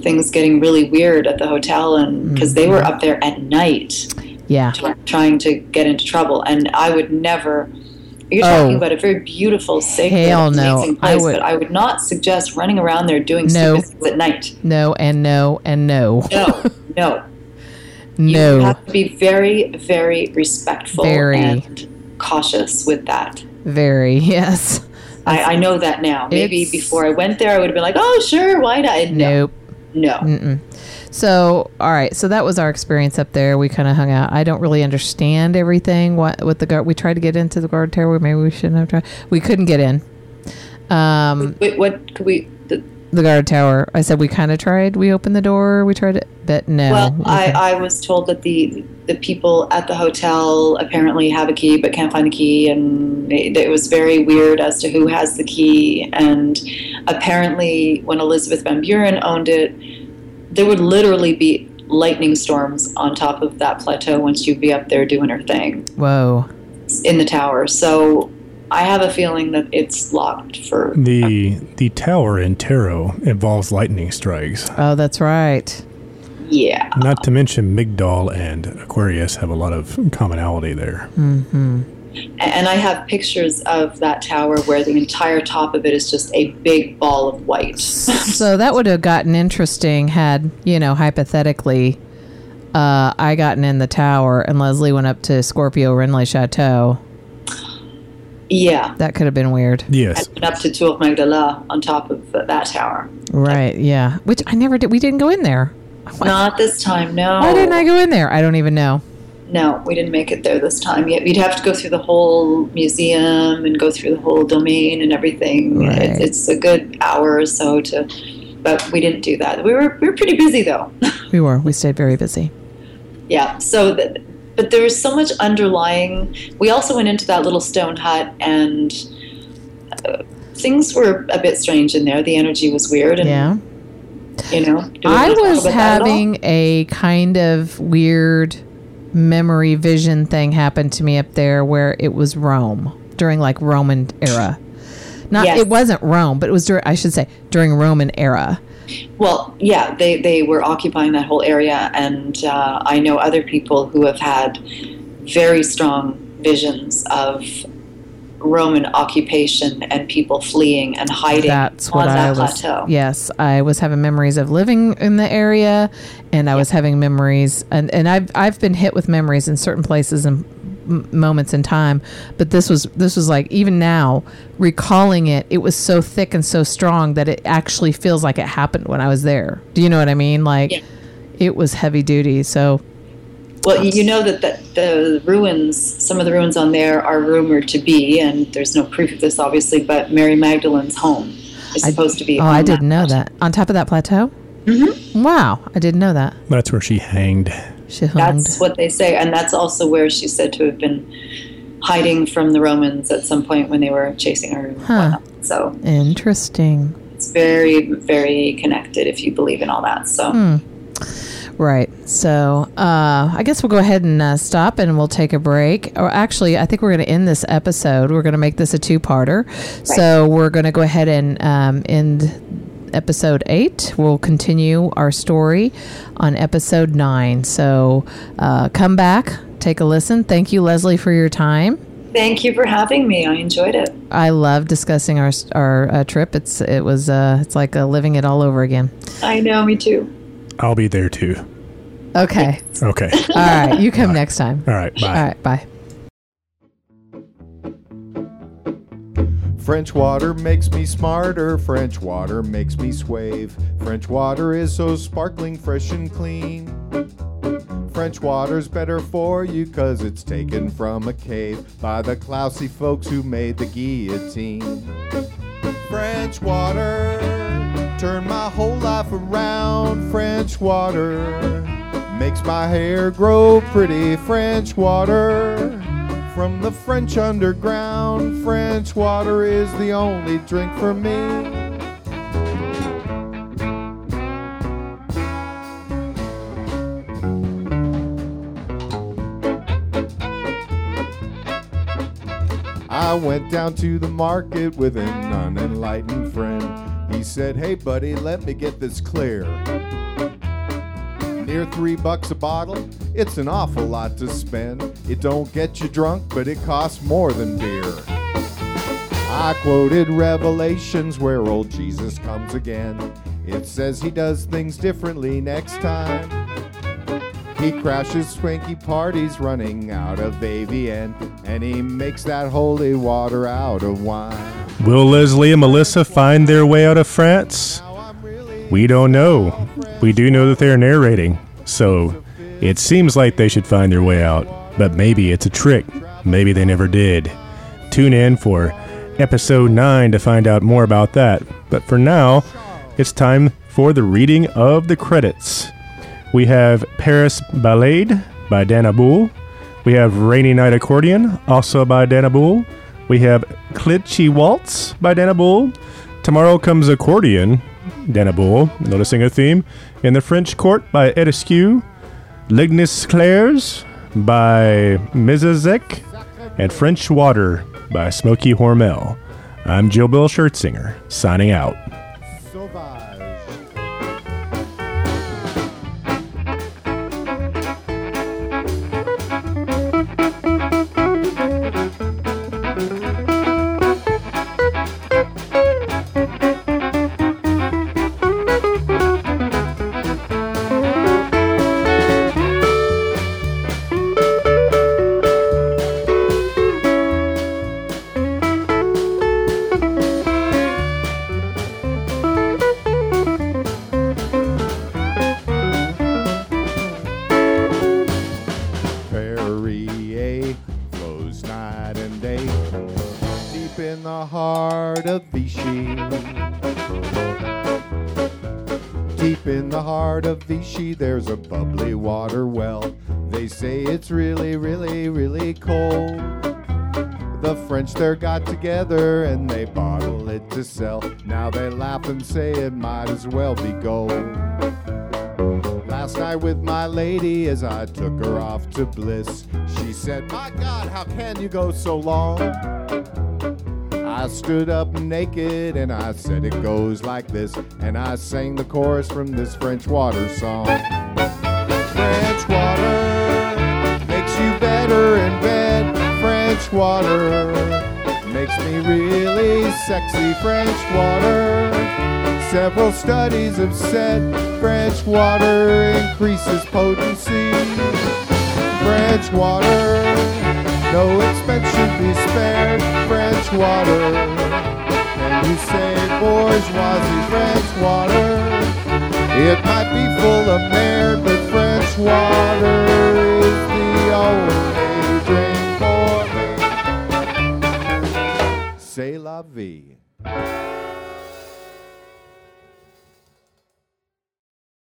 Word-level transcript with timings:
things 0.01 0.29
getting 0.31 0.59
really 0.59 0.89
weird 0.89 1.27
at 1.27 1.37
the 1.39 1.47
hotel, 1.47 1.95
and 1.95 2.33
because 2.33 2.53
they 2.53 2.67
were 2.67 2.77
Mm-hmm. 2.81 2.93
up 2.93 3.01
there 3.01 3.23
at 3.23 3.41
night 3.41 4.07
Yeah. 4.47 4.71
t- 4.71 4.85
trying 5.05 5.37
to 5.39 5.55
get 5.55 5.87
into 5.87 6.05
trouble, 6.05 6.41
and 6.43 6.69
I 6.73 6.89
would 6.95 7.11
never. 7.11 7.69
You're 8.31 8.45
Oh. 8.45 8.49
talking 8.63 8.75
about 8.77 8.91
a 8.91 8.97
very 8.97 9.19
beautiful, 9.19 9.79
sacred, 9.81 10.27
no. 10.29 10.47
amazing 10.47 10.97
I 11.01 11.11
place, 11.13 11.21
would- 11.23 11.33
but 11.33 11.41
I 11.43 11.55
would 11.55 11.69
not 11.71 12.01
suggest 12.01 12.55
running 12.55 12.79
around 12.79 13.05
there 13.07 13.19
doing 13.19 13.45
No. 13.47 13.79
stupid 13.79 13.99
things 14.01 14.07
at 14.11 14.17
night. 14.17 14.55
No, 14.63 14.93
and 14.93 15.21
no, 15.21 15.61
and 15.65 15.85
no. 15.85 16.25
No, 16.31 16.63
no. 16.97 17.21
No. 18.17 18.57
You 18.59 18.61
have 18.65 18.85
to 18.85 18.91
be 18.91 19.15
very, 19.15 19.69
very 19.75 20.31
respectful 20.35 21.03
Very. 21.03 21.39
and 21.39 21.87
cautious 22.19 22.85
with 22.85 23.05
that. 23.07 23.43
Very, 23.65 24.17
yes. 24.35 24.81
I, 25.25 25.53
I 25.53 25.55
know 25.55 25.77
that 25.79 26.01
now. 26.03 26.27
Maybe 26.29 26.57
It's- 26.63 26.71
before 26.71 27.05
I 27.07 27.09
went 27.09 27.39
there, 27.39 27.49
I 27.55 27.57
would 27.57 27.67
have 27.69 27.73
been 27.73 27.81
like, 27.83 27.95
"Oh, 27.97 28.23
sure, 28.27 28.59
why 28.61 28.81
not?" 28.81 29.09
No, 29.11 29.29
Nope. 29.29 29.51
No. 29.93 30.17
Mm-mm. 30.19 30.59
So, 31.11 31.69
all 31.79 31.91
right. 31.91 32.15
So 32.15 32.27
that 32.27 32.43
was 32.43 32.57
our 32.57 32.69
experience 32.69 33.19
up 33.19 33.31
there. 33.33 33.57
We 33.57 33.69
kind 33.69 33.87
of 33.87 33.95
hung 33.95 34.11
out. 34.11 34.31
I 34.31 34.43
don't 34.43 34.61
really 34.61 34.83
understand 34.83 35.55
everything. 35.55 36.15
What 36.15 36.43
with 36.43 36.59
the 36.59 36.65
guard? 36.65 36.85
We 36.85 36.93
tried 36.93 37.15
to 37.15 37.19
get 37.19 37.35
into 37.35 37.61
the 37.61 37.67
guard 37.67 37.93
tower. 37.93 38.19
Maybe 38.19 38.35
we 38.35 38.51
shouldn't 38.51 38.75
have 38.75 38.89
tried. 38.89 39.05
We 39.29 39.39
couldn't 39.39 39.65
get 39.65 39.79
in. 39.79 40.01
Um, 40.89 41.55
Wait, 41.59 41.77
what 41.77 42.15
could 42.15 42.25
we? 42.25 42.49
The, 42.67 42.83
the 43.13 43.23
guard 43.23 43.47
tower. 43.47 43.87
I 43.93 44.01
said 44.01 44.19
we 44.19 44.27
kind 44.27 44.51
of 44.51 44.57
tried. 44.57 44.95
We 44.95 45.13
opened 45.13 45.35
the 45.35 45.41
door. 45.41 45.85
We 45.85 45.93
tried 45.93 46.17
it, 46.17 46.27
but 46.45 46.67
no. 46.67 46.91
well, 46.91 47.11
we 47.11 47.25
I. 47.25 47.71
I 47.71 47.73
was 47.75 48.01
told 48.05 48.27
that 48.27 48.41
the 48.41 48.83
the 49.07 49.15
people 49.15 49.67
at 49.71 49.87
the 49.87 49.95
hotel 49.95 50.77
apparently 50.77 51.29
have 51.29 51.49
a 51.49 51.53
key 51.53 51.77
but 51.81 51.93
can't 51.93 52.11
find 52.11 52.27
the 52.27 52.35
key, 52.35 52.69
and 52.69 53.31
it, 53.31 53.55
it 53.55 53.69
was 53.69 53.87
very 53.87 54.23
weird 54.23 54.59
as 54.59 54.81
to 54.81 54.89
who 54.89 55.07
has 55.07 55.37
the 55.37 55.43
key. 55.43 56.09
And 56.13 56.59
apparently, 57.07 58.01
when 58.05 58.19
Elizabeth 58.19 58.63
Van 58.63 58.81
Buren 58.81 59.23
owned 59.23 59.49
it, 59.49 59.73
there 60.53 60.65
would 60.65 60.79
literally 60.79 61.33
be 61.33 61.69
lightning 61.87 62.35
storms 62.35 62.93
on 62.95 63.13
top 63.13 63.41
of 63.41 63.59
that 63.59 63.79
plateau 63.79 64.19
once 64.19 64.47
you'd 64.47 64.59
be 64.59 64.73
up 64.73 64.89
there 64.89 65.05
doing 65.05 65.29
her 65.29 65.43
thing. 65.43 65.85
Whoa. 65.95 66.49
in 67.03 67.17
the 67.17 67.25
tower. 67.25 67.67
So 67.67 68.31
I 68.71 68.83
have 68.83 69.01
a 69.01 69.11
feeling 69.11 69.51
that 69.51 69.67
it's 69.71 70.13
locked 70.13 70.65
for. 70.67 70.93
The 70.95 71.59
the 71.77 71.89
tower 71.89 72.39
in 72.39 72.55
Tarot 72.55 73.15
involves 73.23 73.71
lightning 73.71 74.11
strikes. 74.11 74.69
Oh, 74.77 74.95
that's 74.95 75.21
right. 75.21 75.85
Yeah. 76.49 76.89
Not 76.97 77.23
to 77.23 77.31
mention 77.31 77.75
Migdal 77.75 78.35
and 78.35 78.67
Aquarius 78.67 79.37
have 79.37 79.49
a 79.49 79.55
lot 79.55 79.73
of 79.73 79.97
commonality 80.11 80.73
there. 80.73 81.09
Mm-hmm. 81.17 81.83
And 82.39 82.67
I 82.67 82.75
have 82.75 83.07
pictures 83.07 83.61
of 83.61 83.99
that 83.99 84.21
tower 84.21 84.59
where 84.61 84.83
the 84.83 84.95
entire 84.95 85.41
top 85.41 85.73
of 85.73 85.83
it 85.83 85.93
is 85.93 86.11
just 86.11 86.31
a 86.35 86.51
big 86.51 86.99
ball 86.99 87.29
of 87.29 87.47
white. 87.47 87.79
So 88.33 88.57
that 88.57 88.73
would 88.73 88.87
have 88.87 89.01
gotten 89.01 89.35
interesting 89.35 90.07
had 90.07 90.49
you 90.63 90.79
know 90.79 90.95
hypothetically. 90.95 91.99
Uh, 92.73 93.13
I 93.19 93.35
gotten 93.35 93.63
in 93.63 93.77
the 93.77 93.85
tower 93.85 94.41
and 94.41 94.57
Leslie 94.57 94.91
went 94.91 95.05
up 95.05 95.21
to 95.23 95.43
Scorpio 95.43 95.93
Rennes 95.93 96.13
le 96.13 96.25
Chateau. 96.25 96.97
Yeah. 98.53 98.93
That 98.97 99.15
could 99.15 99.25
have 99.25 99.33
been 99.33 99.51
weird. 99.51 99.83
Yes. 99.89 100.27
And 100.27 100.43
up 100.43 100.59
to 100.59 100.71
Tour 100.71 100.97
Magdala 100.99 101.65
on 101.69 101.81
top 101.81 102.09
of 102.11 102.33
uh, 102.35 102.45
that 102.45 102.67
tower. 102.67 103.09
Right. 103.31 103.75
Yeah. 103.77 104.17
Which 104.25 104.41
I 104.47 104.55
never 104.55 104.77
did. 104.77 104.91
We 104.91 104.99
didn't 104.99 105.19
go 105.19 105.29
in 105.29 105.43
there. 105.43 105.73
Not 106.23 106.57
this 106.57 106.81
time, 106.83 107.15
no. 107.15 107.39
Why 107.39 107.53
didn't 107.53 107.73
I 107.73 107.83
go 107.83 107.97
in 107.97 108.09
there? 108.09 108.31
I 108.31 108.41
don't 108.41 108.55
even 108.55 108.75
know. 108.75 109.01
No, 109.47 109.81
we 109.85 109.93
didn't 109.95 110.11
make 110.11 110.31
it 110.31 110.43
there 110.43 110.59
this 110.59 110.79
time. 110.79 111.07
Yet 111.07 111.23
we'd 111.23 111.37
have 111.37 111.55
to 111.55 111.63
go 111.63 111.73
through 111.73 111.91
the 111.91 111.99
whole 111.99 112.65
museum 112.67 113.65
and 113.65 113.77
go 113.79 113.91
through 113.91 114.15
the 114.15 114.21
whole 114.21 114.43
domain 114.43 115.01
and 115.01 115.13
everything. 115.13 115.79
Right. 115.79 116.01
It, 116.01 116.21
it's 116.21 116.47
a 116.47 116.57
good 116.57 116.97
hour 117.01 117.37
or 117.37 117.45
so 117.45 117.79
to, 117.81 118.07
but 118.63 118.89
we 118.91 118.99
didn't 118.99 119.21
do 119.21 119.37
that. 119.37 119.63
We 119.63 119.73
were 119.73 119.97
we 120.01 120.07
were 120.09 120.15
pretty 120.15 120.35
busy 120.37 120.61
though. 120.63 120.91
We 121.31 121.39
were. 121.39 121.57
We 121.59 121.71
stayed 121.73 121.95
very 121.95 122.15
busy. 122.15 122.51
yeah. 123.27 123.57
So, 123.57 123.95
th- 123.95 124.17
but 124.55 124.71
there 124.71 124.83
was 124.83 124.99
so 125.01 125.15
much 125.15 125.31
underlying. 125.39 126.35
We 126.59 126.69
also 126.69 126.95
went 126.95 127.07
into 127.07 127.25
that 127.27 127.43
little 127.43 127.61
stone 127.61 127.95
hut 127.97 128.33
and. 128.39 128.93
Uh, 130.05 130.23
Things 130.55 130.93
were 130.93 131.25
a 131.31 131.39
bit 131.39 131.57
strange 131.57 131.95
in 131.95 132.05
there. 132.05 132.21
The 132.21 132.35
energy 132.35 132.71
was 132.71 132.87
weird, 132.89 133.19
and 133.19 133.27
Yeah. 133.27 133.57
you 134.51 134.63
know. 134.63 134.87
I 135.03 135.31
was 135.31 135.65
about 135.65 135.73
that 135.73 135.95
at 135.95 136.01
all? 136.03 136.07
having 136.07 136.37
a 136.43 136.85
kind 136.85 137.37
of 137.37 137.79
weird 137.79 138.55
memory 139.13 139.73
vision 139.73 140.27
thing 140.27 140.51
happen 140.51 140.91
to 140.91 141.03
me 141.03 141.17
up 141.17 141.33
there 141.33 141.65
where 141.65 141.95
it 141.97 142.13
was 142.13 142.37
Rome 142.37 142.93
during 143.17 143.39
like 143.39 143.59
Roman 143.61 144.09
era. 144.21 144.59
Not 145.31 145.45
Yes. 145.45 145.59
it 145.61 145.67
wasn't 145.67 146.01
Rome, 146.03 146.37
but 146.37 146.49
it 146.49 146.51
was 146.51 146.65
during 146.65 146.83
I 146.85 146.93
should 146.93 147.13
say 147.13 147.27
during 147.49 147.73
Roman 147.73 148.11
era. 148.17 148.61
Well, 149.17 149.55
yeah, 149.59 149.95
they, 149.95 150.21
they 150.21 150.43
were 150.43 150.63
occupying 150.63 151.11
that 151.13 151.25
whole 151.25 151.41
area, 151.41 151.91
and 151.93 152.43
uh, 152.43 152.81
I 152.85 152.99
know 152.99 153.17
other 153.17 153.43
people 153.43 153.87
who 153.87 154.05
have 154.05 154.19
had 154.19 154.57
very 155.21 155.63
strong 155.63 156.17
visions 156.41 157.05
of 157.09 157.45
Roman 158.39 158.85
occupation 158.87 159.83
and 159.83 160.07
people 160.09 160.41
fleeing 160.41 160.97
and 160.97 161.09
hiding 161.09 161.49
That's 161.49 161.89
on 161.89 161.97
what 161.97 162.07
I 162.09 162.15
that 162.15 162.29
was. 162.37 162.61
plateau. 162.61 162.85
Yes, 162.87 163.31
I 163.39 163.61
was 163.61 163.79
having 163.79 164.01
memories 164.01 164.37
of 164.37 164.51
living 164.51 164.93
in 164.99 165.17
the 165.17 165.31
area, 165.31 165.89
and 166.31 166.49
I 166.49 166.55
was 166.55 166.69
having 166.69 166.99
memories, 166.99 167.63
and, 167.71 167.89
and 167.93 168.07
I've 168.07 168.29
I've 168.35 168.59
been 168.59 168.73
hit 168.73 168.93
with 168.93 169.07
memories 169.07 169.47
in 169.47 169.57
certain 169.57 169.83
places 169.83 170.25
and 170.25 170.45
m- 170.87 171.07
moments 171.11 171.53
in 171.53 171.63
time, 171.63 172.01
but 172.37 172.49
this 172.51 172.69
was 172.69 172.83
this 172.95 173.15
was 173.15 173.29
like 173.29 173.51
even 173.51 173.79
now 173.79 174.23
recalling 174.59 175.27
it, 175.27 175.45
it 175.49 175.57
was 175.59 175.75
so 175.75 176.01
thick 176.01 176.33
and 176.33 176.43
so 176.45 176.63
strong 176.63 177.13
that 177.15 177.27
it 177.27 177.41
actually 177.45 177.91
feels 177.91 178.23
like 178.23 178.37
it 178.37 178.47
happened 178.47 178.85
when 178.87 179.01
I 179.01 179.07
was 179.07 179.23
there. 179.23 179.61
Do 179.73 179.81
you 179.81 179.89
know 179.89 179.99
what 179.99 180.09
I 180.09 180.13
mean? 180.15 180.43
Like 180.43 180.71
Yeah. 180.71 180.79
it 181.39 181.55
was 181.55 181.73
heavy 181.73 182.03
duty. 182.03 182.43
So 182.43 182.81
Well, 183.65 183.83
you- 183.83 183.91
you 183.93 184.03
know 184.03 184.21
that, 184.23 184.41
that 184.41 184.75
the 184.75 185.21
ruins, 185.25 185.77
some 185.77 186.19
of 186.19 186.25
the 186.25 186.31
ruins 186.33 186.57
on 186.57 186.71
there 186.73 187.01
are 187.01 187.19
rumored 187.21 187.67
to 187.69 187.79
be, 187.79 188.19
and 188.19 188.51
there's 188.53 188.75
no 188.75 188.83
proof 188.83 189.11
of 189.13 189.21
this 189.21 189.39
obviously, 189.39 189.81
but 189.83 190.11
Mary 190.11 190.35
Magdalene's 190.35 190.97
home 190.97 191.29
is 191.75 191.83
I- 191.83 191.89
supposed 191.89 192.17
to 192.19 192.25
be. 192.25 192.39
oh, 192.39 192.45
I 192.45 192.61
didn't 192.61 192.89
know 192.89 193.05
plateau. 193.05 193.23
that 193.23 193.31
on 193.41 193.51
top 193.51 193.69
of 193.69 193.73
that 193.75 193.87
plateau. 193.87 194.31
Mhm. 194.65 195.21
Wow, 195.23 195.59
I 195.75 195.79
didn't 195.79 195.99
know 195.99 196.13
that. 196.13 196.33
That's 196.49 196.71
where 196.71 196.79
she 196.81 196.97
hanged. 196.99 197.51
That's 197.99 198.59
what 198.59 198.77
they 198.77 198.89
say, 198.89 199.15
and 199.15 199.33
that's 199.33 199.53
also 199.53 199.87
where 199.87 200.09
she's 200.09 200.35
said 200.35 200.53
to 200.53 200.65
have 200.65 200.77
been 200.77 201.11
hiding 201.81 202.25
from 202.25 202.53
the 202.53 202.61
Romans 202.61 203.11
at 203.11 203.23
some 203.23 203.45
point 203.45 203.69
when 203.69 203.81
they 203.81 203.89
were 203.89 204.13
chasing 204.17 204.53
her. 204.55 204.73
Huh. 204.85 205.19
So 205.41 205.77
Interesting. 205.83 206.95
it's 207.13 207.31
very, 207.31 207.91
very 207.91 208.53
connected 208.53 209.07
if 209.07 209.21
you 209.21 209.31
believe 209.33 209.61
in 209.61 209.69
all 209.69 209.81
that. 209.81 210.07
So 210.07 210.31
Hmm. 210.31 210.55
Right. 211.57 211.89
So 212.09 212.67
uh, 212.77 213.31
I 213.35 213.43
guess 213.45 213.61
we'll 213.61 213.69
go 213.69 213.77
ahead 213.77 214.03
and 214.03 214.21
uh, 214.21 214.37
stop 214.37 214.79
and 214.79 214.97
we'll 214.97 215.07
take 215.07 215.33
a 215.33 215.39
break. 215.39 215.91
Or 215.95 216.09
actually, 216.09 216.57
I 216.57 216.65
think 216.65 216.81
we're 216.81 216.89
going 216.91 217.05
to 217.05 217.09
end 217.09 217.27
this 217.27 217.45
episode. 217.47 218.11
We're 218.11 218.23
going 218.23 218.33
to 218.33 218.39
make 218.39 218.57
this 218.57 218.73
a 218.73 218.79
two 218.79 218.99
parter. 218.99 219.45
So 219.85 220.27
we're 220.27 220.49
going 220.49 220.65
to 220.65 220.71
go 220.71 220.81
ahead 220.81 221.07
and 221.07 221.39
um, 221.43 221.83
end 221.87 222.23
episode 222.93 223.43
eight. 223.47 223.93
We'll 223.97 224.17
continue 224.17 224.91
our 224.95 225.11
story 225.11 225.71
on 226.17 226.35
episode 226.35 226.95
nine. 226.95 227.43
So 227.43 228.05
uh, 228.39 228.69
come 228.69 228.95
back, 228.95 229.33
take 229.59 229.79
a 229.79 229.85
listen. 229.85 230.23
Thank 230.23 230.51
you, 230.51 230.61
Leslie, 230.61 230.97
for 230.97 231.11
your 231.11 231.29
time. 231.29 231.77
thank 232.13 232.43
you 232.43 232.53
for 232.53 232.65
having 232.65 233.07
me. 233.07 233.25
I 233.25 233.33
enjoyed 233.33 233.73
it. 233.75 233.89
I 234.11 234.29
love 234.29 234.67
discussing 234.67 235.17
our 235.19 235.31
our 235.53 235.91
uh, 235.91 236.03
trip. 236.03 236.35
It's 236.35 236.61
it 236.61 236.81
was 236.81 237.09
uh, 237.09 237.39
it's 237.41 237.55
like 237.55 237.75
uh, 237.75 237.85
living 237.85 238.15
it 238.15 238.25
all 238.25 238.41
over 238.41 238.61
again. 238.61 238.91
I 239.23 239.39
know, 239.39 239.65
me 239.65 239.75
too. 239.75 240.07
I'll 240.59 240.75
be 240.75 240.87
there 240.87 241.09
too. 241.09 241.35
Okay. 242.15 242.59
Okay. 242.83 243.09
all 243.29 243.35
right. 243.35 243.79
You 243.79 243.91
come 243.91 244.13
next 244.13 244.35
time. 244.37 244.63
All 244.67 244.73
right. 244.75 244.93
Bye. 244.93 245.07
All 245.07 245.13
right. 245.13 245.43
Bye. 245.43 245.67
French 249.63 249.95
water 249.95 250.33
makes 250.33 250.69
me 250.71 250.85
smarter, 250.85 251.57
French 251.57 252.01
water 252.01 252.43
makes 252.43 252.77
me 252.77 252.91
swave. 252.91 253.55
French 253.79 254.09
water 254.09 254.51
is 254.51 254.75
so 254.75 254.97
sparkling, 254.97 255.57
fresh 255.57 255.91
and 255.91 256.11
clean. 256.11 256.67
French 257.93 258.19
water's 258.19 258.67
better 258.67 258.99
for 258.99 259.45
you 259.45 259.65
cause 259.65 260.03
it's 260.03 260.21
taken 260.21 260.69
from 260.69 261.07
a 261.07 261.13
cave 261.13 261.65
by 261.79 262.01
the 262.01 262.13
Klausy 262.13 262.69
folks 262.69 263.07
who 263.07 263.23
made 263.23 263.57
the 263.57 263.65
guillotine. 263.67 264.81
French 265.87 266.41
water, 266.41 267.17
turned 267.97 268.27
my 268.27 268.49
whole 268.49 268.75
life 268.79 269.13
around. 269.13 270.11
French 270.11 270.59
water 270.59 271.61
makes 272.19 272.43
my 272.43 272.67
hair 272.67 273.11
grow 273.11 273.61
pretty. 273.71 274.17
French 274.17 274.75
water 274.75 275.81
from 276.33 276.61
the 276.61 276.71
French 276.71 277.17
underground. 277.17 278.43
French 278.43 278.95
water 278.95 279.43
is 279.45 279.71
the 279.73 279.91
only 279.91 280.39
drink 280.39 280.73
for 280.77 280.93
me. 280.93 281.11
I 292.89 293.13
went 293.13 293.51
down 293.51 293.75
to 293.75 293.99
the 293.99 294.07
market 294.07 294.75
with 294.75 294.97
an 294.97 295.07
unenlightened 295.07 296.33
friend. 296.33 297.13
He 297.13 297.23
said, 297.23 297.55
Hey, 297.55 297.75
buddy, 297.75 298.15
let 298.15 298.43
me 298.43 298.55
get 298.55 298.79
this 298.79 298.99
clear. 298.99 299.43
Near 301.45 301.65
three 301.65 301.95
bucks 301.95 302.31
a 302.31 302.35
bottle, 302.35 302.89
it's 303.13 303.37
an 303.37 303.47
awful 303.47 303.85
lot 303.85 304.17
to 304.17 304.27
spend. 304.29 304.81
It 305.09 305.19
don't 305.19 305.51
get 305.53 305.81
you 305.81 305.89
drunk, 305.89 306.23
but 306.33 306.47
it 306.47 306.61
costs 306.63 307.01
more 307.03 307.33
than 307.33 307.57
beer. 307.57 307.83
I 309.35 309.55
quoted 309.61 310.09
Revelations 310.09 311.19
where 311.19 311.41
old 311.41 311.69
Jesus 311.69 312.17
comes 312.19 312.53
again. 312.53 313.11
It 313.45 313.65
says 313.65 314.01
he 314.01 314.09
does 314.09 314.45
things 314.45 314.77
differently 314.77 315.41
next 315.41 315.81
time. 315.81 316.29
He 317.57 317.71
crashes 317.71 318.29
swanky 318.29 318.75
parties 318.75 319.39
running 319.39 319.91
out 319.91 320.19
of 320.19 320.41
Evian, 320.43 321.15
and 321.45 321.63
he 321.63 321.81
makes 321.81 322.23
that 322.23 322.49
holy 322.51 322.93
water 322.93 323.47
out 323.47 323.83
of 323.83 324.01
wine. 324.01 324.53
Will 324.85 325.05
Leslie 325.05 325.51
and 325.51 325.61
Melissa 325.61 326.03
find 326.03 326.47
their 326.47 326.65
way 326.65 326.85
out 326.85 326.97
of 326.97 327.07
France? 327.07 327.79
Now 327.79 327.97
I'm 327.97 328.21
really 328.21 328.67
We 328.69 328.85
don't 328.87 329.11
know. 329.11 329.67
We 330.03 330.11
do 330.11 330.29
know 330.29 330.49
that 330.49 330.59
they're 330.59 330.75
narrating, 330.75 331.39
so 331.63 332.25
it 332.59 332.77
seems 332.77 333.15
like 333.15 333.37
they 333.37 333.47
should 333.47 333.65
find 333.65 333.89
their 333.89 334.03
way 334.03 334.21
out. 334.21 334.45
But 334.77 334.95
maybe 334.95 335.31
it's 335.31 335.45
a 335.45 335.49
trick. 335.49 335.85
Maybe 336.25 336.51
they 336.51 336.65
never 336.65 336.89
did. 336.89 337.31
Tune 337.89 338.11
in 338.11 338.35
for 338.35 338.73
episode 339.17 339.71
9 339.71 340.11
to 340.11 340.19
find 340.19 340.45
out 340.45 340.61
more 340.61 340.83
about 340.83 341.13
that. 341.13 341.41
But 341.69 341.85
for 341.85 341.97
now, 341.97 342.43
it's 342.97 343.13
time 343.13 343.53
for 343.69 343.93
the 343.93 344.03
reading 344.03 344.47
of 344.47 344.89
the 344.89 344.97
credits. 344.97 345.69
We 346.33 346.47
have 346.47 346.83
Paris 346.97 347.39
Ballade 347.53 348.21
by 348.49 348.65
Dana 348.65 348.91
Boulé. 348.91 349.31
We 349.85 349.93
have 349.93 350.17
Rainy 350.17 350.53
Night 350.53 350.73
Accordion, 350.73 351.39
also 351.47 351.85
by 351.85 352.07
Dana 352.07 352.29
Boulé. 352.29 352.65
We 353.07 353.19
have 353.19 353.45
Klitschy 353.71 354.27
Waltz 354.27 354.95
by 354.99 355.13
Dana 355.13 355.33
Boulé. 355.33 355.73
Tomorrow 356.23 356.57
Comes 356.57 356.89
Accordion, 356.89 357.61
Dana 358.11 358.33
noticing 358.79 359.23
a 359.23 359.29
theme. 359.29 359.63
In 360.03 360.13
the 360.13 360.21
French 360.21 360.57
Court 360.57 360.83
by 360.91 361.11
Ed 361.11 361.27
Askew. 361.27 361.83
Lignis 362.49 363.07
Clairs 363.07 363.85
by 364.15 364.97
Mizazek. 365.13 366.03
And 366.57 366.71
French 366.71 367.09
Water 367.09 367.65
by 367.91 368.09
Smokey 368.09 368.53
Hormel. 368.53 369.17
I'm 369.65 369.89
Joe 369.89 370.07
Bill 370.07 370.27
Schirtzinger, 370.27 370.95
signing 371.11 371.51
out. 371.51 371.75
Together 428.53 429.23
and 429.23 429.49
they 429.49 429.65
bottle 429.65 430.29
it 430.29 430.47
to 430.51 430.63
sell. 430.63 431.01
Now 431.25 431.49
they 431.49 431.71
laugh 431.71 432.07
and 432.07 432.23
say 432.23 432.51
it 432.51 432.73
might 432.73 433.09
as 433.09 433.27
well 433.27 433.55
be 433.55 433.71
gold. 433.71 434.11
Last 435.87 436.19
night 436.19 436.35
with 436.35 436.59
my 436.59 436.85
lady 436.85 437.49
as 437.49 437.63
I 437.63 437.87
took 437.87 438.13
her 438.23 438.39
off 438.39 438.69
to 438.71 438.85
bliss, 438.85 439.47
she 439.75 439.91
said, 439.91 440.31
My 440.31 440.51
God, 440.51 440.87
how 440.89 441.03
can 441.03 441.41
you 441.41 441.49
go 441.49 441.71
so 441.71 441.97
long? 441.97 442.39
I 443.91 444.27
stood 444.27 444.69
up 444.69 444.93
naked 444.93 445.75
and 445.75 445.91
I 445.91 446.11
said 446.11 446.45
it 446.45 446.61
goes 446.61 447.01
like 447.01 447.27
this, 447.27 447.55
and 447.79 447.97
I 447.97 448.15
sang 448.15 448.55
the 448.55 448.65
chorus 448.65 449.07
from 449.07 449.27
this 449.27 449.55
French 449.55 449.87
water 449.87 450.29
song. 450.37 450.67
French 451.95 452.47
water 452.47 454.05
makes 454.05 454.37
you 454.37 454.59
better 454.59 455.15
in 455.17 455.41
bed. 455.41 456.21
French 456.21 456.71
water 456.71 457.72
really 458.79 459.71
sexy. 459.87 460.33
French 460.41 460.77
water. 460.95 461.71
Several 462.51 462.91
studies 462.91 463.57
have 463.57 463.73
said 463.73 464.21
French 464.59 465.03
water 465.05 465.91
increases 465.91 466.63
potency. 466.65 467.51
French 468.83 469.31
water, 469.31 470.03
no 470.91 471.19
expense 471.19 471.67
should 471.73 471.97
be 471.97 472.13
spared. 472.29 472.81
French 473.07 473.51
water, 473.53 474.03
and 475.17 475.47
you 475.47 475.55
say 475.65 475.95
bourgeoisie 476.19 477.23
French 477.31 477.69
water. 477.81 478.29
It 479.35 479.57
might 479.65 479.89
be 479.91 480.05
full 480.21 480.49
of 480.55 480.61
merit, 480.71 481.23
but 481.23 481.39
French 481.49 481.97
water 481.97 482.85
is 483.41 483.57
the 483.73 484.13
only 484.13 485.02